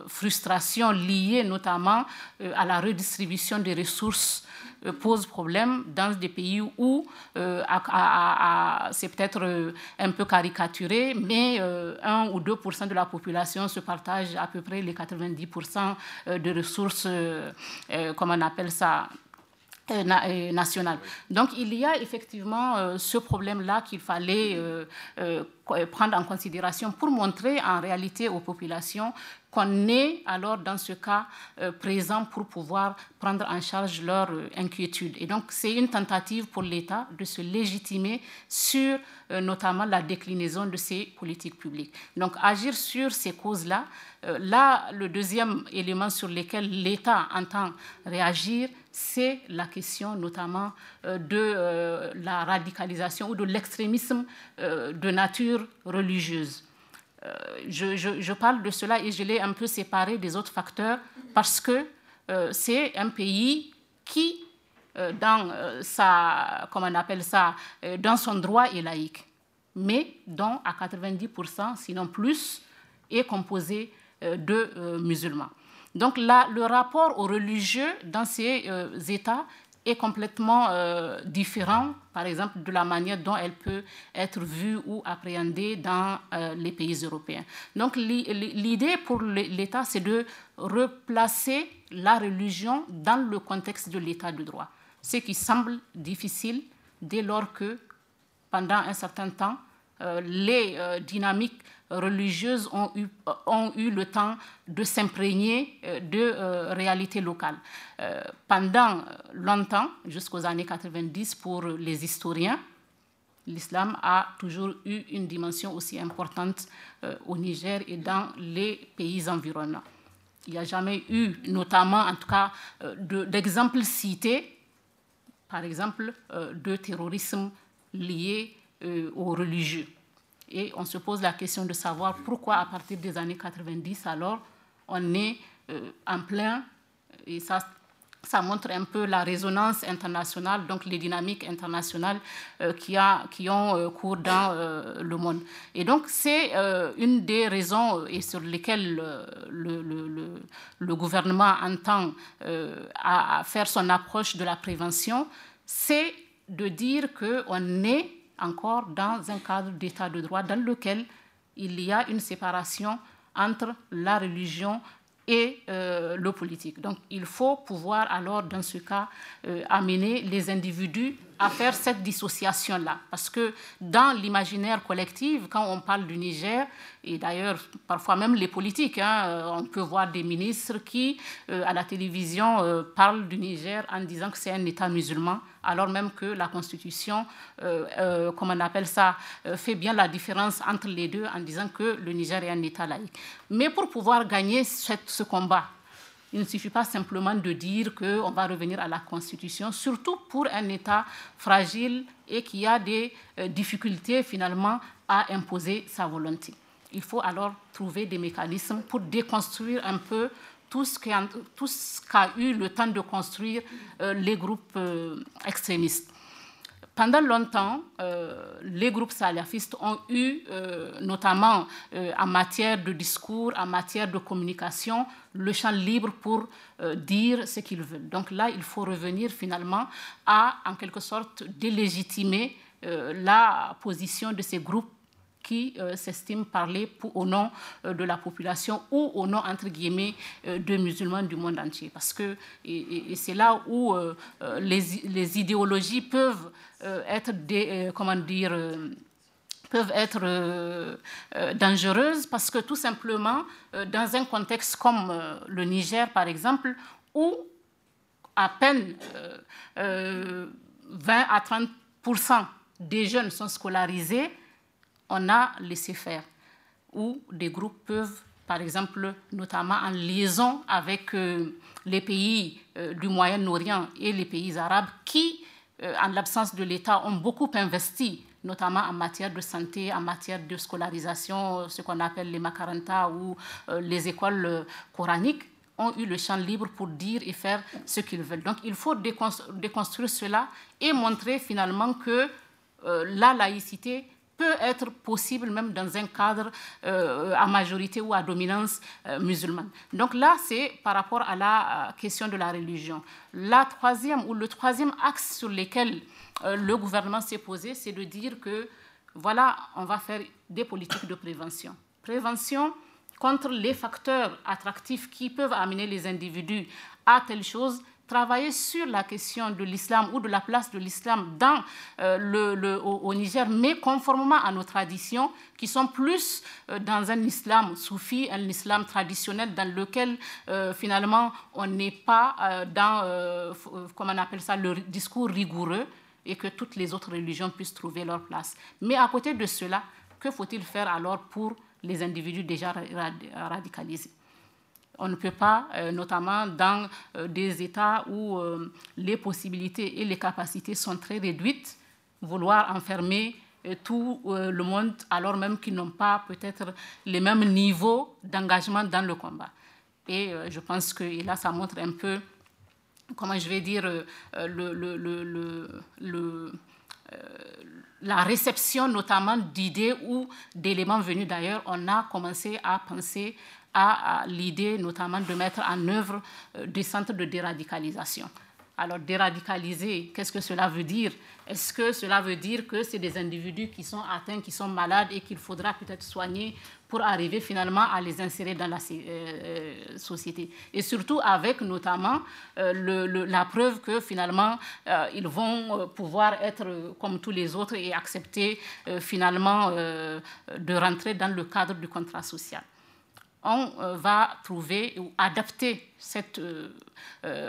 [0.06, 2.04] frustrations liées notamment
[2.54, 4.44] à la redistribution des ressources
[5.00, 12.88] posent problème dans des pays où c'est peut-être un peu caricaturé, mais 1 ou 2%
[12.88, 15.94] de la population se partagent à peu près les 90%
[16.38, 17.06] de ressources,
[18.16, 19.08] comment on appelle ça,
[20.52, 20.98] nationale.
[21.30, 24.56] Donc il y a effectivement euh, ce problème-là qu'il fallait
[25.90, 29.12] prendre en considération pour montrer en réalité aux populations
[29.50, 31.26] qu'on est alors dans ce cas
[31.78, 35.14] présent pour pouvoir prendre en charge leurs inquiétudes.
[35.20, 38.98] Et donc c'est une tentative pour l'État de se légitimer sur
[39.30, 41.92] notamment la déclinaison de ces politiques publiques.
[42.16, 43.84] Donc agir sur ces causes-là,
[44.22, 47.72] là le deuxième élément sur lequel l'État entend
[48.06, 50.72] réagir, c'est la question notamment
[51.06, 54.24] euh, de euh, la radicalisation ou de l'extrémisme
[54.60, 56.64] euh, de nature religieuse.
[57.68, 60.98] Je, parle de cela et je l'ai un peu séparé des autres facteurs
[61.34, 61.86] parce que
[62.50, 63.72] c'est un pays
[64.04, 64.42] qui,
[65.20, 67.54] dans sa, comment on appelle ça,
[67.98, 69.24] dans son droit est laïque,
[69.76, 72.62] mais dont à 90%, sinon plus,
[73.08, 75.50] est composé de musulmans.
[75.94, 79.44] Donc là, le rapport aux religieux dans ces euh, États
[79.84, 83.82] est complètement euh, différent, par exemple, de la manière dont elle peut
[84.14, 87.44] être vue ou appréhendée dans euh, les pays européens.
[87.74, 90.24] Donc l'idée pour l'État, c'est de
[90.56, 94.68] replacer la religion dans le contexte de l'État de droit,
[95.02, 96.62] ce qui semble difficile
[97.00, 97.78] dès lors que,
[98.50, 99.56] pendant un certain temps,
[100.00, 101.60] euh, les dynamiques
[102.00, 103.06] religieuses ont eu,
[103.46, 104.36] ont eu le temps
[104.68, 107.56] de s'imprégner euh, de euh, réalités locales.
[108.00, 112.58] Euh, pendant longtemps, jusqu'aux années 90, pour les historiens,
[113.46, 116.68] l'islam a toujours eu une dimension aussi importante
[117.26, 119.82] au Niger et dans les pays environnants.
[120.46, 122.52] Il n'y a jamais eu, notamment en tout cas,
[123.00, 124.56] d'exemples cités,
[125.48, 127.50] par exemple, de terrorisme
[127.92, 128.56] lié
[129.16, 129.88] aux religieux.
[130.52, 134.38] Et on se pose la question de savoir pourquoi, à partir des années 90, alors,
[134.86, 135.36] on est
[135.70, 136.62] euh, en plein,
[137.26, 137.60] et ça,
[138.42, 142.20] montre un peu la résonance internationale, donc les dynamiques internationales
[142.60, 142.98] euh, qui,
[143.48, 144.54] ont euh, cours dans
[145.00, 145.40] le monde.
[145.74, 146.52] Et donc, c'est
[146.98, 148.94] une des raisons et sur lesquelles
[149.48, 150.38] le, le,
[150.78, 152.12] le, gouvernement entend
[153.02, 155.26] à faire son approche de la prévention,
[155.64, 156.14] c'est
[156.48, 161.06] de dire qu'on est encore dans un cadre d'état de droit dans lequel
[161.56, 162.98] il y a une séparation
[163.34, 164.80] entre la religion
[165.26, 166.80] et euh, le politique.
[166.80, 169.08] Donc il faut pouvoir alors, dans ce cas,
[169.46, 172.98] euh, amener les individus à faire cette dissociation-là.
[173.10, 176.66] Parce que dans l'imaginaire collectif, quand on parle du Niger,
[177.02, 181.72] et d'ailleurs parfois même les politiques, hein, euh, on peut voir des ministres qui, à
[181.72, 186.26] la télévision, parlent du Niger en disant que c'est un État musulman, alors même que
[186.26, 187.26] la Constitution,
[187.58, 189.16] comme on appelle ça,
[189.56, 192.86] fait bien la différence entre les deux en disant que le Niger est un État
[192.86, 193.18] laïque.
[193.50, 195.64] Mais pour pouvoir gagner ce combat.
[196.32, 200.46] Il ne suffit pas simplement de dire qu'on va revenir à la Constitution, surtout pour
[200.50, 201.04] un État
[201.36, 206.54] fragile et qui a des euh, difficultés finalement à imposer sa volonté.
[206.92, 210.30] Il faut alors trouver des mécanismes pour déconstruire un peu
[210.70, 213.62] tout ce qu'a eu le temps de construire
[214.00, 216.11] euh, les groupes euh, extrémistes.
[216.94, 223.52] Pendant longtemps, euh, les groupes salafistes ont eu, euh, notamment euh, en matière de discours,
[223.56, 226.48] en matière de communication, le champ libre pour
[226.96, 228.08] dire ce qu'ils veulent.
[228.10, 229.86] Donc là, il faut revenir finalement
[230.26, 234.90] à, en quelque sorte, délégitimer la position de ces groupes
[235.42, 237.50] qui euh, s'estiment parler au nom
[237.84, 240.14] euh, de la population ou au nom, entre guillemets,
[240.46, 241.90] euh, de musulmans du monde entier.
[241.92, 242.36] Parce que
[243.14, 243.94] c'est là où
[244.60, 246.50] les, idéologies peuvent
[247.08, 247.32] être,
[247.94, 248.52] comment dire,
[249.70, 250.98] peuvent être
[251.54, 255.12] dangereuses parce que tout simplement, dans un contexte comme
[255.46, 256.74] le Niger, par exemple,
[257.14, 257.36] où
[258.36, 258.94] à peine
[259.76, 260.48] 20
[261.08, 262.46] à 30%
[262.80, 264.30] des jeunes sont scolarisés,
[265.12, 266.24] on a laissé faire,
[266.92, 273.08] où des groupes peuvent, par exemple, notamment en liaison avec euh, les pays euh, du
[273.08, 275.44] Moyen-Orient et les pays arabes, qui,
[275.82, 280.40] euh, en l'absence de l'État, ont beaucoup investi notamment en matière de santé, en matière
[280.44, 283.36] de scolarisation, ce qu'on appelle les makaranta ou
[283.80, 285.44] les écoles coraniques,
[285.78, 288.42] ont eu le champ libre pour dire et faire ce qu'ils veulent.
[288.42, 290.48] Donc il faut déconstruire cela
[290.80, 292.28] et montrer finalement que
[292.82, 294.08] la laïcité
[294.60, 296.50] être possible même dans un cadre
[296.84, 299.68] euh, à majorité ou à dominance euh, musulmane.
[299.92, 303.02] Donc là, c'est par rapport à la euh, question de la religion.
[303.32, 306.02] La troisième ou le troisième axe sur lequel
[306.44, 308.68] le gouvernement s'est posé, c'est de dire que
[309.14, 311.76] voilà, on va faire des politiques de prévention.
[312.02, 312.72] Prévention
[313.18, 316.66] contre les facteurs attractifs qui peuvent amener les individus
[317.06, 317.80] à telle chose
[318.12, 321.64] travailler sur la question de l'islam ou de la place de l'islam dans
[322.00, 327.22] euh, le, au, Niger, mais conformément à nos traditions, qui sont plus euh, dans un
[327.22, 330.18] islam soufi, un islam traditionnel dans lequel
[330.48, 332.36] euh, finalement on n'est pas
[332.74, 333.54] dans,
[333.94, 335.86] comment on appelle ça, le discours rigoureux
[336.26, 338.54] et que toutes les autres religions puissent trouver leur place.
[338.82, 339.82] Mais à côté de cela,
[340.20, 342.74] que faut-il faire alors pour les individus déjà
[343.34, 344.10] radicalisés?
[344.98, 350.04] On ne peut pas, euh, notamment dans euh, des États où euh, les possibilités et
[350.04, 351.76] les capacités sont très réduites,
[352.20, 353.36] vouloir enfermer
[353.84, 356.74] tout le monde alors même qu'ils n'ont pas peut-être
[357.06, 359.50] les mêmes niveaux d'engagement dans le combat.
[360.08, 362.18] Et je pense que là, ça montre un peu,
[363.14, 363.88] comment je vais dire,
[368.02, 371.62] la réception notamment d'idées ou d'éléments venus d'ailleurs.
[371.66, 373.36] On a commencé à penser
[373.74, 376.20] à, l'idée notamment de mettre en œuvre
[376.56, 378.28] euh, des centres de déradicalisation.
[378.76, 381.12] Alors déradicaliser, qu'est-ce que cela veut dire?
[381.46, 385.08] Est-ce que cela veut dire que c'est des individus qui sont atteints, qui sont malades
[385.10, 386.56] et qu'il faudra peut-être soigner
[386.88, 390.50] pour arriver finalement à les insérer dans la euh, euh, société?
[390.72, 392.22] Et surtout avec notamment
[392.56, 394.58] la preuve que finalement
[395.14, 398.58] ils vont pouvoir être comme tous les autres et accepter
[399.00, 402.62] finalement de rentrer dans le cadre du contrat social
[403.44, 406.40] on va trouver ou adapter cette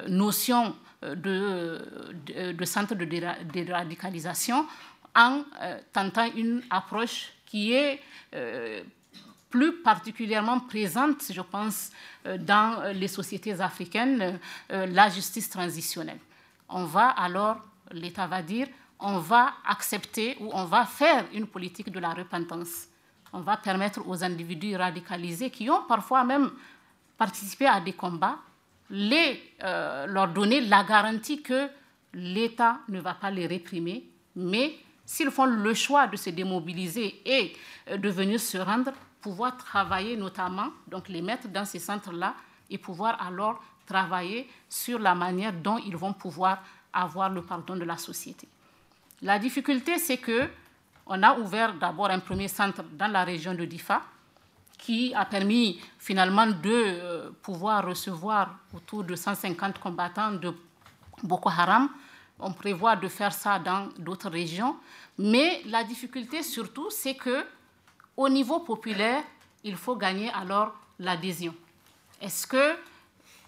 [0.08, 4.66] notion de, centre de déradicalisation
[5.16, 8.00] en euh, tentant une approche qui est
[8.34, 8.84] euh,
[9.50, 11.92] plus particulièrement présente, je pense,
[12.26, 14.40] euh, dans les sociétés africaines,
[14.70, 16.20] la justice transitionnelle.
[16.70, 17.58] On va alors,
[17.92, 18.68] l'État va dire,
[19.00, 22.88] on va accepter ou on va faire une politique de la repentance.
[23.34, 26.52] On va permettre aux individus radicalisés qui ont parfois même
[27.18, 28.38] participé à des combats
[28.92, 31.68] euh, leur donner la garantie que
[32.14, 34.04] l'État ne va pas les réprimer,
[34.36, 37.54] mais s'ils font le choix de se démobiliser et
[37.90, 42.36] euh, de venir se rendre, pouvoir travailler notamment, donc les mettre dans ces centres-là
[42.70, 47.84] et pouvoir alors travailler sur la manière dont ils vont pouvoir avoir le pardon de
[47.84, 48.48] la société.
[49.22, 50.50] La difficulté, c'est que
[51.08, 54.02] on a ouvert d'abord un premier centre dans la région de Difa,
[54.78, 60.54] qui a permis finalement de euh, pouvoir recevoir autour de 150 combattants de
[61.24, 61.90] Boko Haram.
[62.40, 64.76] On prévoit de faire ça dans d'autres régions.
[65.18, 67.46] Mais la difficulté surtout, c'est que
[68.18, 69.24] au niveau populaire,
[69.64, 71.56] il faut gagner alors l'adhésion.
[72.22, 72.76] Est-ce que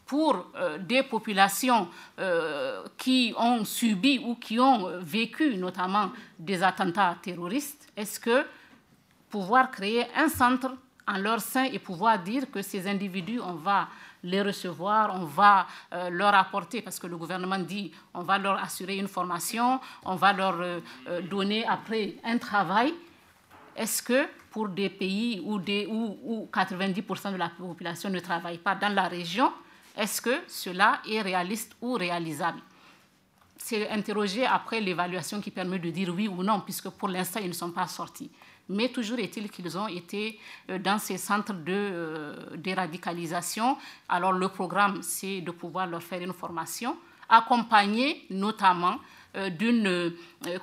[0.06, 1.88] pour euh, des populations
[2.20, 8.46] euh, qui ont subi ou qui ont vécu notamment des attentats terroristes, est-ce que
[9.30, 10.72] pouvoir créer un centre
[11.08, 13.88] en leur sein et pouvoir dire que ces individus, on va
[14.24, 18.62] les recevoir, on va euh, leur apporter, parce que le gouvernement dit, on va leur
[18.62, 22.94] assurer une formation, on va leur euh, euh, donner après un travail.
[23.76, 29.08] Est-ce que pour des pays où 90% de la population ne travaille pas dans la
[29.08, 29.52] région,
[29.98, 32.60] est-ce que cela est réaliste ou réalisable?
[33.58, 37.48] C'est interroger après l'évaluation qui permet de dire oui ou non, puisque pour l'instant, ils
[37.48, 38.30] ne sont pas sortis.
[38.70, 43.78] Mais toujours est-il qu'ils ont été euh, dans ces centres de euh, déradicalisation.
[44.10, 46.98] Alors le programme, c'est de pouvoir leur faire une formation,
[47.30, 48.98] accompagner notamment
[49.50, 50.10] d'une, euh,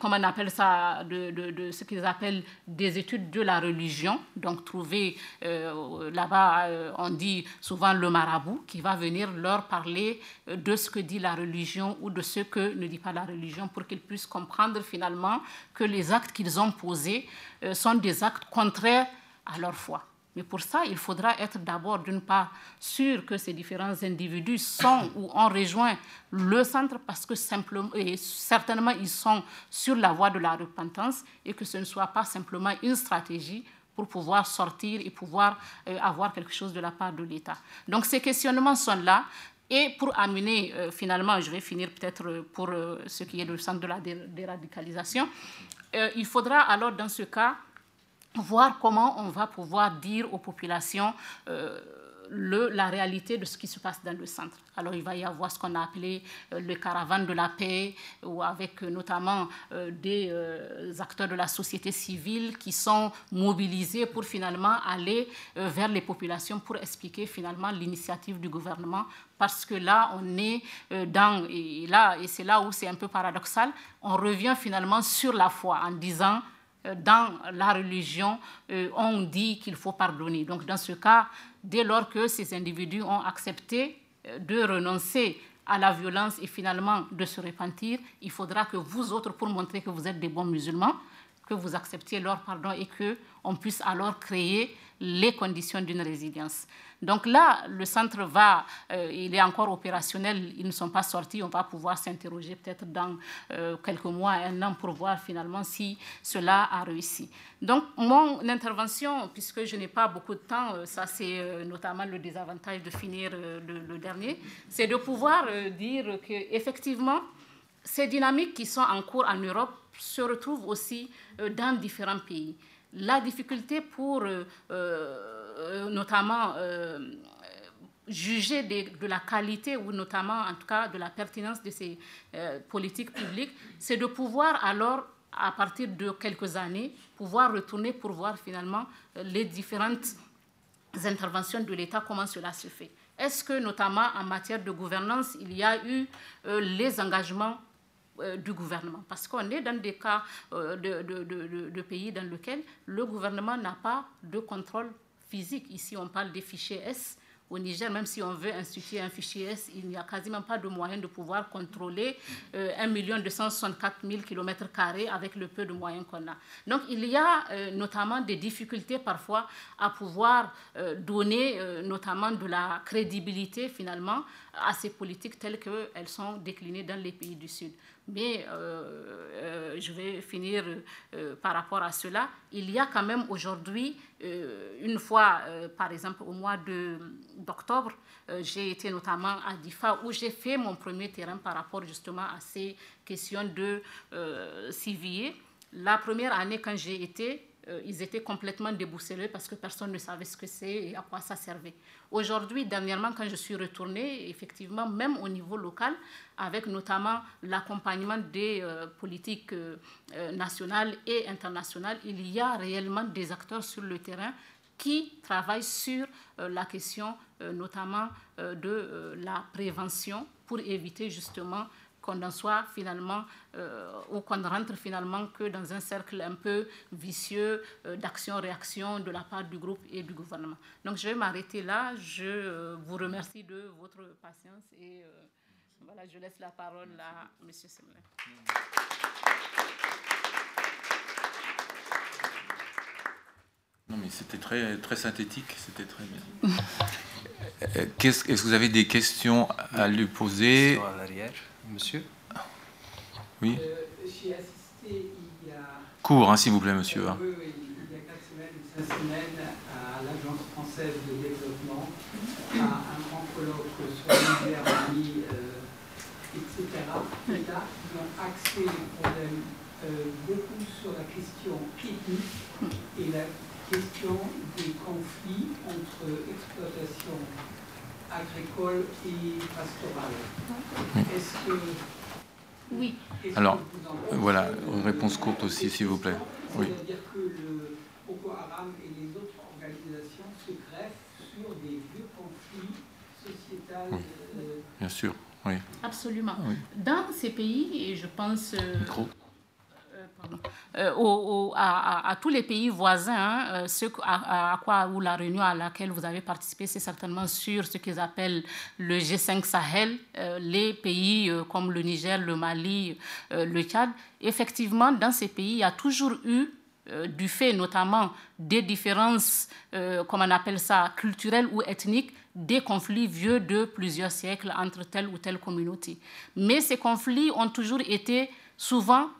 [0.01, 4.21] comment on appelle ça, de, ce qu'ils appellent des études de la religion.
[4.37, 6.69] Donc, trouver euh, là-bas,
[6.99, 11.35] on dit souvent le marabout qui va venir leur parler de ce que dit la
[11.35, 15.41] religion ou de ce que ne dit pas la religion pour qu'ils puissent comprendre finalement
[15.75, 17.29] que les actes qu'ils ont posés
[17.73, 19.07] sont des actes contraires
[19.47, 20.05] à leur foi.
[20.35, 25.11] Mais pour ça, il faudra être d'abord, d'une part, sûr que ces différents individus sont
[25.15, 25.97] ou ont rejoint
[26.31, 31.23] le centre parce que simplement, et certainement ils sont sur la voie de la repentance
[31.45, 35.99] et que ce ne soit pas simplement une stratégie pour pouvoir sortir et pouvoir euh,
[36.01, 37.59] avoir quelque chose de la part de l'État.
[37.87, 39.25] Donc ces questionnements sont là.
[39.69, 43.57] Et pour amener, euh, finalement, je vais finir peut-être pour euh, ce qui est le
[43.59, 45.29] centre de la déradicalisation,
[46.17, 47.57] il faudra alors dans ce cas
[48.41, 51.13] voir comment on va pouvoir dire aux populations
[51.49, 51.81] euh,
[52.31, 54.57] la réalité de ce qui se passe dans le centre.
[54.75, 56.23] Alors il va y avoir ce qu'on a appelé
[56.55, 59.49] euh, le caravane de la paix, ou avec euh, notamment
[59.91, 60.33] des
[60.99, 66.77] acteurs de la société civile qui sont mobilisés pour finalement aller vers les populations pour
[66.77, 69.05] expliquer finalement l'initiative du gouvernement.
[69.37, 70.63] Parce que là, on est
[71.07, 73.71] dans, et là, et c'est là où c'est un peu paradoxal,
[74.01, 76.41] on revient finalement sur la foi en disant
[76.97, 78.39] dans la religion,
[78.71, 80.45] euh, on dit qu'il faut pardonner.
[80.45, 81.29] Donc dans ce cas,
[81.63, 87.07] dès lors que ces individus ont accepté euh, de renoncer à la violence et finalement
[87.13, 90.45] de se repentir, il faudra que vous autres, pour montrer que vous êtes des bons
[90.45, 90.97] musulmans,
[91.47, 92.87] que vous acceptiez leur pardon et
[93.43, 96.67] qu'on puisse alors créer les conditions d'une résilience.
[97.03, 101.43] Donc là, le centre va, euh, il est encore opérationnel, ils ne sont pas sortis,
[101.43, 103.17] on va pouvoir s'interroger peut-être dans
[103.51, 107.29] euh, quelques mois, un an, pour voir finalement si cela a réussi.
[107.61, 112.21] Donc mon intervention, puisque je n'ai pas beaucoup de temps, euh, ça c'est notamment le
[112.21, 115.47] désavantage de finir le, le, dernier, c'est de pouvoir
[115.77, 117.21] dire qu'effectivement,
[117.83, 121.11] ces dynamiques qui sont en cours en Europe se retrouvent aussi
[121.57, 122.55] dans différents pays.
[122.95, 124.25] La difficulté pour
[125.59, 126.99] euh, notamment euh,
[128.09, 131.99] juger de, la qualité ou notamment en tout cas de la pertinence de ces
[132.35, 138.13] euh, politiques publiques, c'est de pouvoir alors, à partir de quelques années, pouvoir retourner pour
[138.13, 138.87] voir finalement
[139.25, 140.07] les différentes
[141.05, 142.91] interventions de l'État, comment cela se fait.
[143.19, 146.07] Est-ce que, notamment en matière de gouvernance, il y a eu
[146.45, 147.59] les engagements
[148.39, 149.05] du gouvernement.
[149.09, 154.05] Parce qu'on est dans des cas de, de, pays dans lesquels le gouvernement n'a pas
[154.23, 154.91] de contrôle
[155.31, 155.67] physique.
[155.71, 157.17] Ici, on parle des fichiers S
[157.53, 160.57] au Niger, même si on veut instituer un fichier S, il n'y a quasiment pas
[160.57, 162.17] de moyen de pouvoir contrôler
[162.55, 162.89] euh, 1
[163.21, 164.65] 264 000 km
[165.13, 166.37] avec le peu de moyens qu'on a.
[166.67, 169.47] Donc il y a euh, notamment des difficultés parfois
[169.79, 174.23] à pouvoir euh, donner euh, notamment de la crédibilité finalement
[174.55, 177.73] à ces politiques telles qu'elles sont déclinées dans les pays du Sud.
[178.09, 178.45] Mais
[179.79, 180.65] je vais finir
[181.41, 182.29] par rapport à cela.
[182.51, 185.41] Il y a quand même aujourd'hui, une fois,
[185.77, 186.59] par exemple, au mois
[187.37, 187.93] d'octobre,
[188.41, 192.41] j'ai été notamment à Difa où j'ai fait mon premier terrain par rapport justement à
[192.41, 193.83] ces questions de
[194.71, 195.35] civier.
[195.73, 197.49] La première année, quand j'ai été,
[197.85, 201.21] ils étaient complètement déboussolés parce que personne ne savait ce que c'est et à quoi
[201.21, 201.75] ça servait.
[202.11, 205.95] Aujourd'hui, dernièrement, quand je suis retournée, effectivement, même au niveau local,
[206.37, 209.77] avec notamment l'accompagnement des euh, politiques euh,
[210.15, 214.33] euh, nationales et internationales, il y a réellement des acteurs sur le terrain
[214.77, 216.07] qui travaillent sur
[216.39, 217.15] la question
[217.53, 218.09] notamment
[218.39, 221.67] de la prévention pour éviter justement
[222.03, 223.25] qu'on en soit finalement,
[223.55, 229.11] euh, ou qu'on rentre finalement que dans un cercle un peu vicieux euh, d'action-réaction de
[229.11, 230.57] la part du groupe et du gouvernement.
[230.85, 231.95] Donc je vais m'arrêter là.
[231.97, 235.05] Je euh, vous remercie de votre patience et
[235.81, 237.51] voilà, je laisse la parole à M.
[237.53, 237.93] Semelin.
[243.89, 246.51] Non, mais c'était très, très synthétique, c'était très bien.
[248.01, 250.79] Est-ce que vous avez des questions à lui poser?
[250.79, 251.33] À l'arrière.
[251.73, 252.05] Monsieur
[253.41, 253.57] Oui.
[253.61, 254.53] Euh, J'ai assisté
[254.85, 255.81] il y a.
[256.03, 257.09] Court, hein, s'il vous plaît, monsieur.
[257.09, 259.41] Euh, oui, oui, il y a 4 semaines ou 5 semaines,
[259.73, 261.89] à l'Agence française de développement,
[262.55, 266.69] à un grand colloque sur l'hiver, euh, etc.
[267.29, 269.41] Et là, ils ont axé le problème
[269.85, 272.71] euh, beaucoup sur la question ethnique
[273.01, 273.25] et la
[273.71, 274.19] question
[274.59, 277.17] des conflits entre exploitation
[278.15, 280.13] agricole et pastorale.
[281.17, 281.59] Est-ce que...
[282.71, 282.95] Oui.
[283.37, 283.59] Alors,
[284.13, 286.17] voilà, une réponse courte aussi, s'il vous plaît.
[286.57, 286.67] Oui.
[286.69, 287.77] C'est-à-dire que le
[288.07, 290.93] Boko Haram et les autres organisations se greffent
[291.35, 292.75] sur des vieux conflits
[293.23, 293.89] sociétals.
[293.91, 294.43] Oui.
[294.79, 295.55] Bien sûr, oui.
[295.83, 296.37] Absolument.
[296.77, 298.55] Dans ces pays, et je pense...
[298.55, 299.09] Euh, Micro.
[300.79, 305.91] Euh, à, tous les pays voisins, hein, euh, à, quoi ou la réunion à laquelle
[305.91, 308.43] vous avez participé, c'est certainement sur ce qu'ils appellent
[308.79, 312.97] le G5 Sahel, euh, les pays comme le Niger, le Mali,
[313.31, 313.91] le Tchad.
[314.21, 316.49] Effectivement, dans ces pays, il y a toujours eu
[317.17, 323.39] du fait notamment des différences, comme on appelle ça, culturelles ou ethniques, des conflits vieux
[323.41, 325.99] de plusieurs siècles entre telle ou telle communauté.
[326.35, 329.11] Mais ces conflits ont toujours été souvent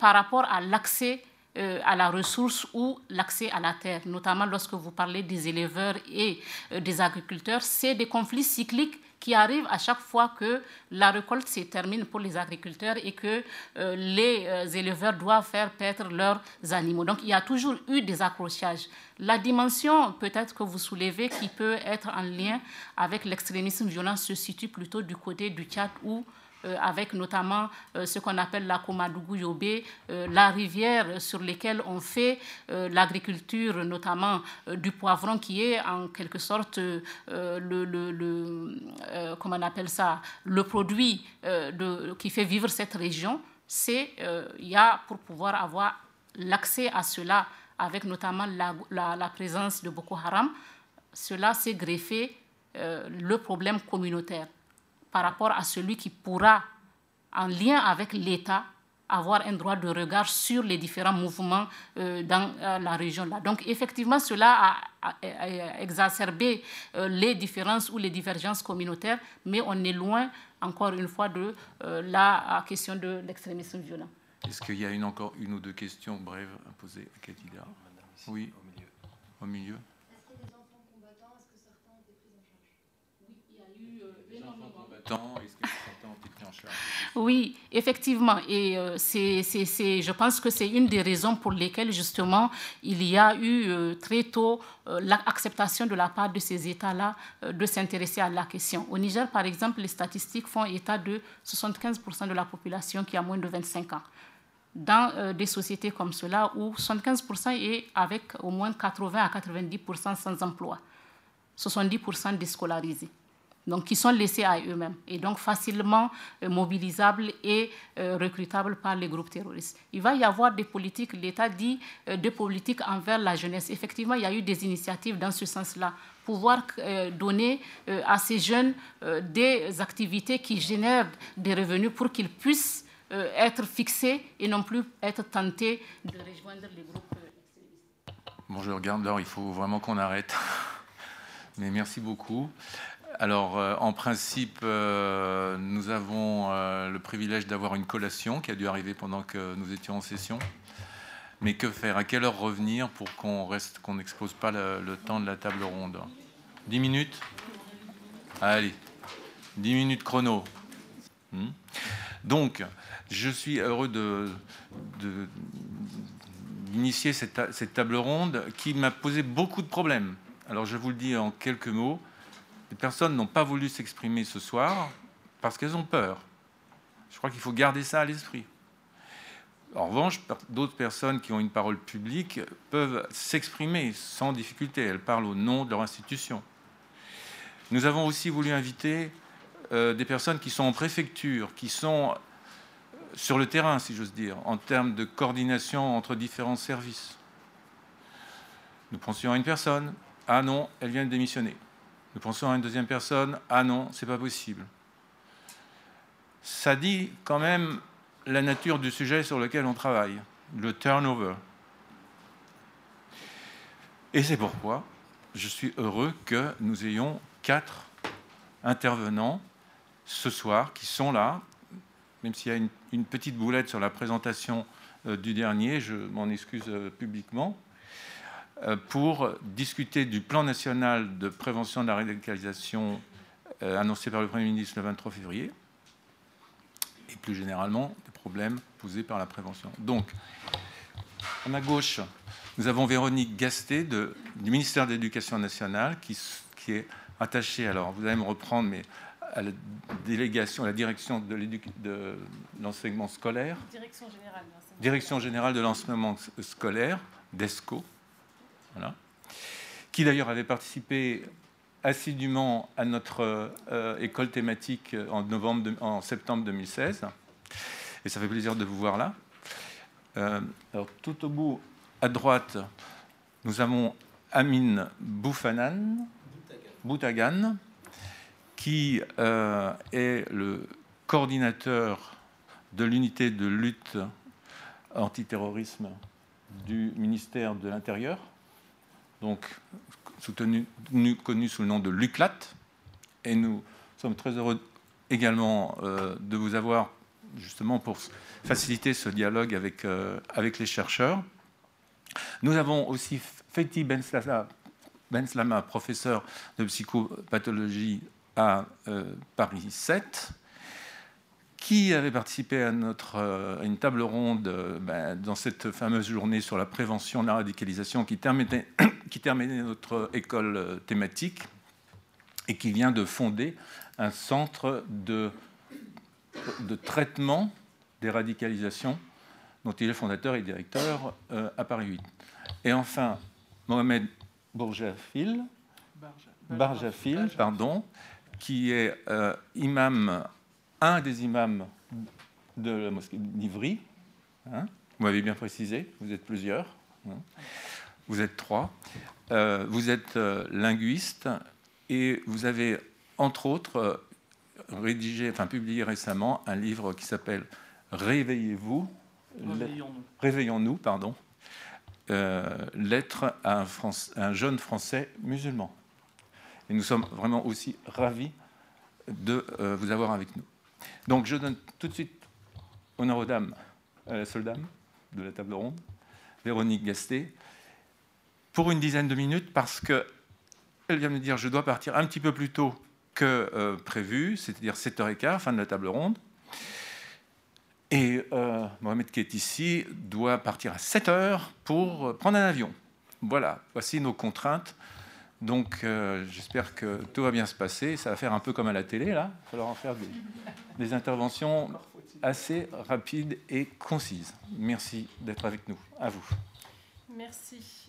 [0.00, 1.22] par rapport à l'accès
[1.58, 5.96] euh, à la ressource ou l'accès à la terre, notamment lorsque vous parlez des éleveurs
[6.08, 6.38] et
[6.70, 10.62] euh, des agriculteurs, c'est des conflits cycliques qui arrivent à chaque fois que
[10.92, 13.42] la récolte se termine pour les agriculteurs et que
[13.78, 17.04] euh, les éleveurs doivent faire paître leurs animaux.
[17.04, 18.86] Donc il y a toujours eu des accrochages.
[19.18, 22.60] La dimension peut-être que vous soulevez qui peut être en lien
[22.96, 26.24] avec l'extrémisme violent se situe plutôt du côté du Tchad où
[26.80, 32.00] avec notamment euh, ce qu'on appelle la Komadougou Yobé, euh, la rivière sur laquelle on
[32.00, 34.40] fait l'agriculture, notamment
[34.74, 36.78] du poivron, qui est en quelque sorte
[37.28, 37.74] le,
[39.38, 41.24] comment on appelle ça, le produit
[42.18, 43.40] qui fait vivre cette région.
[43.66, 44.10] C'est
[44.58, 45.98] il pour pouvoir avoir
[46.36, 47.46] l'accès à cela
[47.78, 48.46] avec notamment
[48.90, 50.50] la, présence de Boko Haram,
[51.12, 52.36] cela s'est greffé
[52.74, 54.46] le problème communautaire
[55.10, 56.62] par rapport à celui qui pourra,
[57.34, 58.64] en lien avec l'État,
[59.10, 61.66] avoir un droit de regard sur les différents mouvements
[61.96, 63.40] euh, dans euh, la région-là.
[63.40, 65.16] Donc effectivement, cela a,
[65.80, 66.62] exacerbé
[66.94, 70.30] euh, les différences ou les divergences communautaires, mais on est loin,
[70.60, 74.08] encore une fois, de la question de l'extrémisme violent.
[74.46, 77.64] Est-ce qu'il y a une, encore une ou deux questions brèves à poser à Katiga
[78.28, 78.88] Oui, au milieu.
[79.40, 79.76] Au milieu.
[87.14, 88.38] Oui, effectivement.
[88.48, 92.50] Et euh, c'est, je pense que c'est une des raisons pour lesquelles, justement,
[92.82, 97.16] il y a eu euh, très tôt euh, l'acceptation de la part de ces États-là
[97.42, 98.86] de s'intéresser à la question.
[98.90, 103.22] Au Niger, par exemple, les statistiques font état de 75% de la population qui a
[103.22, 104.02] moins de 25 ans.
[104.72, 110.40] Dans des sociétés comme cela, où 75% est avec au moins 80 à 90% sans
[110.44, 110.78] emploi,
[111.58, 113.08] 70% déscolarisés.
[113.66, 116.10] Donc qui sont laissés à eux-mêmes et donc facilement
[116.42, 119.78] euh, mobilisables et euh, recrutables par les groupes terroristes.
[119.92, 123.70] Il va y avoir des politiques, l'État dit, euh, des politiques envers la jeunesse.
[123.70, 126.64] Effectivement, il y a eu des initiatives dans ce sens-là, pouvoir
[127.18, 127.60] donner
[128.06, 128.74] à ces jeunes
[129.22, 135.28] des activités qui génèrent des revenus pour qu'ils puissent être fixés et non plus être
[135.28, 137.02] tentés de rejoindre les groupes.
[138.48, 140.36] Bon, je regarde l'heure, il faut vraiment qu'on arrête.
[141.58, 142.48] Mais merci beaucoup.
[143.18, 148.54] Alors, euh, en principe, euh, nous avons euh, le privilège d'avoir une collation qui a
[148.54, 150.38] dû arriver pendant que nous étions en session.
[151.40, 151.96] Mais que faire?
[151.96, 155.64] À quelle heure revenir pour qu'on reste, qu'on n'expose pas le, temps de la table
[155.64, 155.98] ronde?
[156.68, 157.18] 10 minutes?
[158.40, 158.74] Allez,
[159.56, 160.44] 10 minutes chrono.
[161.32, 161.48] Hmm?
[162.24, 162.64] Donc,
[163.10, 163.90] je suis heureux
[166.72, 170.14] d'initier cette table ronde qui m'a posé beaucoup de problèmes.
[170.48, 172.00] Alors, je vous le dis en quelques mots
[172.70, 174.90] les personnes n'ont pas voulu s'exprimer ce soir
[175.40, 176.18] parce qu'elles ont peur.
[177.10, 178.44] Je crois qu'il faut garder ça à l'esprit.
[179.74, 182.40] En revanche, d'autres personnes qui ont une parole publique
[182.70, 184.82] peuvent s'exprimer sans difficulté.
[184.82, 186.42] Elles parlent au nom de leur institution.
[187.70, 189.12] Nous avons aussi voulu inviter
[189.70, 192.14] euh, des personnes qui sont en préfecture, qui sont
[193.14, 197.16] sur le terrain, si j'ose dire, en termes de coordination entre différents services.
[198.90, 199.92] Nous pensions à une personne.
[200.26, 201.56] Ah non, elle vient de démissionner.
[202.14, 203.38] Nous pensons à une deuxième personne.
[203.48, 204.64] Ah non, c'est pas possible.
[206.42, 207.80] Ça dit quand même
[208.26, 210.20] la nature du sujet sur lequel on travaille,
[210.56, 211.34] le turnover.
[214.12, 214.84] Et c'est pourquoi
[215.34, 217.86] je suis heureux que nous ayons quatre
[218.64, 219.40] intervenants
[220.04, 221.40] ce soir qui sont là,
[222.24, 222.58] même s'il y a
[222.92, 224.66] une, petite boulette sur la présentation
[225.06, 227.56] euh, du dernier, je m'en excuse euh, publiquement.
[228.64, 233.00] Euh, pour discuter du plan national de prévention de la radicalisation
[233.62, 235.50] euh, annoncé par le Premier ministre le 23 février,
[237.08, 239.72] et plus généralement des problèmes posés par la prévention.
[239.78, 240.12] Donc,
[241.46, 242.00] à ma gauche,
[242.58, 246.18] nous avons Véronique Gasté du ministère de l'Éducation nationale qui,
[246.56, 248.82] qui, est attachée, alors vous allez me reprendre, mais
[249.32, 249.52] à la
[250.04, 252.18] délégation, à la direction de
[252.60, 253.56] l'enseignement scolaire.
[253.70, 256.98] Direction générale de l'enseignement Direction générale de l'enseignement scolaire,
[257.32, 257.82] DESCO,
[259.92, 261.24] qui d'ailleurs avait participé
[261.82, 267.02] assidûment à notre euh, école thématique en, novembre en septembre 2016.
[268.04, 269.14] Et ça fait plaisir de vous voir là.
[270.16, 270.40] Euh,
[270.74, 271.60] alors, tout au bout,
[272.02, 272.58] à droite,
[273.44, 273.94] nous avons
[274.32, 276.06] Amin Boufanan,
[276.84, 277.56] Boutagan,
[278.56, 280.66] qui euh, est le
[281.06, 282.14] coordinateur
[282.72, 283.98] de l'unité de lutte
[284.94, 285.88] antiterrorisme
[286.66, 288.18] du ministère de l'Intérieur
[289.20, 289.46] donc
[290.20, 290.66] soutenu,
[291.22, 292.38] connu sous le nom de l'UCLAT.
[293.24, 293.62] Et nous
[293.98, 294.60] sommes très heureux
[295.10, 296.90] également euh, de vous avoir
[297.36, 297.98] justement pour
[298.44, 301.22] faciliter ce dialogue avec, euh, avec les chercheurs.
[302.42, 303.20] Nous avons aussi
[303.52, 306.24] Fethi Benslama, professeur
[306.58, 308.02] de psychopathologie
[308.36, 310.30] à euh, Paris 7,
[311.56, 313.16] qui avait participé à, notre,
[313.62, 318.16] une table ronde ben, dans cette fameuse journée sur la prévention de la radicalisation qui
[318.16, 318.66] terminait,
[319.08, 321.42] qui terminait notre école euh, thématique
[322.48, 323.56] et qui vient de fonder
[323.98, 325.30] un centre de,
[326.60, 327.52] de traitement
[328.00, 328.98] des radicalisations
[329.64, 332.00] dont il est fondateur et directeur à Paris 8.
[332.64, 333.18] Et enfin,
[333.68, 334.06] Mohamed
[334.54, 335.44] Bourjafil,
[336.48, 337.84] Barjafil, pardon,
[338.38, 338.96] qui est
[339.54, 340.24] imam
[340.80, 341.66] un des imams
[342.56, 343.78] de la mosquée d'Ivry.
[344.52, 344.66] Hein.
[344.98, 346.66] vous m'avez bien précisé, vous êtes plusieurs.
[347.08, 347.18] Hein.
[348.10, 348.72] Vous êtes trois.
[349.30, 351.28] Euh, vous êtes euh, linguiste
[351.88, 352.76] et vous avez,
[353.18, 353.96] entre autres, euh,
[354.68, 357.46] rédigé, enfin publié récemment un livre qui s'appelle
[357.92, 358.90] Réveillez-vous.
[359.46, 360.04] Réveillons-nous.
[360.18, 361.14] Réveillons-nous, pardon.
[362.08, 363.66] lettre à un,
[364.16, 365.72] un, jeune Français musulman.
[366.68, 368.32] Et nous sommes vraiment aussi ravis
[369.06, 369.44] de
[369.78, 370.42] vous avoir avec nous.
[371.06, 372.12] Donc je donne tout de suite
[372.98, 373.54] honneur aux dames,
[374.08, 374.66] à la seule dame
[375.12, 375.78] de la table ronde,
[376.44, 377.32] Véronique Gasté,
[378.52, 380.06] pour une dizaine de minutes parce que
[380.88, 382.74] elle vient me dire je dois partir un petit peu plus tôt
[383.14, 386.18] que euh, prévu, c'est-à-dire 7h15, fin de la table ronde.
[387.90, 392.72] Et euh, Mohamed qui est ici doit partir à 7h pour prendre un avion.
[393.22, 394.74] Voilà, voici nos contraintes.
[395.40, 397.96] Donc euh, j'espère que tout va bien se passer.
[397.96, 399.30] Ça va faire un peu comme à la télé, là.
[399.32, 399.94] Il va falloir en faire
[400.78, 401.70] des, interventions
[402.22, 404.34] assez rapides et concises.
[404.58, 405.78] Merci d'être avec nous.
[405.98, 406.24] À vous.
[407.16, 407.79] Merci.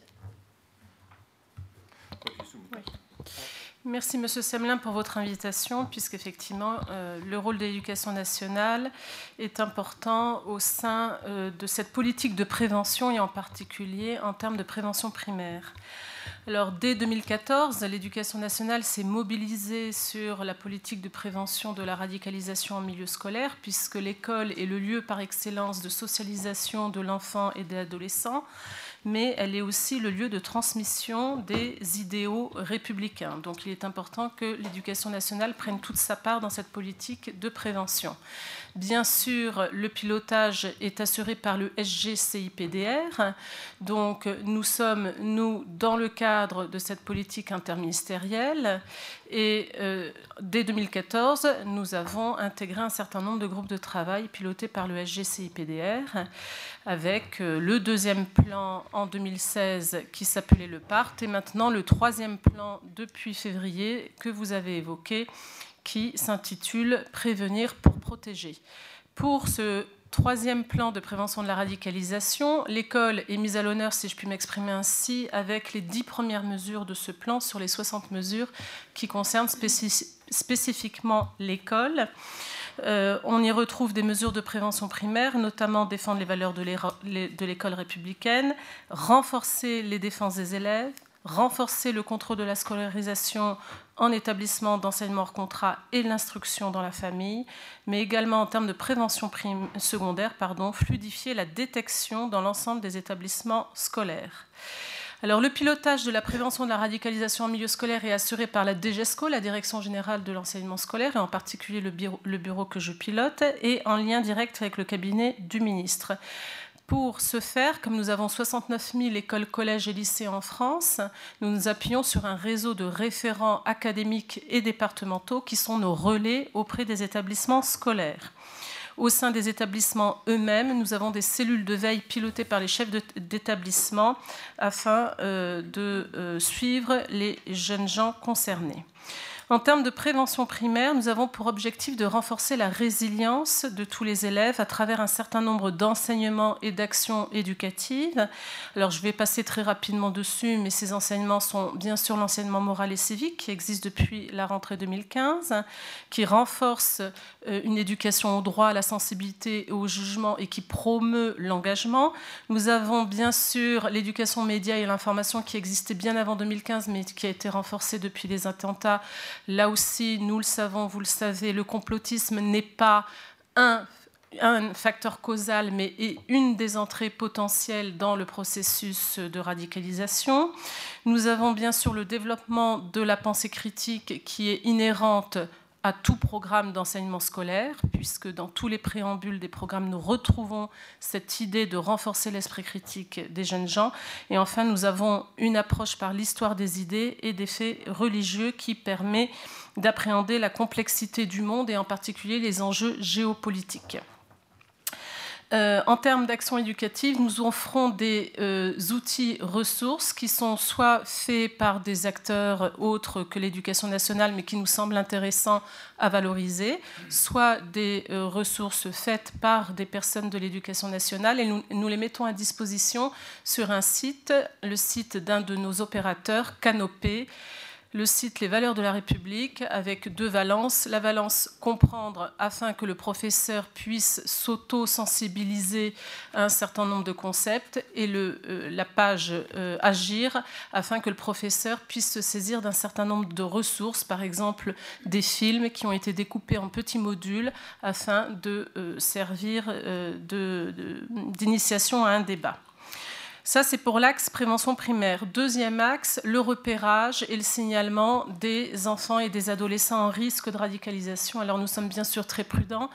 [3.83, 8.91] Merci Monsieur Semelin pour votre invitation, puisqu'effectivement euh, le rôle de l'éducation nationale
[9.40, 14.56] est important au sein euh, de cette politique de prévention et en particulier en termes
[14.56, 15.74] de prévention primaire.
[16.48, 22.77] Alors, dès 2014, l'éducation nationale s'est mobilisée sur la politique de prévention de la radicalisation
[22.77, 27.64] en milieu scolaire, puisque l'école est le lieu par excellence de socialisation de l'enfant et
[27.64, 28.43] de l'adolescent
[29.04, 33.38] mais elle est aussi le lieu de transmission des idéaux républicains.
[33.38, 37.50] Donc il est important que l'éducation nationale prenne toute sa part dans cette politique de
[37.50, 38.16] prévention.
[38.75, 43.33] Bien sûr, le pilotage est assuré par le SGCIPDR.
[43.82, 48.82] Donc, nous sommes, nous, dans le cadre de cette politique interministérielle.
[49.30, 54.69] Et euh, dès 2014, nous avons intégré un certain nombre de groupes de travail pilotés
[54.69, 56.25] par le SGCIPDR,
[56.85, 62.38] avec euh, le deuxième plan en 2016 qui s'appelait le PART, et maintenant le troisième
[62.38, 65.27] plan depuis février que vous avez évoqué,
[65.84, 68.58] qui s'intitule Prévenir pour protéger.
[69.16, 74.10] Pour ce troisième plan de prévention de la radicalisation, l'école est mise à l'honneur, si
[74.10, 78.11] je puis m'exprimer ainsi, avec les dix premières mesures de ce plan sur les 60
[78.11, 78.48] mesures
[78.93, 79.48] qui concernent
[80.30, 82.08] spécifiquement l'école.
[82.84, 87.74] Euh, on y retrouve des mesures de prévention primaire, notamment défendre les valeurs de l'école
[87.74, 88.56] républicaine,
[88.90, 90.92] renforcer les défenses des élèves,
[91.24, 93.58] renforcer le contrôle de la scolarisation
[94.02, 97.46] en établissement d'enseignement hors contrat et l'instruction dans la famille,
[97.86, 99.30] mais également en termes de prévention
[99.78, 104.48] secondaire, pardon, fluidifier la détection dans l'ensemble des établissements scolaires.
[105.24, 108.66] Alors, le pilotage de la prévention de la radicalisation en milieu scolaire est assuré par
[108.66, 112.66] la DGESCO, la Direction générale de l'enseignement scolaire, et en particulier le bureau, le bureau
[112.66, 116.14] que je pilote, et en lien direct avec le cabinet du ministre.
[116.92, 121.00] Pour ce faire, comme nous avons 69 000 écoles, collèges et lycées en France,
[121.40, 126.50] nous nous appuyons sur un réseau de référents académiques et départementaux qui sont nos relais
[126.53, 128.34] auprès des établissements scolaires.
[128.98, 132.92] Au sein des établissements eux-mêmes, nous avons des cellules de veille pilotées par les chefs
[133.16, 134.18] d'établissement
[134.58, 138.84] afin euh, de euh, suivre les jeunes gens concernés.
[139.52, 144.06] En termes de prévention primaire, nous avons pour objectif de renforcer la résilience de tous
[144.06, 148.30] les élèves à travers un certain nombre d'enseignements et d'actions éducatives.
[148.78, 152.94] Alors je vais passer très rapidement dessus, mais ces enseignements sont bien sûr l'enseignement moral
[152.94, 155.66] et civique qui existe depuis la rentrée 2015,
[156.10, 157.02] qui renforce
[157.50, 162.14] euh, une éducation au droit, à la sensibilité et au jugement et qui promeut l'engagement.
[162.48, 167.28] Nous avons bien sûr l'éducation média et l'information qui existait bien avant 2015, mais qui
[167.28, 169.02] a été renforcée depuis les attentats
[169.48, 173.06] Là aussi, nous le savons, vous le savez, le complotisme n'est pas
[173.60, 173.86] un
[174.74, 175.94] facteur causal, mais
[176.30, 180.52] une des entrées potentielles dans le processus de radicalisation.
[181.06, 185.38] Nous avons bien sûr le développement de la pensée critique qui est inhérente
[185.84, 190.69] à tout programme d'enseignement scolaire, puisque dans tous les préambules des programmes, nous retrouvons
[191.00, 193.92] cette idée de renforcer l'esprit critique des jeunes gens.
[194.30, 198.76] Et enfin, nous avons une approche par l'histoire des idées et des faits religieux qui
[198.76, 199.32] permet
[199.77, 203.98] d'appréhender la complexité du monde et en particulier les enjeux géopolitiques.
[205.54, 211.58] Euh, en termes d'action éducative, nous offrons des euh, outils ressources qui sont soit faits
[211.58, 215.62] par des acteurs autres que l'éducation nationale, mais qui nous semblent intéressants
[216.00, 221.64] à valoriser, soit des euh, ressources faites par des personnes de l'éducation nationale, et nous,
[221.70, 223.12] nous, les mettons à disposition
[223.44, 227.28] sur un site, le site d'un de nos opérateurs, Canopé
[227.94, 230.86] le site Les valeurs de la République avec deux valences.
[230.86, 235.94] La valence comprendre afin que le professeur puisse s'auto-sensibiliser
[236.34, 241.10] à un certain nombre de concepts et le, euh, la page euh, agir afin que
[241.10, 244.74] le professeur puisse se saisir d'un certain nombre de ressources, par exemple
[245.06, 247.52] des films qui ont été découpés en petits modules
[247.84, 249.74] afin de euh, servir
[251.38, 252.58] d'initiation à un débat.
[253.44, 255.26] Ça, c'est pour l'axe prévention primaire.
[255.26, 260.58] Deuxième axe, le repérage et le signalement des enfants et des adolescents en risque de
[260.58, 261.40] radicalisation.
[261.40, 262.90] Alors nous sommes bien sûr très prudents.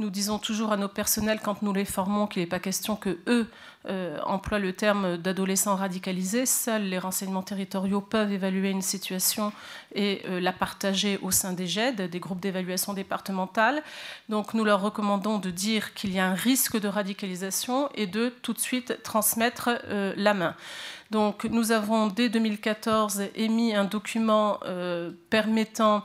[0.00, 3.18] Nous disons toujours à nos personnels quand nous les formons qu'il n'est pas question que
[3.26, 3.46] eux
[3.86, 6.46] euh, emploient le terme d'adolescents radicalisés.
[6.46, 9.52] Seuls les renseignements territoriaux peuvent évaluer une situation
[9.94, 13.82] et euh, la partager au sein des GED, des groupes d'évaluation départementales.
[14.30, 18.30] Donc nous leur recommandons de dire qu'il y a un risque de radicalisation et de
[18.40, 20.54] tout de suite transmettre euh, la main.
[21.10, 24.60] Donc nous avons dès 2014 émis un document
[25.28, 26.00] permettant euh,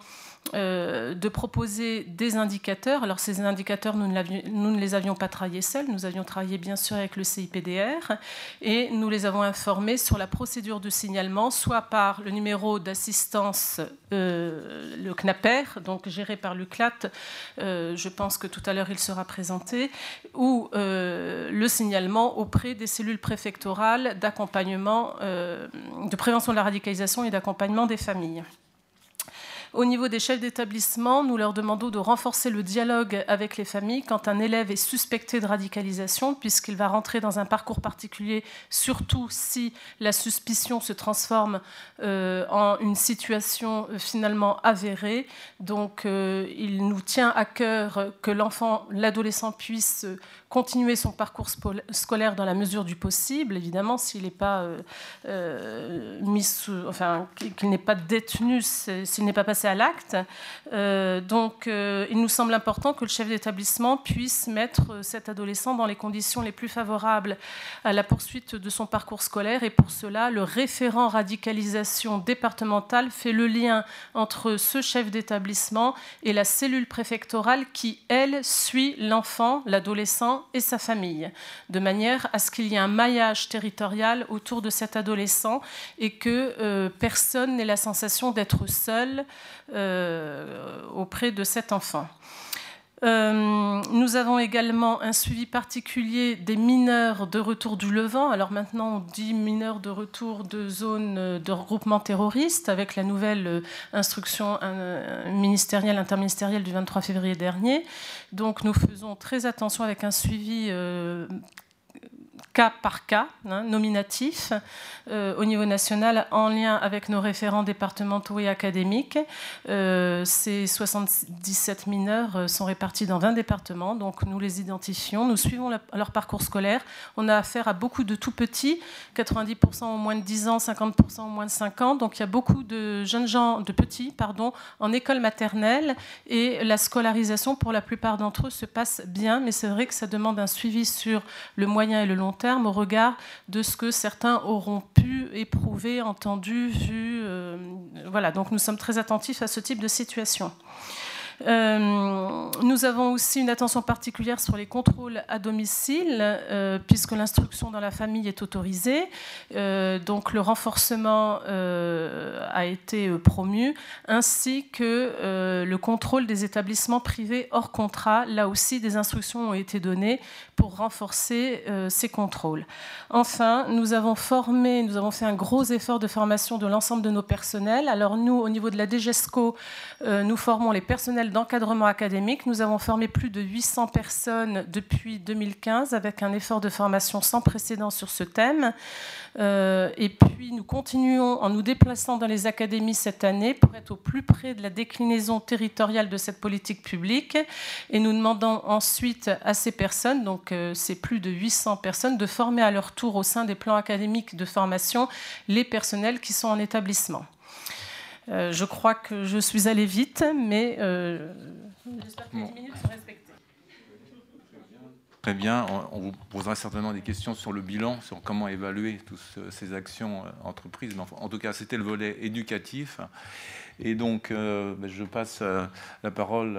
[0.53, 3.03] de proposer des indicateurs.
[3.03, 6.95] Alors ces indicateurs, nous ne, les avions pas travaillés seuls, nous avions travaillé bien sûr
[6.95, 8.13] avec le CIPDR
[8.61, 13.81] et nous les avons informés sur la procédure de signalement, soit par le numéro d'assistance,
[14.13, 17.09] euh, le CNAPER, donc géré par l'UCLAT,
[17.59, 19.91] euh, je pense que tout à l'heure il sera présenté,
[20.33, 25.67] ou euh, le signalement auprès des cellules préfectorales d'accompagnement, euh,
[26.09, 28.43] de prévention de la radicalisation et d'accompagnement des familles.
[29.75, 34.03] Au niveau des chefs d'établissement, nous leur demandons de renforcer le dialogue avec les familles
[34.03, 39.27] quand un élève est suspecté de radicalisation, puisqu'il va rentrer dans un parcours particulier, surtout
[39.29, 41.59] si la suspicion se transforme
[42.01, 45.27] euh, en une situation euh, finalement avérée.
[45.59, 50.05] Donc euh, il nous tient à cœur que l'enfant, l'adolescent puisse
[50.49, 51.47] continuer son parcours
[51.89, 54.79] scolaire dans la mesure du possible, évidemment, s'il n'est pas euh,
[55.27, 60.15] euh, mis sous, enfin, qu'il n'est pas détenu, s'il n'est pas passé à l'acte.
[60.71, 65.85] Euh, donc, il nous semble important que le chef d'établissement puisse mettre cet adolescent dans
[65.85, 67.37] les conditions les plus favorables
[67.83, 69.63] à la poursuite de son parcours scolaire.
[69.63, 73.83] Et pour cela, le référent radicalisation départementale fait le lien
[74.13, 80.77] entre ce chef d'établissement et la cellule préfectorale qui, elle, suit l'enfant, l'adolescent et sa
[80.77, 81.31] famille,
[81.69, 85.61] de manière à ce qu'il y ait un maillage territorial autour de cet adolescent
[85.97, 89.25] et que euh, personne n'ait la sensation d'être seul
[89.73, 92.07] euh, auprès de cet enfant.
[93.03, 98.29] Euh, nous avons également un suivi particulier des mineurs de retour du Levant.
[98.29, 103.63] Alors maintenant, on dit mineurs de retour de zone de regroupement terroriste avec la nouvelle
[103.93, 104.59] instruction
[105.27, 107.85] ministérielle, interministérielle du 23 février dernier.
[108.31, 111.27] Donc nous faisons très attention avec un suivi euh,
[112.55, 114.53] cas par cas, hein, nominatif,
[115.09, 119.19] euh, au niveau national, en lien avec nos référents départementaux et académiques.
[119.67, 125.35] Euh, ces 77 mineurs euh, sont répartis dans 20 départements, donc nous les identifions, nous
[125.35, 126.79] suivons leur parcours scolaire.
[127.17, 128.79] On a affaire à beaucoup de tout petits,
[129.17, 132.23] 90% au moins de 10 ans, 50% au moins de 5 ans, donc il y
[132.23, 137.73] a beaucoup de jeunes gens, de petits, pardon, en école maternelle, et la scolarisation, pour
[137.73, 140.85] la plupart d'entre eux, se passe bien, mais c'est vrai que ça demande un suivi
[140.85, 141.21] sur
[141.57, 143.17] le moyen et le long terme au regard
[143.49, 147.21] de ce que certains auront pu éprouver, entendu, vu.
[147.23, 147.57] Euh,
[148.07, 150.51] voilà, donc nous sommes très attentifs à ce type de situation.
[151.45, 157.71] Euh, nous avons aussi une attention particulière sur les contrôles à domicile, euh, puisque l'instruction
[157.71, 159.03] dans la famille est autorisée.
[159.55, 163.73] Euh, donc le renforcement a été promu,
[164.07, 168.25] ainsi que le contrôle des établissements privés hors contrat.
[168.25, 170.19] Là aussi, des instructions ont été données
[170.55, 172.65] pour renforcer ces contrôles.
[173.09, 177.09] Enfin, nous avons formé, nous avons fait un gros effort de formation de l'ensemble de
[177.09, 177.87] nos personnels.
[177.87, 179.55] Alors nous, au niveau de la DGESCO,
[180.05, 182.45] nous formons les personnels d'encadrement académique.
[182.45, 187.41] Nous avons formé plus de 800 personnes depuis 2015 avec un effort de formation sans
[187.41, 188.73] précédent sur ce thème.
[189.37, 193.91] Euh, et puis nous continuons en nous déplaçant dans les académies cette année pour être
[193.91, 197.37] au plus près de la déclinaison territoriale de cette politique publique.
[197.89, 202.25] Et nous demandons ensuite à ces personnes, donc euh, c'est plus de 800 personnes, de
[202.25, 205.07] former à leur tour au sein des plans académiques de formation
[205.47, 207.25] les personnels qui sont en établissement.
[208.29, 211.33] Euh, je crois que je suis allée vite, mais euh,
[212.01, 213.21] j'espère que les 10 minutes sont respectées.
[215.21, 215.65] Très bien.
[215.91, 220.25] On vous posera certainement des questions sur le bilan, sur comment évaluer toutes ces actions
[220.25, 220.95] euh, entreprises.
[220.99, 222.99] en tout cas, c'était le volet éducatif.
[223.79, 226.57] Et donc, ben, je passe la parole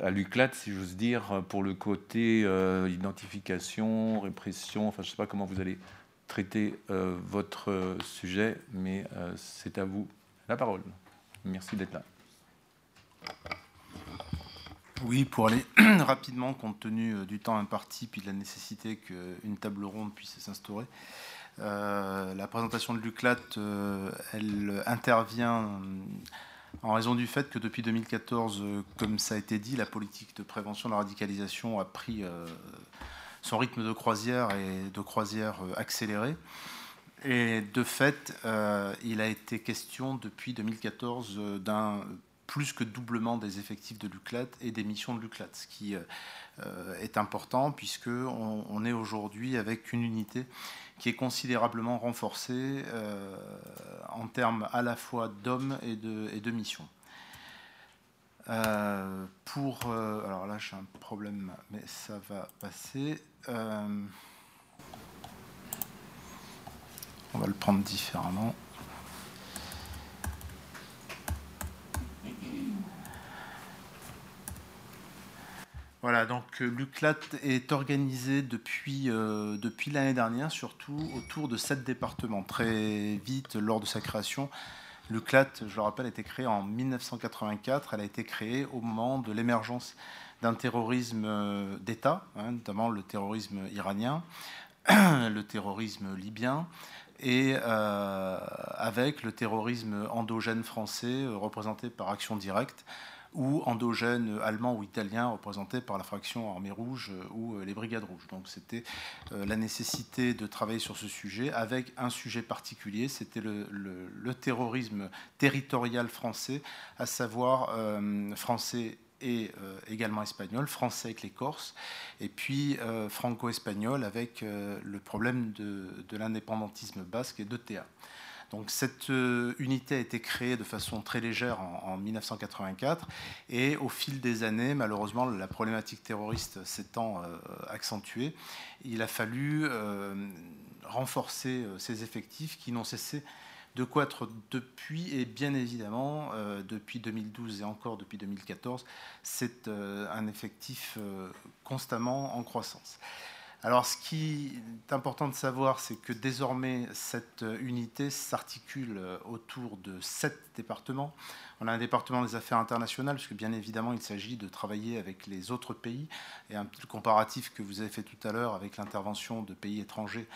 [0.00, 2.42] à l'UCLAT, si j'ose dire, pour le côté
[2.88, 4.86] identification, répression.
[4.86, 5.78] Enfin, je ne sais pas comment vous allez
[6.28, 10.06] traiter votre sujet, mais c'est à vous
[10.48, 10.82] la parole.
[11.44, 12.02] Merci d'être là.
[15.04, 15.64] Oui, pour aller
[16.00, 20.38] rapidement, compte tenu euh, du temps imparti, puis de la nécessité qu'une table ronde puisse
[20.38, 20.86] s'instaurer.
[21.60, 25.80] Euh, la présentation de l'UCLAT, euh, elle intervient
[26.82, 28.62] en raison du fait que depuis 2014,
[28.96, 32.24] comme ça a été dit, la politique de prévention de la radicalisation a pris
[33.42, 36.36] son rythme de croisière et de croisière accéléré.
[37.24, 42.00] Et de fait, euh, il a été question depuis 2014 euh, d'un
[42.46, 46.94] plus que doublement des effectifs de l'UCLAT et des missions de l'UCLAT, ce qui euh,
[47.00, 50.46] est important puisqu'on on est aujourd'hui avec une unité
[50.98, 52.82] qui est considérablement renforcée
[54.08, 56.88] en termes à la fois d'hommes et de, et de missions.
[59.44, 63.22] pour, alors là j'ai un problème, mais ça va passer.
[67.34, 68.54] On va le prendre différemment.
[76.00, 82.42] Voilà, donc l'UCLAT est organisé depuis, depuis l'année dernière, surtout autour de sept départements.
[82.44, 84.48] Très vite, lors de sa création,
[85.10, 87.94] l'UCLAT, je le rappelle, a été créée en 1984.
[87.94, 89.96] Elle a été créée au moment de l'émergence
[90.40, 94.22] d'un terrorisme d'État, hein, notamment le terrorisme iranien,
[94.88, 96.66] le terrorisme libyen,
[97.20, 98.38] et euh,
[98.74, 102.84] avec le terrorisme endogène français euh, représenté par Action Directe
[103.34, 108.04] ou endogène allemand ou italien représenté par la fraction Armée Rouge euh, ou les Brigades
[108.04, 108.26] Rouges.
[108.30, 108.84] Donc c'était
[109.30, 116.08] la nécessité de travailler sur ce sujet avec un sujet particulier, c'était le, terrorisme territorial
[116.08, 116.62] français,
[116.98, 117.76] à savoir
[118.36, 121.74] français et euh, également espagnol, français avec les Corses,
[122.20, 127.86] et puis euh, franco-espagnol avec euh, le problème de, l'indépendantisme basque et de Théa.
[128.50, 129.10] Donc cette
[129.58, 133.06] unité a été créée de façon très légère en, 1984
[133.50, 137.22] et au fil des années, malheureusement, la problématique terroriste s'étant
[137.68, 138.34] accentuée,
[138.86, 139.68] il a fallu
[140.82, 143.22] renforcer ces effectifs qui n'ont cessé
[143.78, 144.08] de quoi
[144.50, 148.84] depuis, et bien évidemment, euh, depuis 2012 et encore depuis 2014,
[149.22, 151.30] c'est euh, un effectif euh,
[151.62, 152.98] constamment en croissance.
[153.62, 160.00] Alors ce qui est important de savoir, c'est que désormais, cette unité s'articule autour de
[160.00, 161.12] sept départements.
[161.60, 165.26] On a un département des affaires internationales, puisque bien évidemment, il s'agit de travailler avec
[165.26, 166.06] les autres pays.
[166.50, 169.80] Et un petit comparatif que vous avez fait tout à l'heure avec l'intervention de pays
[169.80, 170.28] étrangers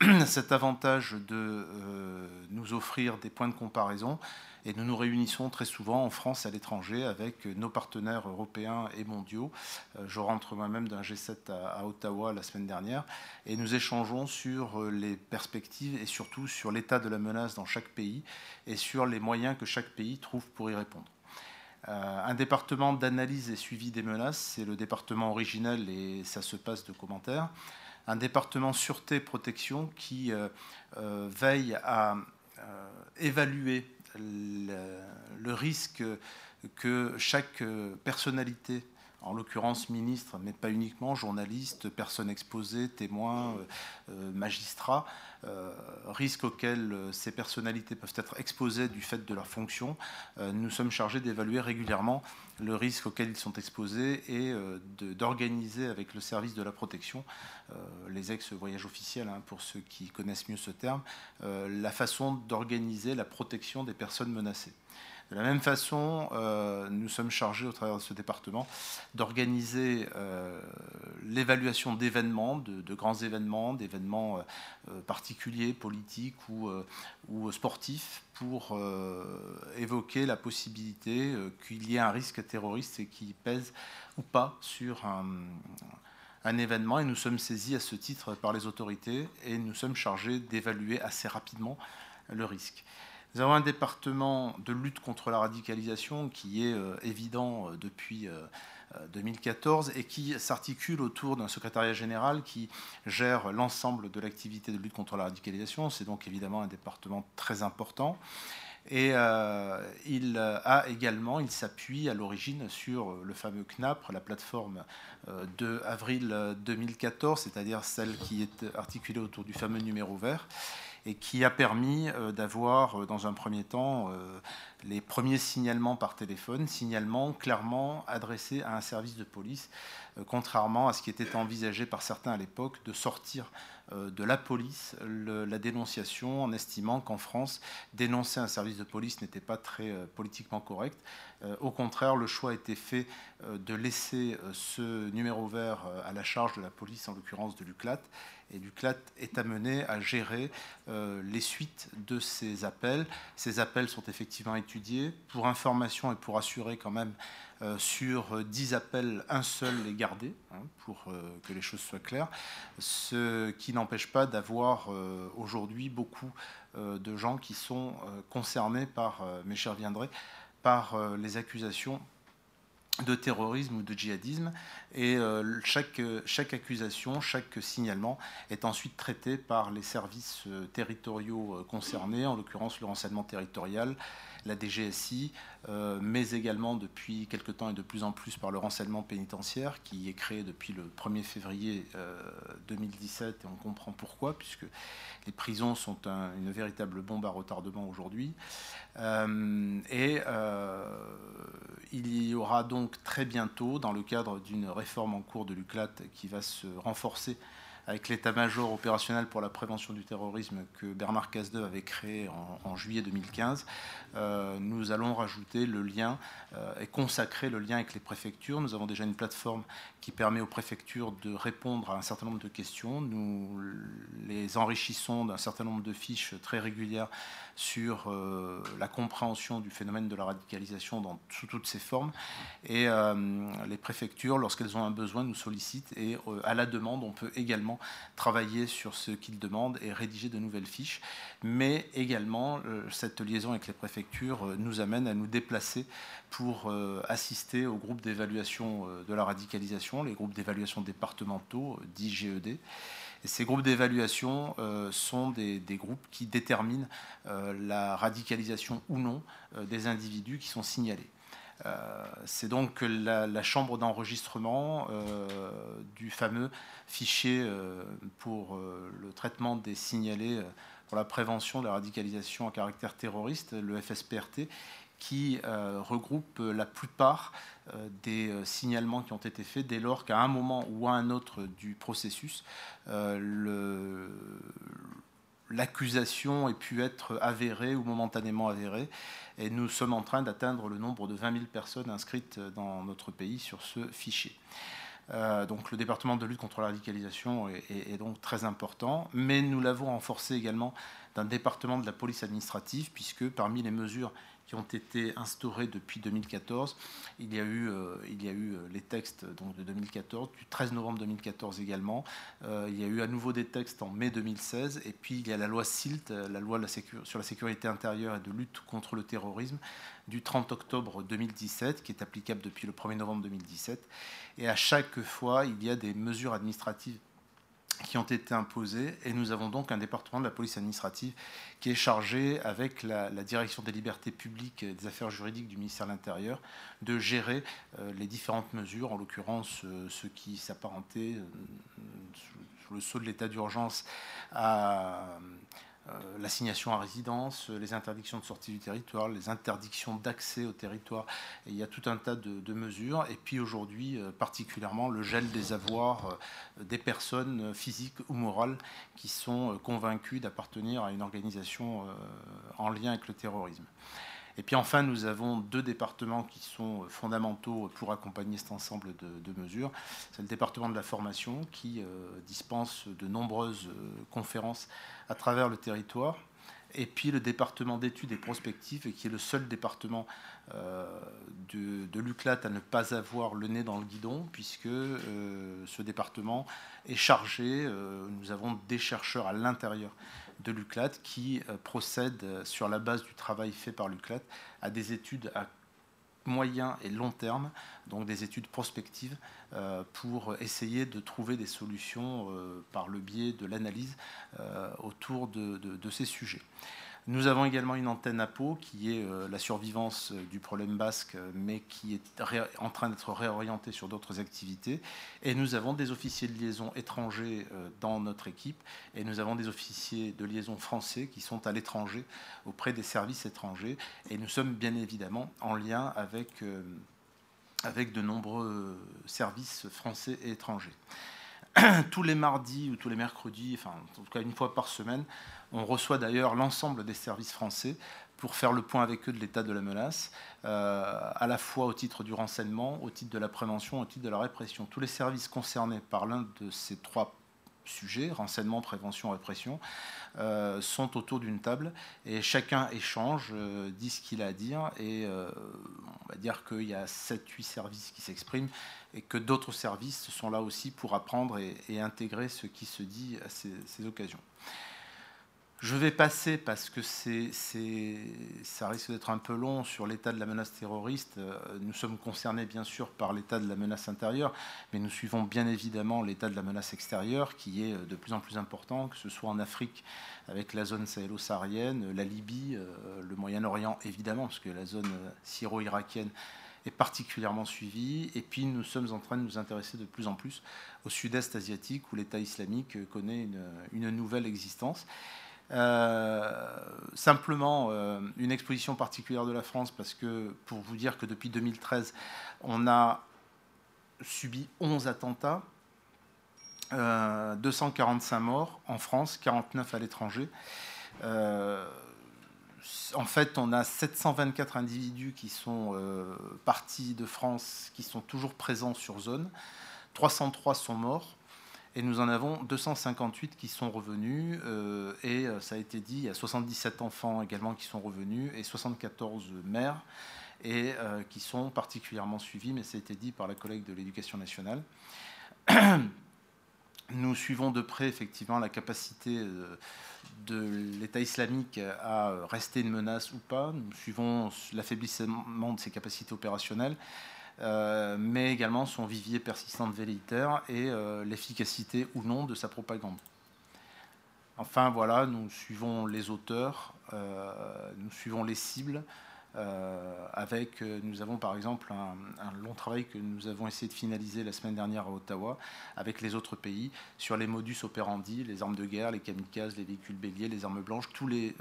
[0.26, 4.18] cet avantage de euh, nous offrir des points de comparaison
[4.66, 8.90] et nous nous réunissons très souvent en France et à l'étranger avec nos partenaires européens
[8.98, 9.50] et mondiaux.
[9.98, 13.04] Euh, je rentre moi-même d'un G7 à, Ottawa la semaine dernière
[13.46, 17.64] et nous échangeons sur euh, les perspectives et surtout sur l'état de la menace dans
[17.64, 18.22] chaque pays
[18.66, 21.10] et sur les moyens que chaque pays trouve pour y répondre.
[21.86, 26.84] un département d'analyse et suivi des menaces, c'est le département originel et ça se passe
[26.84, 27.48] de commentaires
[28.06, 30.48] un département sûreté-protection qui euh,
[30.96, 32.16] euh, veille à
[32.58, 33.84] euh, évaluer
[34.18, 36.02] le, risque
[36.74, 37.62] que chaque
[38.02, 38.82] personnalité
[39.26, 43.56] en l'occurrence ministre, mais pas uniquement, journalistes, personnes exposées, témoins,
[44.34, 45.04] magistrats,
[45.46, 45.70] euh,
[46.06, 49.96] risques auxquels euh, ces personnalités peuvent être exposées du fait de leur fonction.
[50.38, 52.22] Euh, nous sommes chargés d'évaluer régulièrement
[52.58, 54.54] le risque auquel ils sont exposés et
[54.98, 57.22] d'organiser avec le service de la protection,
[58.08, 61.02] les ex-voyages officiels, hein, pour ceux qui connaissent mieux ce terme,
[61.42, 64.72] la façon d'organiser la protection des personnes menacées.
[65.30, 68.68] De la même façon, euh, nous sommes chargés au travers de ce département
[69.14, 70.60] d'organiser euh,
[71.24, 74.38] l'évaluation d'événements, de, grands événements, d'événements
[74.88, 78.78] euh, particuliers, politiques ou, sportifs, pour
[79.78, 81.34] évoquer la possibilité
[81.66, 83.72] qu'il y ait un risque terroriste et qui pèse
[84.18, 85.24] ou pas sur un,
[86.44, 89.96] un événement et nous sommes saisis à ce titre par les autorités et nous sommes
[89.96, 91.76] chargés d'évaluer assez rapidement
[92.28, 92.84] le risque.
[93.36, 98.30] Nous avons un département de lutte contre la radicalisation qui est euh, évident euh, depuis
[99.12, 102.70] 2014 euh, et qui s'articule autour d'un secrétariat général qui
[103.04, 105.90] gère l'ensemble de l'activité de lutte contre la radicalisation.
[105.90, 108.16] C'est donc évidemment un département très important.
[108.88, 109.08] Et
[110.06, 114.84] il a également, il s'appuie à l'origine sur le fameux CNAP, la plateforme
[115.58, 120.46] de avril 2014, c'est-à-dire celle qui est articulée autour du fameux numéro vert
[121.06, 124.40] et qui a permis euh, d'avoir, euh, dans un premier temps, euh,
[124.84, 129.70] les premiers signalements par téléphone, signalements clairement adressés à un service de police,
[130.26, 133.50] contrairement à ce qui était envisagé par certains à l'époque, de sortir
[133.92, 137.60] de la police la dénonciation en estimant qu'en France,
[137.94, 140.98] dénoncer un service de police n'était pas très politiquement correct.
[141.60, 143.06] au contraire, le choix a été fait
[143.44, 148.00] de laisser ce numéro vert à la charge de la police, en l'occurrence de l'UCLAT,
[148.52, 150.50] et l'UCLAT est amené à gérer
[150.88, 153.06] euh, les suites de ces appels.
[153.34, 155.12] Ces appels sont effectivement étudiés.
[155.28, 157.12] Pour information et pour assurer quand même
[157.62, 161.98] euh, sur 10 appels, un seul est gardé, hein, pour euh, que les choses soient
[161.98, 162.28] claires,
[162.78, 164.88] ce qui n'empêche pas d'avoir
[165.36, 166.30] aujourd'hui beaucoup
[166.76, 167.94] de gens qui sont
[168.28, 170.10] concernés par, mais j'y reviendrai,
[170.62, 172.00] par les accusations
[173.04, 174.52] de terrorisme ou de djihadisme.
[174.94, 178.18] Et euh, chaque, chaque accusation, chaque signalement
[178.50, 183.96] est ensuite traité par les services euh, territoriaux euh, concernés, en l'occurrence le renseignement territorial,
[184.46, 185.32] la DGSI,
[186.00, 190.08] mais également depuis quelque temps et de plus en plus par le renseignement pénitentiaire qui
[190.08, 191.84] est créé depuis le 1er février
[192.68, 194.66] 2017 et on comprend pourquoi puisque
[195.26, 198.32] les prisons sont une véritable bombe à retardement aujourd'hui.
[198.96, 200.20] et
[201.92, 205.90] il y aura donc très bientôt, dans le cadre d'une réforme en cours de l'UCLAT
[206.14, 207.36] qui va se renforcer
[207.86, 212.28] avec l'état-major opérationnel pour la prévention du terrorisme que Bernard Cazeneuve avait créé
[212.64, 214.05] en, juillet 2015, euh,
[214.60, 216.18] nous allons rajouter le lien
[216.54, 218.60] euh, et consacrer le lien avec les préfectures.
[218.60, 219.62] Nous avons déjà une plateforme
[220.00, 223.00] qui permet aux préfectures de répondre à un certain nombre de questions.
[223.00, 223.60] Nous
[224.26, 227.08] les enrichissons d'un certain nombre de fiches très régulières
[227.56, 232.12] sur euh, la compréhension du phénomène de la radicalisation dans, sous toutes ses formes.
[232.64, 237.02] Et euh, les préfectures, lorsqu'elles ont un besoin, nous sollicitent et euh, à la demande,
[237.02, 237.78] on peut également
[238.14, 241.00] travailler sur ce qu'ils demandent et rédiger de nouvelles fiches.
[241.42, 244.05] Mais également, cette liaison avec les préfectures
[244.58, 245.86] nous amène à nous déplacer
[246.30, 246.72] pour
[247.08, 252.58] assister au groupe d'évaluation de la radicalisation, les groupes d'évaluation départementaux, dits GED
[253.26, 256.86] ces groupes d'évaluation euh, sont des, groupes qui déterminent
[257.26, 259.22] euh, la radicalisation ou non
[259.56, 261.08] euh, des individus qui sont signalés.
[262.26, 264.88] c'est donc la chambre d'enregistrement
[265.96, 266.50] du fameux
[266.86, 267.50] fichier
[268.18, 270.42] pour le traitement des signalés
[270.86, 274.48] pour la prévention de la radicalisation à caractère terroriste, le FSPRT,
[274.98, 277.32] qui euh, regroupe la plupart
[277.74, 280.92] euh, des euh, signalements qui ont été faits dès lors qu'à un moment ou à
[280.92, 282.44] un autre du processus,
[285.50, 288.88] l'accusation ait pu être avérée ou momentanément avérée.
[289.38, 293.10] Et nous sommes en train d'atteindre le nombre de 20 000 personnes inscrites dans notre
[293.10, 294.34] pays sur ce fichier.
[295.10, 299.60] Donc le département de lutte contre la radicalisation est, est donc très important, mais nous
[299.60, 300.74] l'avons renforcé également
[301.14, 304.12] d'un département de la police administrative, puisque parmi les mesures
[304.46, 306.76] qui ont été instaurés depuis 2014.
[307.18, 310.30] Il y a eu, euh, il y a eu euh, les textes donc, de 2014,
[310.38, 312.04] du 13 novembre 2014 également.
[312.44, 314.82] Euh, il y a eu à nouveau des textes en mai 2016.
[314.84, 316.60] Et puis il y a la loi SILT, la loi
[317.04, 319.58] sur la sécurité intérieure et de lutte contre le terrorisme,
[320.06, 323.88] du 30 octobre 2017, qui est applicable depuis le 1er novembre 2017.
[324.38, 326.98] Et à chaque fois, il y a des mesures administratives
[327.84, 328.94] qui ont été imposées.
[329.04, 331.12] Et nous avons donc un département de la police administrative
[331.60, 335.86] qui est chargé avec la, direction des libertés publiques et des affaires juridiques du ministère
[335.86, 336.40] de l'Intérieur
[336.82, 337.42] de gérer
[337.78, 341.80] euh, les différentes mesures, en l'occurrence euh, ce qui s'apparentait euh,
[342.66, 343.84] sous le sceau de l'état d'urgence
[344.32, 345.18] à
[346.18, 351.06] l'assignation à résidence, les interdictions de sortie du territoire, les interdictions d'accès au territoire.
[351.46, 353.06] il y a tout un tas de, mesures.
[353.10, 356.18] Et puis aujourd'hui, euh, particulièrement, le gel des avoirs
[356.60, 358.56] euh, des personnes physiques ou morales
[358.96, 361.86] qui sont convaincues d'appartenir à une organisation
[362.58, 363.64] en lien avec le terrorisme.
[364.38, 369.40] Et puis enfin, nous avons deux départements qui sont fondamentaux pour accompagner cet ensemble de,
[369.40, 369.72] mesures.
[370.12, 371.82] C'est le département de la formation qui
[372.26, 373.70] dispense de nombreuses
[374.10, 374.68] conférences
[375.08, 376.16] à travers le territoire.
[376.74, 380.06] Et puis le département d'études et prospectives, qui est le seul département
[380.54, 380.86] euh,
[381.48, 386.46] de, l'UCLAT à ne pas avoir le nez dans le guidon, puisque euh, ce département
[386.86, 389.90] est chargé, euh, nous avons des chercheurs à l'intérieur
[390.40, 394.20] de l'UCLAT qui procèdent sur la base du travail fait par l'UCLAT
[394.62, 395.46] à des études à
[396.26, 397.50] moyen et long terme,
[397.86, 399.16] donc des études prospectives
[399.54, 403.96] euh, pour essayer de trouver des solutions euh, par le biais de l'analyse
[404.40, 406.42] euh, autour de, ces sujets.
[407.08, 410.76] Nous avons également une antenne à Pau qui est euh, la survivance euh, du problème
[410.76, 412.22] basque, euh, mais qui est
[412.58, 414.82] en train d'être réorientée sur d'autres activités.
[415.22, 417.46] Et nous avons des officiers de liaison étrangers
[417.80, 418.60] dans notre équipe,
[418.94, 422.04] et nous avons des officiers de liaison français qui sont à l'étranger,
[422.44, 423.78] auprès des services étrangers.
[424.10, 426.42] Et nous sommes bien évidemment en lien avec,
[427.62, 428.76] avec de nombreux
[429.06, 430.74] services français et étrangers.
[431.90, 435.04] tous les mardis ou tous les mercredis, enfin en tout cas une fois par semaine,
[435.52, 437.76] on reçoit d'ailleurs l'ensemble des services français
[438.16, 440.10] pour faire le point avec eux de l'état de la menace,
[440.44, 444.04] euh, à la fois au titre du renseignement, au titre de la prévention, au titre
[444.04, 444.66] de la répression.
[444.66, 447.14] Tous les services concernés par l'un de ces trois
[447.66, 449.58] sujets, renseignement, prévention, répression,
[450.18, 451.72] euh, sont autour d'une table
[452.06, 456.62] et chacun échange, euh, dit ce qu'il a à dire et on va dire qu'il
[456.62, 458.48] y a 7-8 services qui s'expriment
[458.94, 463.18] et que d'autres services sont là aussi pour apprendre et, intégrer ce qui se dit
[463.24, 464.20] à ces occasions.
[465.60, 470.26] Je vais passer parce que ça risque d'être un peu long sur l'état de la
[470.26, 471.16] menace terroriste.
[471.16, 474.34] Euh, nous sommes concernés bien sûr par l'état de la menace intérieure,
[474.72, 478.20] mais nous suivons bien évidemment l'état de la menace extérieure qui est de plus en
[478.20, 479.82] plus important, que ce soit en Afrique
[480.28, 485.10] avec la zone sahélo-saharienne, la Libye, euh, le Moyen-Orient évidemment, parce que la zone euh,
[485.22, 486.10] syro-irakienne
[486.66, 488.10] est particulièrement suivie.
[488.14, 490.42] Et puis nous sommes en train de nous intéresser de plus en plus
[490.84, 493.26] au sud-est asiatique où l'État islamique connaît
[493.72, 494.86] une nouvelle existence.
[495.52, 496.58] Euh,
[496.94, 501.30] simplement, euh, une exposition particulière de la France, parce que pour vous dire que depuis
[501.30, 501.94] 2013,
[502.42, 503.04] on a
[504.02, 505.42] subi 11 attentats,
[506.72, 510.28] 245 euh, morts en France, 49 à l'étranger.
[512.94, 515.76] en fait, on a 724 individus qui sont
[516.44, 519.30] partis de France, qui sont toujours présents sur zone.
[519.94, 521.15] 303 sont morts
[521.76, 525.98] et nous en avons 258 qui sont revenus, euh, et euh, ça a été dit,
[525.98, 529.82] il y a 77 enfants également qui sont revenus, et 74 mères,
[530.42, 533.74] et euh, qui sont particulièrement suivis, mais ça a été dit par la collègue de
[533.74, 534.62] l'éducation nationale.
[536.94, 539.20] Nous suivons de près effectivement la capacité
[540.24, 540.40] de
[540.80, 543.52] l'État islamique à rester une menace ou pas.
[543.52, 546.76] Nous suivons l'affaiblissement de ses capacités opérationnelles.
[547.42, 552.48] Euh, mais également son vivier persistant de velléitaire et euh, l'efficacité ou non de sa
[552.48, 552.96] propagande.
[554.38, 558.82] Enfin voilà, nous suivons les auteurs, euh, nous suivons les cibles.
[560.14, 564.32] avec, nous avons par exemple un, long travail que nous avons essayé de finaliser la
[564.32, 565.36] semaine dernière à Ottawa
[565.76, 569.64] avec les autres pays sur les modus operandi, les armes de guerre, les kamikazes, les
[569.64, 571.34] véhicules béliers, les armes blanches, tous les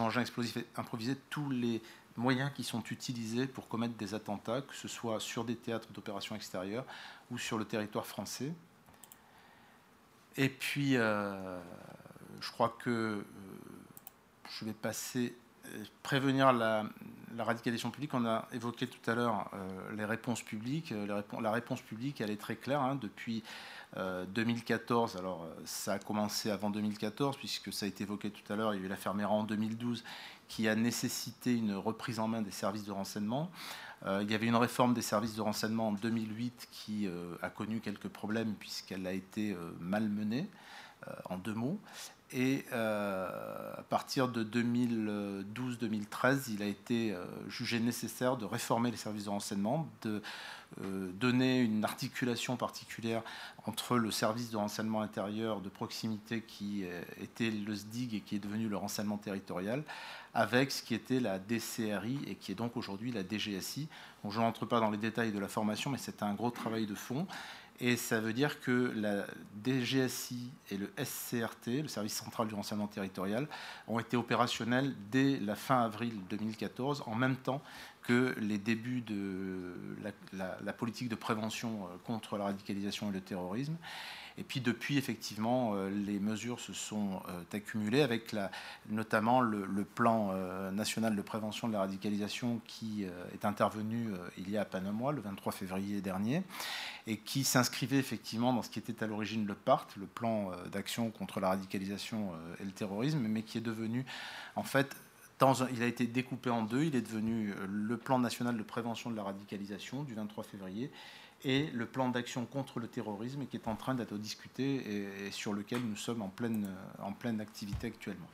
[0.00, 1.80] engins explosifs improvisés, tous les
[2.16, 6.34] moyens qui sont utilisés pour commettre des attentats, que ce soit sur des théâtres d'opérations
[6.36, 6.84] extérieures
[7.30, 8.52] ou sur le territoire français.
[10.36, 11.58] Et puis, euh,
[12.40, 13.22] je crois que euh,
[14.48, 15.34] je vais passer,
[15.66, 16.84] euh, prévenir la,
[17.38, 18.14] radicalisation publique.
[18.14, 19.50] On a évoqué tout à l'heure
[19.96, 20.92] les réponses publiques.
[21.40, 22.80] la réponse publique, elle est très claire.
[22.80, 23.44] Hein, depuis
[23.96, 28.74] 2014, alors ça a commencé avant 2014, puisque ça a été évoqué tout à l'heure,
[28.74, 30.02] il y a eu l'affaire Méran en 2012,
[30.50, 33.52] qui a nécessité une reprise en main des services de renseignement.
[34.04, 37.50] Euh, il y avait une réforme des services de renseignement en 2008 qui euh, a
[37.50, 40.48] connu quelques problèmes puisqu'elle a été euh, mal menée,
[41.30, 41.80] en deux mots.
[42.32, 47.12] Et à partir de 2012-2013, il a été
[47.48, 50.22] jugé nécessaire de réformer les services de renseignement, de
[50.80, 53.24] donner une articulation particulière
[53.66, 56.84] entre le service de renseignement intérieur de proximité qui
[57.20, 59.82] était le SDIG et qui est devenu le renseignement territorial,
[60.34, 63.88] avec ce qui était la DCRI et qui est donc aujourd'hui la DGSI.
[64.28, 66.94] je n'entre pas dans les détails de la formation, mais c'est un gros travail de
[66.94, 67.26] fond.
[67.80, 69.24] Et ça veut dire que la
[69.64, 73.48] DGSI et le SCRT, le service central du renseignement territorial,
[73.88, 77.62] ont été opérationnels dès la fin avril 2014, en même temps
[78.02, 79.74] que les débuts de
[80.32, 83.76] la politique de prévention euh, contre la radicalisation et le terrorisme.
[84.38, 88.34] Et puis depuis, effectivement, euh, les mesures se sont euh, accumulées avec
[88.88, 94.56] notamment le, plan euh, national de prévention de la radicalisation qui est intervenu il y
[94.56, 96.42] a à un mois, le 23 février dernier,
[97.06, 101.10] et qui s'inscrivait effectivement dans ce qui était à l'origine le PART, le plan d'action
[101.10, 104.04] contre la radicalisation et le terrorisme, mais qui est devenu
[104.54, 104.94] en fait
[105.72, 106.84] il a été découpé en deux.
[106.84, 110.90] Il est devenu le plan national de prévention de la radicalisation du 23 février
[111.44, 115.52] et le plan d'action contre le terrorisme qui est en train d'être discuté et, sur
[115.52, 116.68] lequel nous sommes en pleine,
[117.02, 118.28] en pleine activité actuellement.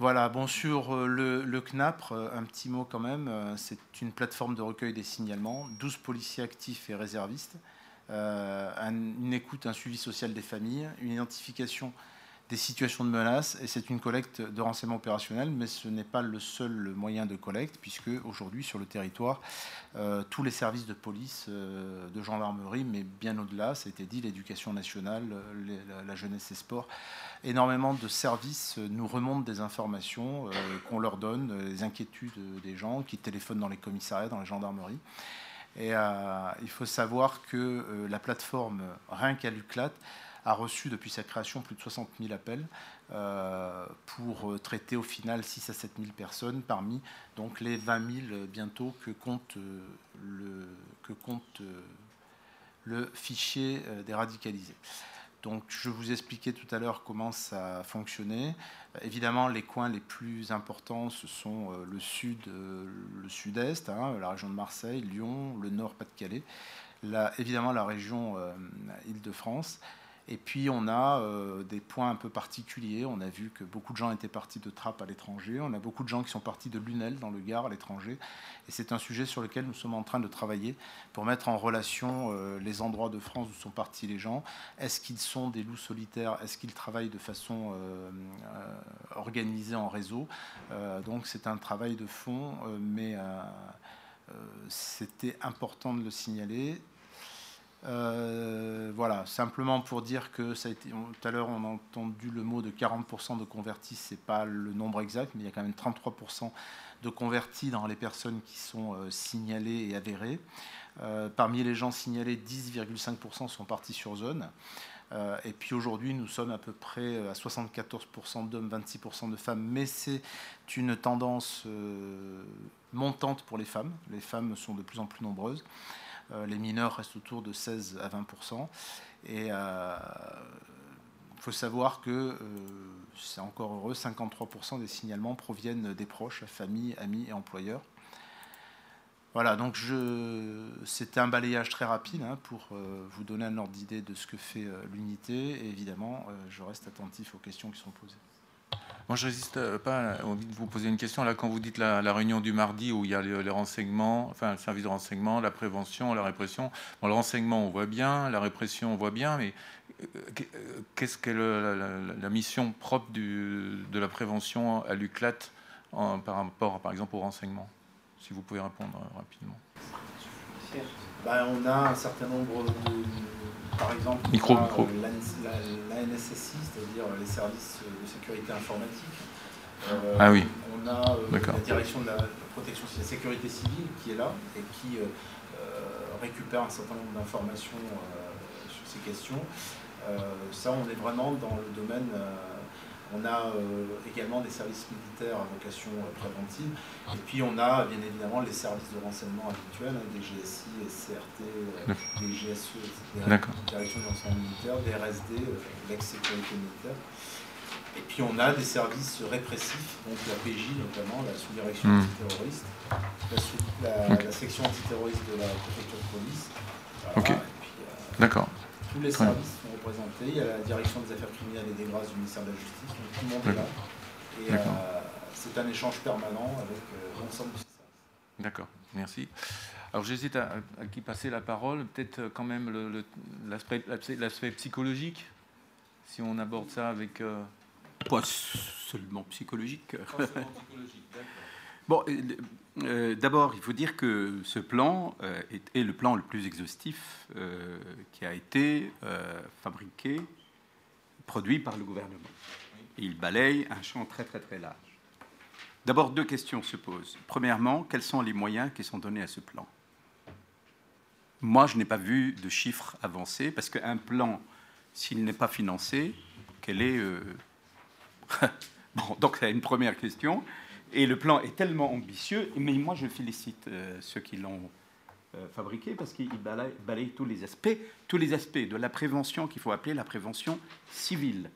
[0.00, 3.78] Voilà, bon, sur euh, le, le, CNAPR, euh, un petit mot quand même, euh, c'est
[4.00, 7.56] une plateforme de recueil des signalements, 12 policiers actifs et réservistes,
[8.08, 11.92] une écoute, un suivi social des familles, une identification
[12.50, 16.20] des situations de menace et c'est une collecte de renseignements opérationnels, mais ce n'est pas
[16.20, 19.40] le seul moyen de collecte, puisque aujourd'hui sur le territoire,
[19.94, 24.04] euh, tous les services de police, euh, de gendarmerie, mais bien au-delà, ça a été
[24.04, 25.22] dit, l'éducation nationale,
[26.06, 26.88] la, jeunesse et sport,
[27.44, 30.52] énormément de services nous remontent des informations euh,
[30.88, 32.32] qu'on leur donne, les inquiétudes
[32.64, 34.98] des gens qui téléphonent dans les commissariats, dans les gendarmeries.
[35.76, 35.92] Et
[36.62, 39.92] il faut savoir que la plateforme, rien qu'à l'UCLAT,
[40.44, 42.66] a reçu depuis sa création plus de 60 000 appels
[43.12, 47.00] euh, pour euh, traiter au final 6 à 7 000 personnes parmi
[47.36, 49.80] donc les 20 000 bientôt que compte euh,
[50.22, 50.68] le,
[51.02, 51.62] que compte,
[52.84, 54.76] le fichier des radicalisés.
[55.42, 58.54] Donc je vous expliquais tout à l'heure comment ça fonctionnait.
[59.02, 64.50] Évidemment, les coins les plus importants, ce sont le sud, le sud-est, hein, la région
[64.50, 66.42] de Marseille, Lyon, le nord, Pas-de-Calais,
[67.38, 68.36] évidemment la région
[69.06, 69.80] Île-de-France,
[70.32, 73.04] Et puis on a euh, des points un peu particuliers.
[73.04, 75.60] On a vu que beaucoup de gens étaient partis de Trappes à l'étranger.
[75.60, 78.16] On a beaucoup de gens qui sont partis de Lunel dans le Gard à l'étranger.
[78.68, 80.76] Et c'est un sujet sur lequel nous sommes en train de travailler
[81.12, 84.44] pour mettre en relation euh, les endroits de France où sont partis les gens.
[84.78, 86.38] Est-ce qu'ils sont des loups solitaires?
[86.44, 88.10] Est-ce qu'ils travaillent de façon euh,
[89.16, 90.28] organisée en réseau?
[91.04, 93.16] Donc c'est un travail de fond, mais
[94.68, 96.80] c'était important de le signaler.
[97.86, 102.70] Euh, voilà, simplement pour dire que tout à l'heure on a entendu le mot de
[102.70, 106.50] 40% de convertis, c'est pas le nombre exact, mais il y a quand même 33%
[107.02, 110.38] de convertis dans les personnes qui sont euh, signalées et avérées.
[111.02, 114.50] Euh, parmi les gens signalés, 10,5% sont partis sur zone.
[115.44, 119.86] et puis aujourd'hui, nous sommes à peu près à 74% d'hommes, 26% de femmes, mais
[119.86, 120.22] c'est
[120.76, 121.66] une tendance
[122.92, 123.92] montante pour les femmes.
[124.10, 125.64] Les femmes sont de plus en plus nombreuses.
[126.32, 128.68] Euh, les mineurs restent autour de 16 à 20%
[129.26, 129.96] Et il euh,
[131.38, 132.36] faut savoir que euh,
[133.16, 137.82] c'est encore heureux, 53% des signalements proviennent des proches, familles, amis et employeurs.
[139.32, 139.78] Voilà, donc
[140.84, 144.36] c'était un balayage très rapide hein, pour vous donner un ordre d'idée de ce que
[144.36, 145.34] fait l'unité.
[145.34, 148.16] Et évidemment, je reste attentif aux questions qui sont posées.
[149.10, 151.24] Moi, je résiste euh, pas envie de vous poser une question.
[151.24, 154.52] Là, quand vous dites la, réunion du mardi où il y a les, renseignements, enfin
[154.52, 156.70] le service de renseignement, la prévention, la répression.
[157.02, 159.52] Bon, le renseignement, on voit bien, la répression, on voit bien, mais
[160.00, 160.20] euh,
[160.54, 165.50] euh, qu'est-ce qu'est la, mission propre de la prévention à l'UCLAT
[165.90, 167.68] par rapport, par exemple, au renseignement?
[168.20, 169.58] Si vous pouvez répondre rapidement.
[171.24, 172.70] Ben, on a un certain nombre de
[173.80, 174.60] par exemple, micro, la,
[176.04, 179.16] NSSI, c'est-à-dire les services de sécurité informatique.
[179.90, 180.44] Euh, ah oui.
[180.76, 182.18] On a euh, la direction de la
[182.54, 185.06] protection de la sécurité civile qui est là et qui euh,
[186.20, 187.80] récupère un certain nombre d'informations
[188.68, 189.40] sur ces questions.
[190.52, 192.08] ça, on est vraiment dans le domaine
[193.12, 196.70] on a euh, également des services militaires à vocation euh, préventive.
[197.14, 201.42] Et puis on a bien évidemment les services de renseignement habituels, hein, des GSI, CRT,
[201.42, 203.40] euh, des GSE, etc.
[203.66, 205.34] Direction de renseignement militaire, des RSD,
[205.88, 206.98] l'ex-sécurité militaire.
[207.96, 212.00] Et puis on a des services répressifs, donc la PJ notamment, la sous-direction hmm.
[212.00, 212.64] antiterroriste,
[213.82, 216.46] la, section antiterroriste de la préfecture de police.
[217.16, 217.32] ok.
[218.20, 218.48] D'accord.
[218.92, 220.26] Tous les services sont représentés.
[220.26, 222.56] Il y a la direction des affaires criminelles et des grâces du ministère de la
[222.56, 222.88] Justice.
[222.88, 223.66] Donc tout le monde est là.
[224.40, 225.00] Et euh,
[225.34, 227.78] c'est un échange permanent avec euh, l'ensemble du service.
[228.38, 229.28] D'accord, merci.
[229.92, 230.56] Alors j'hésite à,
[230.90, 231.84] qui passer la parole.
[231.86, 233.04] Peut-être euh, quand même
[233.48, 235.26] l'aspect psychologique,
[236.06, 237.22] si on aborde ça avec...
[238.08, 239.96] Pas seulement psychologique.
[240.16, 241.26] Pas seulement psychologique, d'accord.
[241.86, 242.04] Bon,
[242.78, 245.42] euh, d'abord, il faut dire que ce plan euh,
[245.74, 247.78] est, le plan le plus exhaustif euh,
[248.12, 248.92] qui a été
[249.62, 250.20] fabriqué,
[251.26, 252.18] produit par le gouvernement.
[252.98, 254.76] il balaye un champ très très très large.
[255.86, 257.16] D'abord, deux questions se posent.
[257.26, 259.66] Premièrement, quels sont les moyens qui sont donnés à ce plan?
[261.40, 264.42] Moi, je n'ai pas vu de chiffres avancés, parce qu'un plan,
[264.92, 266.14] s'il n'est pas financé,
[266.60, 267.00] quel est...
[268.94, 270.44] bon, donc c'est une première question.
[270.92, 274.70] Et le plan est tellement ambitieux, mais moi je félicite euh, ceux qui l'ont
[275.36, 277.76] euh, fabriqué parce qu'il balaye, tous les aspects,
[278.08, 280.58] tous les aspects de la prévention qu'il faut appeler la prévention
[280.90, 281.50] civile,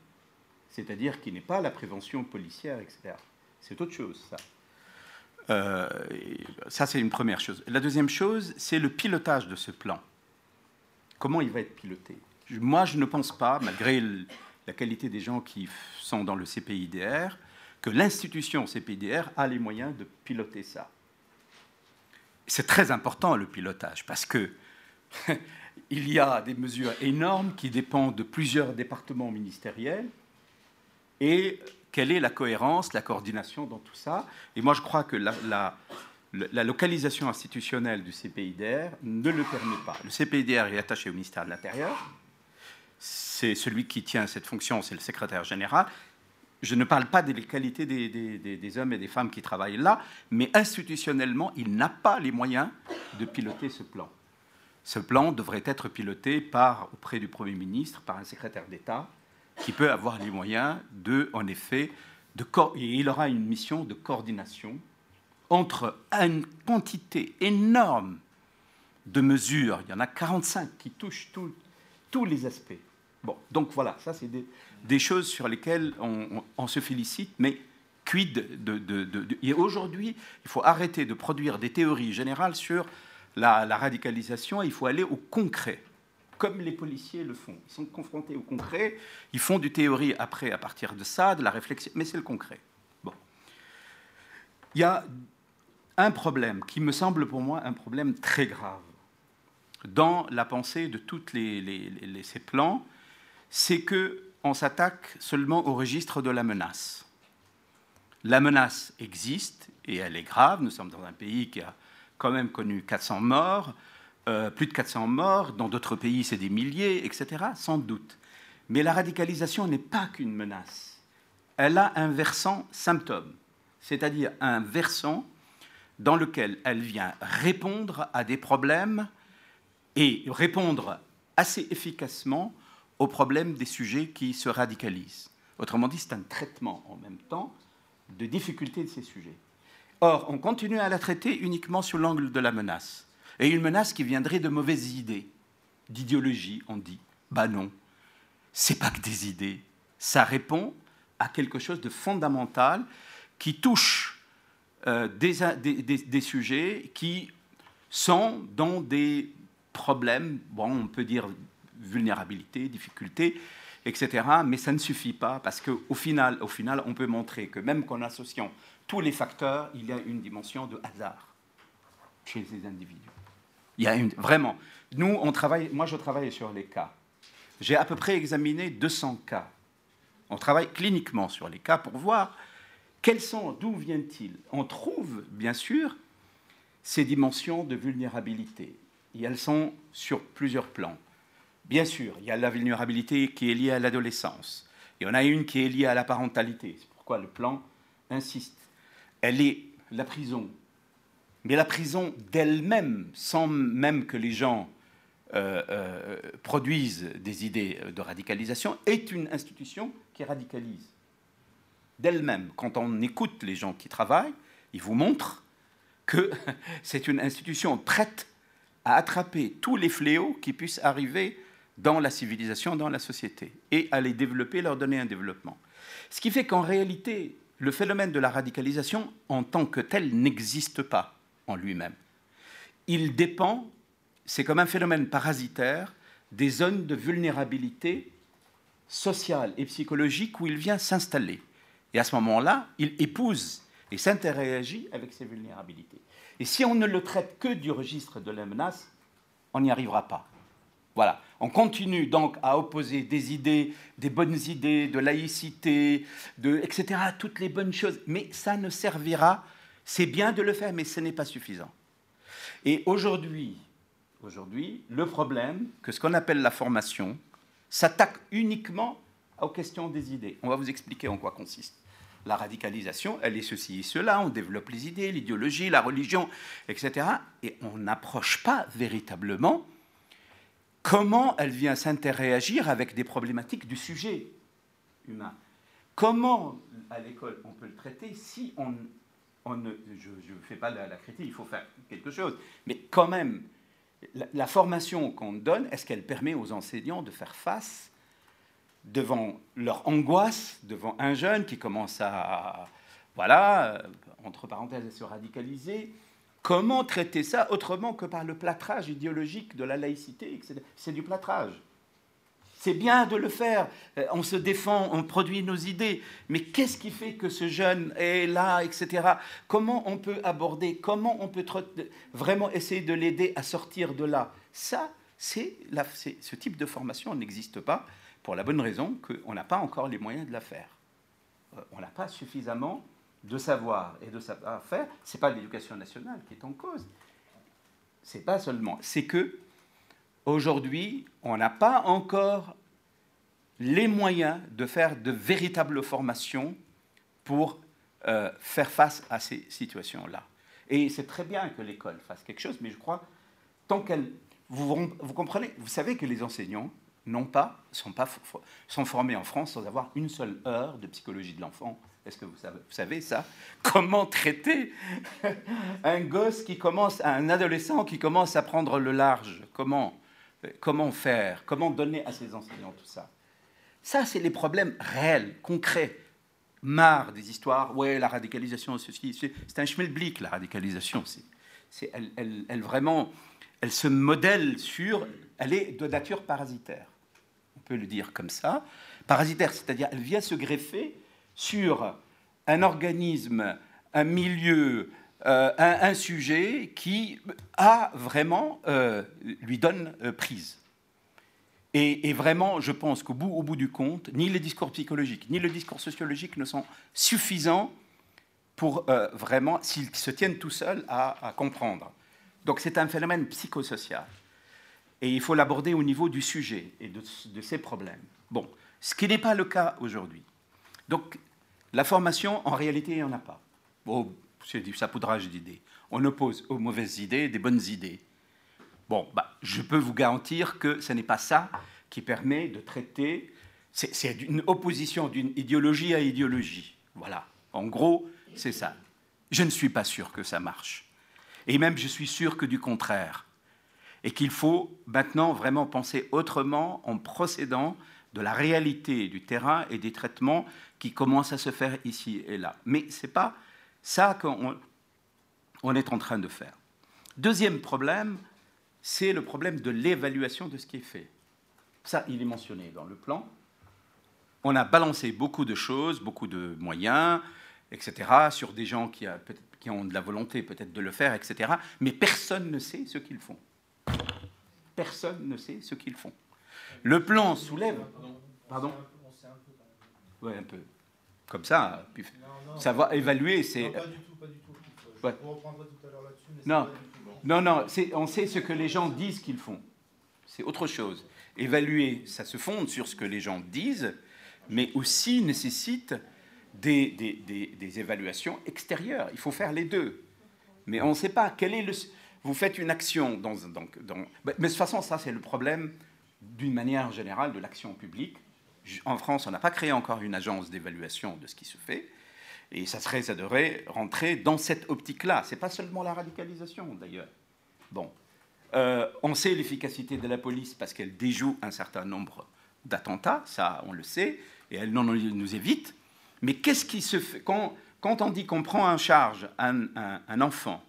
[0.69, 3.15] c'est-à-dire qui n'est pas la prévention policière, etc.
[3.59, 4.37] C'est autre chose, ça.
[5.49, 5.89] Euh,
[6.69, 7.63] ça, c'est une première chose.
[7.67, 10.01] La deuxième chose, c'est le pilotage de ce plan.
[11.19, 12.17] Comment il va être piloté?
[12.49, 14.01] Moi, je ne pense pas, malgré
[14.67, 15.67] la qualité des gens qui
[15.99, 17.37] sont dans le CPIDR,
[17.85, 20.89] que l'institution CPDR a les moyens de piloter ça.
[22.47, 24.49] C'est très important le pilotage parce que
[25.91, 30.07] il y a des mesures énormes qui dépendent de plusieurs départements ministériels
[31.21, 31.59] et
[31.91, 34.25] quelle est la cohérence, la coordination dans tout ça.
[34.55, 35.35] Et moi, je crois que la,
[36.33, 39.97] la, localisation institutionnelle du CPIDR ne le permet pas.
[40.03, 41.95] Le CPIDR est attaché au ministère de l'Intérieur.
[42.97, 45.85] C'est celui qui tient cette fonction, c'est le secrétaire général.
[46.61, 50.01] Je ne parle pas des qualités des, hommes et des femmes qui travaillent là,
[50.31, 52.69] mais institutionnellement, il n'a pas les moyens
[53.19, 54.09] de piloter ce plan.
[54.83, 59.07] Ce plan devrait être piloté par, auprès du Premier ministre, par un secrétaire d'État,
[59.57, 61.91] qui peut avoir les moyens de, en effet,
[62.35, 64.77] de, et il aura une mission de coordination
[65.49, 68.19] entre une quantité énorme
[69.05, 71.31] de mesures, il y en a 45 qui touchent
[72.11, 72.73] tous les aspects.
[73.23, 74.45] Bon, donc voilà, ça c'est des,
[74.87, 77.59] des choses sur lesquelles on, se félicite, mais
[78.05, 79.27] quid de...
[79.41, 82.85] et aujourd'hui, il faut arrêter de produire des théories générales sur
[83.35, 85.81] la, radicalisation, il faut aller au concret.
[86.37, 87.57] comme les policiers le font.
[87.67, 88.97] Ils sont confrontés au concret,
[89.33, 92.23] ils font du théorie après à partir de ça, de la réflexion, mais c'est le
[92.23, 92.59] concret.
[93.03, 93.13] Bon.
[94.75, 95.05] Il y a
[95.97, 98.81] un problème qui me semble pour moi un problème très grave
[99.87, 102.85] dans la pensée de tous ces plans,
[103.49, 107.03] c'est que on s'attaque seulement au registre de la menace.
[108.23, 110.61] La menace existe et elle est grave.
[110.61, 111.73] Nous sommes dans un pays qui a
[112.19, 113.73] quand même connu 400 morts,
[114.29, 115.53] euh, plus de 400 morts.
[115.53, 117.45] Dans d'autres pays, c'est des milliers, etc.
[117.55, 118.19] Sans doute.
[118.69, 121.01] Mais la radicalisation n'est pas qu'une menace.
[121.57, 123.33] Elle a un versant symptôme,
[123.79, 125.25] c'est-à-dire un versant
[125.97, 129.07] dans lequel elle vient répondre à des problèmes
[129.95, 130.99] et répondre
[131.35, 132.53] assez efficacement
[132.99, 135.29] aux problèmes des sujets qui se radicalisent.
[135.59, 137.53] Autrement dit, c'est un traitement en même temps
[138.17, 139.35] de difficultés de ces sujets.
[140.01, 143.07] Or, on continue à la traiter uniquement sous l'angle de la menace.
[143.39, 145.27] Et une menace qui viendrait de mauvaises idées,
[145.89, 146.99] d'idéologie, on dit.
[147.31, 147.71] Bah non,
[148.53, 149.61] c'est pas que des idées.
[149.97, 150.73] Ça répond
[151.19, 152.85] à quelque chose de fondamental
[153.39, 154.21] qui touche
[154.87, 157.31] euh, des, sujets qui
[157.89, 159.31] sont dans des
[159.73, 161.27] problèmes, bon, on peut dire
[161.79, 163.39] vulnérabilité, difficulté,
[163.85, 164.23] etc.
[164.45, 167.85] Mais ça ne suffit pas parce qu'au final, au final, on peut montrer que même
[167.85, 168.51] qu'en associant
[168.87, 171.33] tous les facteurs, il y a une dimension de hasard
[172.25, 173.01] chez ces individus.
[173.77, 174.57] Il y a une, vraiment.
[174.95, 176.93] Nous, on travaille, moi je travaille sur les cas.
[177.61, 179.49] J'ai à peu près examiné 200 cas.
[180.29, 182.35] On travaille cliniquement sur les cas pour voir
[183.01, 184.35] quels sont, d'où viennent-ils.
[184.51, 185.95] On trouve, bien sûr,
[186.83, 188.75] ces dimensions de vulnérabilité
[189.13, 190.97] et elles sont sur plusieurs plans.
[191.65, 194.69] Bien sûr, il y a la vulnérabilité qui est liée à l'adolescence.
[194.99, 196.75] Et on a une qui est liée à la parentalité.
[196.79, 197.61] C'est pourquoi le plan
[198.09, 198.57] insiste.
[199.21, 200.49] Elle est la prison.
[201.43, 204.69] Mais la prison d'elle-même, sans même que les gens
[205.33, 210.89] euh, euh, produisent des idées de radicalisation, est une institution qui radicalise.
[211.97, 214.33] D'elle-même, quand on écoute les gens qui travaillent,
[214.73, 215.43] ils vous montrent
[216.05, 216.29] que
[216.83, 218.27] c'est une institution prête
[218.83, 221.39] à attraper tous les fléaux qui puissent arriver
[221.77, 225.57] dans la civilisation, dans la société, et à les développer, leur donner un développement.
[226.09, 230.81] Ce qui fait qu'en réalité, le phénomène de la radicalisation en tant que tel n'existe
[230.81, 231.93] pas en lui-même.
[232.87, 233.69] Il dépend,
[234.25, 235.93] c'est comme un phénomène parasitaire,
[236.31, 238.11] des zones de vulnérabilité
[238.87, 241.41] sociale et psychologique où il vient s'installer.
[241.93, 246.01] Et à ce moment-là, il épouse et s'interagit avec ces vulnérabilités.
[246.39, 248.91] Et si on ne le traite que du registre de la menace,
[249.53, 250.27] on n'y arrivera pas.
[250.95, 251.21] Voilà.
[251.39, 256.05] On continue donc à opposer des idées, des bonnes idées, de laïcité,
[256.37, 257.99] de, etc., toutes les bonnes choses.
[258.07, 259.43] Mais ça ne servira.
[259.83, 261.71] C'est bien de le faire, mais ce n'est pas suffisant.
[262.63, 263.57] Et aujourd'hui,
[264.23, 267.17] aujourd'hui, le problème, que ce qu'on appelle la formation,
[267.69, 268.99] s'attaque uniquement
[269.41, 270.39] aux questions des idées.
[270.41, 271.75] On va vous expliquer en quoi consiste
[272.25, 276.27] la radicalisation, elle est ceci et cela, on développe les idées, l'idéologie, la religion,
[276.67, 277.07] etc.
[277.43, 279.65] Et on n'approche pas véritablement
[280.85, 284.27] comment elle vient s'interréagir avec des problématiques du sujet
[285.07, 285.33] humain?
[285.95, 286.59] Comment,
[286.91, 288.69] à l'école, on peut le traiter si on,
[289.55, 289.71] ne...
[289.97, 292.37] Je ne fais pas la, critique, il faut faire quelque chose.
[292.67, 293.43] Mais quand même,
[294.33, 297.91] la formation qu'on donne, est-ce qu'elle permet aux enseignants de faire face
[298.83, 302.69] devant leur angoisse, devant un jeune qui commence à,
[303.15, 303.87] voilà,
[304.23, 305.91] entre parenthèses, à se radicaliser,
[306.45, 310.39] comment traiter ça autrement que par le plâtrage idéologique de la laïcité
[310.75, 311.59] C'est du plâtrage.
[312.59, 313.67] C'est bien de le faire,
[313.97, 317.93] euh, on se défend, on produit nos idées, mais qu'est-ce qui fait que ce jeune
[317.97, 319.13] est là, etc.
[319.47, 321.45] Comment on peut aborder, comment on peut
[322.13, 324.31] vraiment essayer de l'aider à sortir de là?
[324.53, 327.87] Ça, c'est ce type de formation n'existe pas
[328.21, 330.69] pour la bonne raison qu'on n'a pas encore les moyens de la faire.
[331.57, 332.85] Euh, on n'a pas suffisamment
[333.25, 334.87] de savoir et de savoir-faire.
[335.03, 336.85] Ce n'est pas l'éducation nationale qui est en cause.
[338.03, 338.77] C'est pas seulement.
[338.81, 339.39] C'est que
[340.25, 342.55] aujourd'hui, on n'a pas encore
[343.59, 346.55] les moyens de faire de véritables formations
[347.23, 347.59] pour
[348.07, 350.23] euh, faire face à ces situations-là.
[350.69, 353.05] Et c'est très bien que l'école fasse quelque chose, mais je crois,
[353.67, 354.11] tant qu'elle...
[354.49, 356.69] Vous, vous comprenez Vous savez que les enseignants,
[357.07, 358.07] non pas, sont, pas,
[358.67, 361.79] sont formés en France sans avoir une seule heure de psychologie de l'enfant.
[362.05, 362.37] Est-ce que vous
[362.69, 363.25] savez, ça?
[363.63, 364.71] Comment traiter
[365.83, 369.41] un gosse qui commence, un adolescent qui commence à prendre le large?
[369.53, 369.99] Comment,
[370.59, 371.43] comment faire?
[371.45, 373.09] Comment donner à ses enseignants tout ça?
[373.81, 375.97] Ça, c'est les problèmes réels, concrets.
[376.61, 381.03] Marre des histoires, ouais, la radicalisation, ceci, c'est un schmilblick, la radicalisation.
[381.05, 383.11] C'est, elle, elle, elle, vraiment,
[383.61, 386.87] elle se modèle sur, elle est de nature parasitaire.
[387.57, 388.65] On peut le dire comme ça.
[389.05, 390.95] Parasitaire, c'est-à-dire elle vient se greffer
[391.35, 391.95] sur
[392.47, 393.57] un organisme,
[393.93, 394.91] un milieu,
[395.25, 397.19] euh, un, sujet qui
[397.57, 399.03] a vraiment, euh,
[399.41, 400.59] lui donne euh, prise.
[401.73, 405.39] Et, vraiment, je pense qu'au bout, au bout du compte, ni les discours psychologiques, ni
[405.39, 407.69] le discours sociologique ne sont suffisants
[408.55, 411.91] pour vraiment, s'ils se tiennent tout seuls, à, comprendre.
[412.45, 414.05] Donc c'est un phénomène psychosocial.
[415.01, 418.03] Et il faut l'aborder au niveau du sujet et de, de ses problèmes.
[418.31, 418.49] Bon,
[418.79, 420.23] ce qui n'est pas le cas aujourd'hui.
[420.89, 421.17] Donc
[421.73, 423.41] la formation, en réalité, il n'y en a pas.
[423.85, 424.15] Bon,
[424.45, 425.61] c'est du sapoudrage d'idées.
[425.91, 427.99] On oppose aux mauvaises idées des bonnes idées.
[428.87, 431.49] Bon, bah, je peux vous garantir que ce n'est pas ça
[431.89, 433.33] qui permet de traiter.
[433.71, 436.77] C'est une opposition d'une idéologie à idéologie.
[436.93, 437.25] Voilà.
[437.51, 438.75] En gros, c'est ça.
[439.31, 440.85] Je ne suis pas sûr que ça marche.
[441.47, 443.25] Et même, je suis sûr que du contraire.
[444.03, 447.75] Et qu'il faut maintenant vraiment penser autrement en procédant
[448.15, 450.45] de la réalité du terrain et des traitements
[450.79, 452.55] qui commencent à se faire ici et là.
[452.65, 453.35] Mais ce n'est pas
[453.83, 454.57] ça qu'on
[455.61, 456.57] on est en train de faire.
[457.17, 458.17] Deuxième problème,
[458.81, 461.09] c'est le problème de l'évaluation de ce qui est fait.
[461.83, 463.27] Ça, il est mentionné dans le plan.
[464.43, 467.19] On a balancé beaucoup de choses, beaucoup de moyens,
[467.71, 469.07] etc., sur des gens qui,
[469.59, 472.97] qui ont de la volonté peut-être de le faire, etc., mais personne ne sait ce
[472.97, 473.37] qu'ils font.
[474.75, 476.13] Personne ne sait ce qu'ils font.
[476.85, 477.79] Le plan soulève.
[478.47, 478.71] Pardon
[480.21, 480.59] Oui, un peu.
[481.27, 481.83] Comme ça,
[482.59, 483.41] ça va évaluer.
[483.41, 483.63] C'est...
[483.63, 484.51] Non, pas du tout, pas du tout.
[485.03, 486.47] Je vous reprendrai tout à l'heure là-dessus.
[486.47, 486.69] non.
[487.23, 487.65] non, non,
[487.95, 489.59] on sait ce que les gens disent qu'ils font.
[490.27, 491.03] C'est autre chose.
[491.35, 493.95] Évaluer, ça se fonde sur ce que les gens disent,
[494.47, 495.95] mais aussi nécessite
[496.53, 499.09] des, des, des, des évaluations extérieures.
[499.11, 500.03] Il faut faire les deux.
[500.67, 501.73] Mais on ne sait pas quel est le.
[502.21, 503.33] Vous faites une action dans.
[503.33, 504.05] dans, dans...
[504.23, 505.73] Mais de toute façon, ça, c'est le problème
[506.37, 508.17] d'une manière générale de l'action publique.
[508.85, 511.87] En France, on n'a pas créé encore une agence d'évaluation de ce qui se fait.
[512.51, 515.23] Et ça serait, ça devrait rentrer dans cette optique-là.
[515.25, 517.07] C'est pas seulement la radicalisation, d'ailleurs.
[517.71, 517.91] Bon,
[518.53, 522.27] euh, on sait l'efficacité de la police parce qu'elle déjoue un certain nombre
[522.63, 524.19] d'attentats, ça, on le sait,
[524.51, 525.75] et elle nous évite.
[526.21, 527.21] Mais qu'est-ce qui se fait?
[527.21, 530.63] Quand, quand on dit qu'on prend en charge un enfant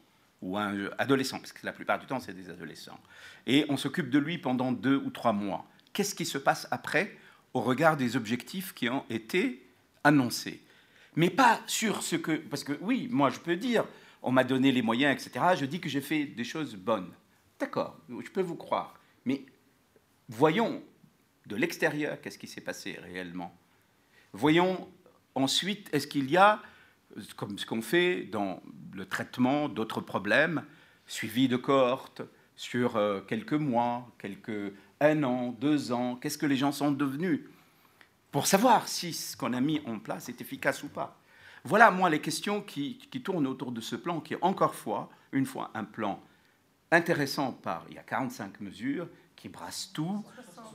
[0.46, 2.98] ou un adolescent, parce que la plupart du temps c'est des adolescents,
[3.46, 5.66] et on s'occupe de lui pendant deux ou trois mois.
[5.92, 7.16] Qu'est-ce qui se passe après
[7.54, 9.66] au regard des objectifs qui ont été
[10.04, 10.62] annoncés?
[11.16, 12.32] Mais pas sur ce que...
[12.32, 13.84] Parce que oui, moi je peux dire,
[14.22, 15.44] on m'a donné les moyens, etc.
[15.58, 17.12] Je dis que j'ai fait des choses bonnes.
[17.58, 19.00] D'accord, je peux vous croire.
[19.24, 19.44] Mais
[20.28, 20.82] voyons
[21.46, 23.56] de l'extérieur qu'est-ce qui s'est passé réellement.
[24.32, 24.88] Voyons
[25.34, 26.60] ensuite, est-ce qu'il y a,
[27.36, 28.62] comme ce qu'on fait dans
[28.94, 30.64] le traitement d'autres problèmes,
[31.06, 32.22] suivi de cohortes,
[32.56, 37.42] sur euh, quelques mois, quelques un an, deux ans, qu'est-ce que les gens sont devenus,
[38.32, 41.18] pour savoir si ce qu'on a mis en place est efficace ou pas.
[41.64, 45.46] Voilà, moi, les questions qui, tournent autour de ce plan, qui est encore fois, une
[45.46, 46.22] fois, un plan
[46.90, 50.24] intéressant par, il y a 45 mesures, qui brassent tout.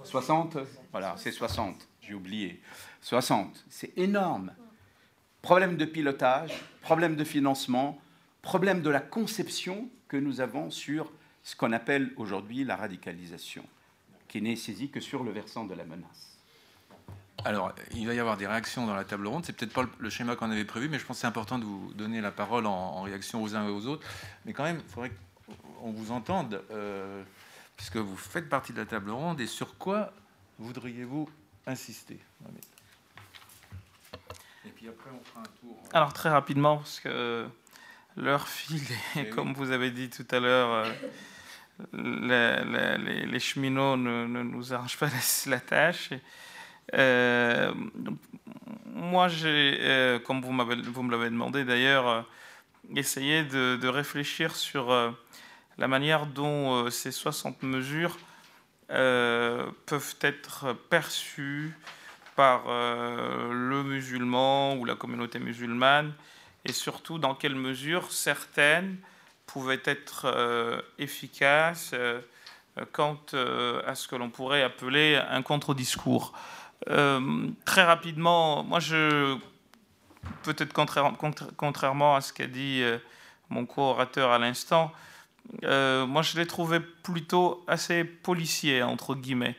[0.03, 0.57] 60,
[0.91, 2.61] voilà, c'est 60, j'ai oublié.
[3.01, 4.53] 60, c'est énorme.
[5.41, 7.99] Problème de pilotage, problème de financement,
[8.41, 11.11] problème de la conception que nous avons sur
[11.43, 13.63] ce qu'on appelle aujourd'hui la radicalisation,
[14.27, 16.37] qui n'est saisie que sur le versant de la menace.
[17.43, 19.45] Alors, il va y avoir des réactions dans la table ronde.
[19.45, 21.63] C'est peut-être pas le schéma qu'on avait prévu, mais je pense que c'est important de
[21.63, 24.07] vous donner la parole en, réaction aux uns et aux autres.
[24.45, 25.11] Mais quand même, il faudrait
[25.79, 27.23] qu'on vous entende, euh,
[27.77, 29.41] puisque vous faites partie de la table ronde.
[29.41, 30.13] Et sur quoi
[30.59, 31.27] voudriez-vous
[31.65, 32.19] insister?
[34.65, 35.81] Et puis après, on fera un tour.
[35.93, 37.47] Alors, très rapidement, parce que
[38.17, 38.81] leur file,
[39.15, 40.85] et comme vous avez dit tout à l'heure,
[41.93, 45.09] euh, les, cheminots ne, nous arrangent pas
[45.47, 46.11] la, tâche.
[46.93, 47.73] Euh,
[48.85, 52.27] moi, j'ai, euh, comme vous, vous me l'avez demandé d'ailleurs,
[52.95, 54.91] essayé de, de, réfléchir sur
[55.77, 58.17] la manière dont ces 60 mesures
[58.89, 61.73] peuvent être perçues
[62.41, 66.11] par le musulman ou la communauté musulmane
[66.65, 68.97] et surtout dans quelle mesure certaines
[69.45, 72.19] pouvaient être euh, efficaces euh,
[72.93, 76.33] quant euh, à ce que l'on pourrait appeler un contre-discours.
[77.65, 79.37] très rapidement, moi je,
[80.41, 82.83] peut-être contrairement à ce qu'a dit
[83.49, 84.91] mon co-orateur à l'instant,
[85.61, 89.55] moi je l'ai trouvé plutôt assez policier, entre guillemets,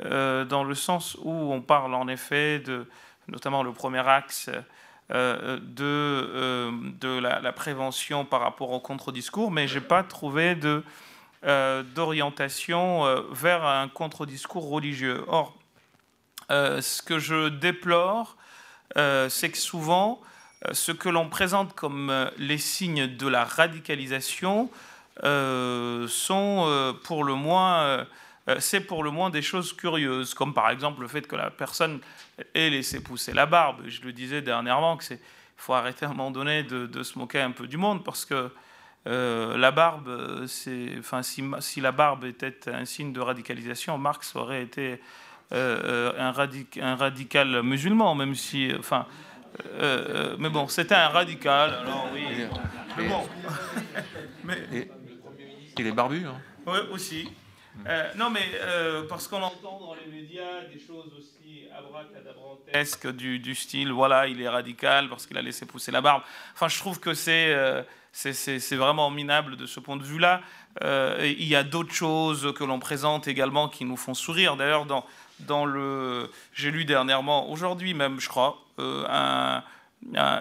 [0.00, 2.86] dans le sens où on parle en effet de,
[3.28, 4.50] notamment le premier axe,
[5.12, 10.54] euh, de, euh, de la, prévention par rapport au contre-discours, mais je n'ai pas trouvé
[10.54, 10.82] de
[11.94, 15.26] d'orientation vers un contre-discours religieux.
[15.28, 15.54] Or,
[16.48, 18.38] ce que je déplore,
[18.96, 20.22] c'est que souvent,
[20.72, 24.70] ce que l'on présente comme les signes de la radicalisation
[25.18, 28.04] sont pour le moins euh,
[28.58, 32.00] c'est pour le moins des choses curieuses, comme par exemple le fait que la personne
[32.54, 33.82] ait laissé pousser la barbe.
[33.86, 35.20] Je le disais dernièrement que c'est
[35.56, 38.50] faut arrêter à un moment donné de, se moquer un peu du monde parce que
[39.06, 44.34] euh, la barbe, c'est, enfin, si, si, la barbe était un signe de radicalisation, Marx
[44.34, 45.00] aurait été
[45.52, 46.34] euh, un,
[46.82, 49.06] un, radical musulman, même si, enfin,
[50.38, 51.74] mais bon, c'était un radical.
[51.82, 52.24] Alors oui,
[52.96, 53.28] mais bon,
[55.78, 56.26] il est barbu.
[56.26, 56.40] Hein.
[56.66, 57.30] Oui, aussi.
[57.86, 63.38] Euh, non, mais euh, parce qu'on entend dans les médias des choses aussi abracadabrantesques du,
[63.38, 66.22] du style, voilà, il est radical parce qu'il a laissé pousser la barbe.
[66.54, 67.82] Enfin, je trouve que c'est euh,
[68.72, 70.40] vraiment minable de ce point de vue-là.
[70.82, 74.56] il y a d'autres choses que l'on présente également qui nous font sourire.
[74.56, 75.04] D'ailleurs, dans,
[75.40, 79.62] dans le, j'ai lu dernièrement, aujourd'hui même, je crois, un,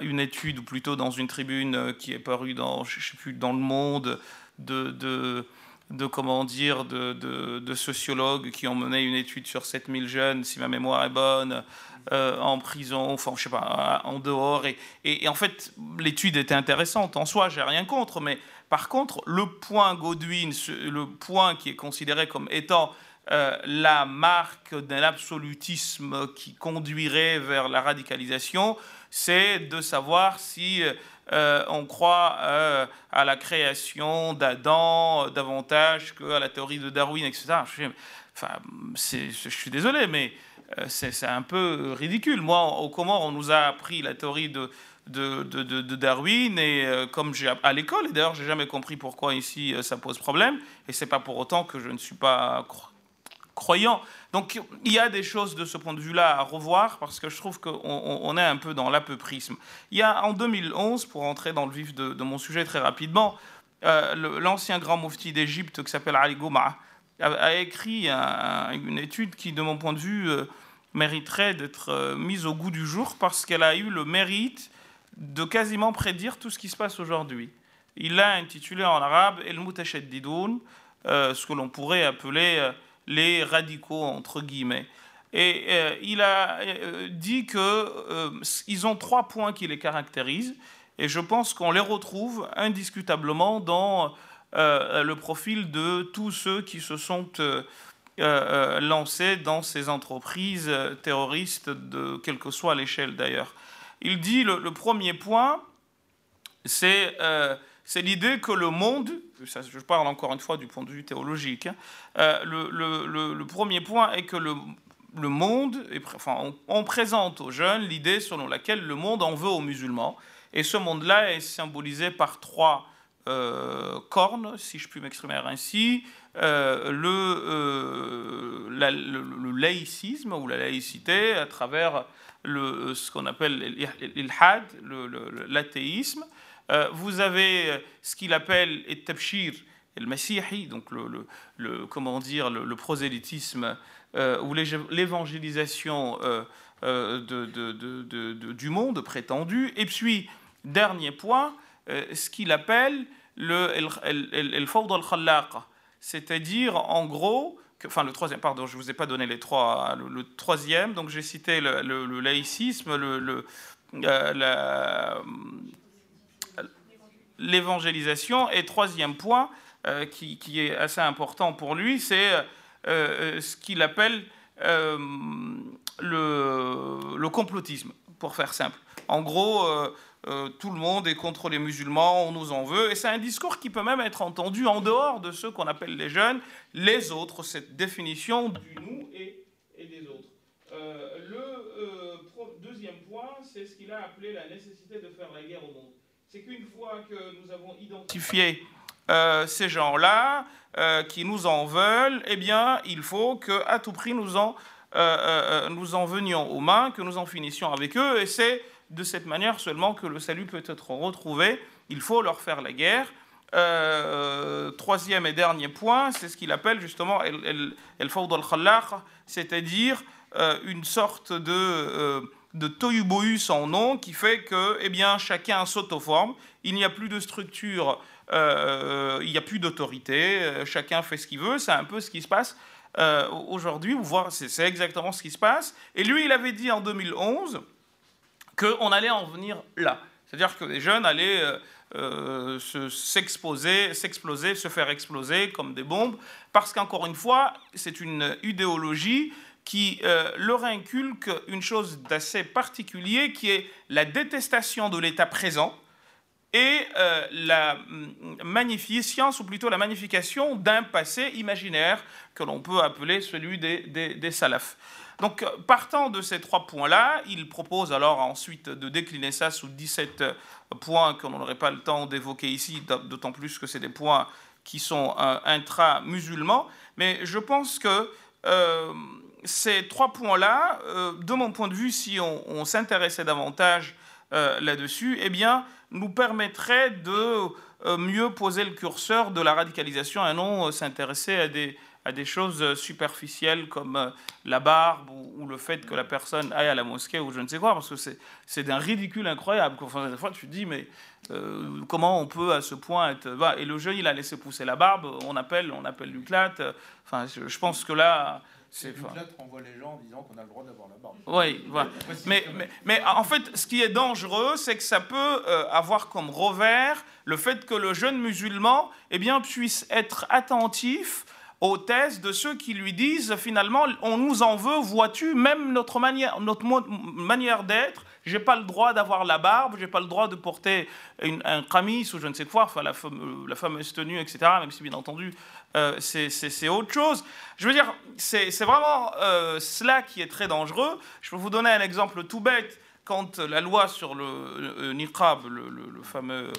[0.01, 3.53] une étude, ou plutôt dans une tribune qui est parue dans, je sais plus, dans
[3.53, 4.19] le Monde,
[4.59, 5.45] de, de
[5.89, 10.67] de comment dire de, sociologues qui ont mené une étude sur 7000 jeunes, si ma
[10.67, 11.63] mémoire est bonne,
[12.11, 14.65] euh, en prison, enfin je sais pas, en dehors.
[15.03, 18.39] Et, en fait, l'étude était intéressante en soi, j'ai rien contre, mais
[18.69, 22.91] par contre, le point Godwin, le point qui est considéré comme étant
[23.31, 28.77] euh, la marque d'un absolutisme qui conduirait vers la radicalisation,
[29.15, 30.81] c'est de savoir si
[31.31, 37.45] euh, on croit euh, à la création d'Adam davantage qu'à la théorie de Darwin, etc.
[37.77, 37.83] Je,
[38.35, 38.57] enfin,
[38.95, 40.33] je suis désolé, mais
[40.79, 42.41] euh, c'est un peu ridicule.
[42.41, 44.71] Moi, au Comores, on nous a appris la théorie de,
[45.95, 50.17] Darwin, et comme j'ai à l'école, et d'ailleurs, j'ai jamais compris pourquoi ici ça pose
[50.17, 52.65] problème, et c'est pas pour autant que je ne suis pas
[53.53, 54.01] croyant.
[54.33, 57.29] Donc il y a des choses de ce point de vue-là à revoir parce que
[57.29, 59.55] je trouve qu'on est un peu dans l'apeuprisme.
[59.91, 63.37] Il y a en 2011, pour entrer dans le vif de, mon sujet très rapidement,
[63.85, 66.79] euh, l'ancien grand mufti d'Égypte qui s'appelle Ali Gouma
[67.19, 70.45] a, écrit une étude qui, de mon point de vue, euh,
[70.95, 74.71] mériterait d'être euh, mise au goût du jour parce qu'elle a eu le mérite
[75.15, 77.51] de quasiment prédire tout ce qui se passe aujourd'hui.
[77.97, 80.59] Il l'a intitulé en arabe El Mutashaddidoun,
[81.05, 82.71] ce que l'on pourrait appeler
[83.07, 84.87] les radicaux, entre guillemets.
[85.33, 88.39] Et euh, il a euh, dit qu'ils euh,
[88.83, 90.53] ont trois points qui les caractérisent,
[90.99, 94.15] et je pense qu'on les retrouve indiscutablement dans
[94.55, 97.27] le profil de tous ceux qui se sont
[98.19, 103.55] lancés dans ces entreprises terroristes, de quelle que soit l'échelle d'ailleurs.
[104.01, 105.63] Il dit le, le premier point,
[106.65, 107.17] c'est
[107.83, 109.11] c'est l'idée que le monde,
[109.45, 111.75] je parle encore une fois du point de vue théologique, hein,
[112.17, 114.55] euh, le, premier point est que le,
[115.15, 120.17] monde, enfin, on, présente aux jeunes l'idée selon laquelle le monde en veut aux musulmans,
[120.53, 122.87] et ce monde-là est symbolisé par trois
[123.29, 126.03] euh, cornes, si je puis m'exprimer ainsi,
[126.35, 126.91] euh,
[128.69, 128.69] le,
[129.55, 132.05] laïcisme ou la laïcité à travers
[132.45, 133.59] ce qu'on appelle
[134.15, 134.63] l'ilhad,
[135.47, 136.25] l'athéisme, euh,
[136.93, 139.53] vous avez euh, ce qu'il appelle le tabshir
[139.95, 141.27] le messihi, donc le,
[141.57, 143.77] le, comment dire, le, prosélytisme
[144.15, 146.17] euh, ou l'évangélisation
[146.81, 149.71] de, de, du monde prétendu.
[149.75, 150.27] Et puis,
[150.65, 151.55] dernier point,
[151.87, 155.03] ce qu'il appelle le fawd al
[155.99, 159.95] c'est-à-dire en gros, enfin le troisième, pardon, je ne vous ai pas donné les trois,
[159.95, 163.45] le, troisième, donc j'ai cité le, laïcisme, le,
[163.93, 165.21] la,
[167.43, 168.49] l'évangélisation.
[168.49, 169.49] Et troisième point,
[169.85, 172.41] euh, qui, est assez important pour lui, c'est euh,
[172.87, 174.23] euh, ce qu'il appelle
[175.99, 178.79] le, complotisme, pour faire simple.
[179.09, 179.67] En gros,
[180.59, 183.59] tout le monde est contre les musulmans, on nous en veut, et c'est un discours
[183.59, 186.39] qui peut même être entendu en dehors de ceux qu'on appelle les jeunes,
[186.73, 189.43] les autres, cette définition du nous et
[189.77, 190.29] des autres.
[190.71, 195.73] le deuxième point, c'est ce qu'il a appelé la nécessité de faire la guerre au
[195.73, 195.92] monde
[196.33, 198.65] c'est qu'une fois que nous avons identifié
[199.11, 200.47] euh, ces gens-là
[200.79, 204.55] euh, qui nous en veulent, eh bien, il faut qu'à tout prix nous en,
[204.95, 209.03] euh, nous en venions aux mains, que nous en finissions avec eux, et c'est de
[209.03, 211.61] cette manière seulement que le salut peut être retrouvé.
[211.89, 213.13] Il faut leur faire la guerre.
[214.79, 220.01] troisième et dernier point, c'est ce qu'il appelle justement el, el, al cest c'est-à-dire
[220.65, 222.23] une sorte de
[222.53, 226.35] de tohu-bohu sans nom qui fait que eh bien, chacun s'autoforme.
[226.63, 227.99] Il n'y a plus de structure
[228.31, 231.99] euh, il n'y a plus d'autorité, euh, chacun fait ce qu'il veut, c'est un peu
[231.99, 232.57] ce qui se passe
[232.99, 233.97] euh, aujourd'hui,
[234.29, 235.75] c'est exactement ce qui se passe.
[235.95, 237.61] Et lui, il avait dit en 2011
[238.55, 239.99] qu'on allait en venir là.
[240.27, 241.41] C'est-à-dire que les jeunes allaient
[242.89, 246.17] s'exposer, s'exploser, se faire exploser comme des bombes,
[246.51, 249.33] parce qu'encore une fois, c'est une idéologie
[249.65, 250.01] qui
[250.37, 255.73] leur inculque une chose d'assez particulier, qui est la détestation de l'état présent,
[256.53, 262.03] et euh, la mm, magnificence, ou plutôt la magnification d'un passé imaginaire
[262.35, 264.77] que l'on peut appeler celui des, des, salafs.
[265.19, 269.67] Donc, euh, partant de ces trois points-là, il propose alors ensuite de décliner ça sous
[269.67, 270.33] 17 euh,
[270.79, 274.27] points que l'on n'aurait pas le temps d'évoquer ici, d'autant plus que c'est des points
[274.63, 276.67] qui sont intra-musulmans.
[276.95, 278.09] Mais je pense que
[279.45, 280.79] ces trois points-là,
[281.21, 283.95] de mon point de vue, si on, s'intéressait davantage
[284.31, 287.49] là-dessus, eh bien, nous permettrait de
[287.85, 292.13] euh, mieux poser le curseur de la radicalisation et non euh, s'intéresser à des, à
[292.13, 294.09] des choses superficielles comme euh,
[294.45, 297.47] la barbe ou, le fait que la personne aille à la mosquée ou je ne
[297.47, 298.15] sais quoi, parce que
[298.45, 299.75] c'est d'un ridicule incroyable.
[299.81, 300.87] Enfin, des fois, tu te dis, mais
[301.87, 303.27] comment on peut à ce point être.
[303.57, 306.53] Et le jeune, il a laissé pousser la barbe, on appelle, on appelle Luclat.
[307.05, 308.41] Enfin, je pense que là,
[308.75, 308.95] c'est
[309.37, 311.17] renvoie les gens en disant qu'on a le droit d'avoir la barbe.
[311.27, 311.91] Oui, voilà.
[312.25, 316.09] Mais, mais, mais, en fait, ce qui est dangereux, c'est que ça peut euh, avoir
[316.09, 321.23] comme revers le fait que le jeune musulman eh bien, puisse être attentif
[321.61, 325.99] aux thèses de ceux qui lui disent finalement on nous en veut, vois-tu, même notre
[325.99, 330.27] manière, notre manière d'être, j'ai pas le droit d'avoir la barbe, j'ai pas le droit
[330.27, 330.87] de porter
[331.21, 332.93] un camis ou je ne sais quoi, enfin la,
[333.47, 334.39] la fameuse tenue, etc.
[334.59, 335.33] Même si bien entendu
[335.75, 337.23] euh, c'est autre chose.
[337.57, 340.99] Je veux dire, c'est vraiment euh, cela qui est très dangereux.
[341.21, 342.79] Je peux vous donner un exemple tout bête.
[343.05, 346.53] Quand la loi sur le, niqab, le, fameux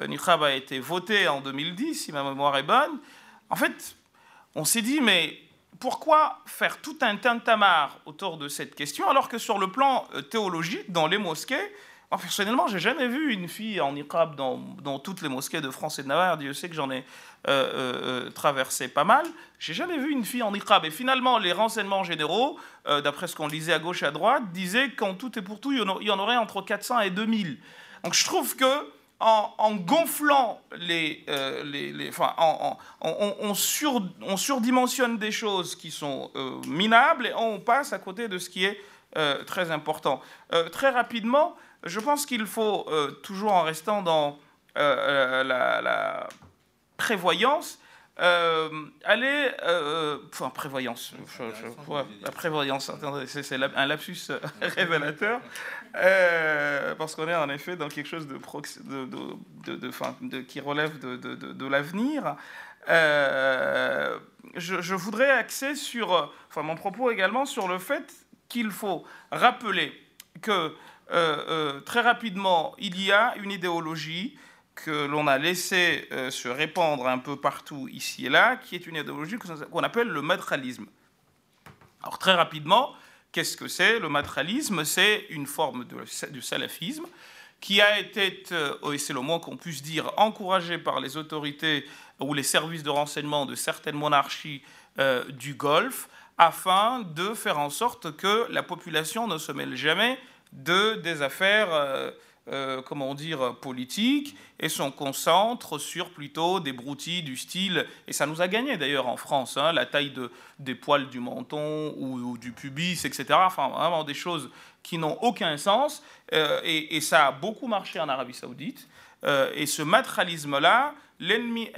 [0.00, 2.98] euh, niqab, a été votée en 2010, si ma mémoire est bonne,
[3.50, 3.96] en fait,
[4.54, 5.38] on s'est dit, mais
[5.82, 10.92] pourquoi faire tout un tintamarre autour de cette question alors que sur le plan théologique,
[10.92, 11.72] dans les mosquées,
[12.08, 16.04] personnellement, j'ai jamais vu une fille en niqab dans, toutes les mosquées de France et
[16.04, 16.38] de Navarre.
[16.38, 17.02] Dieu sait que j'en ai euh,
[17.48, 19.26] euh, euh, traversé pas mal.
[19.58, 20.84] J'ai jamais vu une fille en niqab.
[20.84, 24.90] Et finalement, les renseignements généraux, d'après ce qu'on lisait à gauche et à droite, disaient
[24.90, 27.58] qu'en tout et pour tout, il y en aurait entre 400 et 2000.
[28.04, 28.86] Donc je trouve que
[29.22, 31.24] en, gonflant les,
[31.64, 36.30] les, enfin, en, on, sur, on, surdimensionne des choses qui sont
[36.66, 38.78] minables et on passe à côté de ce qui est
[39.46, 40.20] très important.
[40.72, 44.38] très rapidement, je pense qu'il faut, euh, toujours en restant dans
[44.78, 46.28] euh, euh, la,
[46.96, 47.80] prévoyance,
[48.16, 49.50] aller.
[50.32, 51.14] enfin, prévoyance.
[52.22, 52.90] la prévoyance,
[53.26, 54.30] c'est un lapsus
[54.62, 55.40] révélateur.
[55.92, 58.38] Parce qu'on est en effet dans quelque chose de,
[60.42, 62.36] qui relève de, l'avenir.
[62.88, 68.12] Je, je, voudrais axer sur, enfin mon propos également sur le fait
[68.48, 69.92] qu'il faut rappeler
[70.42, 70.74] que
[71.10, 74.38] euh, euh, très rapidement, il y a une idéologie
[74.74, 78.86] que l'on a laissé euh, se répandre un peu partout ici et là, qui est
[78.86, 80.86] une idéologie qu'on appelle le matralisme.
[82.02, 82.94] Alors très rapidement,
[83.32, 83.98] qu'est-ce que c'est?
[83.98, 85.96] Le matralisme, c'est une forme de,
[86.30, 87.06] du salafisme
[87.60, 88.42] qui a été,
[88.92, 91.84] et c'est le moins qu'on puisse dire, encouragé par les autorités
[92.18, 94.62] ou les services de renseignement de certaines monarchies
[95.28, 100.18] du Golfe, afin de faire en sorte que la population ne se mêle jamais
[100.52, 102.10] de, des affaires, euh,
[102.48, 108.26] euh, comment dire, politiques, et s'on concentre sur plutôt des broutilles du style, et ça
[108.26, 112.36] nous a gagné d'ailleurs en France, hein, la taille de, des poils du menton ou,
[112.38, 113.26] du pubis, etc.
[113.32, 114.50] Enfin, vraiment des choses
[114.82, 118.88] qui n'ont aucun sens, euh, et, et, ça a beaucoup marché en Arabie saoudite.
[119.54, 121.70] et ce matralisme-là, l'ennemi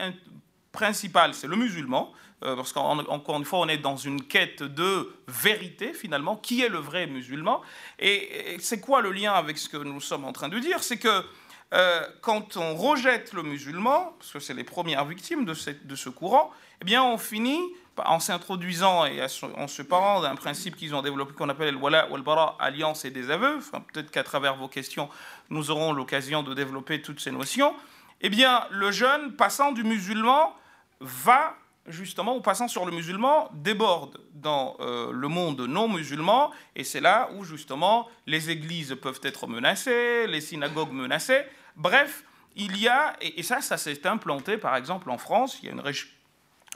[0.72, 2.12] principal, c'est le musulman,
[2.44, 6.68] euh, parce qu'encore une fois, on est dans une quête de vérité, finalement, qui est
[6.68, 7.62] le vrai musulman.
[7.98, 10.82] Et, c'est quoi le lien avec ce que nous sommes en train de dire?
[10.82, 11.24] C'est que
[11.72, 16.50] euh, quand on rejette le musulman, parce que c'est les premières victimes de, ce courant,
[16.82, 17.60] eh bien, on finit
[17.96, 19.24] en s'introduisant et
[19.56, 23.04] en se parant d'un principe qu'ils ont développé qu'on appelle le wala wal bara, alliance
[23.04, 23.60] et désaveu.
[23.92, 25.08] Peut-être qu'à travers vos questions,
[25.48, 27.74] nous aurons l'occasion de développer toutes ces notions.
[28.20, 30.54] Eh bien, le jeune, passant du musulman,
[31.00, 31.56] va
[31.86, 37.00] justement, en passant sur le musulman, déborde dans euh, le monde non musulman, et c'est
[37.00, 41.44] là où justement les églises peuvent être menacées, les synagogues menacées.
[41.76, 42.24] Bref,
[42.56, 45.72] il y a, et, ça, ça s'est implanté par exemple en France, il y a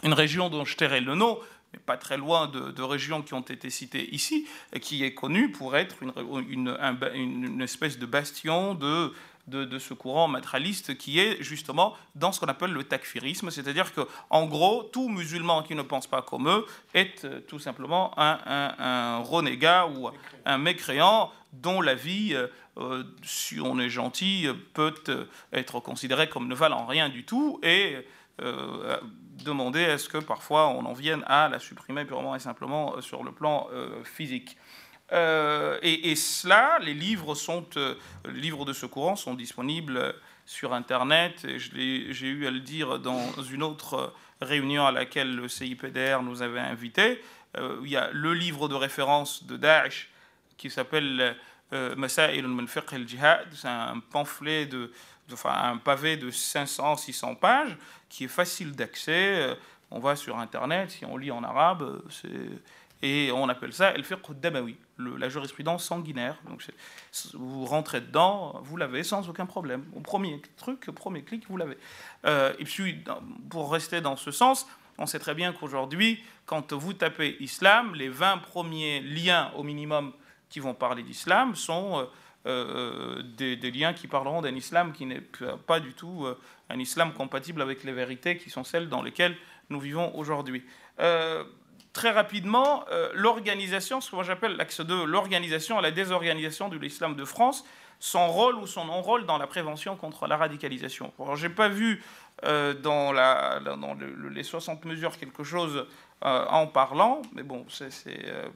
[0.03, 1.39] une, région dont je tairai le nom,
[1.73, 4.47] mais pas très loin de, régions qui ont été citées ici,
[4.81, 9.13] qui est connue pour être une espèce de bastion de
[9.49, 14.03] de, ce courant matraliste qui est justement dans ce qu'on appelle le takfirisme, c'est-à-dire que
[14.31, 19.19] en gros, tout musulman qui ne pense pas comme eux est euh, tout simplement un,
[19.19, 20.11] renégat ou
[20.45, 22.47] un mécréant dont la vie, euh,
[22.77, 24.95] euh, si on est gentil, peut
[25.53, 27.97] être considérée comme ne valant rien du tout et
[29.45, 33.25] demander à ce que parfois on en vienne à la supprimer purement et simplement sur
[33.25, 33.67] le plan
[34.05, 34.57] physique.
[35.13, 37.95] Euh, et, cela, les livres, sont, euh,
[38.27, 40.15] livres de ce courant sont disponibles
[40.45, 41.47] sur Internet.
[41.57, 46.61] J'ai eu à le dire dans une autre réunion à laquelle le CIPDR nous avait
[46.61, 47.23] invités.
[47.57, 50.11] Euh, il y a le livre de référence de Daesh
[50.57, 51.37] qui s'appelle
[51.71, 53.47] Masail al-Fiqh al-Jihad.
[53.53, 54.91] C'est un pamphlet, de,
[55.33, 57.77] enfin un pavé de 500-600 pages
[58.09, 59.57] qui est facile d'accès.
[59.91, 62.03] On va sur Internet, si on lit en arabe,
[63.03, 64.19] et on appelle ça el fiqh
[64.99, 66.37] la jurisprudence sanguinaire.
[66.49, 66.65] Donc
[67.35, 69.85] vous rentrez dedans, vous l'avez sans aucun problème.
[69.95, 71.79] Au premier truc, au premier clic, vous l'avez.
[72.25, 73.03] Euh, et puis,
[73.51, 74.67] pour rester dans ce sens,
[74.99, 80.13] on sait très bien qu'aujourd'hui, quand vous tapez islam, les 20 premiers liens au minimum
[80.49, 82.07] qui vont parler d'islam sont euh,
[82.47, 85.23] euh, des, liens qui parleront d'un islam qui n'est
[85.67, 86.27] pas du tout
[86.71, 89.37] un islam compatible avec les vérités qui sont celles dans lesquelles
[89.71, 90.65] nous vivons aujourd'hui
[91.93, 97.15] très rapidement euh, l'organisation, ce que j'appelle l'axe 2, l'organisation à la désorganisation de l'islam
[97.17, 97.65] de France,
[98.01, 101.13] son rôle ou son non-rôle dans la prévention contre la radicalisation.
[101.35, 102.03] je n'ai pas vu
[102.45, 103.13] euh, dans,
[104.31, 105.87] les 60 mesures quelque chose
[106.25, 107.91] euh, en parlant, mais bon, c'est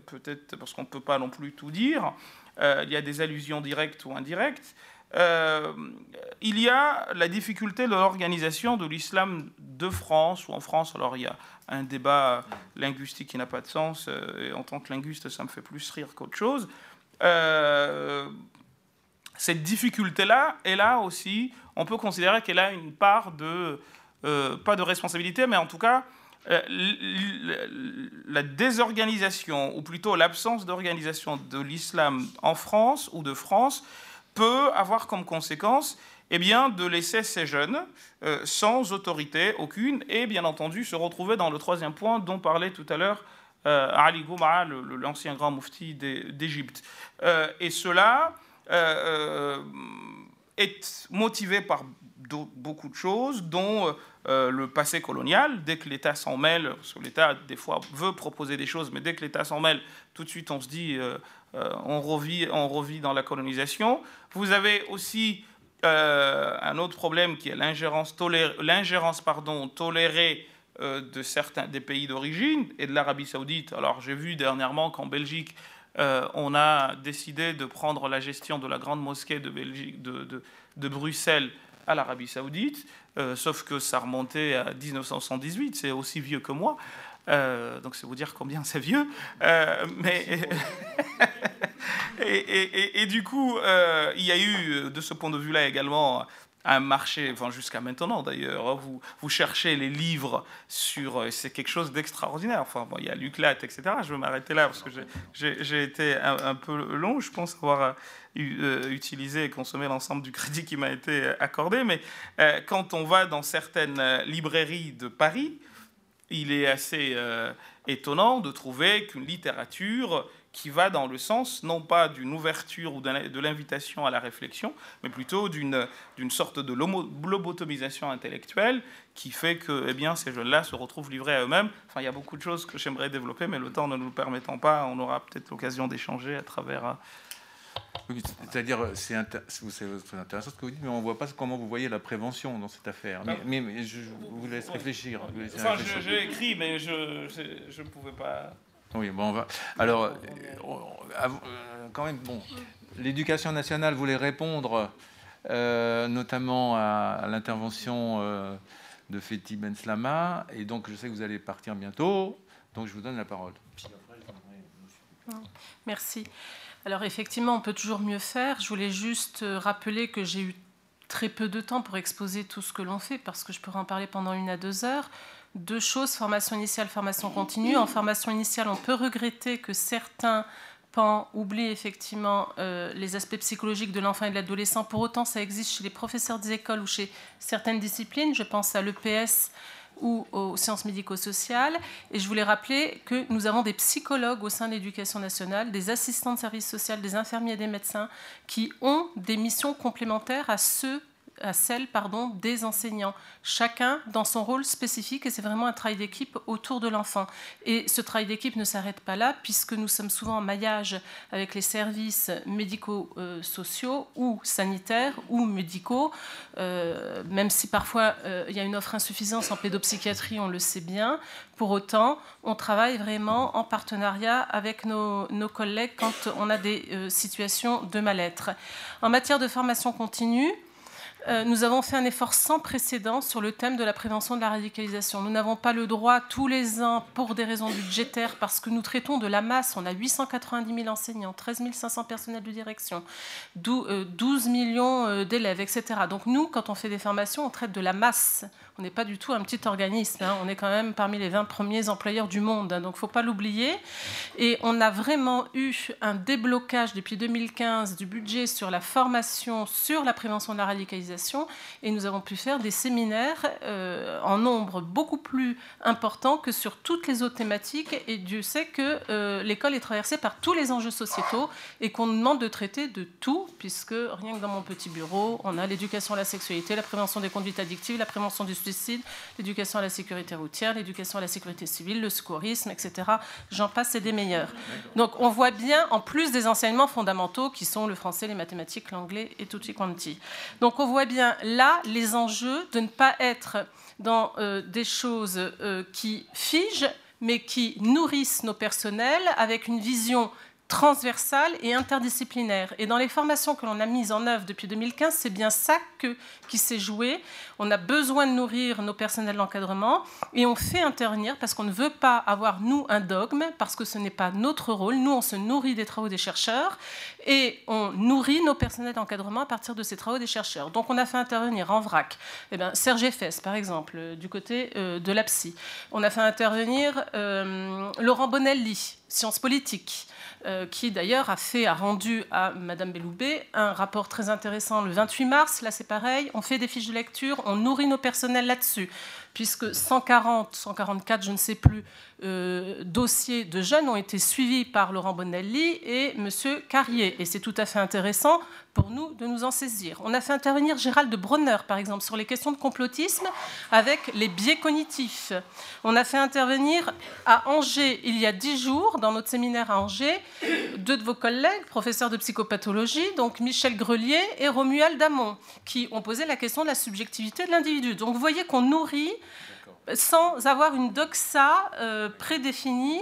[0.06, 2.12] peut-être parce qu'on ne peut pas non plus tout dire.
[2.60, 4.76] il y a des allusions directes ou indirectes.
[5.14, 11.16] Il y a la difficulté de l'organisation de l'islam de France, ou en France, alors
[11.16, 11.36] il y a
[11.68, 12.44] un débat
[12.76, 14.06] linguistique qui n'a pas de sens.
[14.08, 16.68] Euh, et en tant que linguiste, ça me fait plus rire qu'autre chose.
[17.22, 18.28] Euh,
[19.36, 23.80] cette difficulté-là est là aussi, on peut considérer qu'elle a une part de,
[24.24, 26.04] euh, pas de responsabilité, mais en tout cas,
[26.44, 33.84] la désorganisation, ou plutôt l'absence d'organisation de l'islam en France ou de France,
[34.34, 35.98] peut avoir comme conséquence
[36.34, 37.78] eh bien, de laisser ces jeunes
[38.24, 42.70] euh, sans autorité aucune et bien entendu se retrouver dans le troisième point dont parlait
[42.70, 43.22] tout à l'heure
[43.66, 46.82] euh, Ali Gouma, l'ancien grand mufti d'Égypte.
[47.22, 48.34] Euh, et cela
[50.56, 51.84] est motivé par
[52.56, 53.94] beaucoup de choses, dont
[54.24, 55.62] le passé colonial.
[55.64, 59.00] Dès que l'État s'en mêle, parce que l'État, des fois, veut proposer des choses, mais
[59.02, 59.82] dès que l'État s'en mêle,
[60.14, 60.98] tout de suite, on se dit,
[61.52, 64.00] on, revit, on revit dans la colonisation.
[64.34, 65.44] Vous avez aussi
[65.84, 68.12] euh, un autre problème qui est l'ingérence
[69.20, 70.46] pardon, tolérée
[70.80, 73.72] euh, de certains des pays d'origine et de l'Arabie saoudite.
[73.72, 75.54] Alors j'ai vu dernièrement qu'en Belgique,
[75.98, 81.50] euh, on a décidé de prendre la gestion de la grande mosquée de, de, Bruxelles
[81.86, 82.86] à l'Arabie saoudite,
[83.34, 86.76] sauf que ça remontait à 1978, c'est aussi vieux que moi.
[87.26, 89.06] Donc c'est vous dire combien c'est vieux.
[89.40, 90.48] mais
[92.26, 96.26] et, du coup, euh, il y a eu, de ce point de vue-là également,
[96.64, 101.68] un marché, enfin jusqu'à maintenant d'ailleurs, vous, vous cherchez les livres sur, euh, c'est quelque
[101.68, 102.60] chose d'extraordinaire.
[102.60, 103.82] Enfin, bon, il y a l'UCLAT, etc.
[104.02, 104.90] Je vais m'arrêter là parce que
[105.32, 107.96] j'ai été un, peu long, je pense avoir
[108.38, 111.82] euh, utilisé et consommé l'ensemble du crédit qui m'a été accordé.
[111.82, 112.00] Mais
[112.66, 115.58] quand on va dans certaines librairies de Paris,
[116.32, 117.16] il est assez
[117.86, 123.00] étonnant de trouver qu'une littérature qui va dans le sens non pas d'une ouverture ou
[123.00, 125.88] de l'invitation à la réflexion, mais plutôt d'une
[126.30, 128.82] sorte de lobotomisation intellectuelle
[129.14, 131.70] qui fait que eh bien, ces jeunes-là se retrouvent livrés à eux-mêmes.
[131.88, 134.10] Enfin, il y a beaucoup de choses que j'aimerais développer, mais le temps ne nous
[134.10, 136.98] permettant pas, on aura peut-être l'occasion d'échanger à travers...
[138.10, 138.14] Euh,
[138.50, 141.68] c'est-à-dire, c'est très intéressant ce que vous dites, mais on ne voit pas comment vous
[141.68, 143.22] voyez la prévention dans cette affaire.
[143.46, 145.20] Mais, mais, je vous laisse réfléchir.
[145.54, 148.52] Enfin, j'ai écrit, mais je ne pouvais pas...
[148.94, 149.46] Oui, bon, on va.
[149.78, 150.14] Alors, euh,
[150.64, 152.42] euh, quand même, bon,
[152.98, 154.90] l'éducation nationale voulait répondre
[155.48, 158.20] euh, notamment à, l'intervention
[159.08, 162.38] de Fethi Ben Slama, et donc je sais que vous allez partir bientôt,
[162.74, 163.54] donc je vous donne la parole.
[165.86, 166.24] Merci.
[166.84, 168.60] Alors effectivement, on peut toujours mieux faire.
[168.60, 170.54] Je voulais juste rappeler que j'ai eu
[171.08, 173.78] très peu de temps pour exposer tout ce que l'on fait, parce que je pourrais
[173.78, 175.10] en parler pendant une à deux heures
[175.54, 177.76] deux choses, formation initiale, formation continue.
[177.76, 180.46] En formation initiale, on peut regretter que certains
[180.92, 184.84] pans oublient effectivement euh, les aspects psychologiques de l'enfant et de l'adolescent.
[184.84, 188.34] Pour autant, ça existe chez les professeurs des écoles ou chez certaines disciplines.
[188.34, 189.50] Je pense à l'EPS
[190.00, 191.76] ou aux sciences médico-sociales.
[192.10, 195.90] Et je voulais rappeler que nous avons des psychologues au sein de l'éducation nationale, des
[195.90, 198.08] assistants de services sociaux, des infirmiers et des médecins
[198.46, 201.00] qui ont des missions complémentaires à ceux
[201.42, 201.86] à celle
[202.40, 206.88] des enseignants, chacun dans son rôle spécifique, et c'est vraiment un travail d'équipe autour de
[206.88, 207.26] l'enfant.
[207.64, 211.54] Et ce travail d'équipe ne s'arrête pas là, puisque nous sommes souvent en maillage avec
[211.54, 216.12] les services médico-sociaux ou sanitaires ou médicaux,
[216.58, 220.58] euh, même si parfois euh, il y a une offre insuffisante en pédopsychiatrie, on le
[220.58, 221.20] sait bien.
[221.56, 227.08] Pour autant, on travaille vraiment en partenariat avec nos, collègues quand on a des euh,
[227.08, 228.50] situations de mal-être.
[229.00, 230.71] En matière de formation continue, euh,
[231.46, 234.50] nous avons fait un effort sans précédent sur le thème de la prévention de la
[234.50, 235.22] radicalisation.
[235.22, 238.82] Nous n'avons pas le droit tous les ans, pour des raisons budgétaires, parce que nous
[238.82, 239.74] traitons de la masse.
[239.76, 243.02] On a 890 000 enseignants, 13 500 personnels de direction,
[243.56, 245.82] 12 euh, millions euh, d'élèves, etc.
[246.08, 248.44] Donc nous, quand on fait des formations, on traite de la masse.
[248.82, 250.24] N'est pas du tout un petit organisme.
[250.24, 250.36] Hein.
[250.42, 252.72] On est quand même parmi les 20 premiers employeurs du monde.
[252.72, 252.80] Hein.
[252.80, 253.70] donc faut pas l'oublier.
[254.38, 260.02] Et on a vraiment eu un déblocage depuis 2015 du budget sur la formation, sur
[260.02, 261.46] la prévention de la radicalisation.
[261.84, 266.76] Et nous avons pu faire des séminaires euh, en nombre beaucoup plus important que sur
[266.78, 268.02] toutes les autres thématiques.
[268.08, 271.48] Et Dieu sait que euh, l'école est traversée par tous les enjeux sociétaux
[271.80, 275.56] et qu'on demande de traiter de tout, puisque rien que dans mon petit bureau, on
[275.56, 278.56] a l'éducation à la sexualité, la prévention des conduites addictives, la prévention du
[279.38, 282.92] l'éducation à la sécurité routière, l'éducation à la sécurité civile, le secourisme, etc.
[283.50, 284.48] J'en passe, c'est des meilleurs.
[284.96, 288.90] Donc on voit bien, en plus des enseignements fondamentaux qui sont le français, les mathématiques,
[288.90, 290.18] l'anglais et tutti quanti.
[290.60, 293.58] Donc on voit bien là les enjeux de ne pas être
[293.98, 300.30] dans euh, des choses euh, qui figent, mais qui nourrissent nos personnels avec une vision
[300.72, 302.72] transversale et interdisciplinaire.
[302.78, 305.76] Et dans les formations que l'on a mises en œuvre depuis 2015, c'est bien ça
[306.48, 307.22] qui s'est joué.
[307.58, 310.02] On a besoin de nourrir nos personnels d'encadrement
[310.32, 313.84] et on fait intervenir parce qu'on ne veut pas avoir, nous, un dogme, parce que
[313.84, 314.96] ce n'est pas notre rôle.
[314.96, 316.78] Nous, on se nourrit des travaux des chercheurs
[317.26, 320.70] et on nourrit nos personnels d'encadrement à partir de ces travaux des chercheurs.
[320.70, 322.16] Donc on a fait intervenir en vrac
[322.50, 325.54] eh bien, Serge Fess, par exemple, euh, du côté euh, de la psy.
[325.90, 330.06] On a fait intervenir euh, Laurent Bonelli, sciences politiques.
[330.44, 335.62] Euh, qui d'ailleurs a rendu à Madame Belloubet un rapport très intéressant le 28 mars.
[335.62, 336.32] Là, c'est pareil.
[336.34, 338.90] On fait des fiches de lecture, on nourrit nos personnels là-dessus
[339.34, 341.84] puisque 140, 144, je ne sais plus,
[342.24, 346.28] euh, dossiers de jeunes ont été suivis par Laurent Bonelli et M.
[346.68, 347.20] Carrier.
[347.20, 348.40] Et c'est tout à fait intéressant
[348.74, 350.00] pour nous de nous en saisir.
[350.04, 353.26] On a fait intervenir Gérald de Bronner, par exemple, sur les questions de complotisme
[353.70, 355.32] avec les biais cognitifs.
[355.84, 356.94] On a fait intervenir
[357.26, 360.18] à Angers, il y a dix jours, dans notre séminaire à Angers,
[360.78, 366.00] deux de vos collègues, professeurs de psychopathologie, donc Michel Grelier et Romuald Damon, qui ont
[366.02, 367.94] posé la question de la subjectivité de l'individu.
[367.94, 369.12] Donc vous voyez qu'on nourrit
[369.94, 373.00] sans avoir une doxa euh, prédéfinie.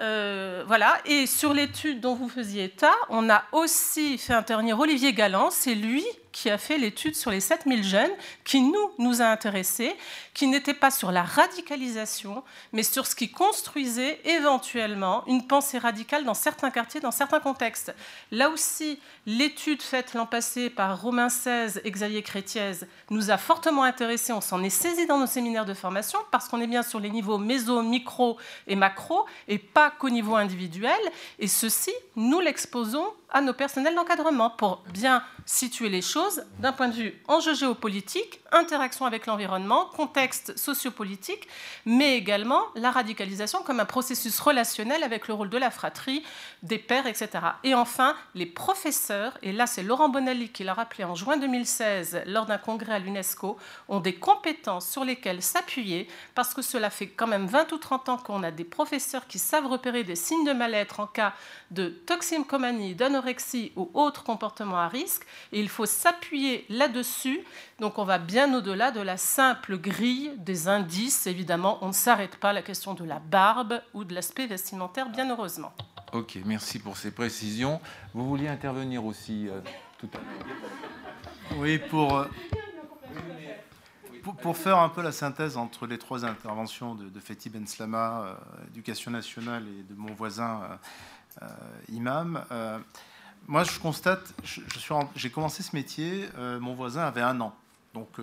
[0.00, 0.98] Euh, voilà.
[1.04, 5.50] Et sur l'étude dont vous faisiez état, on a aussi fait intervenir Olivier Galland.
[5.50, 6.04] C'est lui
[6.38, 8.10] qui a fait l'étude sur les 7000 jeunes,
[8.44, 9.96] qui nous, nous a intéressés,
[10.34, 16.24] qui n'était pas sur la radicalisation, mais sur ce qui construisait éventuellement une pensée radicale
[16.24, 17.92] dans certains quartiers, dans certains contextes.
[18.30, 22.72] Là aussi, l'étude faite l'an passé par Romain XVI et Xavier Crétiez
[23.10, 24.32] nous a fortement intéressés.
[24.32, 27.10] On s'en est saisi dans nos séminaires de formation parce qu'on est bien sur les
[27.10, 31.00] niveaux méso, micro et macro et pas qu'au niveau individuel.
[31.40, 36.88] Et ceci, nous l'exposons à nos personnels d'encadrement pour bien situer les choses d'un point
[36.88, 41.48] de vue enjeu géopolitique, interaction avec l'environnement, contexte sociopolitique,
[41.86, 46.22] mais également la radicalisation comme un processus relationnel avec le rôle de la fratrie,
[46.62, 47.28] des pères, etc.
[47.64, 52.22] Et enfin, les professeurs, et là c'est Laurent Bonelli qui l'a rappelé en juin 2016
[52.26, 53.56] lors d'un congrès à l'UNESCO,
[53.88, 58.08] ont des compétences sur lesquelles s'appuyer parce que cela fait quand même 20 ou 30
[58.08, 61.34] ans qu'on a des professeurs qui savent repérer des signes de mal-être en cas
[61.70, 65.26] de toxicomanie, d'anorexie ou autres comportements à risque.
[65.52, 67.40] Et il faut s'appuyer là-dessus.
[67.80, 71.26] Donc on va bien au-delà de la simple grille des indices.
[71.26, 75.08] Évidemment, on ne s'arrête pas à la question de la barbe ou de l'aspect vestimentaire,
[75.08, 75.72] bien heureusement.
[76.12, 77.80] Ok, merci pour ces précisions.
[78.14, 79.60] Vous vouliez intervenir aussi euh,
[79.98, 82.24] tout à l'heure Oui, pour, euh,
[84.40, 88.22] pour, faire un peu la synthèse entre les trois interventions de, de Fethi Ben Slama,
[88.22, 88.34] euh,
[88.68, 91.46] Éducation nationale, et de mon voisin euh,
[91.88, 92.42] imam.
[93.48, 94.62] Euh, moi, je constate, j'ai
[95.16, 97.54] je, commencé ce métier, euh, mon voisin avait un an.
[97.94, 98.18] Donc,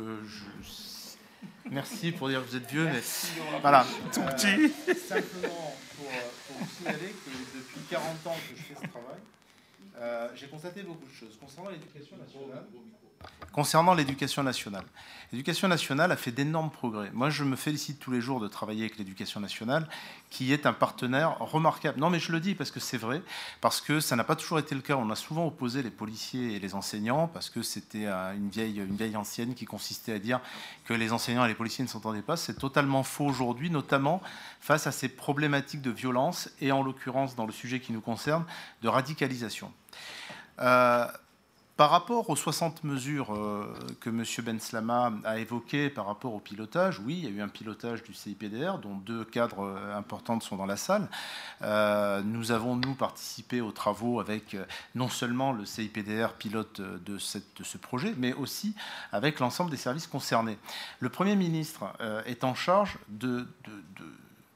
[1.70, 3.02] merci pour dire que vous êtes vieux, mais
[3.62, 3.86] voilà.
[4.14, 4.70] Tout petit.
[4.96, 6.08] simplement pour,
[6.60, 11.14] vous signaler que depuis 40 ans que je fais ce travail, j'ai constaté beaucoup de
[11.14, 11.38] choses.
[11.40, 12.66] Concernant l'éducation nationale,
[13.56, 14.84] Concernant l'éducation nationale,
[15.32, 17.10] l'éducation nationale a fait d'énormes progrès.
[17.14, 19.88] Moi, je me félicite tous les jours de travailler avec l'éducation nationale,
[20.30, 21.98] qui est un partenaire remarquable.
[21.98, 23.22] Non, mais je le dis parce que c'est vrai,
[23.62, 24.98] parce que ça n'a pas toujours été le cas.
[24.98, 28.98] On a souvent opposé les policiers et les enseignants, parce que c'était une vieille, une
[28.98, 30.42] vieille ancienne qui consistait à dire
[30.84, 32.36] que les enseignants et les policiers ne s'entendaient pas.
[32.36, 34.22] C'est totalement faux aujourd'hui, notamment
[34.60, 38.44] face à ces problématiques de violence et en l'occurrence, dans le sujet qui nous concerne,
[38.82, 39.72] de radicalisation.
[40.60, 41.08] Euh,
[41.78, 44.24] par rapport aux 60 mesures euh, que M.
[44.44, 48.14] Benslama a évoquées par rapport au pilotage, oui, il y a eu un pilotage du
[48.14, 51.10] CIPDR, dont deux cadres euh, importants sont dans la salle.
[51.64, 54.56] Euh, nous avons, nous, participé aux travaux avec
[54.96, 58.74] non seulement le CIPDR pilote de, ce projet, mais aussi
[59.12, 60.58] avec l'ensemble des services concernés.
[61.00, 61.86] Le Premier ministre
[62.26, 63.48] est en charge de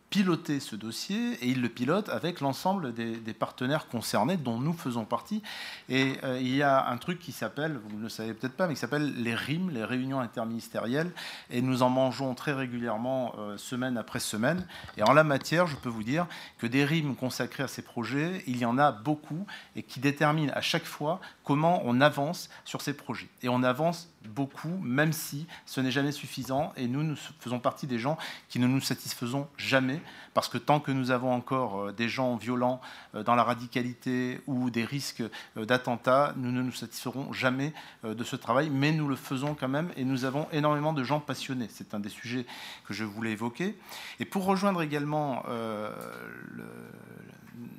[0.10, 5.06] piloter ce dossier et il le pilote avec l'ensemble des, partenaires concernés dont nous faisons
[5.06, 5.42] partie.
[5.88, 8.68] Et euh, il y a un truc qui s'appelle, vous ne le savez peut-être pas,
[8.68, 11.12] mais qui s'appelle les RIM, les réunions interministérielles,
[11.50, 14.66] et nous en mangeons très régulièrement euh, semaine après semaine.
[14.98, 16.26] Et en la matière, je peux vous dire
[16.58, 20.52] que des RIM consacrés à ces projets, il y en a beaucoup et qui déterminent
[20.56, 23.28] à chaque fois comment on avance sur ces projets.
[23.42, 26.74] Et on avance beaucoup, même si ce n'est jamais suffisant.
[26.78, 28.20] Et nous, nous faisons partie des gens
[28.50, 30.00] qui ne nous satisfaisons jamais,
[30.36, 32.82] parce que tant que nous avons encore euh, des gens violents
[33.16, 35.24] euh, dans la radicalité ou des risques
[35.58, 39.68] euh, d'attentats, nous ne nous satisferons jamais de ce travail, mais nous le faisons quand
[39.68, 41.68] même, et nous avons énormément de gens passionnés.
[41.72, 42.46] C'est un des sujets
[42.86, 43.76] que je voulais évoquer.
[44.20, 45.44] Et pour rejoindre également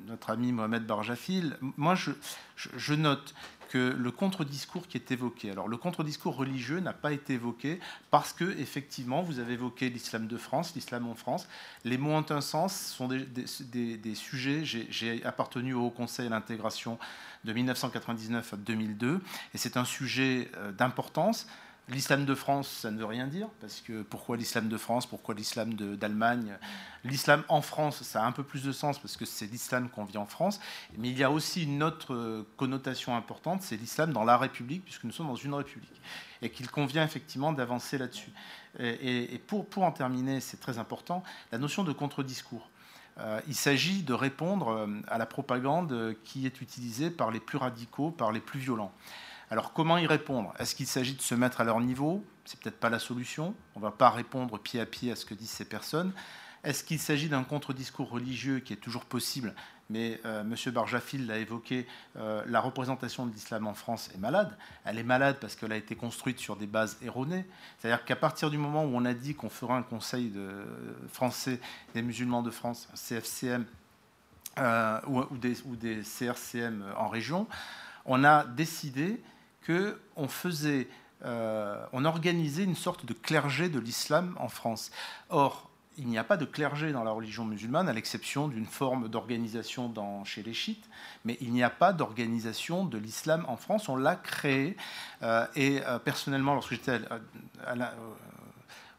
[0.07, 3.33] notre ami Mohamed Barjafil, moi je, note
[3.69, 5.51] que le contre-discours qui est évoqué.
[5.51, 7.79] Alors le contre-discours religieux n'a pas été évoqué
[8.09, 11.47] parce que effectivement vous avez évoqué l'islam de France, l'islam en France.
[11.85, 14.65] Les mots ont un sens, sont des, des, des, sujets.
[14.65, 16.99] J'ai appartenu au Haut Conseil à l'intégration
[17.45, 19.21] de 1999 à 2002
[19.53, 21.47] et c'est un sujet euh, d'importance.
[21.91, 25.35] L'islam de France, ça ne veut rien dire, parce que pourquoi l'islam de France, pourquoi
[25.35, 26.57] l'islam d'Allemagne?
[27.03, 30.05] L'islam en France, ça a un peu plus de sens, parce que c'est l'islam qu'on
[30.05, 30.61] vit en France,
[30.97, 34.85] mais il y a aussi une autre euh, connotation importante, c'est l'islam dans la République,
[34.85, 36.01] puisque nous sommes dans une République,
[36.41, 38.31] et qu'il convient effectivement d'avancer là-dessus.
[38.79, 42.69] Et, pour, pour en terminer, c'est très important, la notion de contre-discours.
[43.17, 47.57] Euh, il s'agit de répondre euh, à la propagande qui est utilisée par les plus
[47.57, 48.93] radicaux, par les plus violents.
[49.51, 50.53] Alors comment y répondre?
[50.59, 52.23] Est-ce qu'il s'agit de se mettre à leur niveau?
[52.45, 53.53] C'est peut-être pas la solution.
[53.75, 56.13] On ne va pas répondre pied à pied à ce que disent ces personnes.
[56.63, 59.53] Est-ce qu'il s'agit d'un contre-discours religieux qui est toujours possible?
[59.89, 60.55] Mais euh, M.
[60.71, 64.57] Barjafil l'a évoqué, euh, la représentation de l'islam en France est malade.
[64.85, 67.45] Elle est malade parce qu'elle a été construite sur des bases erronées.
[67.77, 70.65] C'est-à-dire qu'à partir du moment où on a dit qu'on ferait un conseil de,
[71.11, 71.59] français
[71.93, 73.65] des musulmans de France, un CFCM,
[74.59, 77.47] euh, ou, des, CRCM en région,
[78.05, 79.21] on a décidé
[79.65, 80.87] qu'on faisait,
[81.25, 84.91] euh, on organisait une sorte de clergé de l'islam en France.
[85.29, 89.09] Or, il n'y a pas de clergé dans la religion musulmane, à l'exception d'une forme
[89.09, 90.89] d'organisation chez les chiites,
[91.25, 93.89] mais il n'y a pas d'organisation de l'islam en France.
[93.89, 94.77] On l'a créé.
[95.21, 97.01] Euh, et euh, personnellement, lorsque j'étais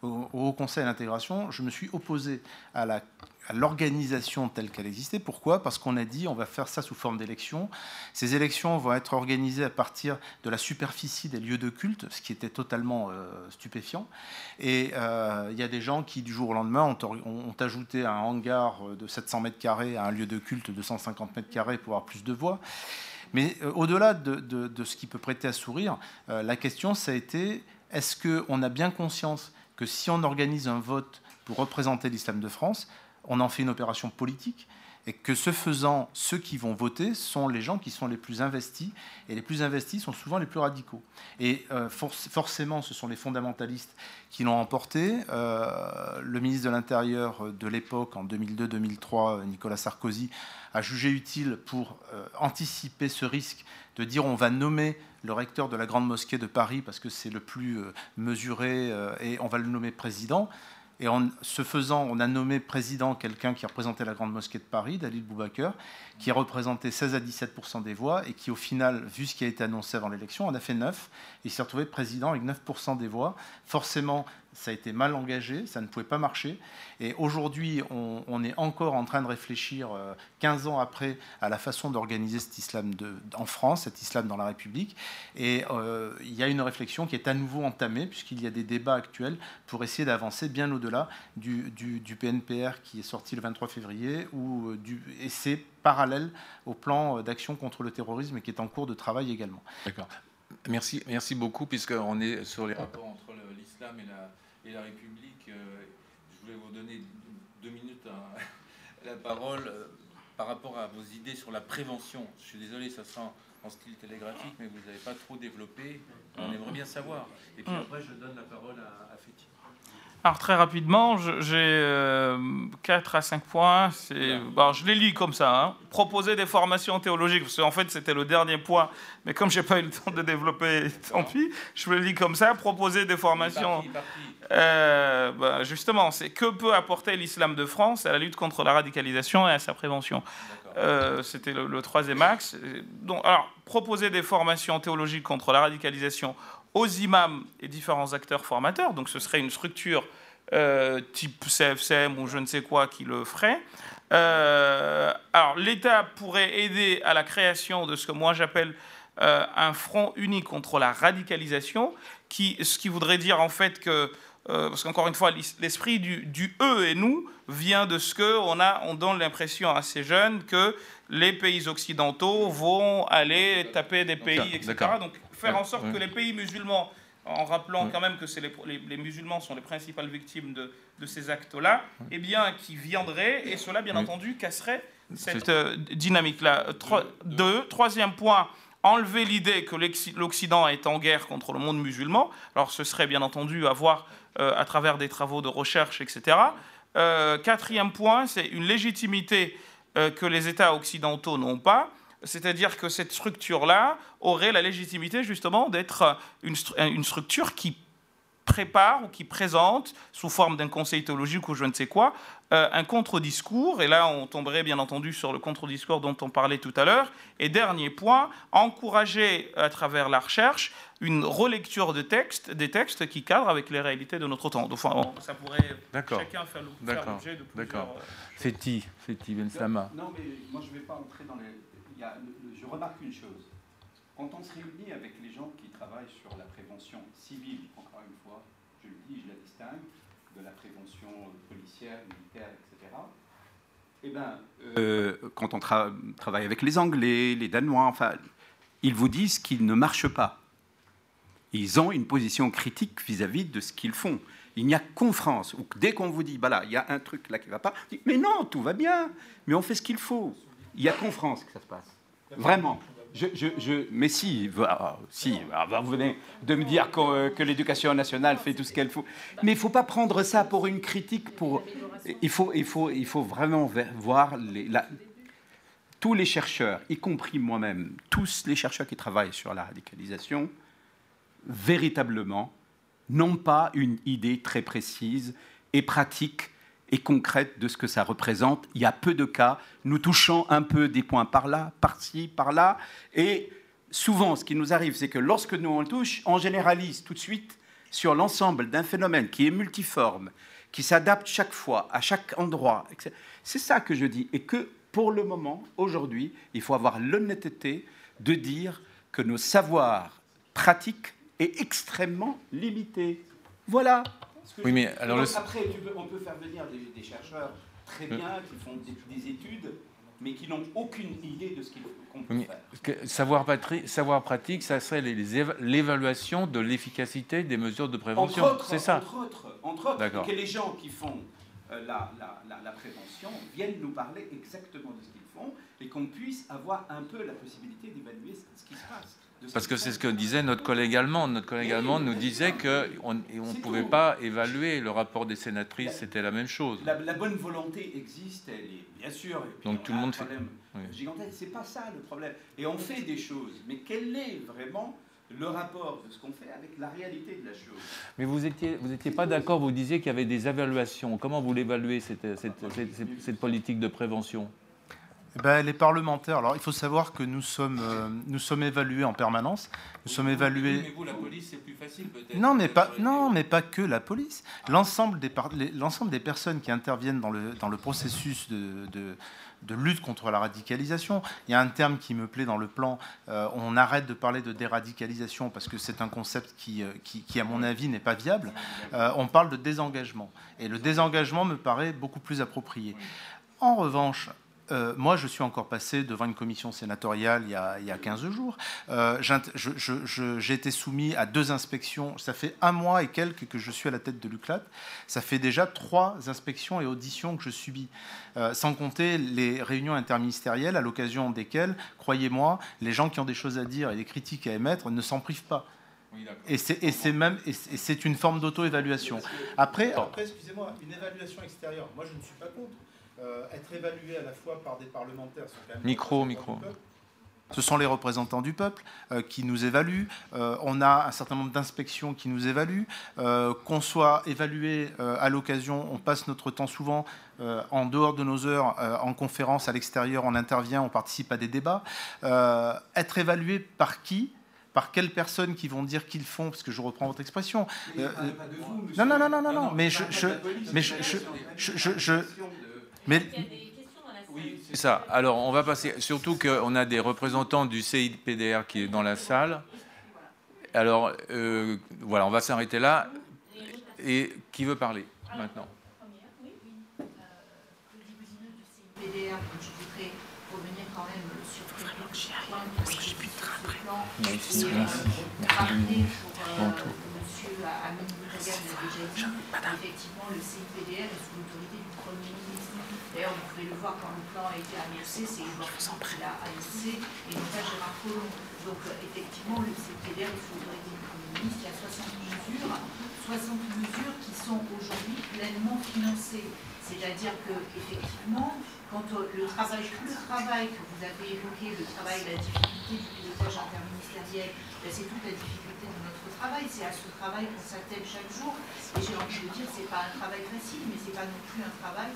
[0.02, 2.42] au Haut Conseil d'intégration, je me suis opposé
[2.74, 3.02] à la
[3.48, 5.18] à l'organisation telle qu'elle existait.
[5.18, 5.62] Pourquoi?
[5.62, 7.68] Parce qu'on a dit on va faire ça sous forme d'élections.
[8.12, 12.22] Ces élections vont être organisées à partir de la superficie des lieux de culte, ce
[12.22, 14.06] qui était totalement euh, stupéfiant.
[14.58, 18.16] Et euh, il y a des gens qui, du jour au lendemain, ont, ajouté un
[18.16, 21.94] hangar de 700 mètres carrés à un lieu de culte de 150 mètres carrés pour
[21.94, 22.60] avoir plus de voix.
[23.32, 25.98] Mais euh, au-delà de, de, ce qui peut prêter à sourire,
[26.28, 27.62] la question, ça a été
[27.92, 32.48] est-ce qu'on a bien conscience que si on organise un vote pour représenter l'islam de
[32.48, 32.88] France,
[33.24, 34.68] on en fait une opération politique
[35.06, 38.40] et que ce faisant, ceux qui vont voter sont les gens qui sont les plus
[38.40, 38.90] investis,
[39.28, 41.02] et les plus investis sont souvent les plus radicaux.
[41.40, 43.96] Et euh, forcément, ce sont les fondamentalistes
[44.30, 45.18] qui l'ont emporté.
[45.30, 50.30] Euh, le ministre de l'Intérieur de l'époque, en 2002-2003, Nicolas Sarkozy,
[50.72, 53.64] a jugé utile pour euh, anticiper ce risque
[53.96, 57.08] de dire on va nommer le recteur de la Grande Mosquée de Paris parce que
[57.08, 57.78] c'est le plus
[58.16, 60.48] mesuré et on va le nommer président.
[61.00, 64.64] Et en ce faisant, on a nommé président quelqu'un qui représentait la Grande Mosquée de
[64.64, 65.72] Paris, Dalil Boubaker,
[66.18, 69.44] qui a représenté 16 à 17% des voix et qui, au final, vu ce qui
[69.44, 71.10] a été annoncé avant l'élection, en a fait 9.
[71.44, 73.34] Il s'est retrouvé président avec 9% des voix.
[73.66, 76.58] Forcément, ça a été mal engagé, ça ne pouvait pas marcher.
[77.00, 79.90] Et aujourd'hui, on, est encore en train de réfléchir,
[80.40, 82.92] 15 euh, ans après, à la façon d'organiser cet islam
[83.34, 84.96] en France, cet islam dans la République.
[85.36, 88.50] Et euh, il y a une réflexion qui est à nouveau entamée, puisqu'il y a
[88.50, 91.72] des débats actuels pour essayer d'avancer bien au-delà du,
[92.20, 94.78] PNPR qui est sorti le 23 février, ou euh,
[95.20, 96.30] et c'est parallèle
[96.66, 99.62] au plan d'action contre le terrorisme qui est en cours de travail également.
[99.84, 100.06] D'accord.
[100.68, 104.30] Merci, merci beaucoup, puisqu'on est sur les rapports entre l'islam et la,
[104.64, 105.48] et la République.
[105.48, 105.84] Euh,
[106.34, 107.02] je voulais vous donner
[107.62, 108.40] deux minutes hein,
[109.04, 109.86] la parole euh,
[110.36, 112.26] par rapport à vos idées sur la prévention.
[112.38, 113.20] Je suis désolé, ça sent
[113.64, 116.00] en style télégraphique, mais vous n'avez pas trop développé.
[116.36, 117.28] On aimerait bien savoir.
[117.56, 119.46] Et puis après, je donne la parole à, à Féti.
[120.24, 123.90] Alors très rapidement, j'ai 4 à 5 points.
[124.54, 125.64] Bon, je les lis comme ça.
[125.64, 125.74] Hein.
[125.90, 128.88] Proposer des formations théologiques, parce qu'en fait c'était le dernier point,
[129.24, 132.36] mais comme j'ai pas eu le temps de développer, tant pis, je le lis comme
[132.36, 132.54] ça.
[132.54, 133.82] Proposer des formations.
[134.52, 138.74] Euh, bah, justement, c'est que peut apporter l'islam de France à la lutte contre la
[138.74, 140.22] radicalisation et à sa prévention.
[140.76, 142.56] Euh, c'était le, troisième axe.
[143.02, 146.34] Donc, alors, proposer des formations théologiques contre la radicalisation
[146.74, 148.94] aux imams et différents acteurs formateurs.
[148.94, 150.04] Donc ce serait une structure
[150.52, 153.60] euh, type CFCM ou je ne sais quoi qui le ferait.
[154.12, 158.74] Euh, alors l'État pourrait aider à la création de ce que moi j'appelle
[159.20, 161.94] euh, un front uni contre la radicalisation,
[162.28, 164.12] qui, ce qui voudrait dire en fait que
[164.44, 168.58] parce qu'encore une fois, l'esprit du, du, eux et nous vient de ce que on
[168.58, 170.76] a, on donne l'impression à ces jeunes que
[171.08, 174.74] les pays occidentaux vont aller taper des pays, etc.
[174.98, 175.12] Donc
[175.42, 176.90] faire en sorte que les pays musulmans,
[177.24, 178.26] en rappelant quand même que
[178.66, 183.42] les, les, musulmans sont les principales victimes de, de ces actes-là, eh bien, qui viendraient,
[183.46, 184.82] et cela, bien entendu, casserait
[185.14, 186.66] cette euh, dynamique-là.
[187.24, 188.48] deux, troisième point,
[188.82, 189.76] enlever l'idée que
[190.16, 192.30] l'Occident est en guerre contre le monde musulman.
[192.54, 194.06] Alors, ce serait bien entendu à voir
[194.38, 196.36] euh, à travers des travaux de recherche, etc.
[196.96, 199.58] Euh, quatrième point, c'est une légitimité
[199.94, 201.90] que les États occidentaux n'ont pas
[202.24, 207.76] c'est-à-dire que cette structure-là aurait la légitimité justement d'être une, structure qui
[208.44, 212.12] prépare ou qui présente, sous forme d'un conseil théologique ou je ne sais quoi,
[212.52, 213.82] euh, un contre-discours.
[213.82, 217.12] Et là, on tomberait bien entendu sur le contre-discours dont on parlait tout à l'heure.
[217.38, 223.22] Et dernier point, encourager à travers la recherche une relecture de textes, des textes qui
[223.22, 224.68] cadrent avec les réalités de notre temps.
[224.70, 227.54] Enfin, ça pourrait chacun faire l'objet de plusieurs...
[227.54, 227.96] D'accord.
[228.36, 229.90] Féti, Féti Ben Sama.
[229.94, 231.71] Non, mais moi, je ne vais pas entrer dans les
[232.54, 233.50] je remarque une chose.
[234.16, 238.16] Quand on se réunit avec les gens qui travaillent sur la prévention civile, encore une
[238.24, 238.42] fois,
[238.82, 239.82] je le dis, je la distingue,
[240.36, 241.08] de la prévention
[241.48, 242.96] policière, militaire, etc.,
[244.04, 244.38] eh ben,
[244.78, 248.14] euh, quand on travaille avec les Anglais, les Danois, enfin,
[248.82, 250.40] ils vous disent qu'ils ne marchent pas.
[251.52, 254.18] Ils ont une position critique vis-à-vis de ce qu'ils font.
[254.56, 256.98] Il n'y a qu'en France, où dès qu'on vous dit, bah il y a un
[256.98, 257.74] truc là qui ne va pas,
[258.04, 259.10] mais non, tout va bien,
[259.46, 260.34] mais on fait ce qu'il faut.
[260.76, 261.96] Il n'y a qu'en France que ça se passe.
[262.36, 262.80] Vraiment.
[263.90, 268.54] Mais si, ah, si ah, vous venez de me dire que, que l'éducation nationale fait
[268.54, 269.04] tout ce qu'elle faut.
[269.42, 271.30] Mais il ne faut pas prendre ça pour une critique.
[271.36, 271.62] Pour,
[272.22, 274.34] il, faut, vraiment voir
[276.00, 280.48] tous les chercheurs, y compris moi-même, tous les chercheurs qui travaillent sur la radicalisation,
[281.46, 282.50] véritablement,
[283.10, 285.34] n'ont pas une idée très précise
[285.74, 286.50] et pratique
[286.92, 288.68] et concrète de ce que ça représente.
[288.74, 289.58] Il y a peu de cas.
[289.84, 292.78] Nous touchons un peu des points par là, par-ci, par-là.
[293.14, 293.50] Et
[293.90, 297.18] souvent, ce qui nous arrive, c'est que lorsque nous on touche, on généralise tout de
[297.18, 297.58] suite
[297.90, 300.30] sur l'ensemble d'un phénomène qui est multiforme,
[300.70, 302.86] qui s'adapte chaque fois, à chaque endroit.
[303.42, 304.28] C'est ça que je dis.
[304.32, 307.86] Et que pour le moment, aujourd'hui, il faut avoir l'honnêteté
[308.20, 310.20] de dire que nos savoirs
[310.52, 313.24] pratiques est extrêmement limité.
[313.66, 314.04] Voilà.
[314.64, 316.64] Oui, mais alors Après, on peut faire venir
[316.94, 317.52] des, chercheurs
[317.86, 319.72] très bien, qui font des, études,
[320.20, 322.96] mais qui n'ont aucune idée de ce peut faire.
[323.08, 323.46] Savoir,
[323.86, 328.44] savoir pratique, ça serait l'évaluation de l'efficacité des mesures de prévention.
[328.64, 328.98] C'est ça.
[328.98, 331.20] Entre autres, entre autres que les gens qui font
[331.72, 336.06] euh, la, la, la, prévention viennent nous parler exactement de ce qu'ils font et qu'on
[336.06, 339.18] puisse avoir un peu la possibilité d'évaluer ce qui se passe.
[339.52, 341.28] Parce que c'est ce que disait notre collègue allemand.
[341.28, 346.22] Notre collègue allemand nous disait qu'on ne pouvait pas évaluer le rapport des sénatrices, c'était
[346.22, 346.78] la même chose.
[346.84, 349.44] La, bonne volonté existe, elle est bien sûr.
[349.64, 350.24] Donc tout le monde fait.
[350.92, 352.32] Gigantesque, c'est pas ça le problème.
[352.56, 354.96] Et on fait des choses, mais quel est vraiment
[355.38, 357.80] le rapport de ce qu'on fait avec la réalité de la chose?
[358.18, 361.18] Mais vous n'étiez vous étiez pas d'accord, vous disiez qu'il y avait des évaluations.
[361.18, 364.48] Comment vous l'évaluez, cette, cette, politique de prévention?
[365.36, 369.14] Ben, les parlementaires, alors il faut savoir que nous sommes, euh, nous sommes évalués en
[369.14, 369.70] permanence.
[370.04, 370.82] Nous sommes évalués.
[370.82, 372.38] Mais vous, la police, c'est plus facile peut-être.
[372.38, 374.44] Non, mais pas, non, mais pas que la police.
[374.68, 375.32] L'ensemble des,
[375.74, 380.38] l'ensemble des personnes qui interviennent dans le, dans le processus de, de, lutte contre la
[380.38, 381.22] radicalisation.
[381.48, 382.98] Il y a un terme qui me plaît dans le plan.
[383.30, 387.22] Euh, on arrête de parler de déradicalisation parce que c'est un concept qui, euh, qui,
[387.22, 388.52] qui, à mon avis, n'est pas viable.
[388.92, 390.30] on parle de désengagement.
[390.58, 392.94] Et le désengagement me paraît beaucoup plus approprié.
[393.60, 394.28] En revanche,
[394.70, 397.90] euh, moi, je suis encore passé devant une commission sénatoriale il y a, il y
[397.90, 398.56] a 15 jours.
[398.88, 402.16] Euh, j'ai été soumis à deux inspections.
[402.18, 404.62] Ça fait un mois et quelques que je suis à la tête de l'UCLAT.
[405.06, 407.88] Ça fait déjà trois inspections et auditions que je subis,
[408.36, 413.34] euh, sans compter les réunions interministérielles à l'occasion desquelles, croyez-moi, les gens qui ont des
[413.34, 415.66] choses à dire et des critiques à émettre ne s'en privent pas.
[416.46, 419.18] et c'est même et c'est une forme d'auto-évaluation.
[419.56, 421.88] Après, après excusez-moi, une évaluation extérieure.
[421.96, 422.76] Moi, je ne suis pas contre.
[423.22, 425.44] Euh, être évalué à la fois par des parlementaires.
[425.84, 426.58] micro, micro.
[427.52, 430.08] Ce sont les représentants du peuple euh, qui nous évaluent.
[430.32, 432.86] Euh, on a un certain nombre d'inspections qui nous évaluent.
[433.16, 437.04] Qu'on soit évalué à l'occasion, on passe notre temps souvent
[437.70, 441.48] en dehors de nos heures en conférence à l'extérieur, on intervient, on participe à des
[441.48, 441.82] débats.
[442.22, 444.32] être évalué par qui?
[444.72, 447.66] Par quelles personnes qui vont dire qu'ils font, parce que je reprends votre expression.
[448.96, 450.28] non, non, non, non, non, non, mais je, je,
[450.72, 450.94] mais je,
[451.56, 452.24] je, je
[453.06, 453.22] mais
[454.34, 455.04] oui, c'est ça.
[455.10, 455.94] Alors, on va passer.
[455.98, 459.62] Surtout qu'on a des représentants du CIPDR qui est dans la salle.
[460.72, 463.10] Alors, euh, voilà, on va s'arrêter là.
[464.04, 465.04] Et qui veut parler
[465.36, 465.68] maintenant?
[468.96, 470.10] CIPDR, je voudrais
[470.50, 473.78] revenir quand même sur quelques points parce que j'ai plus de train après.
[474.24, 474.98] Merci, merci.
[475.40, 476.04] Merci.
[476.56, 476.66] Pour
[477.20, 481.61] monsieur Amin Boutagan l'a déjà dit, effectivement, le CIPDR est sous l'autorité.
[483.22, 486.34] D'ailleurs, vous pouvez le voir quand le plan a été annoncé, c'est Yves qui l'a
[486.42, 488.34] annoncé, et non pas Gérard Collomb.
[488.66, 491.62] Donc, euh, effectivement, le CPDR du Premier ministre.
[491.62, 492.74] Il y a 60 mesures,
[493.30, 496.50] 60 mesures qui sont aujourd'hui pleinement financées.
[496.82, 498.58] C'est-à-dire que, effectivement,
[498.90, 503.06] quand euh, le travail, tout le travail que vous avez évoqué, le travail, la difficulté
[503.06, 504.50] du pilotage interministériel,
[504.82, 506.66] ben, c'est toute la difficulté de notre travail.
[506.66, 508.58] C'est à ce travail qu'on s'attelle chaque jour.
[508.98, 511.62] Et j'ai envie de dire, c'est pas un travail facile, mais c'est pas non plus
[511.62, 512.10] un travail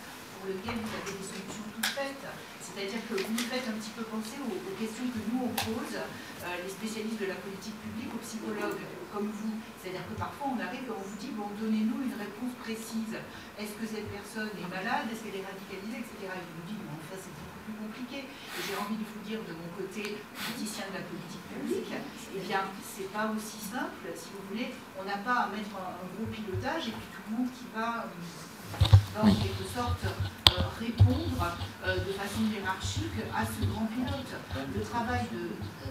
[0.47, 2.26] lequel vous avez des solutions toutes faites.
[2.62, 5.97] C'est-à-dire que vous nous faites un petit peu penser aux, questions que nous on pose,
[5.97, 9.57] euh, les spécialistes de la politique publique, aux psychologues comme vous.
[9.81, 13.16] C'est-à-dire que parfois on arrive et on vous dit, bon, donnez-nous une réponse précise.
[13.57, 15.08] Est-ce que cette personne est malade?
[15.08, 16.05] Est-ce qu'elle est radicalisée?
[16.05, 16.20] Etc.
[16.20, 18.18] Et vous nous dites, bon, ça c'est beaucoup plus compliqué.
[18.28, 22.42] Et j'ai envie de vous dire de mon côté, politicien de la politique publique, eh
[22.44, 24.68] bien, c'est pas aussi simple, si vous voulez.
[25.00, 28.05] On n'a pas à mettre un, gros pilotage et puis tout le monde qui va...
[28.05, 28.56] Euh,
[29.17, 31.41] en quelque sorte euh, répondre
[31.85, 34.33] euh, de façon hiérarchique à ce grand pilote.
[34.57, 35.25] Le travail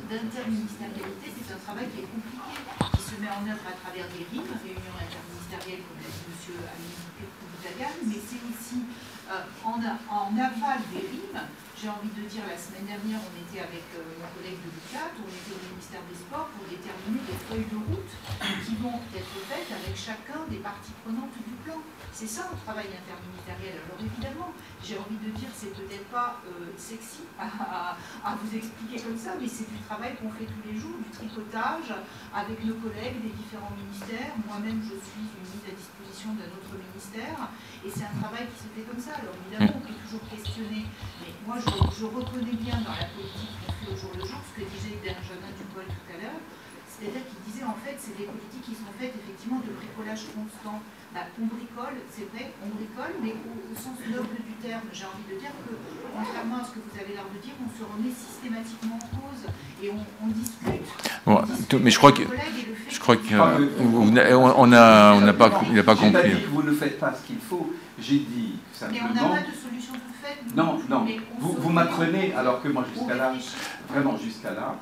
[0.09, 2.53] d'interministérialité, c'est un travail qui est compliqué,
[2.93, 6.61] qui se met en œuvre à travers des RIM, réunions interministérielles, comme l'a dit M.
[6.65, 7.25] Amin
[8.05, 8.85] mais c'est aussi
[9.25, 11.33] euh, en, en, aval des RIM.
[11.73, 15.27] J'ai envie de dire, la semaine dernière, on était avec mon collègue de l'UCAT, on
[15.27, 18.13] était au ministère des Sports pour déterminer des feuilles de route
[18.63, 21.81] qui vont être faites avec chacun des parties prenantes du plan.
[22.15, 23.83] C'est ça un travail interministériel.
[23.83, 27.99] Alors évidemment, j'ai envie de dire, c'est peut-être pas euh, sexy à,
[28.39, 31.91] vous expliquer comme ça, mais c'est du travail qu'on fait tous les jours, du tricotage
[32.31, 34.31] avec nos collègues des différents ministères.
[34.47, 37.51] Moi-même, je suis mise à disposition d'un autre ministère,
[37.83, 39.19] et c'est un travail qui se fait comme ça.
[39.19, 40.87] Alors évidemment, on peut toujours questionner,
[41.19, 41.67] mais moi, je,
[42.07, 45.51] reconnais bien dans la politique qu'on fait au jour le jour ce que disait Benjamin
[45.51, 46.39] Dupol tout à l'heure,
[46.87, 50.79] c'est-à-dire qu'il disait en fait, c'est des politiques qui sont faites effectivement de bricolage constant.
[51.15, 55.23] Bah, on bricole, c'est vrai, on bricole, mais au, sens noble du terme, j'ai envie
[55.33, 55.71] de dire que,
[56.11, 59.47] contrairement à ce que vous avez l'air de dire, on se remet systématiquement en cause
[59.81, 61.81] et on, discute.
[61.81, 62.23] mais je crois que,
[62.89, 66.11] je crois que euh, on a, on n'a pas, il n'a pas compris.
[66.11, 67.73] Pas dit que vous ne faites pas ce qu'il faut.
[67.97, 69.07] J'ai dit simplement.
[69.13, 70.53] Mais on n'a pas de solution toute faite.
[70.53, 71.07] Non, non.
[71.39, 73.31] Vous, vous m'apprenez alors que moi jusqu'à là,
[73.87, 74.75] vraiment jusqu'à là,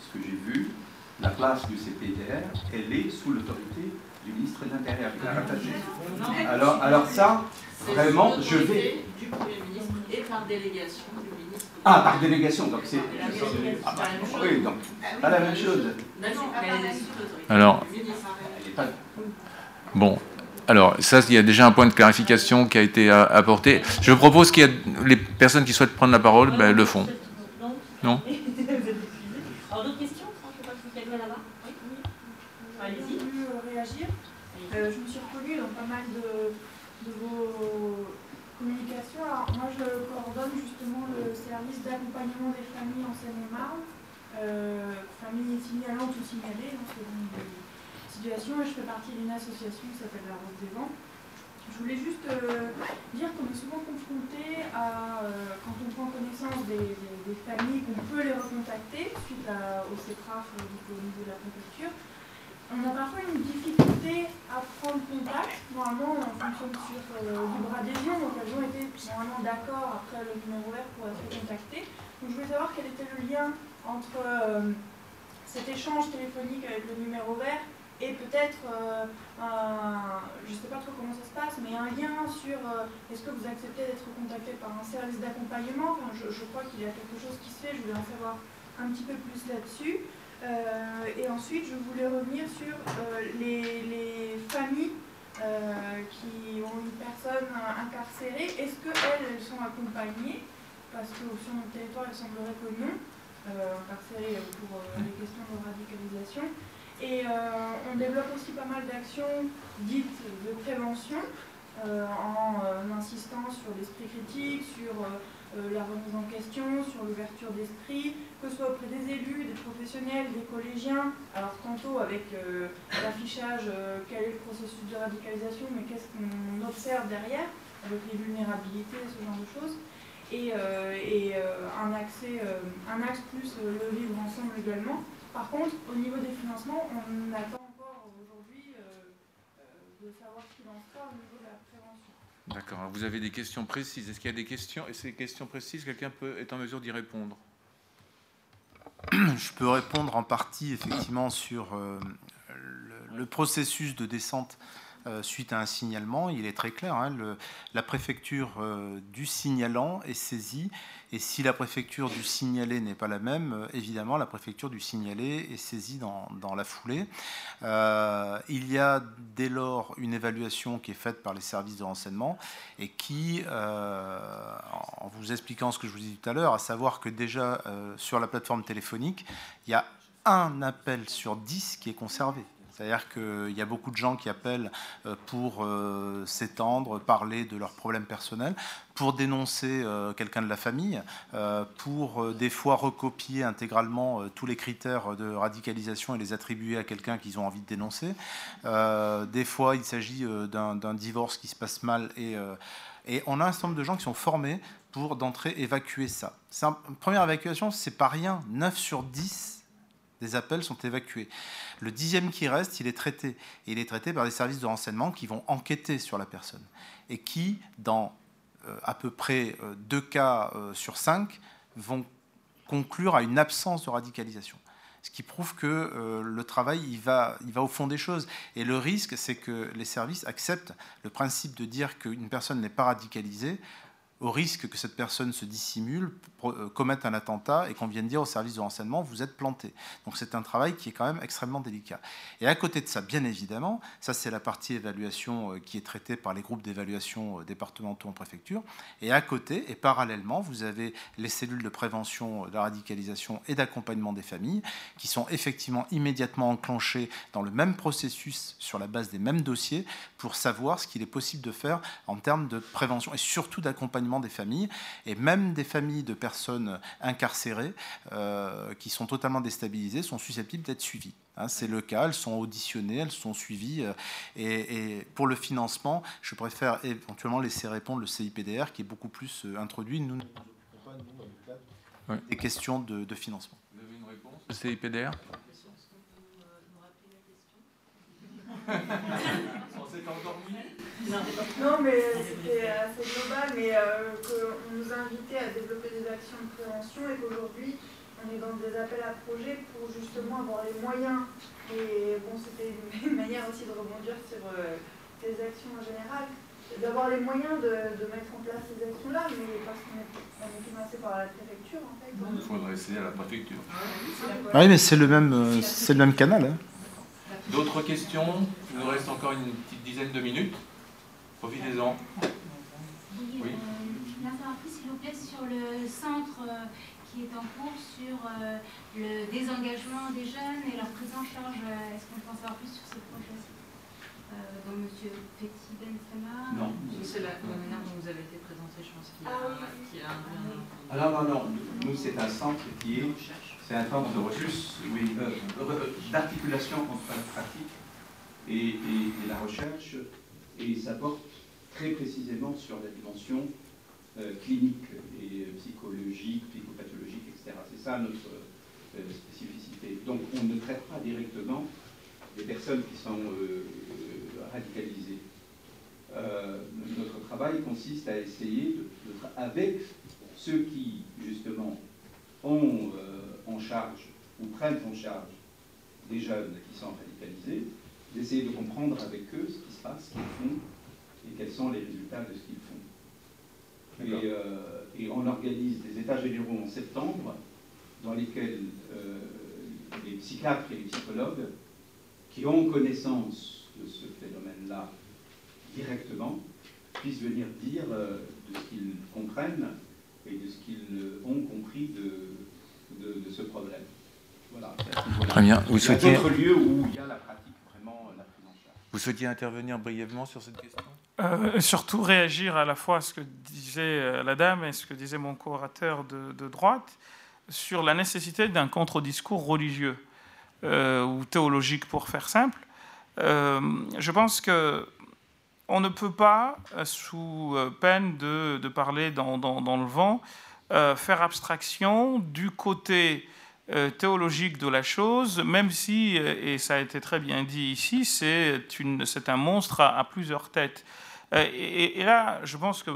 [0.00, 0.70] ce que j'ai vu,
[1.20, 3.92] la place du CPDR, elle est sous l'autorité
[4.26, 5.12] du ministre de l'Intérieur.
[6.50, 7.44] Alors, alors ça,
[7.94, 8.96] vraiment, je vais...
[9.18, 11.66] Du Premier ministre et par délégation du ministre.
[11.84, 12.98] Ah, par délégation, donc c'est...
[13.84, 14.02] Ah, bah,
[14.42, 14.74] oui, donc,
[15.20, 15.86] pas la même chose.
[17.48, 17.86] Alors...
[19.94, 20.18] Bon,
[20.68, 23.82] alors, ça, il y a déjà un point de clarification qui a été apporté.
[24.02, 24.74] Je propose qu'il y ait
[25.06, 27.06] les personnes qui souhaitent prendre la parole ben, le font.
[28.02, 28.20] Non
[34.76, 36.52] Euh, je me suis reconnue dans pas mal de,
[37.16, 37.48] vos
[38.60, 39.24] communications.
[39.24, 43.88] Alors, moi, je coordonne justement le service d'accompagnement des familles en Seine-et-Marne,
[44.36, 47.48] euh, familles signalantes ou signalées, selon les
[48.12, 50.92] situations, et je fais partie d'une association qui s'appelle La Rose des Vents.
[51.72, 52.68] Je voulais juste euh,
[53.16, 55.24] dire qu'on est souvent confronté à,
[55.64, 56.92] quand on prend connaissance des,
[57.48, 61.96] familles, qu'on peut les recontacter suite au CEPRAF au niveau de la préfecture,
[62.72, 65.54] on a parfois une difficulté à prendre contact.
[65.74, 70.34] Normalement, on fonctionne sur euh, libre adhésion, donc elles ont été normalement d'accord après le
[70.44, 71.84] numéro vert pour être contactées.
[72.20, 73.52] Donc je voulais savoir quel était le lien
[73.86, 74.72] entre euh,
[75.44, 77.62] cet échange téléphonique avec le numéro vert
[78.00, 79.04] et peut-être euh,
[79.40, 82.84] un, je ne sais pas trop comment ça se passe, mais un lien sur euh,
[83.08, 85.96] est-ce que vous acceptez d'être contacté par un service d'accompagnement?
[86.12, 88.36] Je, crois qu'il y a quelque chose qui se fait, je voulais en savoir
[88.76, 90.04] un petit peu plus là-dessus.
[90.44, 94.92] Euh, et ensuite, je voulais revenir sur euh, les, les, familles
[95.42, 98.52] euh, qui ont une personne incarcérée.
[98.60, 100.44] Est-ce qu'elles elles sont accompagnées?
[100.92, 102.94] Parce que sur notre territoire, il semblerait que non,
[103.48, 106.44] incarcérées pour les questions de radicalisation.
[107.00, 107.28] Et euh,
[107.92, 109.44] on développe aussi pas mal d'actions
[109.80, 111.18] dites de prévention
[111.84, 115.04] euh, en euh, insistant sur l'esprit critique, sur
[115.72, 120.26] la remise en question, sur l'ouverture d'esprit, que ce soit auprès des élus, des professionnels,
[120.32, 121.12] des collégiens.
[121.34, 122.24] Alors tantôt avec
[123.02, 123.70] l'affichage,
[124.08, 127.48] quel est le processus de radicalisation, mais qu'est-ce qu'on observe derrière,
[127.84, 129.76] avec les vulnérabilités, ce genre de choses.
[130.32, 135.02] Et, un, un axe plus le vivre ensemble également.
[135.36, 139.12] Par contre, au niveau des financements, on attend encore aujourd'hui euh,
[139.60, 139.62] euh,
[140.00, 142.16] de savoir ce qu'il en sera au niveau de la prévention.
[142.48, 142.90] D'accord.
[142.92, 144.08] Vous avez des questions précises.
[144.08, 144.86] Est-ce qu'il y a des questions?
[144.88, 147.36] Et ces questions précises, quelqu'un peut est en mesure d'y répondre?
[149.12, 151.98] Je peux répondre en partie, effectivement, sur euh,
[152.54, 154.58] le, le, processus de descente
[155.06, 156.28] euh, suite à un signalement.
[156.30, 157.14] Il est très clair, hein,
[157.74, 160.70] la préfecture euh, du signalant est saisie,
[161.12, 164.80] et si la préfecture du signalé n'est pas la même, euh, évidemment, la préfecture du
[164.80, 167.06] signalé est saisie dans, dans la foulée.
[168.48, 169.02] Il y a
[169.36, 172.38] dès lors une évaluation qui est faite par les services de renseignement
[172.78, 177.00] et qui, en vous expliquant ce que je vous dis tout à l'heure, à savoir
[177.00, 177.62] que déjà
[177.96, 179.24] sur la plateforme téléphonique,
[179.66, 179.84] il y a
[180.24, 182.44] un appel sur 10 qui est conservé.
[182.76, 184.70] C'est-à-dire qu'il y a beaucoup de gens qui appellent
[185.06, 188.54] euh, pour euh, s'étendre, parler de leurs problèmes personnels,
[188.94, 191.02] pour dénoncer euh, quelqu'un de la famille,
[191.78, 197.18] pour des fois recopier intégralement tous les critères de radicalisation et les attribuer à quelqu'un
[197.18, 198.14] qu'ils ont envie de dénoncer.
[198.64, 202.36] Des fois, il s'agit d'un divorce qui se passe mal et,
[203.26, 204.60] on a un certain nombre de gens qui sont formés
[204.92, 206.36] pour d'entrée évacuer ça.
[207.00, 208.42] Première évacuation, c'est pas rien.
[208.48, 209.55] 9 sur 10
[210.26, 211.28] des appels sont évacués.
[211.80, 213.36] Le dixième qui reste, il est traité.
[213.66, 216.64] Et il est traité par des services de renseignement qui vont enquêter sur la personne.
[217.08, 218.16] Et qui, dans
[218.66, 221.40] euh, à peu près euh, deux cas euh, sur cinq,
[221.76, 222.04] vont
[222.66, 224.58] conclure à une absence de radicalisation.
[225.02, 228.26] Ce qui prouve que le travail, il va, il va au fond des choses.
[228.56, 230.72] Et le risque, c'est que les services acceptent
[231.04, 233.60] le principe de dire qu'une personne n'est pas radicalisée
[234.20, 236.10] au risque que cette personne se dissimule,
[236.44, 239.74] euh, commette un attentat et qu'on vienne dire au service de renseignement vous êtes planté.
[240.06, 242.00] Donc c'est un travail qui est quand même extrêmement délicat.
[242.40, 245.84] Et à côté de ça, bien évidemment, ça c'est la partie évaluation euh, qui est
[245.84, 248.62] traitée par les groupes d'évaluation euh, départementaux en préfecture.
[249.02, 253.54] Et à côté et parallèlement, vous avez les cellules de prévention de la radicalisation et
[253.54, 254.62] d'accompagnement des familles
[254.96, 259.84] qui sont effectivement immédiatement enclenchées dans le même processus sur la base des mêmes dossiers
[260.16, 264.05] pour savoir ce qu'il est possible de faire en termes de prévention et surtout d'accompagnement
[264.20, 264.68] des familles,
[265.04, 267.74] et même des familles de personnes incarcérées
[268.12, 271.14] euh, qui sont totalement déstabilisées sont susceptibles d'être suivies.
[271.36, 273.82] Hein, c'est le cas, elles sont auditionnées, elles sont suivies.
[273.82, 273.92] Euh,
[274.36, 279.08] et, et, pour le financement, je préfère éventuellement laisser répondre le CIPDR qui est beaucoup
[279.08, 280.00] plus euh, introduit.
[280.00, 280.44] Nous ne pas,
[282.08, 283.58] nous, des questions de, de, financement.
[283.74, 284.40] Vous avez une réponse?
[284.48, 285.10] Le CIPDR
[288.68, 295.92] On s'est endormi non, mais c'était assez global, mais euh, qu'on nous invitait à développer
[295.92, 297.76] des actions de prévention et qu'aujourd'hui,
[298.18, 301.30] on est dans des appels à projets pour justement avoir les moyens.
[301.70, 304.80] Et bon, c'était une manière aussi de rebondir sur euh,
[305.22, 306.26] les actions en général,
[306.82, 310.10] d'avoir les moyens de, de, mettre en place ces actions-là, mais parce qu'on est,
[310.66, 312.10] financé par la préfecture, en fait.
[312.10, 313.62] Il faudrait essayer à la préfecture.
[314.54, 316.50] Oui, mais c'est le même, euh, c'est le même canal.
[316.50, 316.56] Hein.
[317.52, 320.54] D'autres questions Il nous reste encore une petite dizaine de minutes.
[321.40, 321.96] Profitez-en.
[322.22, 323.50] Oui.
[323.52, 323.86] Euh,
[324.62, 326.66] plus, s'il vous plaît, sur le centre euh,
[327.06, 328.58] qui est en cours sur euh,
[328.96, 331.62] le désengagement des jeunes et leur prise en charge.
[331.94, 333.38] Est-ce qu'on peut en savoir plus sur ce projet
[334.32, 334.88] euh, dont M.
[335.38, 336.74] Fethi Benzema Non.
[337.02, 340.00] C'est la, manière dont vous avez été présenté, je pense qu'il y a, ah, qui
[340.02, 340.58] a un lien.
[340.90, 341.42] Ah non, non, non.
[341.86, 343.14] Nous, c'est un centre qui est.
[343.68, 345.10] C'est un centre de recherche, oui,
[346.12, 347.66] d'articulation entre la pratique
[348.48, 348.74] et,
[349.26, 349.96] la recherche
[350.60, 351.18] et ça porte
[351.74, 353.48] très précisément sur la dimension
[354.20, 354.86] euh, clinique
[355.20, 357.56] et euh, psychologique, psychopathologique, etc.
[357.68, 359.98] C'est ça notre euh, spécificité.
[360.06, 361.66] Donc on ne traite pas directement
[362.38, 363.64] les personnes qui sont euh,
[364.52, 365.18] radicalisés.
[366.96, 368.76] notre travail consiste à essayer,
[369.36, 369.80] avec
[370.36, 371.80] ceux qui, justement,
[372.44, 372.92] ont
[373.46, 374.08] en charge
[374.40, 375.32] ou prennent en charge
[376.10, 377.66] des jeunes qui sont radicalisés,
[378.14, 380.56] d'essayer de comprendre avec eux ce qui se passe, ce qu'ils font
[381.26, 382.76] et quels sont les résultats de ce qu'ils font.
[384.04, 387.34] Et, et, on organise des états généraux en septembre
[388.04, 388.60] dans lesquels
[388.94, 389.18] euh,
[390.04, 391.46] les psychiatres et les psychologues
[392.30, 394.90] qui ont connaissance de ce phénomène-là
[395.74, 396.38] directement
[396.94, 398.18] puissent venir dire euh,
[398.50, 399.68] de ce qu'ils comprennent
[400.26, 400.86] et de ce qu'ils
[401.24, 402.35] ont compris de,
[402.98, 403.82] de, ce problème.
[404.52, 404.74] Voilà.
[405.28, 405.62] Très bien.
[405.68, 406.12] Vous souhaitiez...
[406.12, 408.76] lieux où il y a la pratique vraiment la prise en charge.
[408.92, 410.82] Vous souhaitiez intervenir brièvement sur cette question?
[411.20, 414.94] Euh, surtout réagir à la fois à ce que disait la dame et ce que
[414.94, 416.98] disait mon co-orateur de, de droite
[417.48, 419.96] sur la nécessité d'un contre-discours religieux
[420.64, 422.58] euh, ou théologique, pour faire simple.
[423.18, 423.60] Euh,
[423.98, 424.86] je pense que
[425.68, 430.22] on ne peut pas, euh, sous peine de, de parler dans, dans, dans, le vent,
[430.70, 433.28] faire abstraction du côté
[433.98, 439.28] théologique de la chose, même si, et ça a été très bien dit ici, c'est
[439.28, 440.84] un monstre à plusieurs têtes.
[441.34, 442.90] Euh, et, là, je pense que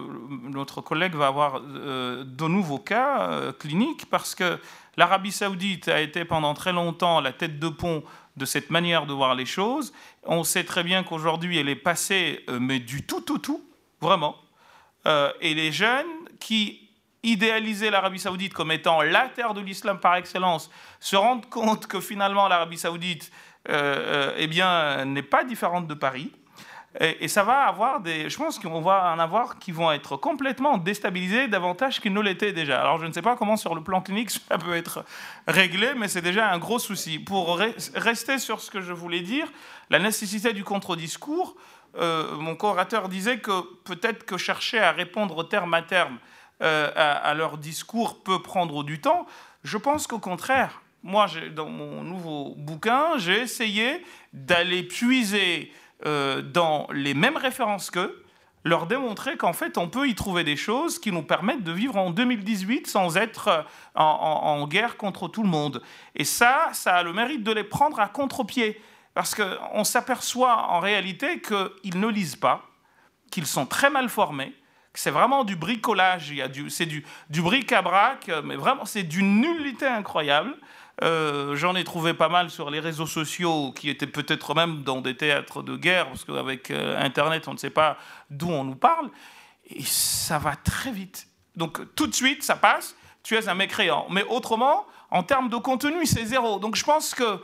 [0.49, 4.59] notre collègue va avoir euh, de nouveaux cas euh, cliniques parce que
[4.97, 8.05] l'Arabie saoudite a été pendant très longtemps la tête de pont
[8.37, 9.93] de cette manière de voir les choses.
[10.25, 13.63] On sait très bien qu'aujourd'hui, elle est passée, mais du tout, tout, tout,
[14.01, 14.37] vraiment.
[15.41, 16.07] et les jeunes
[16.39, 16.80] qui
[17.23, 22.01] idéalisaient l'Arabie saoudite comme étant la terre de l'islam par excellence se rendent compte que
[22.01, 23.31] finalement l'Arabie saoudite
[23.69, 26.33] eh bien, n'est pas différente de Paris
[26.99, 28.29] et, ça va avoir des.
[28.29, 32.53] Je pense qu'on va en avoir qui vont être complètement déstabilisés davantage qu'ils ne l'étaient
[32.53, 32.81] déjà.
[32.81, 35.05] Alors je ne sais pas comment sur le plan clinique ça peut être
[35.47, 37.21] réglé, mais c'est déjà un gros souci.
[37.21, 37.61] Pour
[37.95, 39.47] rester sur ce que je voulais dire,
[39.89, 41.55] la nécessité du contre-discours,
[41.97, 46.19] euh, mon co-orateur disait que peut-être que chercher à répondre terme à terme
[46.63, 49.27] euh, à, leur discours peut prendre du temps.
[49.65, 55.73] Je pense qu'au contraire, moi, dans mon nouveau bouquin, j'ai essayé d'aller puiser
[56.05, 58.25] euh, dans les mêmes références qu'eux,
[58.65, 61.97] leur démontrer qu'en fait, on peut y trouver des choses qui nous permettent de vivre
[61.97, 63.63] en 2018 sans être euh,
[63.95, 65.83] en, guerre contre tout le monde.
[66.15, 68.81] Et ça, ça a le mérite de les prendre à contre-pied.
[69.15, 72.63] Parce qu'on s'aperçoit en réalité qu'ils ne lisent pas,
[73.31, 74.55] qu'ils sont très mal formés,
[74.95, 76.33] c'est vraiment du bricolage,
[76.69, 80.57] c'est du, du bric-à-brac, mais vraiment c'est d'une nullité incroyable.
[81.03, 85.01] Euh, j'en ai trouvé pas mal sur les réseaux sociaux qui étaient peut-être même dans
[85.01, 87.97] des théâtres de guerre, parce qu'avec euh, Internet, on ne sait pas
[88.29, 89.11] d'où on nous parle.
[89.67, 91.29] Et ça va très vite.
[91.57, 94.07] Donc tout de suite, ça passe, tu es un mécréant.
[94.11, 96.59] Mais autrement, en termes de contenu, c'est zéro.
[96.59, 97.41] Donc je pense que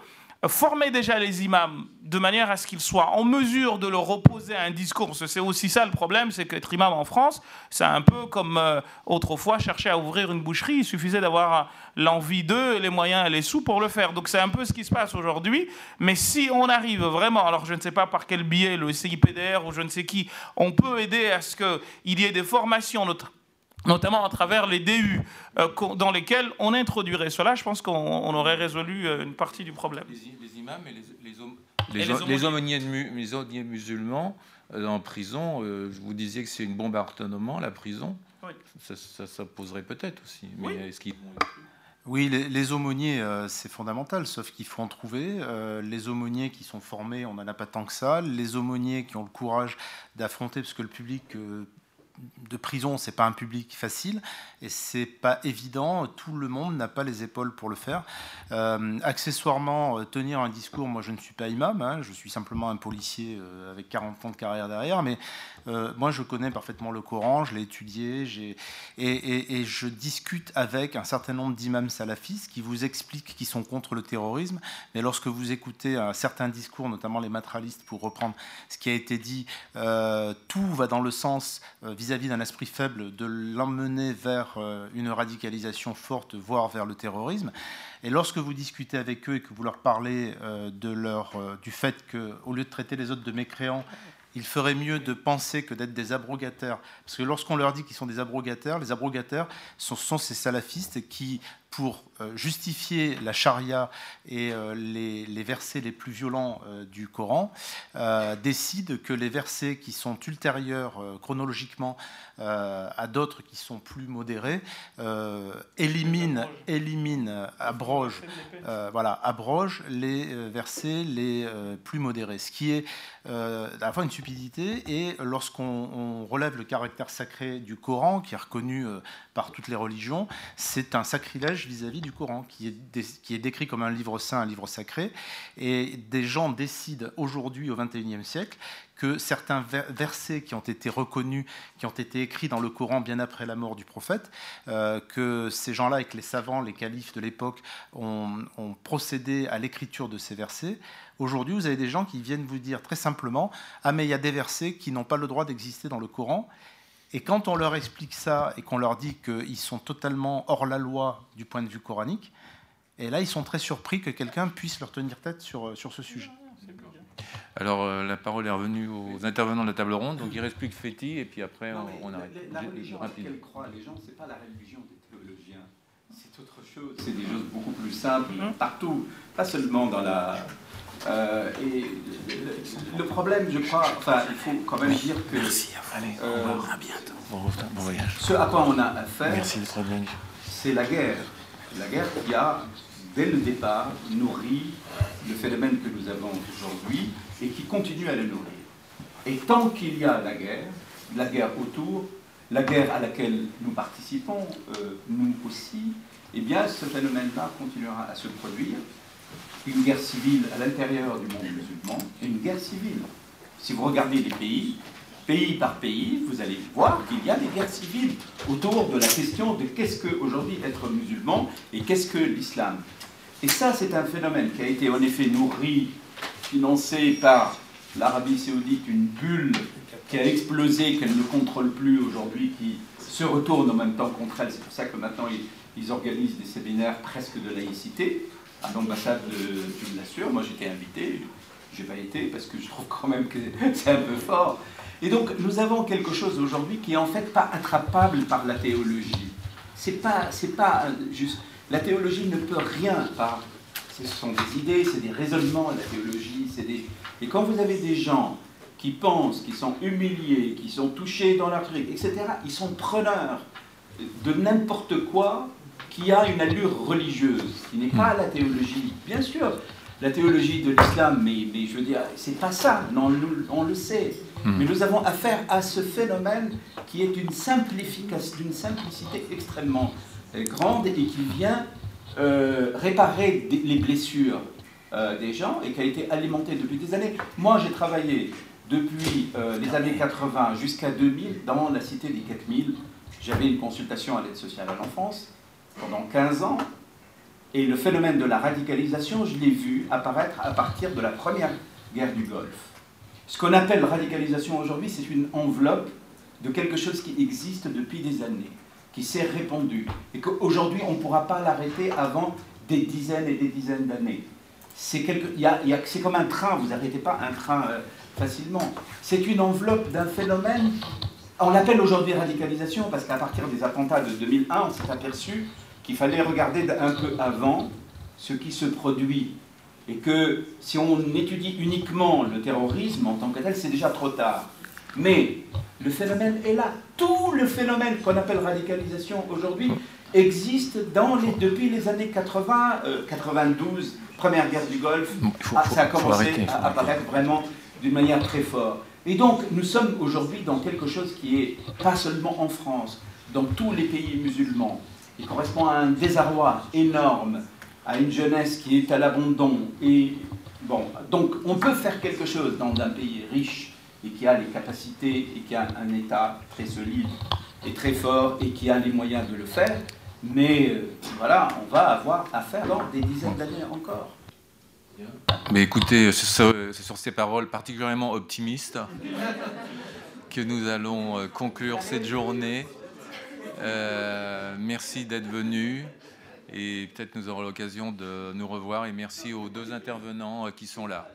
[0.47, 4.55] former déjà les imams de manière à ce qu'ils soient en mesure de leur opposer
[4.55, 8.27] un discours, c'est aussi ça le problème, c'est qu'être imam en France, c'est un peu
[8.27, 13.27] comme euh, autrefois chercher à ouvrir une boucherie, il suffisait d'avoir l'envie d'eux, les moyens
[13.27, 14.13] et les sous pour le faire.
[14.13, 17.67] Donc c'est un peu ce qui se passe aujourd'hui, mais si on arrive vraiment, alors
[17.67, 20.71] je ne sais pas par quel biais, le CIPDR ou je ne sais qui, on
[20.71, 23.05] peut aider à ce qu'il y ait des formations,
[23.87, 25.21] notamment à travers les DU
[25.59, 29.73] euh, dans lesquels on introduirait cela, je pense qu'on aurait résolu euh, une partie du
[29.73, 30.05] problème.
[30.09, 34.37] Les, imams et les, les, aumôniers, musulmans
[34.75, 38.17] euh, en prison, je vous disais que c'est une bombe à retardement, la prison.
[38.79, 40.49] Ça, poserait peut-être aussi.
[40.59, 40.75] Mais oui.
[40.75, 41.15] est-ce qu'ils
[42.09, 45.41] oui, les, aumôniers, c'est fondamental, sauf qu'il faut en trouver.
[45.83, 48.21] les aumôniers qui sont formés, on n'en a pas tant que ça.
[48.21, 49.77] Les aumôniers qui ont le courage
[50.15, 51.37] d'affronter, parce que le public
[52.51, 54.23] de prison, c'est pas un public facile
[54.63, 56.07] et c'est pas évident.
[56.07, 58.05] Tout le monde n'a pas les épaules pour le faire.
[58.53, 62.31] Euh, accessoirement, euh, tenir un discours, moi je ne suis pas imam, hein, je suis
[62.31, 65.19] simplement un policier euh, avec 40 ans de carrière derrière, mais
[65.67, 68.27] moi je connais parfaitement le Coran, je l'ai étudié,
[68.99, 73.95] et, je discute avec un certain nombre d'imams salafistes qui vous expliquent qu'ils sont contre
[73.95, 74.61] le terrorisme,
[74.95, 78.35] mais lorsque vous écoutez un certain discours, notamment les matralistes, pour reprendre
[78.69, 79.47] ce qui a été dit,
[80.49, 85.95] tout va dans le sens vis-à-vis d'un esprit faible de l'emmener vers euh, une radicalisation
[85.95, 87.53] forte, voire vers le terrorisme.
[88.03, 92.05] Et lorsque vous discutez avec eux et que vous leur parlez euh, euh, du fait
[92.11, 93.85] qu'au lieu de traiter les autres de mécréants,
[94.37, 96.79] il ferait mieux de penser que d'être des abrogataires.
[97.05, 99.49] Parce que lorsqu'on leur dit qu'ils sont des abrogataires, les abrogataires
[99.79, 101.41] sont, sont ces salafistes qui
[101.77, 102.05] pour
[102.37, 103.91] justifier la charia
[104.27, 107.53] et les, les, versets les plus violents du Coran,
[108.43, 111.99] décide que les versets qui sont ultérieurs chronologiquement
[112.39, 114.63] à d'autres qui sont plus modérés
[115.77, 118.23] éliminent, éliminent, abrogent,
[118.93, 121.47] voilà, abroge les versets les
[121.85, 122.87] plus modérés, ce qui est
[123.27, 128.39] à la fois une stupidité et lorsqu'on relève le caractère sacré du Coran, qui est
[128.39, 128.87] reconnu
[129.35, 133.67] par toutes les religions, c'est un sacrilège vis-à-vis du Coran, qui est, qui est décrit
[133.67, 135.13] comme un livre saint, un livre sacré.
[135.57, 138.59] Et des gens décident aujourd'hui, au XXIe siècle,
[138.97, 141.45] que certains versets qui ont été reconnus,
[141.79, 144.31] qui ont été écrits dans le Coran bien après la mort du prophète,
[144.69, 147.63] euh, que ces gens-là, avec les savants, les califes de l'époque,
[147.93, 150.79] ont, ont, procédé à l'écriture de ces versets.
[151.19, 153.51] Aujourd'hui, vous avez des gens qui viennent vous dire très simplement
[153.85, 156.07] Ah, mais il y a des versets qui n'ont pas le droit d'exister dans le
[156.07, 156.49] Coran.
[157.13, 160.79] Et quand on leur explique ça et qu'on leur dit qu'ils sont totalement hors la
[160.79, 162.33] loi du point de vue coranique,
[162.99, 166.03] et là, ils sont très surpris que quelqu'un puisse leur tenir tête sur, sur ce
[166.03, 166.31] sujet.
[167.55, 170.19] Alors, euh, la parole est revenue aux intervenants de la table ronde.
[170.19, 172.33] Donc, il reste plus que Féti, et puis après, on, on, arrête.
[172.53, 175.65] La, la religion qu'elle croient les gens, ce n'est pas la religion des théologiens.
[176.11, 176.95] C'est autre chose.
[176.99, 180.47] C'est des choses beaucoup plus simples, partout, pas seulement dans la,
[181.09, 181.87] euh, et
[182.29, 185.37] le, le, problème, je crois, enfin, il faut quand même dire que.
[185.37, 187.13] Merci, allez, euh, au revoir, à bientôt.
[187.31, 188.17] Bon, bon voyage.
[188.19, 189.61] Ce à quoi on a affaire, Merci
[190.49, 191.17] c'est la guerre.
[191.79, 192.63] La guerre qui a,
[193.15, 194.75] dès le départ, nourri
[195.29, 197.11] le phénomène que nous avons aujourd'hui
[197.43, 198.47] et qui continue à le nourrir.
[199.27, 200.67] Et tant qu'il y a la guerre,
[201.15, 202.07] la guerre autour,
[202.51, 204.47] la guerre à laquelle nous participons,
[204.79, 205.93] euh, nous aussi,
[206.35, 208.79] eh bien, ce phénomène-là continuera à se produire
[209.67, 213.01] une guerre civile à l'intérieur du monde musulman une guerre civile.
[213.61, 214.77] Si vous regardez les pays,
[215.27, 218.13] pays par pays, vous allez voir qu'il y a des guerres civiles
[218.49, 222.79] autour de la question de qu'est-ce que aujourd'hui être musulman et qu'est-ce que l'islam.
[223.43, 225.89] Et ça, c'est un phénomène qui a été en effet nourri,
[226.43, 227.59] financé par
[227.99, 229.53] l'Arabie saoudite, une bulle
[230.09, 234.41] qui a explosé, qu'elle ne contrôle plus aujourd'hui, qui se retourne en même temps contre
[234.41, 234.53] elle.
[234.53, 235.27] C'est pour ça que maintenant
[235.77, 238.27] ils organisent des séminaires presque de laïcité
[238.63, 239.35] à l'ambassade de,
[239.79, 241.23] tu me l'assures, moi j'étais invité,
[241.75, 243.39] j'ai pas été parce que je trouve quand même que
[243.75, 244.59] c'est un peu fort.
[245.03, 248.55] Et donc nous avons quelque chose aujourd'hui qui est en fait pas attrapable par la
[248.55, 249.29] théologie.
[249.75, 251.39] C'est pas, c'est pas juste.
[251.71, 253.43] La théologie ne peut rien par.
[253.93, 256.87] Ce sont des idées, c'est des raisonnements, la théologie, c'est des.
[257.21, 258.39] Et quand vous avez des gens
[258.79, 262.13] qui pensent, qui sont humiliés, qui sont touchés dans leur truc, etc.,
[262.45, 263.41] ils sont preneurs
[264.25, 265.49] de n'importe quoi
[265.97, 268.93] qui a une allure religieuse, qui n'est pas la théologie.
[269.07, 269.51] Bien sûr,
[270.03, 272.83] la théologie de l'islam, mais, mais, je veux dire, c'est pas ça,
[273.51, 274.15] on le sait.
[274.45, 276.53] Mais nous avons affaire à ce phénomène
[276.87, 279.93] qui est d'une simplification, d'une simplicité extrêmement
[280.35, 281.67] grande et qui vient
[282.19, 284.41] euh, réparer les blessures
[284.93, 287.17] euh, des gens et qui a été alimenté depuis des années.
[287.39, 288.33] Moi, j'ai travaillé
[288.71, 292.75] depuis euh, les années 80 jusqu'à 2000 dans la cité des 4000.
[293.21, 295.33] J'avais une consultation à l'aide sociale à l'enfance
[295.81, 296.59] pendant 15 ans.
[297.55, 301.51] Et le phénomène de la radicalisation, je l'ai vu apparaître à partir de la première
[301.95, 302.71] guerre du Golfe.
[303.27, 305.89] Ce qu'on appelle radicalisation aujourd'hui, c'est une enveloppe
[306.43, 308.51] de quelque chose qui existe depuis des années,
[308.93, 312.37] qui s'est répandu, et qu'aujourd'hui on ne pourra pas l'arrêter avant
[312.69, 314.25] des dizaines et des dizaines d'années.
[314.75, 317.81] C'est comme un train, vous n'arrêtez pas un train euh,
[318.19, 318.73] facilement.
[319.01, 320.73] C'est une enveloppe d'un phénomène,
[321.41, 325.47] on l'appelle aujourd'hui radicalisation, parce qu'à partir des attentats de 2001, on s'est aperçu
[325.87, 327.71] qu'il fallait regarder un peu avant
[328.19, 329.37] ce qui se produit.
[329.89, 334.09] Et que si on étudie uniquement le terrorisme en tant que tel, c'est déjà trop
[334.09, 334.51] tard.
[334.97, 335.39] Mais
[335.83, 336.73] le phénomène est là.
[336.97, 339.71] Tout le phénomène qu'on appelle radicalisation aujourd'hui
[340.13, 345.13] existe dans les, depuis les années 80, euh, 92, première guerre du Golfe.
[345.41, 347.45] Faut, ah, faut, ça a commencé arrêter, à apparaître vraiment
[347.81, 348.81] d'une manière très forte.
[349.05, 353.01] Et donc, nous sommes aujourd'hui dans quelque chose qui est pas seulement en France,
[353.33, 354.81] dans tous les pays musulmans,
[355.19, 357.43] il correspond à un désarroi énorme,
[357.85, 359.59] à une jeunesse qui est à l'abandon.
[359.83, 360.15] Et
[360.63, 363.73] bon, donc on peut faire quelque chose dans un pays riche
[364.05, 367.09] et qui a les capacités et qui a un État très solide
[367.67, 369.77] et très fort et qui a les moyens de le faire.
[370.23, 374.11] Mais euh, voilà, on va avoir à faire dans des dizaines d'années encore.
[375.53, 378.79] Mais écoutez, c'est sur, sur, ces paroles particulièrement optimistes
[380.31, 382.67] que nous allons euh, conclure cette journée.
[383.59, 385.85] Euh, merci d'être venu.
[386.53, 388.87] Et peut-être nous aurons l'occasion de nous revoir.
[388.87, 391.09] Et merci aux deux intervenants qui sont là.